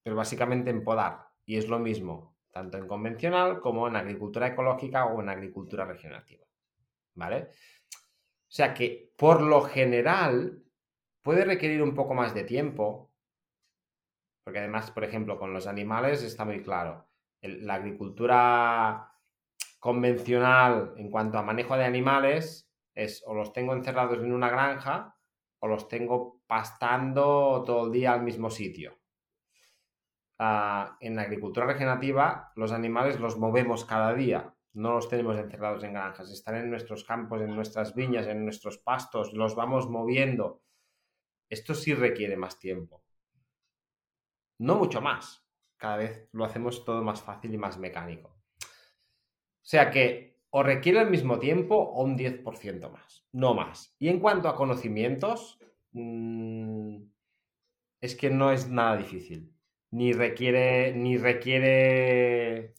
pero 0.02 0.16
básicamente 0.16 0.70
en 0.70 0.84
podar. 0.84 1.28
Y 1.44 1.56
es 1.56 1.68
lo 1.68 1.78
mismo 1.78 2.30
tanto 2.50 2.78
en 2.78 2.88
convencional 2.88 3.60
como 3.60 3.86
en 3.88 3.96
agricultura 3.96 4.48
ecológica 4.48 5.06
o 5.06 5.20
en 5.20 5.28
agricultura 5.28 5.84
regenerativa. 5.84 6.44
¿Vale? 7.14 7.48
O 7.52 8.52
sea 8.52 8.74
que 8.74 9.12
por 9.16 9.42
lo 9.42 9.62
general 9.62 10.62
puede 11.22 11.44
requerir 11.44 11.82
un 11.82 11.94
poco 11.94 12.14
más 12.14 12.34
de 12.34 12.44
tiempo, 12.44 13.12
porque 14.44 14.58
además, 14.58 14.90
por 14.90 15.04
ejemplo, 15.04 15.38
con 15.38 15.52
los 15.52 15.66
animales 15.66 16.22
está 16.22 16.44
muy 16.44 16.62
claro. 16.62 17.06
la 17.42 17.74
agricultura 17.74 19.12
convencional 19.78 20.92
en 20.96 21.10
cuanto 21.10 21.38
a 21.38 21.42
manejo 21.42 21.76
de 21.76 21.84
animales 21.84 22.70
es 22.94 23.22
o 23.26 23.34
los 23.34 23.52
tengo 23.52 23.72
encerrados 23.72 24.18
en 24.18 24.32
una 24.32 24.50
granja 24.50 25.16
o 25.60 25.68
los 25.68 25.88
tengo 25.88 26.40
pastando 26.46 27.62
todo 27.64 27.86
el 27.86 27.92
día 27.92 28.12
al 28.12 28.22
mismo 28.22 28.50
sitio. 28.50 28.98
Ah, 30.38 30.96
en 31.00 31.16
la 31.16 31.22
agricultura 31.22 31.66
regenerativa 31.66 32.52
los 32.56 32.72
animales 32.72 33.20
los 33.20 33.38
movemos 33.38 33.84
cada 33.84 34.14
día, 34.14 34.54
no 34.72 34.94
los 34.94 35.08
tenemos 35.08 35.36
encerrados 35.36 35.84
en 35.84 35.92
granjas, 35.92 36.30
están 36.30 36.56
en 36.56 36.70
nuestros 36.70 37.04
campos, 37.04 37.42
en 37.42 37.54
nuestras 37.54 37.94
viñas, 37.94 38.26
en 38.26 38.44
nuestros 38.44 38.78
pastos, 38.78 39.32
los 39.32 39.54
vamos 39.54 39.88
moviendo. 39.90 40.62
Esto 41.48 41.74
sí 41.74 41.94
requiere 41.94 42.36
más 42.36 42.58
tiempo. 42.58 43.04
No 44.58 44.76
mucho 44.76 45.00
más. 45.00 45.44
Cada 45.76 45.96
vez 45.96 46.28
lo 46.32 46.44
hacemos 46.44 46.84
todo 46.84 47.02
más 47.02 47.22
fácil 47.22 47.52
y 47.54 47.58
más 47.58 47.78
mecánico. 47.78 48.28
O 48.30 49.66
sea 49.70 49.90
que 49.90 50.29
o 50.50 50.62
requiere 50.62 51.00
el 51.00 51.10
mismo 51.10 51.38
tiempo 51.38 51.76
o 51.76 52.02
un 52.02 52.16
10% 52.16 52.90
más, 52.90 53.26
no 53.32 53.54
más. 53.54 53.94
Y 53.98 54.08
en 54.08 54.20
cuanto 54.20 54.48
a 54.48 54.56
conocimientos, 54.56 55.58
mm, 55.92 56.96
es 58.00 58.16
que 58.16 58.30
no 58.30 58.52
es 58.52 58.68
nada 58.68 58.96
difícil 58.96 59.52
ni 59.90 60.12
requiere, 60.12 60.92
ni 60.94 61.16
requiere 61.16 62.74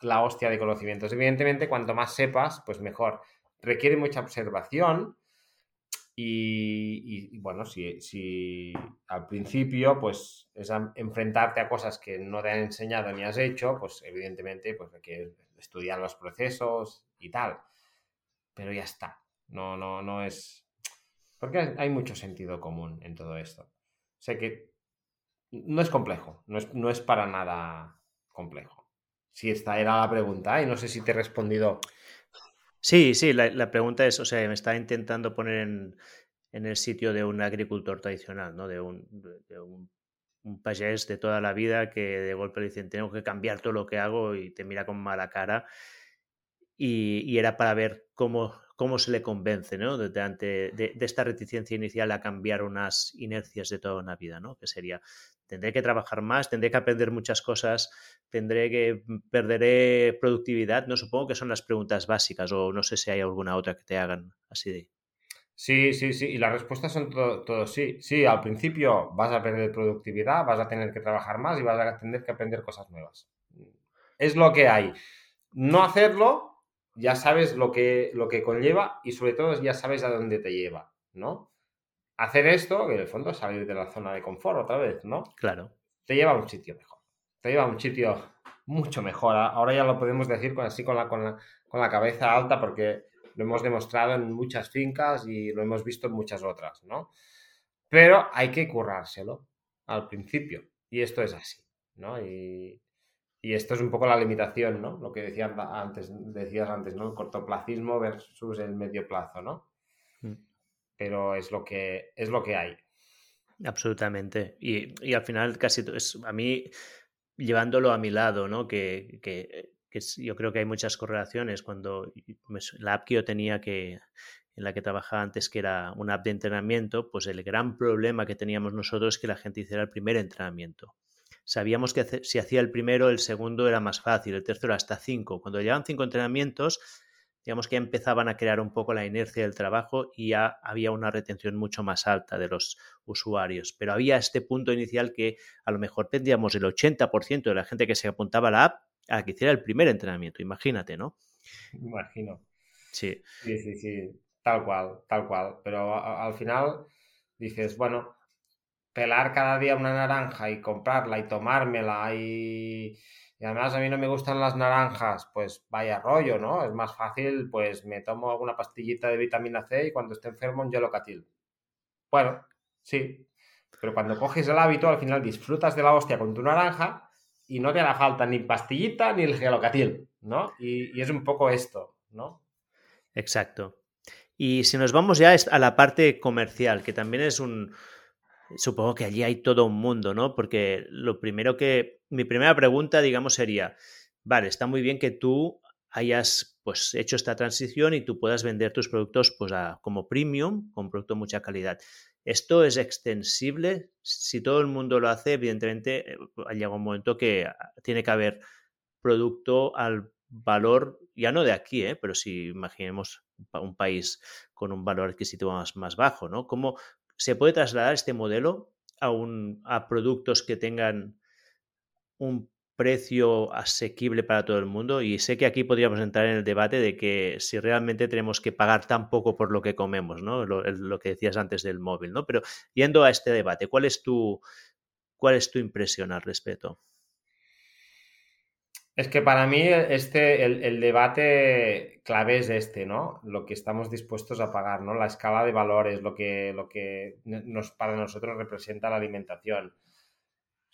la 0.00 0.22
hostia 0.22 0.50
de 0.50 0.58
conocimientos. 0.58 1.12
Evidentemente, 1.12 1.68
cuanto 1.68 1.94
más 1.94 2.14
sepas, 2.14 2.62
pues 2.64 2.80
mejor. 2.80 3.20
Requiere 3.60 3.96
mucha 3.96 4.20
observación 4.20 5.16
y, 6.14 7.38
bueno, 7.38 7.66
si, 7.66 8.00
si, 8.00 8.72
al 9.08 9.26
principio, 9.26 10.00
pues 10.00 10.48
es 10.54 10.70
enfrentarte 10.94 11.60
a 11.60 11.68
cosas 11.68 11.98
que 11.98 12.18
no 12.18 12.42
te 12.42 12.50
han 12.50 12.60
enseñado 12.60 13.12
ni 13.12 13.22
has 13.22 13.36
hecho, 13.36 13.76
pues 13.78 14.02
evidentemente, 14.04 14.74
pues 14.74 14.90
requiere 14.92 15.32
estudiar 15.58 15.98
los 15.98 16.14
procesos 16.14 17.05
y 17.26 17.30
tal. 17.30 17.58
Pero 18.54 18.72
ya 18.72 18.84
está. 18.84 19.20
No, 19.48 19.76
no, 19.76 20.02
no 20.02 20.24
es... 20.24 20.66
Porque 21.38 21.74
hay 21.76 21.90
mucho 21.90 22.14
sentido 22.14 22.60
común 22.60 22.98
en 23.02 23.14
todo 23.14 23.36
esto. 23.36 23.62
O 23.62 24.22
sea 24.22 24.38
que 24.38 24.70
no 25.50 25.82
es 25.82 25.90
complejo, 25.90 26.42
no 26.46 26.90
es, 26.90 27.00
para 27.00 27.26
nada 27.26 28.00
complejo. 28.28 28.88
Si 29.32 29.50
esta 29.50 29.78
era 29.78 30.00
la 30.00 30.10
pregunta, 30.10 30.62
y 30.62 30.66
no 30.66 30.76
sé 30.76 30.88
si 30.88 31.02
te 31.02 31.12
he 31.12 31.14
respondido. 31.14 31.80
Sí, 32.80 33.14
sí, 33.14 33.32
la, 33.32 33.70
pregunta 33.70 34.06
es, 34.06 34.18
o 34.20 34.24
sea, 34.24 34.46
me 34.48 34.54
está 34.54 34.76
intentando 34.76 35.34
poner 35.34 35.60
en, 35.60 35.96
el 36.52 36.76
sitio 36.76 37.12
de 37.12 37.24
un 37.24 37.42
agricultor 37.42 38.00
tradicional, 38.00 38.56
¿no? 38.56 38.66
De 38.66 38.80
un, 38.80 39.06
de 39.48 39.60
un, 39.60 39.90
payés 40.62 41.06
de 41.06 41.18
toda 41.18 41.40
la 41.40 41.52
vida 41.52 41.90
que 41.90 42.00
de 42.00 42.34
golpe 42.34 42.60
le 42.60 42.66
dicen, 42.66 42.88
tengo 42.88 43.10
que 43.10 43.22
cambiar 43.22 43.60
todo 43.60 43.72
lo 43.72 43.86
que 43.86 43.98
hago 43.98 44.34
y 44.34 44.50
te 44.50 44.64
mira 44.64 44.86
con 44.86 44.96
mala 44.96 45.28
cara. 45.28 45.66
Y, 46.76 47.38
era 47.38 47.56
para 47.56 47.74
ver 47.74 48.06
cómo 48.14 48.54
cómo 48.76 48.98
se 48.98 49.10
le 49.10 49.22
convence, 49.22 49.78
¿no? 49.78 49.96
De, 49.96 50.10
de, 50.10 50.94
esta 51.00 51.24
reticencia 51.24 51.74
inicial 51.74 52.12
a 52.12 52.20
cambiar 52.20 52.62
unas 52.62 53.14
inercias 53.14 53.70
de 53.70 53.78
toda 53.78 54.02
una 54.02 54.16
vida, 54.16 54.38
¿no? 54.38 54.56
Que 54.56 54.66
sería 54.66 55.00
tendré 55.46 55.72
que 55.72 55.82
trabajar 55.82 56.22
más, 56.22 56.50
tendré 56.50 56.70
que 56.70 56.76
aprender 56.76 57.10
muchas 57.10 57.40
cosas, 57.40 57.90
tendré 58.30 58.70
que 58.70 59.02
mm, 59.06 59.30
perderé 59.30 60.18
productividad. 60.20 60.86
No 60.86 60.96
supongo 60.96 61.28
que 61.28 61.34
son 61.34 61.48
las 61.48 61.62
preguntas 61.62 62.06
básicas 62.06 62.52
o 62.52 62.72
no 62.72 62.82
sé 62.82 62.96
si 62.96 63.10
hay 63.10 63.20
alguna 63.20 63.56
otra 63.56 63.76
que 63.76 63.84
te 63.84 63.96
hagan 63.96 64.32
así 64.50 64.72
de. 64.72 64.88
Sí, 65.54 65.94
sí, 65.94 66.12
sí. 66.12 66.26
Y 66.26 66.38
las 66.38 66.52
respuestas 66.52 66.92
son 66.92 67.08
todo, 67.08 67.66
sí. 67.66 67.96
Sí, 68.02 68.26
al 68.26 68.42
principio 68.42 69.10
vas 69.12 69.32
a 69.32 69.42
perder 69.42 69.72
productividad, 69.72 70.44
vas 70.44 70.60
a 70.60 70.68
tener 70.68 70.92
que 70.92 71.00
trabajar 71.00 71.38
más 71.38 71.58
y 71.58 71.62
vas 71.62 71.80
a 71.80 71.98
tener 71.98 72.22
que 72.22 72.32
aprender 72.32 72.62
cosas 72.62 72.90
nuevas. 72.90 73.30
Es 74.18 74.36
lo 74.36 74.52
que 74.52 74.68
hay. 74.68 74.92
No 75.52 75.82
hacerlo, 75.82 76.55
ya 76.96 77.14
sabes 77.14 77.54
lo 77.54 77.70
que, 77.70 78.10
lo 78.14 78.26
que 78.26 78.42
conlleva 78.42 79.00
y 79.04 79.12
sobre 79.12 79.34
todo 79.34 79.60
ya 79.62 79.74
sabes 79.74 80.02
a 80.02 80.10
dónde 80.10 80.38
te 80.38 80.50
lleva, 80.52 80.92
¿no? 81.12 81.52
Hacer 82.16 82.46
esto, 82.46 82.86
que 82.86 82.94
en 82.94 83.00
el 83.00 83.06
fondo 83.06 83.30
es 83.30 83.36
salir 83.36 83.66
de 83.66 83.74
la 83.74 83.90
zona 83.92 84.14
de 84.14 84.22
confort 84.22 84.58
otra 84.58 84.78
vez, 84.78 85.04
¿no? 85.04 85.24
Claro. 85.36 85.70
Te 86.06 86.14
lleva 86.14 86.32
a 86.32 86.36
un 86.36 86.48
sitio 86.48 86.74
mejor. 86.74 86.98
Te 87.40 87.50
lleva 87.50 87.64
a 87.64 87.66
un 87.66 87.78
sitio 87.78 88.32
mucho 88.64 89.02
mejor. 89.02 89.36
Ahora 89.36 89.74
ya 89.74 89.84
lo 89.84 89.98
podemos 89.98 90.26
decir 90.26 90.54
con, 90.54 90.64
así 90.64 90.82
con 90.82 90.96
la, 90.96 91.06
con 91.08 91.22
la, 91.22 91.38
con 91.68 91.80
la 91.80 91.90
cabeza 91.90 92.34
alta 92.34 92.58
porque 92.58 93.04
lo 93.34 93.44
hemos 93.44 93.62
demostrado 93.62 94.14
en 94.14 94.32
muchas 94.32 94.70
fincas 94.70 95.26
y 95.28 95.52
lo 95.52 95.62
hemos 95.62 95.84
visto 95.84 96.06
en 96.06 96.14
muchas 96.14 96.42
otras, 96.42 96.82
¿no? 96.84 97.10
Pero 97.88 98.28
hay 98.32 98.50
que 98.50 98.66
currárselo 98.66 99.46
al 99.86 100.08
principio 100.08 100.64
y 100.88 101.02
esto 101.02 101.22
es 101.22 101.34
así, 101.34 101.62
¿no? 101.96 102.18
Y, 102.20 102.80
esto 103.54 103.74
es 103.74 103.80
un 103.80 103.90
poco 103.90 104.06
la 104.06 104.16
limitación, 104.16 104.80
¿no? 104.80 104.98
Lo 104.98 105.12
que 105.12 105.22
decías 105.22 105.52
antes, 105.56 106.10
decías 106.32 106.68
antes, 106.68 106.94
¿no? 106.94 107.08
El 107.08 107.14
cortoplacismo 107.14 107.98
versus 108.00 108.58
el 108.58 108.74
medio 108.74 109.06
plazo, 109.06 109.42
¿no? 109.42 109.68
Mm. 110.22 110.34
Pero 110.96 111.34
es 111.34 111.50
lo 111.52 111.64
que, 111.64 112.12
es 112.16 112.28
lo 112.28 112.42
que 112.42 112.56
hay. 112.56 112.76
Absolutamente. 113.64 114.56
Y, 114.60 115.14
al 115.14 115.22
final 115.22 115.58
casi 115.58 115.84
es 115.94 116.18
a 116.24 116.32
mí 116.32 116.64
llevándolo 117.36 117.92
a 117.92 117.98
mi 117.98 118.10
lado, 118.10 118.48
¿no? 118.48 118.66
Que, 118.66 119.18
que 119.22 119.70
yo 120.18 120.36
creo 120.36 120.52
que 120.52 120.60
hay 120.60 120.64
muchas 120.64 120.96
correlaciones. 120.96 121.62
Cuando 121.62 122.12
la 122.78 122.94
app 122.94 123.04
que 123.04 123.14
yo 123.14 123.24
tenía 123.24 123.60
que 123.60 124.00
en 124.56 124.64
la 124.64 124.72
que 124.72 124.82
trabajaba 124.82 125.22
antes, 125.22 125.50
que 125.50 125.58
era 125.58 125.92
una 125.96 126.14
app 126.14 126.24
de 126.24 126.30
entrenamiento, 126.30 127.10
pues 127.10 127.26
el 127.26 127.42
gran 127.42 127.76
problema 127.76 128.24
que 128.24 128.34
teníamos 128.34 128.72
nosotros 128.72 129.16
es 129.16 129.20
que 129.20 129.26
la 129.26 129.36
gente 129.36 129.60
hiciera 129.60 129.82
el 129.82 129.90
primer 129.90 130.16
entrenamiento. 130.16 130.94
Sabíamos 131.46 131.94
que 131.94 132.04
si 132.24 132.40
hacía 132.40 132.60
el 132.60 132.72
primero, 132.72 133.08
el 133.08 133.20
segundo 133.20 133.68
era 133.68 133.78
más 133.78 134.00
fácil, 134.00 134.34
el 134.34 134.42
tercero 134.42 134.74
hasta 134.74 134.96
cinco. 134.96 135.40
Cuando 135.40 135.60
llegaban 135.60 135.84
cinco 135.84 136.02
entrenamientos, 136.02 136.80
digamos 137.44 137.68
que 137.68 137.76
ya 137.76 137.78
empezaban 137.78 138.28
a 138.28 138.36
crear 138.36 138.58
un 138.58 138.72
poco 138.72 138.92
la 138.94 139.06
inercia 139.06 139.44
del 139.44 139.54
trabajo 139.54 140.10
y 140.16 140.30
ya 140.30 140.58
había 140.60 140.90
una 140.90 141.12
retención 141.12 141.54
mucho 141.54 141.84
más 141.84 142.08
alta 142.08 142.36
de 142.36 142.48
los 142.48 142.76
usuarios. 143.04 143.72
Pero 143.72 143.92
había 143.92 144.16
este 144.16 144.40
punto 144.40 144.72
inicial 144.72 145.12
que 145.12 145.36
a 145.64 145.70
lo 145.70 145.78
mejor 145.78 146.08
tendríamos 146.08 146.56
el 146.56 146.64
80% 146.64 147.50
de 147.50 147.54
la 147.54 147.64
gente 147.64 147.86
que 147.86 147.94
se 147.94 148.08
apuntaba 148.08 148.48
a 148.48 148.50
la 148.50 148.64
app 148.64 148.82
a 149.08 149.24
que 149.24 149.30
hiciera 149.30 149.52
el 149.52 149.62
primer 149.62 149.86
entrenamiento, 149.86 150.42
imagínate, 150.42 150.96
¿no? 150.96 151.16
Imagino. 151.74 152.42
Sí. 152.90 153.22
Sí, 153.42 153.56
sí, 153.58 153.76
sí, 153.76 154.20
tal 154.42 154.64
cual, 154.64 154.98
tal 155.08 155.28
cual. 155.28 155.58
Pero 155.62 155.94
al 155.94 156.34
final 156.34 156.86
dices, 157.38 157.76
bueno, 157.76 158.15
pelar 158.96 159.34
cada 159.34 159.58
día 159.58 159.76
una 159.76 159.92
naranja 159.92 160.48
y 160.48 160.62
comprarla 160.62 161.18
y 161.18 161.28
tomármela 161.28 162.14
y, 162.14 162.98
además 163.42 163.74
a 163.74 163.80
mí 163.80 163.90
no 163.90 163.98
me 163.98 164.08
gustan 164.08 164.40
las 164.40 164.56
naranjas, 164.56 165.30
pues 165.34 165.66
vaya 165.68 166.00
rollo, 166.00 166.38
¿no? 166.38 166.64
Es 166.64 166.72
más 166.72 166.96
fácil, 166.96 167.50
pues 167.50 167.84
me 167.84 168.00
tomo 168.00 168.30
alguna 168.30 168.56
pastillita 168.56 169.08
de 169.08 169.18
vitamina 169.18 169.66
C 169.68 169.88
y 169.88 169.92
cuando 169.92 170.14
esté 170.14 170.28
enfermo 170.28 170.62
un 170.62 170.72
gelocatil. 170.72 171.28
Bueno, 172.10 172.46
sí, 172.82 173.28
pero 173.78 173.92
cuando 173.92 174.18
coges 174.18 174.48
el 174.48 174.58
hábito 174.58 174.88
al 174.88 174.98
final 174.98 175.22
disfrutas 175.22 175.76
de 175.76 175.82
la 175.82 175.92
hostia 175.92 176.18
con 176.18 176.32
tu 176.32 176.40
naranja 176.40 177.10
y 177.46 177.60
no 177.60 177.74
te 177.74 177.80
hará 177.80 177.94
falta 177.96 178.24
ni 178.24 178.38
pastillita 178.38 179.12
ni 179.12 179.24
el 179.24 179.36
gelocatil, 179.36 180.08
¿no? 180.22 180.52
Y, 180.58 180.98
es 180.98 181.10
un 181.10 181.22
poco 181.22 181.50
esto, 181.50 181.96
¿no? 182.12 182.42
Exacto. 183.14 183.76
Y 184.38 184.64
si 184.64 184.78
nos 184.78 184.92
vamos 184.92 185.18
ya 185.18 185.36
a 185.50 185.58
la 185.58 185.76
parte 185.76 186.18
comercial, 186.18 186.82
que 186.82 186.94
también 186.94 187.24
es 187.24 187.40
un... 187.40 187.74
Supongo 188.56 188.94
que 188.94 189.04
allí 189.04 189.22
hay 189.22 189.42
todo 189.42 189.64
un 189.64 189.74
mundo, 189.74 190.14
¿no? 190.14 190.34
Porque 190.34 190.86
lo 190.90 191.20
primero 191.20 191.56
que... 191.56 192.00
Mi 192.08 192.24
primera 192.24 192.54
pregunta, 192.54 193.00
digamos, 193.00 193.34
sería, 193.34 193.76
vale, 194.22 194.48
está 194.48 194.66
muy 194.66 194.82
bien 194.82 194.98
que 194.98 195.10
tú 195.10 195.60
hayas 195.90 196.58
pues 196.62 196.94
hecho 196.94 197.16
esta 197.16 197.36
transición 197.36 197.94
y 197.94 198.04
tú 198.04 198.18
puedas 198.18 198.42
vender 198.42 198.72
tus 198.72 198.88
productos 198.88 199.34
pues 199.38 199.52
como 199.80 200.08
premium, 200.08 200.70
con 200.72 200.90
producto 200.90 201.14
de 201.14 201.18
mucha 201.18 201.40
calidad. 201.40 201.78
Esto 202.24 202.64
es 202.64 202.76
extensible. 202.76 203.90
Si 204.02 204.42
todo 204.42 204.60
el 204.60 204.66
mundo 204.66 205.00
lo 205.00 205.08
hace, 205.08 205.34
evidentemente 205.34 206.12
eh, 206.12 206.16
llega 206.54 206.68
un 206.68 206.82
momento 206.82 207.16
que 207.16 207.46
ah, 207.46 207.72
tiene 207.82 208.02
que 208.02 208.10
haber 208.10 208.40
producto 209.00 209.76
al 209.76 210.10
valor, 210.28 210.98
ya 211.14 211.32
no 211.32 211.44
de 211.44 211.52
aquí, 211.52 211.84
¿eh? 211.84 211.96
pero 211.96 212.14
si 212.14 212.48
imaginemos 212.48 213.24
un 213.52 213.76
país 213.76 214.20
con 214.52 214.72
un 214.72 214.84
valor 214.84 215.10
adquisitivo 215.10 215.52
más, 215.52 215.76
más 215.76 215.96
bajo, 215.96 216.28
¿no? 216.28 216.46
¿Cómo 216.46 216.76
se 217.16 217.36
puede 217.36 217.52
trasladar 217.52 217.94
este 217.94 218.12
modelo 218.12 218.72
a, 219.00 219.10
un, 219.10 219.62
a 219.64 219.88
productos 219.88 220.42
que 220.42 220.56
tengan 220.56 221.18
un 222.18 222.48
precio 222.76 223.52
asequible 223.54 224.22
para 224.22 224.44
todo 224.44 224.58
el 224.58 224.66
mundo 224.66 225.00
y 225.00 225.18
sé 225.18 225.38
que 225.38 225.46
aquí 225.46 225.64
podríamos 225.64 225.98
entrar 225.98 226.26
en 226.26 226.36
el 226.36 226.44
debate 226.44 226.78
de 226.78 226.96
que 226.96 227.36
si 227.40 227.58
realmente 227.58 228.06
tenemos 228.06 228.40
que 228.40 228.52
pagar 228.52 228.86
tan 228.86 229.08
poco 229.08 229.34
por 229.34 229.50
lo 229.50 229.62
que 229.62 229.74
comemos, 229.74 230.22
¿no? 230.22 230.44
Lo, 230.44 230.98
que 230.98 231.10
decías 231.10 231.38
antes 231.38 231.62
del 231.62 231.80
móvil, 231.80 232.12
¿no? 232.12 232.26
Pero 232.26 232.42
yendo 232.74 233.02
a 233.02 233.10
este 233.10 233.30
debate, 233.30 233.66
¿cuál 233.68 233.86
es 233.86 234.02
tu, 234.02 234.40
cuál 235.16 235.36
es 235.36 235.50
tu 235.50 235.58
impresión 235.58 236.12
al 236.12 236.20
respecto? 236.20 236.78
Es 238.96 239.08
que 239.08 239.20
para 239.20 239.46
mí 239.46 239.60
este, 239.60 240.42
el, 240.42 240.80
debate 240.80 242.00
clave 242.02 242.38
es 242.38 242.48
este, 242.48 242.86
¿no? 242.86 243.20
Lo 243.24 243.44
que 243.44 243.52
estamos 243.52 243.90
dispuestos 243.90 244.40
a 244.40 244.50
pagar, 244.50 244.80
¿no? 244.80 244.94
La 244.94 245.04
escala 245.04 245.44
de 245.44 245.52
valores, 245.52 246.00
lo 246.00 246.14
que, 246.14 246.54
lo 246.54 246.66
que 246.66 247.18
nos, 247.24 247.72
para 247.72 247.94
nosotros 247.94 248.38
representa 248.38 248.88
la 248.88 248.96
alimentación. 248.96 249.74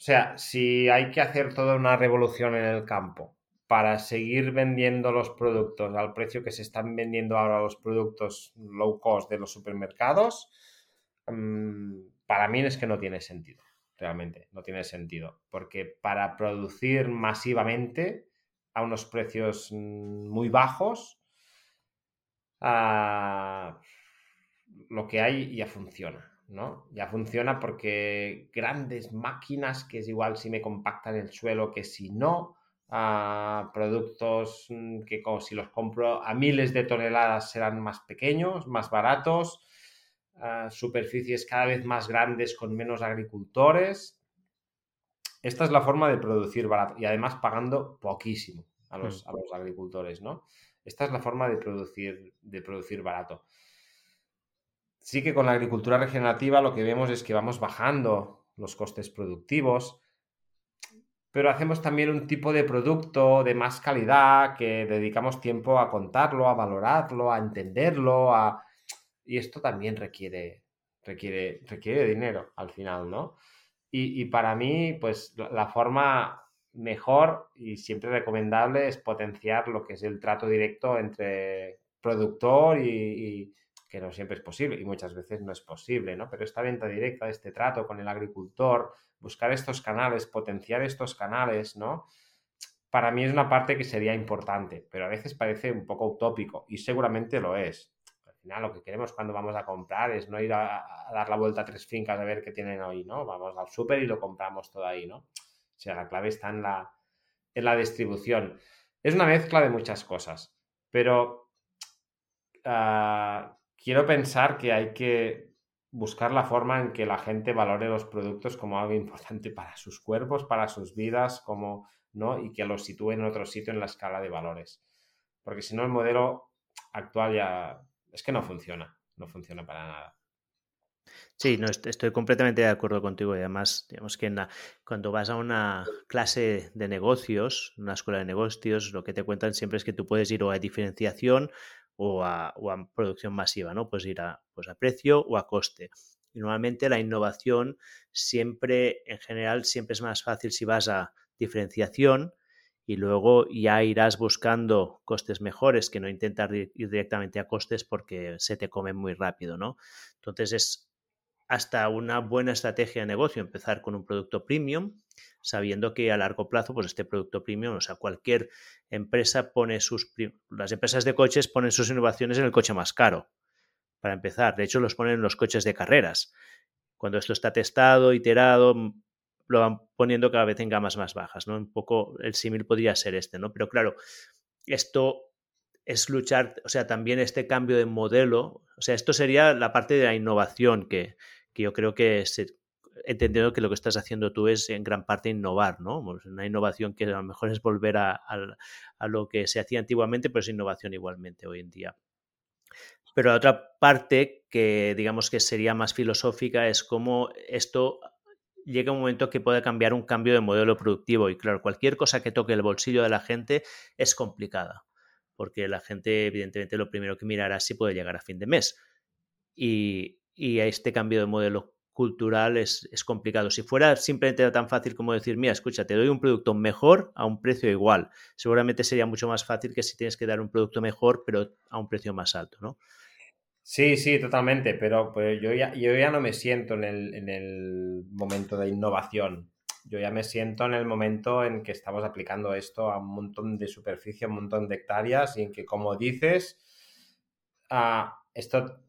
O 0.02 0.04
sea, 0.04 0.38
si 0.38 0.88
hay 0.88 1.10
que 1.10 1.20
hacer 1.20 1.52
toda 1.52 1.74
una 1.74 1.96
revolución 1.96 2.54
en 2.54 2.64
el 2.64 2.84
campo 2.84 3.36
para 3.66 3.98
seguir 3.98 4.52
vendiendo 4.52 5.10
los 5.10 5.30
productos 5.30 5.92
al 5.96 6.12
precio 6.12 6.44
que 6.44 6.52
se 6.52 6.62
están 6.62 6.94
vendiendo 6.94 7.36
ahora 7.36 7.60
los 7.60 7.76
productos 7.76 8.52
low 8.56 9.00
cost 9.00 9.30
de 9.30 9.38
los 9.38 9.52
supermercados, 9.52 10.48
mm, 11.26 12.02
para 12.26 12.46
mí 12.48 12.60
es 12.60 12.76
que 12.76 12.86
no 12.86 12.98
tiene 12.98 13.20
sentido, 13.20 13.62
realmente, 13.98 14.48
no 14.52 14.62
tiene 14.62 14.84
sentido. 14.84 15.40
Porque 15.50 15.84
para 15.84 16.36
producir 16.36 17.08
masivamente 17.08 18.28
a 18.74 18.82
unos 18.82 19.04
precios 19.04 19.70
mm, 19.72 20.28
muy 20.28 20.48
bajos, 20.48 21.20
ah, 22.60 23.80
lo 24.88 25.06
que 25.08 25.20
hay 25.20 25.54
ya 25.54 25.66
funciona. 25.66 26.28
¿no? 26.48 26.86
Ya 26.92 27.06
funciona 27.06 27.58
porque 27.58 28.50
grandes 28.52 29.12
máquinas, 29.12 29.84
que 29.84 29.98
es 29.98 30.08
igual 30.08 30.36
si 30.36 30.50
me 30.50 30.60
compactan 30.60 31.16
el 31.16 31.30
suelo 31.30 31.70
que 31.70 31.82
si 31.82 32.10
no, 32.10 32.56
productos 33.72 34.66
mm, 34.68 35.04
que 35.04 35.22
como 35.22 35.40
si 35.40 35.54
los 35.54 35.70
compro 35.70 36.22
a 36.22 36.34
miles 36.34 36.74
de 36.74 36.84
toneladas 36.84 37.50
serán 37.50 37.80
más 37.80 38.00
pequeños, 38.00 38.66
más 38.66 38.90
baratos, 38.90 39.64
superficies 40.70 41.46
cada 41.46 41.66
vez 41.66 41.84
más 41.84 42.08
grandes 42.08 42.56
con 42.56 42.74
menos 42.74 43.02
agricultores. 43.02 44.20
Esta 45.42 45.64
es 45.64 45.70
la 45.70 45.82
forma 45.82 46.08
de 46.08 46.18
producir 46.18 46.68
barato 46.68 46.94
y 46.98 47.04
además 47.04 47.36
pagando 47.36 47.98
poquísimo 47.98 48.64
a 48.90 48.98
los, 48.98 49.24
mm. 49.24 49.28
a 49.28 49.32
los 49.32 49.52
agricultores, 49.52 50.22
¿no? 50.22 50.44
Esta 50.84 51.04
es 51.04 51.12
la 51.12 51.20
forma 51.20 51.48
de 51.48 51.56
producir, 51.56 52.34
de 52.40 52.62
producir 52.62 53.02
barato 53.02 53.44
sí 55.02 55.22
que 55.22 55.34
con 55.34 55.46
la 55.46 55.52
agricultura 55.52 55.98
regenerativa 55.98 56.60
lo 56.60 56.74
que 56.74 56.82
vemos 56.82 57.10
es 57.10 57.22
que 57.22 57.34
vamos 57.34 57.60
bajando 57.60 58.46
los 58.56 58.76
costes 58.76 59.10
productivos, 59.10 60.00
pero 61.30 61.50
hacemos 61.50 61.82
también 61.82 62.10
un 62.10 62.26
tipo 62.26 62.52
de 62.52 62.64
producto 62.64 63.42
de 63.42 63.54
más 63.54 63.80
calidad 63.80 64.54
que 64.54 64.86
dedicamos 64.86 65.40
tiempo 65.40 65.78
a 65.78 65.90
contarlo, 65.90 66.48
a 66.48 66.54
valorarlo, 66.54 67.32
a 67.32 67.38
entenderlo, 67.38 68.34
a... 68.34 68.64
y 69.24 69.38
esto 69.38 69.60
también 69.60 69.96
requiere, 69.96 70.64
requiere, 71.02 71.60
requiere 71.66 72.06
dinero 72.06 72.52
al 72.56 72.70
final, 72.70 73.10
¿no? 73.10 73.36
Y, 73.94 74.24
para 74.26 74.54
mí, 74.56 74.96
pues 74.98 75.34
la 75.36 75.66
forma 75.66 76.42
mejor 76.72 77.50
y 77.54 77.76
siempre 77.76 78.08
recomendable 78.08 78.88
es 78.88 78.96
potenciar 78.96 79.68
lo 79.68 79.84
que 79.84 79.92
es 79.92 80.02
el 80.02 80.18
trato 80.18 80.46
directo 80.46 80.98
entre 80.98 81.80
productor 82.00 82.78
y 82.78 83.54
que 83.92 84.00
no 84.00 84.10
siempre 84.10 84.38
es 84.38 84.42
posible 84.42 84.80
y 84.80 84.86
muchas 84.86 85.12
veces 85.12 85.42
no 85.42 85.52
es 85.52 85.60
posible, 85.60 86.16
¿no? 86.16 86.30
Pero 86.30 86.44
esta 86.44 86.62
venta 86.62 86.86
directa, 86.88 87.28
este 87.28 87.52
trato 87.52 87.86
con 87.86 88.00
el 88.00 88.08
agricultor, 88.08 88.90
buscar 89.18 89.52
estos 89.52 89.82
canales, 89.82 90.24
potenciar 90.24 90.80
estos 90.80 91.14
canales, 91.14 91.76
¿no? 91.76 92.06
Para 92.88 93.10
mí 93.10 93.22
es 93.22 93.30
una 93.30 93.50
parte 93.50 93.76
que 93.76 93.84
sería 93.84 94.14
importante, 94.14 94.88
pero 94.90 95.04
a 95.04 95.08
veces 95.08 95.34
parece 95.34 95.70
un 95.70 95.84
poco 95.84 96.06
utópico 96.06 96.64
y 96.68 96.78
seguramente 96.78 97.38
lo 97.38 97.54
es. 97.54 97.92
Final 98.42 98.62
lo 98.62 98.72
que 98.72 98.82
queremos 98.82 99.12
cuando 99.12 99.32
vamos 99.32 99.54
a 99.56 99.64
comprar 99.64 100.10
es 100.10 100.28
no 100.28 100.40
ir 100.40 100.52
a, 100.52 100.84
dar 101.12 101.28
la 101.28 101.36
vuelta 101.36 101.62
a 101.62 101.64
tres 101.64 101.86
fincas 101.86 102.18
a 102.18 102.24
ver 102.24 102.42
qué 102.42 102.52
tienen 102.52 102.82
hoy, 102.82 103.04
¿no? 103.04 103.24
Vamos 103.24 103.56
al 103.56 103.68
súper 103.68 104.02
y 104.02 104.06
lo 104.06 104.20
compramos 104.20 104.70
todo 104.70 104.84
ahí, 104.84 105.06
¿no? 105.06 105.18
O 105.18 105.76
sea, 105.76 105.94
la 105.94 106.08
clave 106.08 106.28
está 106.28 106.50
en 106.50 106.62
la, 106.62 106.92
en 107.54 107.64
la 107.64 107.76
distribución. 107.76 108.58
Es 109.02 109.14
una 109.14 109.26
mezcla 109.26 109.60
de 109.60 109.70
muchas 109.70 110.04
cosas, 110.04 110.56
pero 110.90 111.50
ah, 112.64 113.56
quiero 113.76 114.06
pensar 114.06 114.58
que 114.58 114.72
hay 114.72 114.92
que 114.92 115.52
buscar 115.90 116.32
la 116.32 116.44
forma 116.44 116.80
en 116.80 116.92
que 116.92 117.06
la 117.06 117.18
gente 117.18 117.52
valore 117.52 117.88
los 117.88 118.04
productos 118.04 118.56
como 118.56 118.78
algo 118.78 118.94
importante 118.94 119.50
para 119.54 119.76
sus 119.76 120.00
cuerpos, 120.00 120.44
para 120.44 120.68
sus 120.68 120.94
vidas, 120.94 121.40
como, 121.40 121.88
¿no? 122.12 122.38
Y 122.38 122.52
que 122.52 122.64
los 122.64 122.84
sitúen 122.84 123.20
en 123.20 123.26
otro 123.26 123.46
sitio 123.46 123.72
en 123.72 123.80
la 123.80 123.86
escala 123.86 124.20
de 124.20 124.28
valores. 124.28 124.82
Porque 125.42 125.62
si 125.62 125.76
no, 125.76 125.82
el 125.82 125.88
modelo 125.88 126.50
actual 126.92 127.34
ya 127.34 127.82
es 128.12 128.22
que 128.22 128.32
no 128.32 128.42
funciona, 128.42 128.96
no 129.16 129.26
funciona 129.26 129.66
para 129.66 129.86
nada. 129.88 130.16
Sí, 131.36 131.56
no, 131.58 131.66
estoy 131.66 132.12
completamente 132.12 132.62
de 132.62 132.68
acuerdo 132.68 133.02
contigo 133.02 133.34
y 133.34 133.40
además, 133.40 133.86
digamos 133.88 134.16
que 134.16 134.32
cuando 134.84 135.10
vas 135.10 135.28
a 135.30 135.36
una 135.36 135.84
clase 136.06 136.70
de 136.74 136.88
negocios, 136.88 137.74
una 137.76 137.94
escuela 137.94 138.20
de 138.20 138.24
negocios, 138.24 138.92
lo 138.92 139.02
que 139.02 139.12
te 139.12 139.24
cuentan 139.24 139.54
siempre 139.54 139.78
es 139.78 139.84
que 139.84 139.92
tú 139.92 140.06
puedes 140.06 140.30
ir 140.30 140.44
o 140.44 140.52
a 140.52 140.58
diferenciación 140.58 141.50
o 141.96 142.24
a, 142.24 142.54
producción 142.94 143.32
masiva, 143.32 143.74
¿no? 143.74 143.88
Puedes 143.90 144.06
ir 144.06 144.20
a, 144.20 144.42
pues 144.54 144.68
a 144.68 144.76
precio 144.76 145.20
o 145.20 145.36
a 145.36 145.46
coste. 145.48 145.90
Y 146.32 146.38
normalmente 146.38 146.88
la 146.88 147.00
innovación 147.00 147.76
siempre, 148.12 149.02
en 149.06 149.18
general, 149.18 149.64
siempre 149.64 149.94
es 149.94 150.02
más 150.02 150.22
fácil 150.22 150.52
si 150.52 150.64
vas 150.64 150.88
a 150.88 151.12
diferenciación 151.38 152.32
y 152.92 152.96
luego 152.96 153.48
ya 153.48 153.82
irás 153.82 154.18
buscando 154.18 155.00
costes 155.06 155.40
mejores 155.40 155.88
que 155.88 155.98
no 155.98 156.10
intentar 156.10 156.54
ir 156.54 156.70
directamente 156.74 157.40
a 157.40 157.48
costes 157.48 157.84
porque 157.84 158.36
se 158.38 158.58
te 158.58 158.68
comen 158.68 158.96
muy 158.96 159.14
rápido, 159.14 159.56
¿no? 159.56 159.78
Entonces 160.16 160.52
es 160.52 160.90
hasta 161.48 161.88
una 161.88 162.18
buena 162.18 162.52
estrategia 162.52 163.00
de 163.00 163.06
negocio 163.06 163.40
empezar 163.40 163.80
con 163.80 163.94
un 163.94 164.04
producto 164.04 164.44
premium, 164.44 165.00
sabiendo 165.40 165.94
que 165.94 166.12
a 166.12 166.18
largo 166.18 166.50
plazo, 166.50 166.74
pues 166.74 166.84
este 166.84 167.06
producto 167.06 167.42
premium, 167.42 167.76
o 167.76 167.80
sea, 167.80 167.94
cualquier 167.94 168.50
empresa 168.90 169.54
pone 169.54 169.80
sus, 169.80 170.12
las 170.50 170.72
empresas 170.72 171.06
de 171.06 171.14
coches 171.14 171.48
ponen 171.48 171.72
sus 171.72 171.88
innovaciones 171.88 172.36
en 172.36 172.44
el 172.44 172.52
coche 172.52 172.74
más 172.74 172.92
caro, 172.92 173.30
para 174.00 174.12
empezar. 174.12 174.54
De 174.54 174.64
hecho, 174.64 174.80
los 174.80 174.94
ponen 174.94 175.14
en 175.14 175.22
los 175.22 175.36
coches 175.36 175.64
de 175.64 175.72
carreras. 175.72 176.34
Cuando 176.98 177.16
esto 177.16 177.32
está 177.32 177.54
testado, 177.54 178.12
iterado, 178.12 178.74
lo 179.48 179.60
van 179.60 179.80
poniendo 179.96 180.30
cada 180.30 180.44
vez 180.44 180.60
en 180.60 180.68
gamas 180.68 180.96
más 180.96 181.14
bajas, 181.14 181.46
¿no? 181.46 181.56
Un 181.56 181.72
poco 181.72 182.16
el 182.20 182.34
símil 182.34 182.66
podría 182.66 182.96
ser 182.96 183.14
este, 183.14 183.38
¿no? 183.38 183.52
Pero 183.52 183.68
claro, 183.68 183.94
esto 184.66 185.32
es 185.84 186.08
luchar, 186.08 186.54
o 186.64 186.68
sea, 186.68 186.86
también 186.86 187.18
este 187.18 187.46
cambio 187.46 187.76
de 187.76 187.86
modelo, 187.86 188.62
o 188.76 188.80
sea, 188.80 188.94
esto 188.94 189.12
sería 189.12 189.54
la 189.54 189.72
parte 189.72 189.94
de 189.94 190.04
la 190.04 190.14
innovación 190.14 190.88
que, 190.88 191.16
que 191.52 191.64
yo 191.64 191.72
creo 191.72 191.94
que 191.94 192.24
entendiendo 193.04 193.52
que 193.52 193.60
lo 193.60 193.68
que 193.68 193.74
estás 193.74 193.96
haciendo 193.96 194.32
tú 194.32 194.48
es 194.48 194.70
en 194.70 194.84
gran 194.84 195.04
parte 195.04 195.30
innovar, 195.30 195.80
¿no? 195.80 195.98
Una 196.24 196.46
innovación 196.46 196.94
que 196.94 197.04
a 197.04 197.08
lo 197.08 197.22
mejor 197.22 197.50
es 197.50 197.60
volver 197.60 197.96
a, 197.96 198.20
a 198.98 199.08
lo 199.08 199.28
que 199.28 199.46
se 199.46 199.60
hacía 199.60 199.80
antiguamente, 199.80 200.30
pero 200.30 200.40
es 200.40 200.48
innovación 200.48 200.94
igualmente 200.94 201.46
hoy 201.46 201.60
en 201.60 201.70
día. 201.70 201.96
Pero 203.14 203.30
la 203.30 203.36
otra 203.36 203.76
parte 203.78 204.46
que 204.48 204.94
digamos 204.96 205.30
que 205.30 205.40
sería 205.40 205.74
más 205.74 205.92
filosófica 205.94 206.68
es 206.68 206.82
cómo 206.82 207.30
esto 207.48 208.00
llega 208.64 208.92
un 208.92 209.00
momento 209.00 209.30
que 209.30 209.40
puede 209.40 209.62
cambiar 209.62 209.94
un 209.94 210.02
cambio 210.02 210.34
de 210.34 210.40
modelo 210.40 210.76
productivo 210.76 211.30
y 211.30 211.36
claro, 211.36 211.62
cualquier 211.62 211.96
cosa 211.96 212.22
que 212.22 212.32
toque 212.32 212.52
el 212.52 212.62
bolsillo 212.62 213.02
de 213.02 213.08
la 213.08 213.20
gente 213.20 213.62
es 213.96 214.14
complicada, 214.14 214.84
porque 215.36 215.68
la 215.68 215.80
gente 215.80 216.26
evidentemente 216.26 216.76
lo 216.76 216.90
primero 216.90 217.16
que 217.16 217.26
mirará 217.26 217.56
es 217.56 217.64
si 217.64 217.74
puede 217.74 217.94
llegar 217.94 218.16
a 218.16 218.20
fin 218.20 218.38
de 218.38 218.46
mes. 218.46 218.76
Y, 219.54 220.20
y 220.34 220.60
este 220.60 220.92
cambio 220.92 221.20
de 221.20 221.26
modelo 221.26 221.74
cultural 221.92 222.56
es, 222.56 222.88
es, 222.90 223.04
complicado. 223.04 223.50
Si 223.50 223.62
fuera 223.62 223.96
simplemente 223.96 224.50
tan 224.50 224.68
fácil 224.68 224.94
como 224.94 225.12
decir, 225.12 225.36
mira, 225.36 225.52
escucha, 225.52 225.86
te 225.86 225.94
doy 225.94 226.08
un 226.08 226.20
producto 226.20 226.54
mejor 226.54 227.12
a 227.14 227.26
un 227.26 227.40
precio 227.40 227.70
igual, 227.70 228.10
seguramente 228.36 228.82
sería 228.82 229.04
mucho 229.04 229.28
más 229.28 229.44
fácil 229.44 229.74
que 229.74 229.82
si 229.82 229.96
tienes 229.96 230.16
que 230.16 230.26
dar 230.26 230.40
un 230.40 230.50
producto 230.50 230.80
mejor, 230.80 231.22
pero 231.26 231.54
a 231.68 231.78
un 231.78 231.88
precio 231.88 232.14
más 232.14 232.34
alto, 232.34 232.58
¿no? 232.60 232.78
Sí, 233.64 233.96
sí, 233.96 234.18
totalmente, 234.18 234.74
pero 234.74 235.12
pues, 235.12 235.40
yo, 235.40 235.52
ya, 235.52 235.72
yo 235.74 235.94
ya 235.94 236.10
no 236.10 236.20
me 236.20 236.32
siento 236.32 236.74
en 236.74 236.84
el, 236.84 237.14
en 237.14 237.28
el 237.28 238.04
momento 238.10 238.56
de 238.56 238.68
innovación. 238.68 239.50
Yo 239.84 239.98
ya 239.98 240.10
me 240.10 240.24
siento 240.24 240.64
en 240.66 240.74
el 240.74 240.84
momento 240.84 241.44
en 241.44 241.62
que 241.62 241.72
estamos 241.72 242.04
aplicando 242.04 242.54
esto 242.54 242.90
a 242.90 242.98
un 242.98 243.14
montón 243.14 243.58
de 243.58 243.68
superficie, 243.68 244.26
a 244.26 244.28
un 244.28 244.36
montón 244.36 244.68
de 244.68 244.76
hectáreas 244.76 245.36
y 245.36 245.42
en 245.42 245.52
que, 245.52 245.64
como 245.64 245.96
dices, 245.96 246.58
uh, 247.70 248.10
esto 248.34 248.80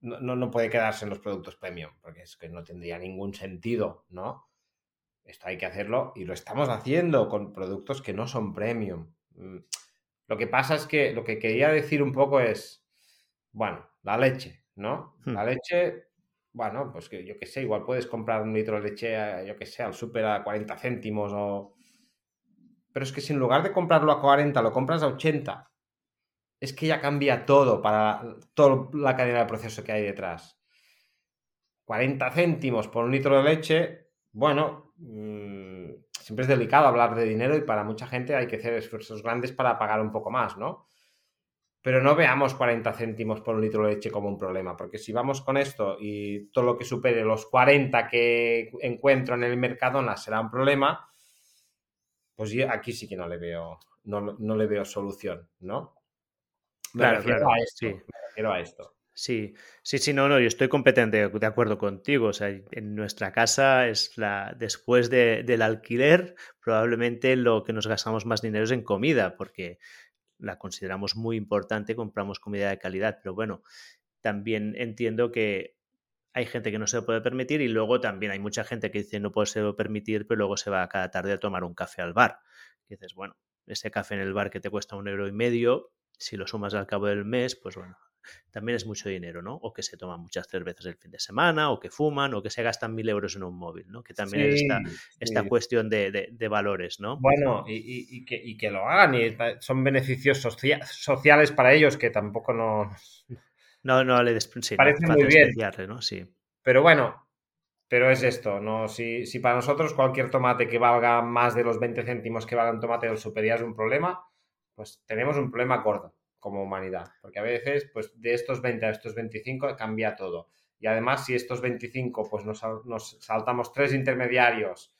no, 0.00 0.36
no, 0.36 0.50
puede 0.50 0.70
quedarse 0.70 1.04
en 1.04 1.10
los 1.10 1.18
productos 1.18 1.56
premium, 1.56 1.90
porque 2.00 2.22
es 2.22 2.36
que 2.36 2.48
no 2.48 2.64
tendría 2.64 2.98
ningún 2.98 3.34
sentido, 3.34 4.06
¿no? 4.08 4.48
Esto 5.24 5.48
hay 5.48 5.58
que 5.58 5.66
hacerlo 5.66 6.12
y 6.16 6.24
lo 6.24 6.32
estamos 6.32 6.68
haciendo 6.68 7.28
con 7.28 7.52
productos 7.52 8.00
que 8.02 8.14
no 8.14 8.26
son 8.26 8.54
premium. 8.54 9.12
Mm, 9.34 9.58
lo 10.26 10.36
que 10.36 10.46
pasa 10.46 10.74
es 10.74 10.86
que 10.86 11.12
lo 11.12 11.24
que 11.24 11.38
quería 11.38 11.68
decir 11.68 12.02
un 12.02 12.12
poco 12.12 12.40
es, 12.40 12.79
bueno, 13.52 13.86
la 14.02 14.16
leche, 14.16 14.64
¿no? 14.76 15.16
Hmm. 15.24 15.34
La 15.34 15.44
leche, 15.44 16.08
bueno, 16.52 16.90
pues 16.92 17.08
que 17.08 17.24
yo 17.24 17.38
qué 17.38 17.46
sé, 17.46 17.62
igual 17.62 17.84
puedes 17.84 18.06
comprar 18.06 18.42
un 18.42 18.52
litro 18.52 18.80
de 18.80 18.90
leche, 18.90 19.46
yo 19.46 19.56
que 19.56 19.66
sé, 19.66 19.82
al 19.82 19.94
súper 19.94 20.24
a 20.24 20.42
40 20.42 20.76
céntimos 20.76 21.32
o... 21.34 21.74
Pero 22.92 23.04
es 23.04 23.12
que 23.12 23.20
si 23.20 23.32
en 23.32 23.38
lugar 23.38 23.62
de 23.62 23.72
comprarlo 23.72 24.10
a 24.12 24.20
40 24.20 24.60
lo 24.62 24.72
compras 24.72 25.02
a 25.02 25.08
80, 25.08 25.70
es 26.60 26.72
que 26.72 26.86
ya 26.86 27.00
cambia 27.00 27.46
todo 27.46 27.80
para 27.80 28.22
toda 28.54 28.88
la 28.92 29.16
cadena 29.16 29.40
de 29.40 29.46
proceso 29.46 29.82
que 29.82 29.92
hay 29.92 30.02
detrás. 30.02 30.60
40 31.84 32.30
céntimos 32.30 32.88
por 32.88 33.04
un 33.04 33.10
litro 33.10 33.36
de 33.36 33.42
leche, 33.42 34.10
bueno, 34.32 34.92
mm, 34.96 35.90
siempre 36.20 36.42
es 36.42 36.48
delicado 36.48 36.86
hablar 36.86 37.14
de 37.14 37.24
dinero 37.24 37.56
y 37.56 37.62
para 37.62 37.82
mucha 37.82 38.06
gente 38.06 38.36
hay 38.36 38.46
que 38.46 38.56
hacer 38.56 38.74
esfuerzos 38.74 39.22
grandes 39.22 39.52
para 39.52 39.78
pagar 39.78 40.00
un 40.00 40.12
poco 40.12 40.30
más, 40.30 40.56
¿no? 40.56 40.86
Pero 41.82 42.02
no 42.02 42.14
veamos 42.14 42.54
40 42.54 42.92
céntimos 42.92 43.40
por 43.40 43.54
un 43.54 43.62
litro 43.62 43.86
de 43.86 43.94
leche 43.94 44.10
como 44.10 44.28
un 44.28 44.36
problema, 44.36 44.76
porque 44.76 44.98
si 44.98 45.12
vamos 45.12 45.40
con 45.40 45.56
esto 45.56 45.96
y 45.98 46.50
todo 46.50 46.64
lo 46.64 46.76
que 46.76 46.84
supere 46.84 47.24
los 47.24 47.46
40 47.46 48.06
que 48.08 48.70
encuentro 48.82 49.34
en 49.34 49.44
el 49.44 49.56
Mercadona 49.56 50.16
será 50.16 50.40
un 50.40 50.50
problema, 50.50 51.08
pues 52.34 52.50
yo 52.50 52.70
aquí 52.70 52.92
sí 52.92 53.08
que 53.08 53.16
no 53.16 53.26
le 53.26 53.38
veo, 53.38 53.78
no, 54.04 54.20
no 54.20 54.56
le 54.56 54.66
veo 54.66 54.84
solución, 54.84 55.48
¿no? 55.60 55.94
claro, 56.92 57.22
claro, 57.22 57.50
a 57.50 57.58
esto, 57.58 57.86
sí. 57.86 58.42
a 58.44 58.60
esto. 58.60 58.94
Sí, 59.12 59.52
sí, 59.82 59.98
sí, 59.98 60.14
no, 60.14 60.30
no, 60.30 60.40
yo 60.40 60.46
estoy 60.46 60.68
completamente 60.68 61.28
de 61.28 61.46
acuerdo 61.46 61.76
contigo. 61.76 62.28
O 62.28 62.32
sea, 62.32 62.48
en 62.48 62.94
nuestra 62.94 63.32
casa 63.32 63.86
es 63.86 64.16
la, 64.16 64.56
después 64.58 65.10
del 65.10 65.60
alquiler, 65.60 66.34
probablemente 66.64 67.36
lo 67.36 67.62
que 67.62 67.74
nos 67.74 67.86
gastamos 67.86 68.24
más 68.24 68.40
dinero 68.40 68.64
es 68.64 68.70
en 68.70 68.82
comida, 68.82 69.36
porque 69.36 69.78
la 70.40 70.58
consideramos 70.58 71.16
muy 71.16 71.36
importante, 71.36 71.96
compramos 71.96 72.40
comida 72.40 72.70
de 72.70 72.78
calidad, 72.78 73.18
pero 73.22 73.34
bueno, 73.34 73.62
también 74.20 74.74
entiendo 74.76 75.32
que 75.32 75.76
hay 76.32 76.46
gente 76.46 76.70
que 76.70 76.78
no 76.78 76.86
se 76.86 76.96
lo 76.96 77.06
puede 77.06 77.20
permitir 77.20 77.60
y 77.60 77.68
luego 77.68 78.00
también 78.00 78.32
hay 78.32 78.38
mucha 78.38 78.64
gente 78.64 78.90
que 78.90 78.98
dice 78.98 79.20
no 79.20 79.32
puede 79.32 79.46
se 79.46 79.72
permitir, 79.72 80.26
pero 80.26 80.38
luego 80.38 80.56
se 80.56 80.70
va 80.70 80.88
cada 80.88 81.10
tarde 81.10 81.32
a 81.32 81.40
tomar 81.40 81.64
un 81.64 81.74
café 81.74 82.02
al 82.02 82.12
bar. 82.12 82.38
Dices, 82.88 83.14
bueno, 83.14 83.36
ese 83.66 83.90
café 83.90 84.14
en 84.14 84.20
el 84.20 84.32
bar 84.32 84.50
que 84.50 84.60
te 84.60 84.70
cuesta 84.70 84.96
un 84.96 85.08
euro 85.08 85.28
y 85.28 85.32
medio, 85.32 85.92
si 86.18 86.36
lo 86.36 86.46
sumas 86.46 86.74
al 86.74 86.86
cabo 86.86 87.06
del 87.06 87.24
mes, 87.24 87.56
pues 87.56 87.76
bueno, 87.76 87.96
también 88.50 88.76
es 88.76 88.86
mucho 88.86 89.08
dinero, 89.08 89.42
¿no? 89.42 89.54
O 89.54 89.72
que 89.72 89.82
se 89.82 89.96
toman 89.96 90.20
muchas 90.20 90.48
cervezas 90.48 90.86
el 90.86 90.96
fin 90.96 91.10
de 91.10 91.18
semana, 91.18 91.70
o 91.70 91.80
que 91.80 91.90
fuman, 91.90 92.34
o 92.34 92.42
que 92.42 92.50
se 92.50 92.62
gastan 92.62 92.94
mil 92.94 93.08
euros 93.08 93.36
en 93.36 93.44
un 93.44 93.56
móvil, 93.56 93.86
¿no? 93.88 94.02
Que 94.02 94.14
también 94.14 94.50
es 94.50 94.62
esta, 95.18 95.42
cuestión 95.44 95.88
de, 95.88 96.48
valores, 96.50 97.00
¿no? 97.00 97.16
Bueno, 97.18 97.64
y, 97.66 98.24
que, 98.24 98.70
lo 98.70 98.88
hagan, 98.88 99.14
y 99.14 99.36
son 99.60 99.84
beneficios 99.84 100.38
sociales 100.40 101.52
para 101.52 101.72
ellos 101.72 101.96
que 101.96 102.10
tampoco 102.10 102.52
no... 102.52 102.90
No, 103.82 104.04
no 104.04 104.22
le 104.22 104.38
sí, 104.38 104.76
Parece 104.76 105.06
muy 105.06 105.24
bien. 105.24 105.54
¿no? 105.88 106.02
Sí. 106.02 106.22
Pero 106.62 106.82
bueno, 106.82 107.26
pero 107.88 108.10
es 108.10 108.22
esto, 108.22 108.60
¿no? 108.60 108.88
Si, 108.88 109.24
si, 109.24 109.38
para 109.38 109.54
nosotros 109.54 109.94
cualquier 109.94 110.30
tomate 110.30 110.68
que 110.68 110.78
valga 110.78 111.22
más 111.22 111.54
de 111.54 111.64
los 111.64 111.80
20 111.80 112.02
céntimos 112.02 112.44
que 112.44 112.56
valga 112.56 112.72
un 112.72 112.80
tomate 112.80 113.06
del 113.06 113.16
super 113.16 113.44
es 113.44 113.62
un 113.62 113.74
problema, 113.74 114.22
pues 114.74 115.02
tenemos 115.06 115.38
un 115.38 115.50
problema 115.50 115.78
gordo 115.78 116.14
como 116.40 116.62
humanidad, 116.62 117.12
porque 117.20 117.38
a 117.38 117.42
veces, 117.42 117.88
pues 117.92 118.20
de 118.20 118.34
estos 118.34 118.60
20 118.60 118.86
a 118.86 118.90
estos 118.90 119.14
25 119.14 119.76
cambia 119.76 120.16
todo. 120.16 120.48
Y 120.80 120.86
además, 120.86 121.26
si 121.26 121.34
estos 121.34 121.60
25, 121.60 122.28
pues 122.28 122.44
nos, 122.44 123.18
saltamos 123.20 123.72
tres 123.72 123.92
intermediarios, 123.92 124.92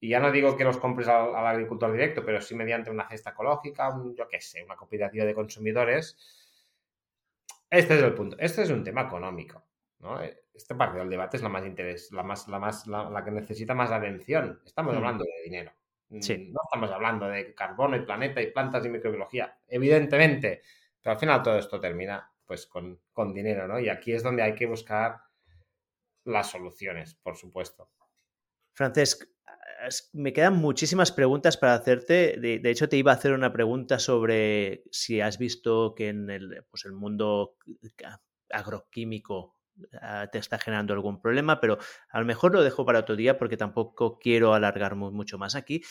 y 0.00 0.08
ya 0.08 0.20
no 0.20 0.30
digo 0.30 0.56
que 0.56 0.64
los 0.64 0.76
compres 0.76 1.08
al, 1.08 1.34
agricultor 1.34 1.90
directo, 1.90 2.24
pero 2.24 2.40
sí 2.40 2.54
mediante 2.54 2.90
una 2.90 3.08
cesta 3.08 3.30
ecológica, 3.30 3.90
yo 4.16 4.28
qué 4.28 4.40
sé, 4.40 4.62
una 4.62 4.76
cooperativa 4.76 5.24
de 5.24 5.34
consumidores. 5.34 6.16
Este 7.70 7.94
es 7.94 8.02
el 8.02 8.14
punto. 8.14 8.36
Este 8.38 8.62
es 8.62 8.70
un 8.70 8.84
tema 8.84 9.02
económico. 9.02 9.64
¿no? 10.00 10.20
Esta 10.20 10.76
parte 10.76 10.98
del 10.98 11.08
debate 11.08 11.38
es 11.38 11.42
la 11.42 11.48
más 11.48 11.64
interés, 11.64 12.12
la 12.12 12.22
más, 12.22 12.46
la 12.48 12.58
más, 12.58 12.86
la, 12.86 13.24
que 13.24 13.30
necesita 13.30 13.74
más 13.74 13.90
atención. 13.90 14.60
Estamos 14.64 14.92
mm. 14.92 14.96
hablando 14.98 15.24
de 15.24 15.42
dinero. 15.42 15.72
Sí. 16.20 16.50
No 16.52 16.60
estamos 16.64 16.90
hablando 16.90 17.26
de 17.26 17.54
carbono 17.54 17.96
y 17.96 18.00
planeta 18.00 18.40
y 18.40 18.50
plantas 18.52 18.84
y 18.84 18.90
microbiología, 18.90 19.58
evidentemente, 19.66 20.62
pero 21.04 21.14
al 21.14 21.20
final 21.20 21.42
todo 21.42 21.58
esto 21.58 21.78
termina 21.78 22.32
pues 22.46 22.66
con, 22.66 22.98
con 23.12 23.34
dinero, 23.34 23.68
¿no? 23.68 23.78
Y 23.78 23.90
aquí 23.90 24.12
es 24.12 24.22
donde 24.22 24.42
hay 24.42 24.54
que 24.54 24.66
buscar 24.66 25.20
las 26.24 26.50
soluciones, 26.50 27.14
por 27.14 27.36
supuesto. 27.36 27.90
Francesc, 28.72 29.24
me 30.14 30.32
quedan 30.32 30.56
muchísimas 30.56 31.12
preguntas 31.12 31.58
para 31.58 31.74
hacerte. 31.74 32.38
De, 32.40 32.70
hecho, 32.70 32.88
te 32.88 32.96
iba 32.96 33.12
a 33.12 33.16
hacer 33.16 33.32
una 33.32 33.52
pregunta 33.52 33.98
sobre 33.98 34.84
si 34.90 35.20
has 35.20 35.36
visto 35.36 35.94
que 35.94 36.08
en 36.08 36.30
el, 36.30 36.64
pues 36.70 36.86
el 36.86 36.92
mundo 36.92 37.58
agroquímico 38.48 39.56
ah, 40.00 40.28
te 40.32 40.38
está 40.38 40.58
generando 40.58 40.94
algún 40.94 41.20
problema, 41.20 41.60
pero 41.60 41.76
a 42.08 42.18
lo 42.18 42.24
mejor 42.24 42.54
lo 42.54 42.62
dejo 42.62 42.86
para 42.86 43.00
otro 43.00 43.14
día 43.14 43.36
porque 43.36 43.58
tampoco 43.58 44.18
quiero 44.18 44.54
alargar 44.54 44.94
mucho 44.96 45.36
más 45.36 45.54
aquí. 45.54 45.82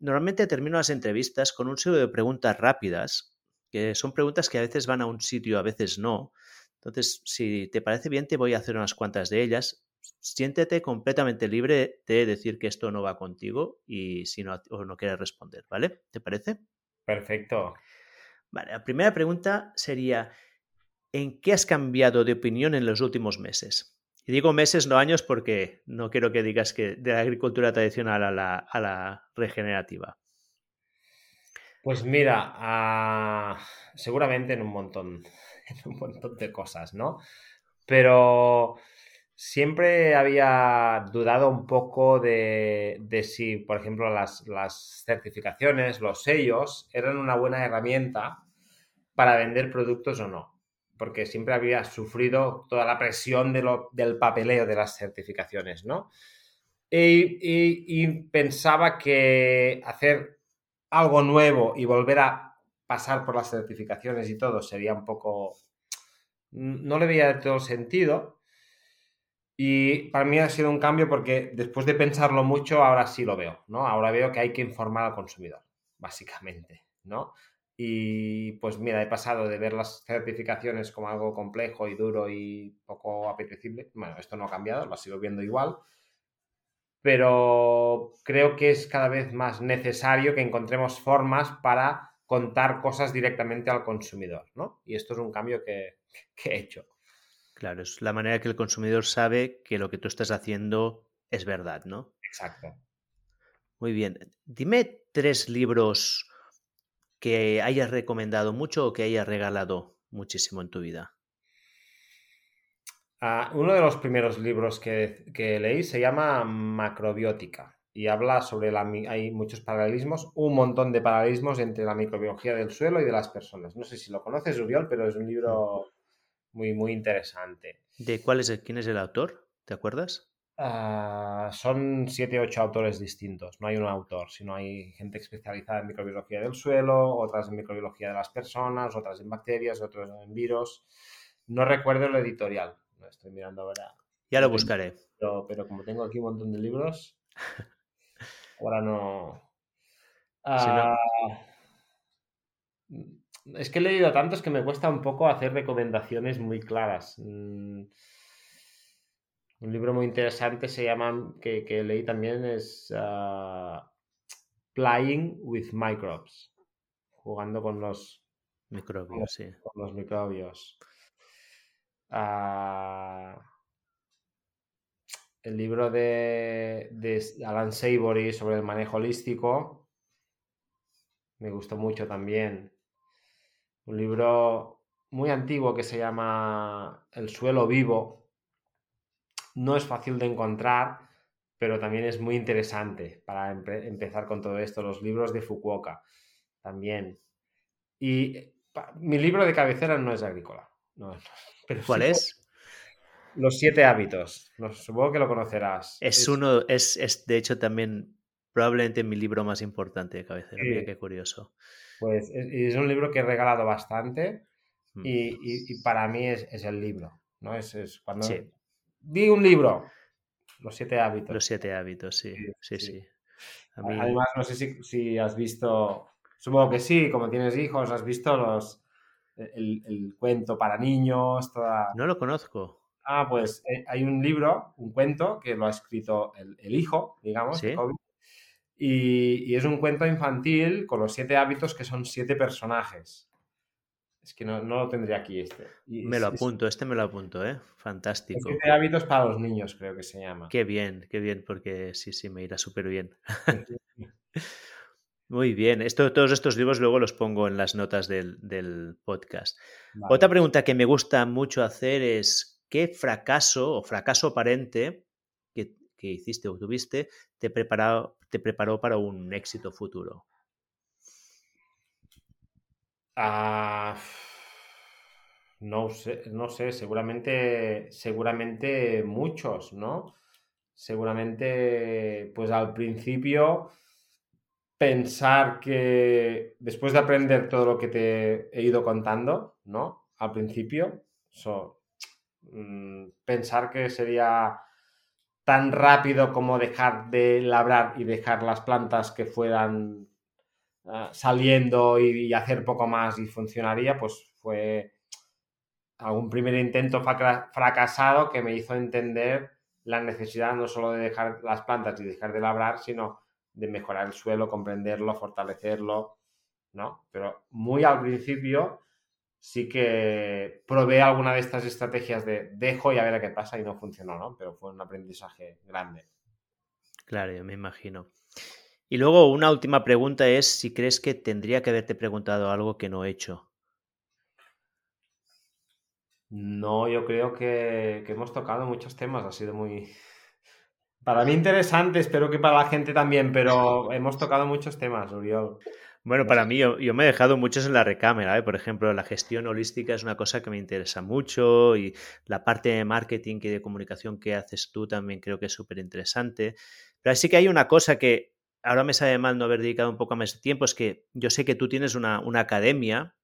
Normalmente 0.00 0.46
termino 0.46 0.78
las 0.78 0.90
entrevistas 0.90 1.52
con 1.52 1.68
un 1.68 1.76
serie 1.76 1.98
de 1.98 2.08
preguntas 2.08 2.58
rápidas, 2.58 3.31
que 3.72 3.96
son 3.96 4.12
preguntas 4.12 4.48
que 4.48 4.58
a 4.58 4.60
veces 4.60 4.86
van 4.86 5.00
a 5.00 5.06
un 5.06 5.20
sitio, 5.20 5.58
a 5.58 5.62
veces 5.62 5.98
no. 5.98 6.32
Entonces, 6.74 7.22
si 7.24 7.68
te 7.72 7.80
parece 7.80 8.08
bien, 8.08 8.28
te 8.28 8.36
voy 8.36 8.54
a 8.54 8.58
hacer 8.58 8.76
unas 8.76 8.94
cuantas 8.94 9.30
de 9.30 9.42
ellas 9.42 9.84
siéntete 10.20 10.82
completamente 10.82 11.48
libre 11.48 12.02
de 12.06 12.26
decir 12.26 12.58
que 12.58 12.66
esto 12.66 12.90
no 12.90 13.02
va 13.02 13.18
contigo 13.18 13.80
y 13.86 14.26
si 14.26 14.42
no, 14.42 14.60
o 14.70 14.84
no 14.84 14.96
quieres 14.96 15.18
responder, 15.18 15.64
¿vale? 15.68 16.02
¿Te 16.10 16.20
parece? 16.20 16.58
Perfecto. 17.04 17.74
Vale, 18.50 18.72
la 18.72 18.84
primera 18.84 19.14
pregunta 19.14 19.72
sería, 19.76 20.32
¿en 21.12 21.40
qué 21.40 21.52
has 21.52 21.66
cambiado 21.66 22.24
de 22.24 22.32
opinión 22.32 22.74
en 22.74 22.86
los 22.86 23.00
últimos 23.00 23.38
meses? 23.38 23.98
Y 24.24 24.32
digo 24.32 24.52
meses, 24.52 24.86
no 24.86 24.98
años, 24.98 25.22
porque 25.22 25.82
no 25.86 26.10
quiero 26.10 26.30
que 26.30 26.42
digas 26.42 26.72
que 26.72 26.94
de 26.94 27.12
la 27.12 27.20
agricultura 27.20 27.72
tradicional 27.72 28.22
a 28.22 28.30
la, 28.30 28.56
a 28.56 28.80
la 28.80 29.30
regenerativa. 29.34 30.18
Pues 31.82 32.04
mira, 32.04 32.54
ah, 32.56 33.58
seguramente 33.94 34.52
en 34.52 34.62
un 34.62 34.68
montón, 34.68 35.22
en 35.68 35.92
un 35.92 35.98
montón 35.98 36.36
de 36.36 36.52
cosas, 36.52 36.94
¿no? 36.94 37.18
Pero 37.86 38.78
Siempre 39.44 40.14
había 40.14 41.04
dudado 41.12 41.48
un 41.48 41.66
poco 41.66 42.20
de, 42.20 43.24
si, 43.24 43.56
por 43.56 43.80
ejemplo, 43.80 44.08
las, 44.08 44.44
certificaciones, 45.04 46.00
los 46.00 46.22
sellos, 46.22 46.88
eran 46.92 47.16
una 47.16 47.34
buena 47.34 47.64
herramienta 47.64 48.44
para 49.16 49.36
vender 49.36 49.72
productos 49.72 50.20
o 50.20 50.28
no. 50.28 50.60
Porque 50.96 51.26
siempre 51.26 51.54
había 51.54 51.82
sufrido 51.82 52.66
toda 52.68 52.84
la 52.84 52.98
presión 53.00 53.52
del 53.52 54.18
papeleo 54.18 54.64
de 54.64 54.76
las 54.76 54.96
certificaciones, 54.96 55.84
¿no? 55.84 56.10
y 56.94 58.22
pensaba 58.24 58.98
que 58.98 59.80
hacer 59.84 60.41
algo 60.92 61.22
nuevo 61.22 61.72
y 61.74 61.86
volver 61.86 62.18
a 62.18 62.60
pasar 62.86 63.24
por 63.24 63.34
las 63.34 63.50
certificaciones 63.50 64.28
y 64.30 64.38
todo 64.38 64.62
sería 64.62 64.94
un 64.94 65.04
poco... 65.04 65.56
No 66.50 66.98
le 66.98 67.06
veía 67.06 67.28
de 67.28 67.40
todo 67.40 67.58
sentido 67.58 68.42
y 69.56 70.10
para 70.10 70.26
mí 70.26 70.38
ha 70.38 70.50
sido 70.50 70.68
un 70.68 70.78
cambio 70.78 71.08
porque 71.08 71.50
después 71.54 71.86
de 71.86 71.94
pensarlo 71.94 72.44
mucho, 72.44 72.84
ahora 72.84 73.06
sí 73.06 73.24
lo 73.24 73.36
veo, 73.36 73.64
¿no? 73.68 73.86
Ahora 73.86 74.10
veo 74.10 74.30
que 74.32 74.40
hay 74.40 74.52
que 74.52 74.60
informar 74.60 75.04
al 75.04 75.14
consumidor, 75.14 75.62
básicamente, 75.96 76.84
¿no? 77.04 77.32
Y 77.74 78.52
pues 78.52 78.78
mira, 78.78 79.00
he 79.00 79.06
pasado 79.06 79.48
de 79.48 79.56
ver 79.56 79.72
las 79.72 80.04
certificaciones 80.04 80.92
como 80.92 81.08
algo 81.08 81.32
complejo 81.32 81.88
y 81.88 81.94
duro 81.94 82.28
y 82.28 82.76
poco 82.84 83.30
apetecible. 83.30 83.90
Bueno, 83.94 84.16
esto 84.18 84.36
no 84.36 84.44
ha 84.44 84.50
cambiado, 84.50 84.84
lo 84.84 84.96
sigo 84.98 85.18
viendo 85.18 85.42
igual. 85.42 85.78
Pero 87.02 88.14
creo 88.24 88.56
que 88.56 88.70
es 88.70 88.86
cada 88.86 89.08
vez 89.08 89.32
más 89.32 89.60
necesario 89.60 90.34
que 90.34 90.40
encontremos 90.40 91.00
formas 91.00 91.50
para 91.62 92.12
contar 92.26 92.80
cosas 92.80 93.12
directamente 93.12 93.70
al 93.70 93.84
consumidor, 93.84 94.46
¿no? 94.54 94.80
Y 94.86 94.94
esto 94.94 95.12
es 95.12 95.18
un 95.18 95.32
cambio 95.32 95.62
que, 95.64 95.98
que 96.36 96.50
he 96.50 96.58
hecho. 96.58 96.86
Claro, 97.54 97.82
es 97.82 98.00
la 98.00 98.12
manera 98.12 98.40
que 98.40 98.48
el 98.48 98.56
consumidor 98.56 99.04
sabe 99.04 99.62
que 99.64 99.78
lo 99.78 99.90
que 99.90 99.98
tú 99.98 100.08
estás 100.08 100.30
haciendo 100.30 101.06
es 101.30 101.44
verdad, 101.44 101.84
¿no? 101.84 102.14
Exacto. 102.26 102.74
Muy 103.78 103.92
bien. 103.92 104.32
Dime 104.44 105.02
tres 105.12 105.48
libros 105.48 106.28
que 107.18 107.62
hayas 107.62 107.90
recomendado 107.90 108.52
mucho 108.52 108.86
o 108.86 108.92
que 108.92 109.02
hayas 109.02 109.26
regalado 109.26 109.96
muchísimo 110.10 110.60
en 110.60 110.70
tu 110.70 110.80
vida. 110.80 111.16
Ah, 113.24 113.52
uno 113.54 113.72
de 113.72 113.80
los 113.80 113.98
primeros 113.98 114.40
libros 114.40 114.80
que, 114.80 115.24
leí 115.32 115.84
se 115.84 116.00
llama 116.00 116.42
Macrobiótica 116.42 117.78
y 117.94 118.08
habla 118.08 118.42
sobre 118.42 118.72
la... 118.72 118.80
Hay 118.80 119.30
muchos 119.30 119.60
paralelismos, 119.60 120.32
un 120.34 120.56
montón 120.56 120.90
de 120.90 121.00
paralelismos 121.00 121.60
entre 121.60 121.84
la 121.84 121.94
microbiología 121.94 122.56
del 122.56 122.72
suelo 122.72 123.00
y 123.00 123.04
de 123.04 123.12
las 123.12 123.28
personas. 123.28 123.76
No 123.76 123.84
sé 123.84 123.96
si 123.96 124.10
lo 124.10 124.24
conoces, 124.24 124.58
Uriol, 124.58 124.88
pero 124.88 125.08
es 125.08 125.14
un 125.14 125.28
libro 125.28 125.92
muy, 126.50 126.74
muy 126.74 126.90
interesante. 126.90 127.82
¿De 127.96 128.20
cuál 128.20 128.40
es 128.40 128.60
quién 128.64 128.78
es 128.78 128.88
el 128.88 128.98
autor? 128.98 129.46
¿Te 129.66 129.74
acuerdas? 129.74 130.32
Ah, 130.58 131.48
son 131.52 132.08
siete 132.08 132.40
o 132.40 132.42
ocho 132.42 132.60
autores 132.60 132.98
distintos. 132.98 133.60
No 133.60 133.68
hay 133.68 133.76
un 133.76 133.86
autor, 133.86 134.32
sino 134.32 134.56
hay 134.56 134.90
gente 134.94 135.18
especializada 135.18 135.78
en 135.78 135.86
microbiología 135.86 136.40
del 136.40 136.54
suelo, 136.54 137.16
otras 137.18 137.48
en 137.48 137.54
microbiología 137.54 138.08
de 138.08 138.14
las 138.14 138.30
personas, 138.30 138.96
otras 138.96 139.20
en 139.20 139.28
bacterias, 139.28 139.80
otros 139.80 140.10
en 140.24 140.34
virus. 140.34 140.84
No 141.46 141.64
recuerdo 141.64 142.06
el 142.06 142.16
editorial. 142.16 142.81
Estoy 143.08 143.32
mirando 143.32 143.62
ahora. 143.62 143.94
Ya 144.30 144.40
lo 144.40 144.48
buscaré. 144.48 144.94
Pero, 145.18 145.68
como 145.68 145.84
tengo 145.84 146.04
aquí 146.04 146.18
un 146.18 146.24
montón 146.24 146.52
de 146.52 146.58
libros, 146.58 147.18
ahora 148.60 148.80
no. 148.80 149.42
Ah, 150.44 150.96
es 153.54 153.70
que 153.70 153.78
he 153.78 153.82
leído 153.82 154.12
tantos 154.12 154.42
que 154.42 154.50
me 154.50 154.64
cuesta 154.64 154.88
un 154.88 155.02
poco 155.02 155.28
hacer 155.28 155.52
recomendaciones 155.52 156.38
muy 156.38 156.60
claras. 156.60 157.18
Mm, 157.18 157.82
un 159.60 159.72
libro 159.72 159.94
muy 159.94 160.06
interesante 160.06 160.68
se 160.68 160.84
llama, 160.84 161.34
que, 161.40 161.84
leí 161.84 162.04
también, 162.04 162.44
es 162.44 162.92
ah, 162.96 163.90
Playing 164.74 165.38
with 165.42 165.72
Microbes, 165.72 166.52
jugando 167.10 167.62
con 167.62 167.80
los 167.80 168.24
microbios. 168.70 169.32
sí. 169.32 169.46
Con 169.62 169.82
los 169.82 169.94
microbios. 169.94 170.78
El 175.42 175.56
libro 175.56 175.90
de, 175.90 176.88
de 176.92 177.24
Alan 177.46 177.72
Savory 177.72 178.32
sobre 178.32 178.56
el 178.56 178.62
manejo 178.62 178.98
holístico 178.98 179.88
me 181.38 181.50
gustó 181.50 181.76
mucho 181.76 182.06
también 182.06 182.72
un 183.86 183.96
libro 183.96 184.84
muy 185.10 185.30
antiguo 185.30 185.74
que 185.74 185.82
se 185.82 185.98
llama 185.98 187.06
El 187.12 187.28
suelo 187.28 187.66
vivo. 187.66 188.28
No 189.54 189.76
es 189.76 189.84
fácil 189.84 190.18
de 190.18 190.26
encontrar, 190.26 191.00
pero 191.58 191.78
también 191.78 192.04
es 192.04 192.20
muy 192.20 192.36
interesante 192.36 193.22
para 193.26 193.50
empezar 193.50 194.26
con 194.26 194.40
todo 194.40 194.58
esto. 194.58 194.82
Los 194.82 195.02
libros 195.02 195.32
de 195.32 195.42
Fukuoka 195.42 196.02
también. 196.60 197.18
Y 197.98 198.52
mi 198.96 199.18
libro 199.18 199.44
de 199.44 199.52
cabecera 199.52 199.98
no 199.98 200.12
es 200.12 200.22
agrícola. 200.22 200.71
¿Cuál 201.86 202.02
es? 202.02 202.38
Los 203.34 203.58
siete 203.58 203.84
hábitos. 203.84 204.50
supongo 204.72 205.12
que 205.12 205.18
lo 205.18 205.28
conocerás. 205.28 205.98
Es, 206.00 206.28
uno, 206.28 206.62
es, 206.68 206.96
es, 206.96 207.26
de 207.26 207.36
hecho 207.36 207.58
también 207.58 208.14
probablemente 208.52 209.02
mi 209.04 209.16
libro 209.16 209.44
más 209.44 209.62
importante 209.62 210.18
de 210.18 210.26
cabecera. 210.26 210.62
Mira 210.62 210.84
qué 210.84 210.98
curioso. 210.98 211.52
Pues 211.98 212.30
es, 212.34 212.74
un 212.74 212.88
libro 212.88 213.10
que 213.10 213.20
he 213.20 213.22
regalado 213.22 213.64
bastante 213.64 214.46
mm. 214.94 215.02
y, 215.04 215.82
para 215.82 216.08
mí 216.08 216.26
es, 216.26 216.64
el 216.64 216.80
libro, 216.80 217.20
¿no? 217.40 217.54
Es, 217.54 218.02
cuando 218.04 218.26
di 219.00 219.28
un 219.28 219.42
libro, 219.42 219.86
los 220.60 220.74
siete 220.74 221.00
hábitos. 221.00 221.34
Los 221.34 221.44
siete 221.44 221.72
hábitos, 221.72 222.18
sí, 222.18 222.34
sí, 222.60 222.78
sí. 222.78 223.04
Además, 223.76 224.28
no 224.36 224.44
sé 224.44 224.76
si, 224.82 225.18
has 225.18 225.34
visto, 225.34 226.08
supongo 226.38 226.70
que 226.70 226.78
sí, 226.78 227.10
como 227.10 227.30
tienes 227.30 227.56
hijos, 227.56 227.90
has 227.90 228.04
visto 228.04 228.36
los 228.36 228.81
el, 229.36 230.14
cuento 230.18 230.58
para 230.58 230.78
niños, 230.78 231.52
toda... 231.52 231.92
No 231.94 232.06
lo 232.06 232.18
conozco. 232.18 232.80
Ah, 233.04 233.26
pues 233.28 233.62
eh, 233.68 233.84
hay 233.88 234.04
un 234.04 234.22
libro, 234.22 234.74
un 234.76 234.92
cuento 234.92 235.40
que 235.40 235.56
lo 235.56 235.66
ha 235.66 235.70
escrito 235.70 236.32
el, 236.36 236.74
hijo, 236.74 237.18
digamos, 237.22 237.58
¿Sí? 237.58 237.74
Y, 238.76 239.54
es 239.54 239.64
un 239.64 239.78
cuento 239.78 240.06
infantil 240.06 240.86
con 240.86 241.00
los 241.00 241.12
siete 241.12 241.36
hábitos 241.36 241.74
que 241.74 241.84
son 241.84 242.04
siete 242.04 242.36
personajes. 242.36 243.28
Es 244.22 244.34
que 244.34 244.44
no, 244.44 244.62
lo 244.62 244.88
tendría 244.88 245.18
aquí 245.18 245.40
este. 245.40 245.66
me 245.86 246.20
lo 246.20 246.28
apunto, 246.28 246.68
este 246.68 246.84
me 246.84 246.94
lo 246.94 247.02
apunto, 247.02 247.44
¿eh? 247.44 247.58
Fantástico. 247.76 248.40
Siete 248.44 248.70
hábitos 248.70 249.04
para 249.04 249.24
los 249.24 249.40
niños, 249.40 249.74
creo 249.74 249.96
que 249.96 250.04
se 250.04 250.20
llama. 250.20 250.48
Qué 250.48 250.62
bien, 250.62 251.06
qué 251.10 251.18
bien, 251.18 251.44
porque 251.44 251.92
sí, 251.94 252.12
sí, 252.12 252.28
me 252.28 252.42
irá 252.42 252.56
súper 252.56 252.88
bien. 252.88 253.16
Muy 255.32 255.54
bien, 255.54 255.80
Esto, 255.80 256.12
todos 256.12 256.30
estos 256.30 256.58
libros 256.58 256.78
luego 256.78 256.98
los 256.98 257.14
pongo 257.14 257.48
en 257.48 257.56
las 257.56 257.74
notas 257.74 258.06
del, 258.06 258.98
podcast. 259.02 259.58
Otra 260.10 260.28
pregunta 260.28 260.62
que 260.62 260.74
me 260.74 260.84
gusta 260.84 261.24
mucho 261.24 261.64
hacer 261.64 262.02
es, 262.02 262.62
¿qué 262.68 262.88
fracaso 262.88 263.72
o 263.72 263.82
fracaso 263.82 264.26
aparente 264.26 265.06
que, 265.54 265.74
que 265.96 266.08
hiciste 266.08 266.48
o 266.50 266.58
tuviste 266.58 267.08
te, 267.38 267.48
preparó, 267.48 268.18
te 268.28 268.40
preparó 268.40 268.78
para 268.78 268.98
un 268.98 269.32
éxito 269.32 269.72
futuro? 269.72 270.26
Ah, 273.16 273.96
No 275.60 275.88
sé, 275.88 276.24
no 276.30 276.50
sé, 276.50 276.72
seguramente, 276.72 277.90
seguramente 277.90 279.02
muchos, 279.02 279.72
¿no? 279.72 280.14
Seguramente, 280.74 282.30
pues 282.34 282.50
al 282.50 282.74
principio 282.74 283.70
pensar 284.82 285.60
que 285.60 286.56
después 286.58 286.92
de 286.92 286.98
aprender 286.98 287.48
todo 287.48 287.64
lo 287.64 287.78
que 287.78 287.86
te 287.86 288.50
he 288.50 288.62
ido 288.62 288.82
contando, 288.82 289.58
¿no? 289.66 290.08
Al 290.18 290.32
principio, 290.32 291.04
mm, 292.50 293.04
pensar 293.24 293.70
que 293.70 293.88
sería 293.88 294.58
tan 295.44 295.70
rápido 295.70 296.32
como 296.32 296.58
dejar 296.58 297.10
de 297.10 297.40
labrar 297.42 297.94
y 297.96 298.02
dejar 298.02 298.42
las 298.42 298.62
plantas 298.62 299.12
que 299.12 299.24
fueran 299.24 300.08
ah, 300.86 301.10
saliendo 301.12 302.00
y, 302.00 302.32
hacer 302.32 302.64
poco 302.64 302.88
más 302.88 303.20
y 303.20 303.26
funcionaría, 303.26 303.96
pues 304.00 304.32
fue 304.34 304.96
algún 305.98 306.28
primer 306.28 306.54
intento 306.54 307.02
fracasado 307.02 308.30
que 308.30 308.42
me 308.42 308.56
hizo 308.56 308.74
entender 308.74 309.48
la 309.84 310.00
necesidad 310.00 310.54
no 310.54 310.66
solo 310.66 310.90
de 310.90 311.04
dejar 311.04 311.38
las 311.44 311.62
plantas 311.62 312.00
y 312.00 312.04
dejar 312.04 312.32
de 312.32 312.40
labrar, 312.40 312.80
sino 312.80 313.21
de 313.52 313.68
mejorar 313.68 314.06
el 314.06 314.12
suelo, 314.12 314.48
comprenderlo, 314.48 315.14
fortalecerlo, 315.14 316.18
¿no? 316.72 317.06
Pero 317.10 317.44
muy 317.50 317.84
al 317.84 318.00
principio 318.00 318.82
sí 319.38 319.68
que 319.68 320.62
probé 320.66 321.02
alguna 321.02 321.34
de 321.34 321.40
estas 321.40 321.64
estrategias 321.64 322.24
de 322.24 322.50
dejo 322.54 322.92
y 322.92 322.98
a 322.98 323.04
ver 323.04 323.14
a 323.14 323.20
qué 323.20 323.30
pasa 323.30 323.58
y 323.58 323.64
no 323.64 323.74
funcionó, 323.74 324.18
¿no? 324.18 324.36
Pero 324.36 324.54
fue 324.54 324.70
un 324.70 324.80
aprendizaje 324.80 325.58
grande. 325.64 326.06
Claro, 327.06 327.32
yo 327.32 327.44
me 327.44 327.52
imagino. 327.52 328.08
Y 328.88 328.98
luego 328.98 329.30
una 329.30 329.50
última 329.50 329.84
pregunta 329.84 330.28
es 330.28 330.46
si 330.46 330.72
crees 330.72 331.00
que 331.00 331.14
tendría 331.14 331.62
que 331.62 331.70
haberte 331.70 331.94
preguntado 331.94 332.50
algo 332.50 332.78
que 332.78 332.88
no 332.88 333.04
he 333.04 333.10
hecho. 333.10 333.48
No, 336.30 336.88
yo 336.88 337.04
creo 337.04 337.34
que, 337.34 338.04
que 338.06 338.12
hemos 338.12 338.32
tocado 338.32 338.64
muchos 338.64 338.96
temas, 338.96 339.24
ha 339.24 339.32
sido 339.32 339.52
muy, 339.52 339.92
para 341.04 341.24
mí 341.24 341.32
interesante, 341.32 341.98
espero 341.98 342.30
que 342.30 342.38
para 342.38 342.58
la 342.58 342.68
gente 342.68 342.92
también, 342.92 343.32
pero 343.32 343.92
hemos 343.92 344.18
tocado 344.18 344.46
muchos 344.46 344.78
temas, 344.78 345.12
Uriol. 345.12 345.58
Bueno, 346.04 346.26
para 346.26 346.44
mí 346.44 346.58
yo, 346.58 346.76
me 346.94 347.04
he 347.04 347.06
dejado 347.06 347.36
muchos 347.36 347.64
en 347.66 347.74
la 347.74 347.84
recámara, 347.84 348.36
¿eh? 348.36 348.42
por 348.42 348.56
ejemplo, 348.56 348.92
la 348.92 349.04
gestión 349.04 349.46
holística 349.46 349.94
es 349.94 350.02
una 350.02 350.16
cosa 350.16 350.42
que 350.42 350.50
me 350.50 350.58
interesa 350.58 351.00
mucho 351.00 351.76
y 351.76 351.94
la 352.26 352.42
parte 352.42 352.70
de 352.70 352.84
marketing 352.84 353.38
y 353.40 353.48
de 353.48 353.62
comunicación 353.62 354.18
que 354.18 354.34
haces 354.34 354.72
tú 354.72 354.88
también 354.88 355.20
creo 355.20 355.38
que 355.38 355.46
es 355.46 355.52
súper 355.52 355.78
interesante. 355.78 356.56
Pero 357.02 357.14
sí 357.14 357.28
que 357.28 357.36
hay 357.36 357.46
una 357.46 357.68
cosa 357.68 358.00
que 358.00 358.34
ahora 358.64 358.82
me 358.82 358.94
sabe 358.94 359.16
mal 359.18 359.38
no 359.38 359.44
haber 359.44 359.60
dedicado 359.60 359.90
un 359.90 359.96
poco 359.96 360.16
más 360.16 360.34
de 360.34 360.40
tiempo, 360.40 360.64
es 360.64 360.74
que 360.74 361.06
yo 361.14 361.30
sé 361.30 361.44
que 361.44 361.54
tú 361.54 361.68
tienes 361.68 361.94
una, 361.94 362.18
una 362.18 362.40
academia 362.40 363.14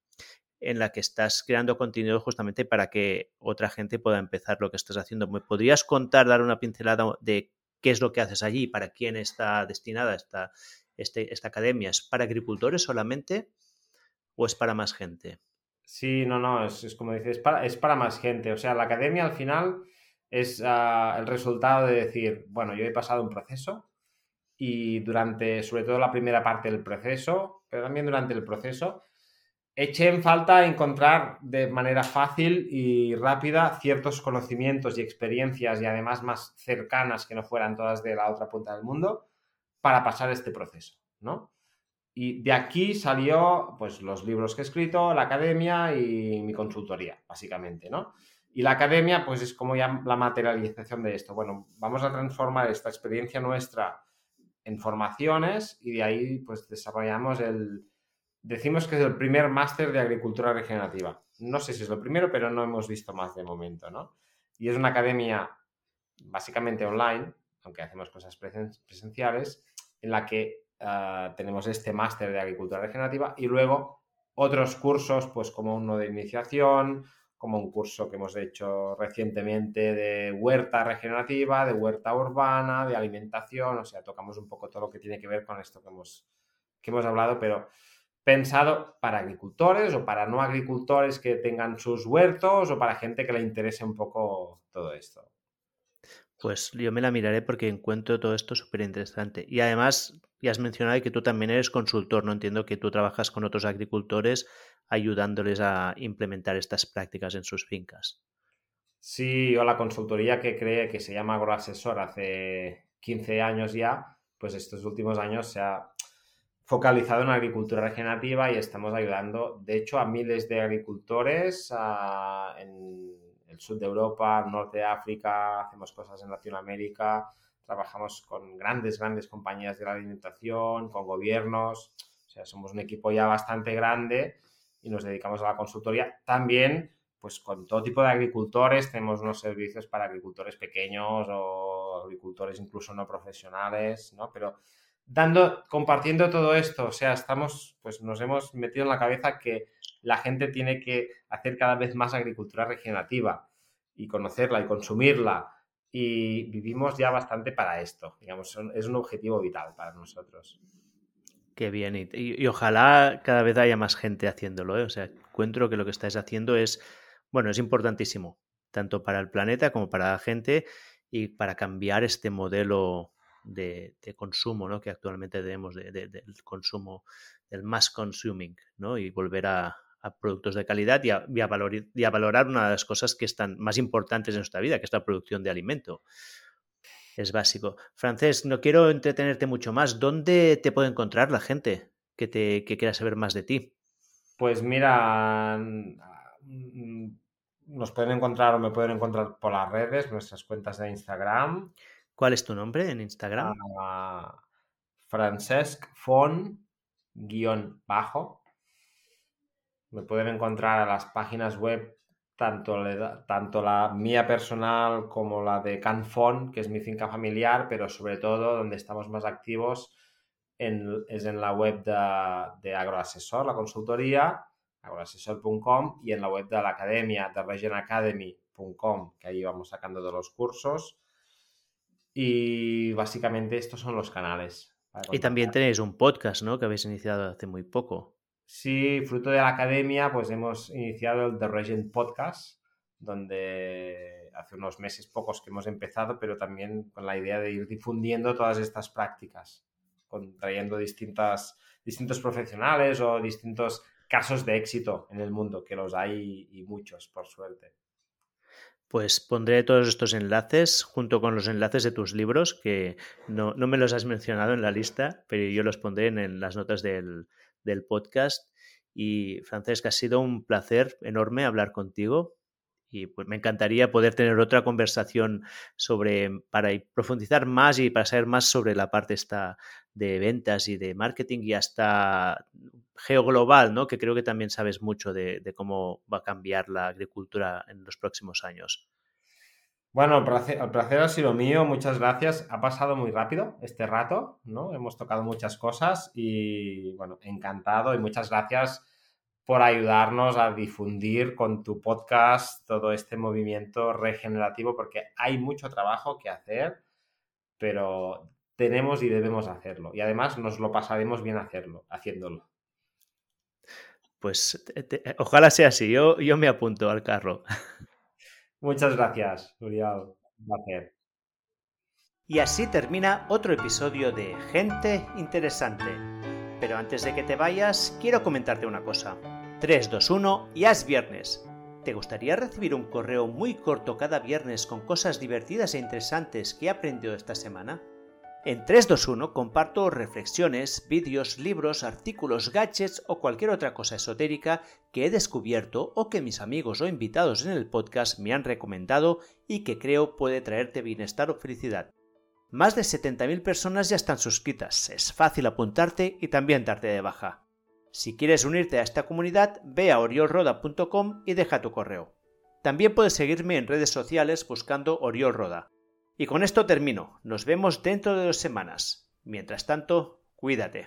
en 0.61 0.79
la 0.79 0.91
que 0.91 1.01
estás 1.01 1.43
creando 1.45 1.79
contenido 1.79 2.21
justamente 2.21 2.65
para 2.65 2.91
que 2.91 3.33
otra 3.39 3.71
gente 3.71 3.99
pueda 3.99 4.19
empezar 4.19 4.59
lo 4.61 4.71
que 4.71 4.77
estás 4.77 4.97
haciendo. 4.97 5.27
¿Me 5.29 5.41
podrías 5.41 5.83
contar, 5.83 6.27
dar 6.29 6.43
una 6.43 6.61
pincelada 6.61 7.17
de 7.21 7.53
qué 7.81 7.91
es 7.91 8.01
lo 8.01 8.13
que 8.13 8.21
haces 8.21 8.43
allí, 8.43 8.67
para 8.67 8.91
quién 8.91 9.17
está 9.17 9.67
destinada 9.67 10.15
esta, 10.15 10.51
este, 10.97 11.31
academia. 11.43 11.91
¿Es 11.91 12.03
para 12.03 12.25
agricultores 12.25 12.83
solamente 12.83 13.51
o 14.35 14.47
es 14.47 14.55
para 14.55 14.75
más 14.75 14.95
gente? 14.95 15.41
Sí, 15.83 16.27
no, 16.27 16.39
no, 16.39 16.67
es, 16.67 16.95
como 16.97 17.15
dices, 17.15 17.39
es 17.39 17.43
para, 17.43 17.65
es 17.65 17.77
para, 17.77 17.97
más 17.97 18.21
gente. 18.21 18.53
O 18.53 18.57
sea, 18.57 18.75
la 18.75 18.85
academia 18.85 19.25
al 19.25 19.33
final 19.33 19.83
es 20.31 20.63
ah, 20.65 21.17
el 21.19 21.27
resultado 21.27 21.87
de 21.87 21.95
decir, 21.95 22.45
bueno, 22.49 22.75
yo 22.75 22.85
he 22.85 22.91
pasado 22.91 23.23
un 23.23 23.31
proceso 23.31 23.91
y 24.57 25.01
durante, 25.01 25.63
sobre 25.63 25.85
todo 25.85 25.99
la 25.99 26.11
primera 26.11 26.43
parte 26.43 26.71
del 26.71 26.83
proceso, 26.83 27.65
pero 27.71 27.85
también 27.85 28.07
durante 28.07 28.35
el 28.35 28.45
proceso, 28.45 29.05
eché 29.81 30.09
en 30.09 30.25
falta 30.25 30.67
encontrar 30.67 31.39
de 31.41 31.69
manera 31.69 32.03
fácil 32.03 32.67
y 32.69 33.15
rápida 33.15 33.79
ciertos 33.81 34.21
conocimientos 34.21 34.99
y 34.99 35.03
experiencias 35.03 35.81
y 35.81 35.87
además 35.87 36.25
más 36.25 36.53
cercanas 36.57 37.27
que 37.27 37.37
no 37.37 37.45
fueran 37.45 37.77
todas 37.77 38.03
de 38.03 38.17
la 38.17 38.29
otra 38.29 38.49
punta 38.49 38.75
del 38.75 38.83
mundo 38.83 39.29
para 39.81 40.03
pasar 40.03 40.31
este 40.31 40.51
proceso, 40.51 40.99
¿no? 41.21 41.53
Y 42.13 42.43
de 42.43 42.51
aquí 42.51 42.93
salió 42.93 43.77
pues 43.79 44.03
los 44.03 44.25
libros 44.25 44.57
que 44.57 44.63
he 44.63 44.65
escrito, 44.65 45.15
la 45.15 45.23
academia 45.23 45.95
y 45.95 46.43
mi 46.43 46.53
consultoría, 46.53 47.23
básicamente, 47.29 47.89
¿no? 47.89 48.15
Y 48.53 48.63
la 48.63 48.73
academia 48.73 49.25
pues 49.25 49.43
es 49.43 49.55
como 49.55 49.77
ya 49.77 50.03
la 50.05 50.17
materialización 50.17 51.05
de 51.05 51.15
esto. 51.15 51.37
Bueno, 51.37 51.69
vamos 51.77 52.03
a 52.03 52.11
transformar 52.11 52.69
esta 52.69 52.89
experiencia 52.89 53.41
nuestra 53.41 54.03
en 54.65 54.81
formaciones 54.81 55.79
y 55.81 55.93
de 55.93 56.03
ahí 56.03 56.39
pues 56.41 56.69
desarrollamos 56.69 57.39
el, 57.39 57.88
decimos 58.43 58.87
que 58.87 58.97
es 58.97 59.03
el 59.03 59.17
primer 59.17 59.49
máster 59.49 59.93
de 59.93 60.01
agricultura 60.01 60.53
regenerativa. 60.53 61.23
No 61.41 61.61
sé 61.61 61.73
si 61.73 61.83
es 61.83 61.89
lo 61.89 62.01
primero, 62.01 62.31
pero 62.31 62.51
no 62.51 62.65
hemos 62.65 62.89
visto 62.89 63.13
más 63.13 63.35
de 63.35 63.43
momento, 63.43 63.91
¿no? 63.91 64.17
Y 64.59 64.69
es 64.69 64.77
una 64.77 64.89
academia 64.89 65.51
básicamente 66.25 66.85
online, 66.85 67.33
aunque 67.63 67.83
hacemos 67.83 68.11
cosas 68.11 68.37
presenciales, 68.37 69.65
en 70.01 70.11
la 70.11 70.27
que 70.27 70.65
ah, 70.81 71.35
tenemos 71.37 71.67
este 71.67 71.93
máster 71.93 72.33
de 72.33 72.41
agricultura 72.41 72.81
regenerativa 72.81 73.35
y 73.37 73.47
luego 73.47 74.03
otros 74.35 74.77
cursos, 74.77 75.27
pues 75.29 75.51
como 75.51 75.77
uno 75.77 75.97
de 75.97 76.07
iniciación, 76.07 77.05
como 77.37 77.59
un 77.59 77.71
curso 77.71 78.09
que 78.09 78.17
hemos 78.17 78.37
hecho 78.37 78.97
recientemente 78.97 79.95
de 79.95 80.33
huerta 80.33 80.83
regenerativa, 80.83 81.65
de 81.65 81.73
huerta 81.73 82.15
urbana, 82.15 82.85
de 82.87 82.97
alimentación, 82.97 83.79
o 83.79 83.85
sea, 83.85 84.03
tocamos 84.03 84.37
un 84.39 84.49
poco 84.49 84.69
todo 84.69 84.83
lo 84.83 84.91
que 84.91 84.99
tiene 84.99 85.19
que 85.19 85.29
ver 85.29 85.45
con 85.45 85.61
esto 85.61 85.81
que 85.81 85.89
hemos, 85.89 86.27
que 86.81 86.91
hemos 86.91 87.07
hablado, 87.07 87.39
pero 87.39 87.69
pensado 88.29 88.99
para 89.01 89.21
agricultores 89.21 89.95
o 89.95 90.05
para 90.05 90.27
no 90.27 90.43
agricultores 90.43 91.19
que 91.19 91.37
tengan 91.37 91.79
sus 91.79 92.05
huertos 92.05 92.71
o 92.71 92.79
para 92.79 92.97
gente 92.97 93.25
que 93.25 93.33
le 93.33 93.41
interese 93.41 93.87
un 93.87 93.97
poco 93.97 94.61
todo 94.71 94.93
esto. 94.93 95.33
Pues 96.39 96.71
yo 96.73 96.93
me 96.93 97.01
la 97.01 97.11
miraré 97.11 97.41
porque 97.41 97.69
encuentro 97.69 98.21
todo 98.21 98.35
esto 98.35 98.55
súper 98.55 98.83
interesante. 98.83 99.47
Y 99.49 99.61
además, 99.61 100.21
ya 100.43 100.51
has 100.51 100.59
mencionado 100.59 101.01
que 101.01 101.11
tú 101.11 101.23
también 101.23 101.51
eres 101.51 101.71
consultor, 101.71 102.23
¿no? 102.23 102.33
Entiendo 102.33 102.67
que 102.67 102.77
tú 102.77 102.91
trabajas 102.91 103.31
con 103.31 103.45
otros 103.45 103.65
agricultores 103.65 104.47
ayudándoles 104.91 105.61
a 105.61 105.95
implementar 105.97 106.57
estas 106.57 106.85
prácticas 106.85 107.35
en 107.35 107.45
sus 107.45 107.67
fincas. 107.67 108.21
Sí, 109.01 109.53
yo 109.53 109.65
la 109.65 109.79
consultoría 109.79 110.39
que 110.39 110.59
cree 110.59 110.91
que 110.91 111.01
se 111.01 111.15
llama 111.15 111.37
Agroasesor 111.37 111.99
hace 111.99 112.89
15 113.01 113.41
años 113.41 113.73
ya, 113.73 114.19
pues 114.37 114.53
estos 114.53 114.85
últimos 114.85 115.19
años 115.19 115.47
se 115.47 115.61
ha 115.61 115.93
focalizado 116.69 117.23
en 117.23 117.31
agricultura 117.31 117.81
regenerativa 117.81 118.53
y 118.53 118.57
estamos 118.57 118.93
ayudando, 118.93 119.59
de 119.65 119.79
hecho, 119.79 119.99
a 119.99 120.05
miles 120.05 120.51
de 120.51 120.61
agricultores 120.61 121.73
en 122.59 123.17
el 123.47 123.59
sur 123.59 123.79
de 123.79 123.87
Europa, 123.87 124.45
norte 124.47 124.77
de 124.77 124.85
África, 124.85 125.63
hacemos 125.63 125.93
cosas 125.93 126.23
en 126.23 126.29
Latinoamérica, 126.31 127.31
trabajamos 127.65 128.21
con 128.21 128.59
grandes, 128.59 128.99
grandes 128.99 129.29
compañías 129.29 129.79
de 129.79 129.87
la 129.87 129.93
alimentación, 129.93 130.91
con 130.91 131.07
gobiernos, 131.07 131.95
o 132.27 132.31
sea, 132.31 132.45
somos 132.45 132.73
un 132.75 132.81
equipo 132.81 133.11
ya 133.11 133.25
bastante 133.27 133.75
grande 133.75 134.37
y 134.83 134.91
nos 134.91 135.05
dedicamos 135.05 135.41
a 135.41 135.45
la 135.45 135.57
consultoría. 135.57 136.21
También, 136.27 136.93
pues 137.19 137.41
con 137.41 137.67
todo 137.67 137.83
tipo 137.83 138.03
de 138.03 138.09
agricultores, 138.09 138.93
tenemos 138.93 139.23
unos 139.23 139.41
servicios 139.41 139.87
para 139.87 140.05
agricultores 140.05 140.57
pequeños 140.57 141.29
o 141.31 142.03
agricultores 142.05 142.61
incluso 142.61 142.93
no 142.93 143.07
profesionales, 143.07 144.13
¿no? 144.13 144.31
Pero 144.31 144.57
dando, 145.09 145.65
compartiendo 145.69 146.31
todo 146.31 146.55
esto. 146.55 146.87
O 146.87 146.93
sea, 146.93 147.15
estamos, 147.15 147.77
pues 147.83 148.01
nos 148.03 148.21
hemos 148.21 148.55
metido 148.55 148.85
en 148.85 148.91
la 148.91 148.99
cabeza 148.99 149.39
que 149.39 149.67
la 150.03 150.19
gente 150.19 150.49
tiene 150.49 150.81
que 150.81 151.11
hacer 151.31 151.57
cada 151.57 151.75
vez 151.75 151.95
más 151.95 152.15
agricultura 152.15 152.67
regenerativa 152.67 153.49
y 153.95 154.07
conocerla 154.07 154.61
y 154.61 154.67
consumirla. 154.67 155.53
Y 155.91 156.45
vivimos 156.51 156.99
ya 156.99 157.11
bastante 157.11 157.51
para 157.51 157.81
esto. 157.81 158.17
Digamos, 158.21 158.57
es 158.75 158.87
un 158.87 158.97
objetivo 158.97 159.41
vital 159.41 159.75
para 159.75 159.93
nosotros. 159.95 160.61
Qué 161.55 161.71
bien. 161.71 162.09
Y, 162.13 162.47
ojalá 162.47 163.23
cada 163.25 163.43
vez 163.43 163.57
haya 163.57 163.77
más 163.77 163.97
gente 163.97 164.29
haciéndolo. 164.29 164.79
¿eh? 164.79 164.83
O 164.83 164.91
sea, 164.91 165.05
encuentro 165.05 165.69
que 165.69 165.77
lo 165.77 165.85
que 165.85 165.91
estáis 165.91 166.15
haciendo 166.17 166.57
es, 166.57 166.81
bueno, 167.33 167.51
es 167.51 167.59
importantísimo, 167.59 168.39
tanto 168.71 169.03
para 169.03 169.19
el 169.19 169.31
planeta 169.31 169.73
como 169.73 169.89
para 169.89 170.13
la 170.13 170.19
gente 170.19 170.67
y 171.11 171.29
para 171.29 171.57
cambiar 171.57 172.05
este 172.05 172.31
modelo 172.31 173.13
de, 173.45 173.97
consumo 174.17 174.69
¿no? 174.69 174.81
que 174.81 174.91
actualmente 174.91 175.43
tenemos, 175.43 175.75
del 175.75 176.25
consumo, 176.45 177.05
del 177.51 177.63
mass 177.63 177.91
consuming, 177.91 178.57
¿no? 178.77 178.99
y 178.99 179.11
volver 179.11 179.47
a, 179.47 179.77
productos 180.21 180.55
de 180.55 180.65
calidad 180.65 181.03
y 181.05 181.11
a, 181.11 181.47
valorar 181.47 182.47
una 182.47 182.65
de 182.65 182.71
las 182.71 182.85
cosas 182.85 183.15
que 183.15 183.25
están 183.25 183.59
más 183.59 183.79
importantes 183.79 184.35
en 184.35 184.41
nuestra 184.41 184.61
vida, 184.61 184.79
que 184.79 184.87
es 184.87 184.93
la 184.93 185.05
producción 185.05 185.43
de 185.43 185.51
alimento. 185.51 186.03
Es 187.17 187.33
básico. 187.33 187.77
Francés, 187.95 188.45
no 188.45 188.61
quiero 188.61 188.91
entretenerte 188.91 189.47
mucho 189.47 189.73
más. 189.73 189.99
¿Dónde 189.99 190.57
te 190.57 190.71
puede 190.71 190.89
encontrar 190.89 191.33
la 191.33 191.41
gente 191.41 191.91
que, 192.17 192.29
te, 192.29 192.65
que 192.65 192.77
quiera 192.77 192.95
saber 192.95 193.17
más 193.17 193.35
de 193.35 193.43
ti? 193.43 193.75
Pues 194.39 194.63
mira, 194.63 195.59
mm, 195.59 197.09
nos 197.67 197.93
pueden 197.93 198.13
encontrar 198.13 198.55
o 198.55 198.59
me 198.59 198.71
pueden 198.71 198.93
encontrar 198.93 199.39
por 199.39 199.53
las 199.53 199.71
redes, 199.71 200.11
nuestras 200.11 200.45
cuentas 200.45 200.79
de 200.79 200.91
Instagram, 200.91 201.73
¿Cuál 202.19 202.33
es 202.33 202.45
tu 202.45 202.53
nombre 202.53 202.91
en 202.91 203.01
Instagram? 203.01 203.53
Uh, 203.53 204.27
Francesc 205.07 205.87
Fon 205.95 206.67
guion 207.15 207.81
bajo. 207.87 208.43
Me 209.91 210.03
pueden 210.03 210.27
encontrar 210.27 210.81
a 210.81 210.87
las 210.87 211.05
páginas 211.05 211.57
web 211.57 211.97
tanto, 212.35 212.75
tanto 213.25 213.63
la 213.63 213.91
mía 213.95 214.27
personal 214.27 215.09
como 215.09 215.45
la 215.45 215.61
de 215.61 215.79
Canfon, 215.79 216.51
que 216.51 216.59
es 216.59 216.69
mi 216.69 216.81
finca 216.81 217.07
familiar, 217.07 217.69
pero 217.69 217.89
sobre 217.89 218.17
todo 218.17 218.57
donde 218.57 218.75
estamos 218.75 219.09
más 219.09 219.25
activos 219.25 219.97
es 220.59 221.25
en 221.25 221.41
la 221.41 221.53
web 221.53 221.85
de, 221.85 222.75
Agroasesor, 222.75 223.47
la 223.47 223.55
consultoría, 223.55 224.45
agroasesor.com 224.83 226.01
y 226.03 226.11
en 226.11 226.21
la 226.21 226.29
web 226.29 226.49
de 226.49 226.61
la 226.61 226.71
academia, 226.71 227.31
de 227.33 227.45
regionacademy.com, 227.45 229.13
que 229.21 229.29
ahí 229.29 229.45
vamos 229.45 229.69
sacando 229.69 230.03
de 230.03 230.11
los 230.11 230.31
cursos. 230.31 230.99
Y 232.21 232.95
básicamente 232.95 233.59
estos 233.59 233.79
son 233.79 233.95
los 233.95 234.11
canales. 234.11 234.77
Y 235.13 235.21
también 235.21 235.53
tenéis 235.53 235.79
un 235.79 235.97
podcast, 235.97 236.43
¿no? 236.43 236.59
Que 236.59 236.65
habéis 236.65 236.85
iniciado 236.85 237.31
hace 237.31 237.47
muy 237.47 237.63
poco. 237.63 238.17
Sí, 238.45 239.03
fruto 239.07 239.31
de 239.31 239.37
la 239.37 239.47
academia, 239.47 240.11
pues 240.13 240.29
hemos 240.31 240.69
iniciado 240.71 241.27
el 241.27 241.39
The 241.39 241.47
Regent 241.47 241.93
Podcast, 241.93 242.61
donde 242.99 244.33
hace 244.35 244.57
unos 244.57 244.81
meses 244.81 245.07
pocos 245.07 245.41
que 245.41 245.51
hemos 245.51 245.69
empezado, 245.69 246.19
pero 246.19 246.37
también 246.37 246.91
con 246.91 247.07
la 247.07 247.17
idea 247.17 247.39
de 247.39 247.53
ir 247.53 247.69
difundiendo 247.69 248.35
todas 248.35 248.59
estas 248.59 248.89
prácticas, 248.89 249.65
trayendo 250.41 250.77
distintas, 250.77 251.57
distintos 251.85 252.19
profesionales 252.19 253.01
o 253.01 253.21
distintos 253.21 253.85
casos 254.09 254.45
de 254.45 254.57
éxito 254.57 255.07
en 255.13 255.21
el 255.21 255.31
mundo, 255.31 255.65
que 255.65 255.77
los 255.77 255.95
hay 255.95 256.49
y 256.51 256.65
muchos, 256.65 257.07
por 257.07 257.29
suerte. 257.29 257.75
Pues 258.89 259.21
pondré 259.21 259.63
todos 259.65 259.87
estos 259.87 260.15
enlaces 260.15 260.83
junto 260.83 261.21
con 261.21 261.35
los 261.35 261.47
enlaces 261.47 261.83
de 261.83 261.91
tus 261.91 262.15
libros, 262.15 262.59
que 262.63 262.97
no, 263.27 263.55
me 263.55 263.77
los 263.77 263.93
has 263.93 264.07
mencionado 264.07 264.55
en 264.55 264.63
la 264.63 264.71
lista, 264.71 265.25
pero 265.29 265.45
yo 265.51 265.63
los 265.63 265.77
pondré 265.77 266.07
en, 266.07 266.41
las 266.41 266.57
notas 266.57 266.83
del, 266.83 267.29
del, 267.65 267.85
podcast. 267.85 268.51
Y 268.95 269.41
Francesca, 269.45 269.91
ha 269.91 269.93
sido 269.93 270.21
un 270.21 270.45
placer 270.45 270.97
enorme 271.03 271.45
hablar 271.45 271.73
contigo 271.73 272.38
y 272.91 273.07
pues 273.07 273.29
me 273.29 273.37
encantaría 273.37 273.91
poder 273.91 274.15
tener 274.15 274.39
otra 274.39 274.65
conversación 274.65 275.45
sobre 275.77 276.31
para 276.51 276.71
profundizar 276.95 277.47
más 277.47 277.79
y 277.79 277.91
para 277.91 278.07
saber 278.07 278.27
más 278.27 278.47
sobre 278.47 278.75
la 278.75 278.91
parte 278.91 279.15
esta 279.15 279.59
de 279.95 280.19
ventas 280.19 280.69
y 280.69 280.77
de 280.77 280.95
marketing 280.95 281.41
y 281.43 281.55
hasta 281.55 282.47
geoglobal, 282.97 283.75
¿no? 283.75 283.87
Que 283.87 283.99
creo 283.99 284.15
que 284.15 284.23
también 284.23 284.51
sabes 284.51 284.83
mucho 284.83 285.13
de, 285.13 285.43
cómo 285.57 286.03
va 286.13 286.19
a 286.19 286.23
cambiar 286.23 286.69
la 286.69 286.89
agricultura 286.89 287.65
en 287.69 287.85
los 287.85 287.97
próximos 287.97 288.45
años. 288.45 288.89
Bueno, 289.93 290.19
el 290.19 290.25
placer, 290.25 290.61
el 290.61 290.71
placer, 290.71 291.01
ha 291.01 291.09
sido 291.09 291.33
mío, 291.33 291.65
muchas 291.65 291.99
gracias. 291.99 292.47
Ha 292.51 292.61
pasado 292.61 292.95
muy 292.95 293.11
rápido 293.11 293.57
este 293.63 293.87
rato, 293.87 294.41
¿no? 294.45 294.75
Hemos 294.75 294.97
tocado 294.97 295.23
muchas 295.23 295.57
cosas 295.59 296.13
y, 296.15 296.95
bueno, 296.97 297.19
encantado 297.23 297.95
y 297.95 297.99
muchas 297.99 298.31
gracias 298.31 298.85
por 299.49 299.63
ayudarnos 299.63 300.37
a 300.37 300.53
difundir 300.53 301.35
con 301.35 301.65
tu 301.65 301.81
podcast 301.81 302.67
todo 302.67 302.93
este 302.93 303.17
movimiento 303.17 303.95
regenerativo, 303.95 304.77
porque 304.77 305.05
hay 305.17 305.39
mucho 305.39 305.71
trabajo 305.71 306.19
que 306.19 306.29
hacer, 306.29 306.83
pero 307.57 308.29
tenemos 308.57 309.03
y 309.03 309.09
debemos 309.09 309.49
hacerlo. 309.49 309.93
Y 309.95 310.03
además 310.03 310.37
nos 310.37 310.61
lo 310.61 310.71
pasaremos 310.71 311.23
bien 311.23 311.39
hacerlo, 311.39 311.87
haciéndolo. 311.89 312.47
Pues 314.19 314.63
ojalá 315.17 315.49
sea 315.49 315.69
así, 315.69 315.91
yo, 315.91 316.21
yo 316.21 316.37
me 316.37 316.49
apunto 316.49 316.91
al 316.91 317.03
carro. 317.03 317.43
Muchas 318.61 318.97
gracias, 318.97 319.57
Uriel. 319.61 320.15
Un 320.41 320.47
placer. 320.47 320.95
Y 322.27 322.41
así 322.41 322.67
termina 322.67 323.25
otro 323.31 323.55
episodio 323.55 324.13
de 324.13 324.37
Gente 324.53 325.07
Interesante. 325.17 325.87
Pero 326.61 326.77
antes 326.77 327.03
de 327.03 327.15
que 327.15 327.23
te 327.23 327.37
vayas, 327.37 327.97
quiero 327.99 328.23
comentarte 328.23 328.67
una 328.67 328.83
cosa. 328.83 329.17
321 329.61 330.51
ya 330.55 330.71
es 330.71 330.87
viernes. 330.87 331.45
¿Te 331.85 331.93
gustaría 331.93 332.37
recibir 332.37 332.75
un 332.75 332.85
correo 332.85 333.27
muy 333.27 333.55
corto 333.55 333.97
cada 333.97 334.21
viernes 334.21 334.69
con 334.69 334.83
cosas 334.83 335.19
divertidas 335.19 335.75
e 335.75 335.79
interesantes 335.79 336.55
que 336.55 336.67
he 336.67 336.71
aprendido 336.71 337.13
esta 337.13 337.35
semana? 337.35 337.83
En 338.45 338.65
321 338.65 339.33
comparto 339.33 339.91
reflexiones, 339.91 340.87
vídeos, 340.89 341.39
libros, 341.39 341.83
artículos, 341.83 342.53
gadgets 342.53 343.03
o 343.09 343.19
cualquier 343.19 343.51
otra 343.51 343.75
cosa 343.75 343.97
esotérica 343.97 344.63
que 344.93 345.07
he 345.07 345.11
descubierto 345.11 345.93
o 345.97 346.09
que 346.09 346.23
mis 346.23 346.41
amigos 346.41 346.81
o 346.81 346.87
invitados 346.87 347.45
en 347.45 347.51
el 347.51 347.69
podcast 347.69 348.21
me 348.21 348.33
han 348.33 348.45
recomendado 348.45 349.19
y 349.49 349.65
que 349.65 349.81
creo 349.81 350.15
puede 350.15 350.41
traerte 350.41 350.83
bienestar 350.83 351.31
o 351.31 351.35
felicidad. 351.35 351.91
Más 352.51 352.77
de 352.77 352.83
70.000 352.83 353.43
personas 353.43 353.89
ya 353.89 353.97
están 353.97 354.19
suscritas, 354.19 354.89
es 354.89 355.13
fácil 355.13 355.47
apuntarte 355.47 356.17
y 356.21 356.29
también 356.29 356.65
darte 356.65 356.87
de 356.87 357.01
baja. 357.01 357.48
Si 357.99 358.17
quieres 358.17 358.45
unirte 358.45 358.79
a 358.79 358.83
esta 358.83 359.07
comunidad, 359.07 359.61
ve 359.65 359.91
a 359.91 359.99
oriolroda.com 359.99 361.25
y 361.27 361.35
deja 361.35 361.61
tu 361.61 361.73
correo. 361.73 362.15
También 362.63 362.95
puedes 362.95 363.13
seguirme 363.13 363.57
en 363.57 363.67
redes 363.67 363.91
sociales 363.91 364.47
buscando 364.47 365.01
Oriol 365.01 365.35
Roda. 365.35 365.73
Y 366.17 366.27
con 366.27 366.45
esto 366.45 366.65
termino. 366.65 367.19
Nos 367.25 367.45
vemos 367.45 367.83
dentro 367.83 368.17
de 368.17 368.27
dos 368.27 368.37
semanas. 368.37 369.11
Mientras 369.25 369.67
tanto, 369.67 370.23
cuídate. 370.37 370.87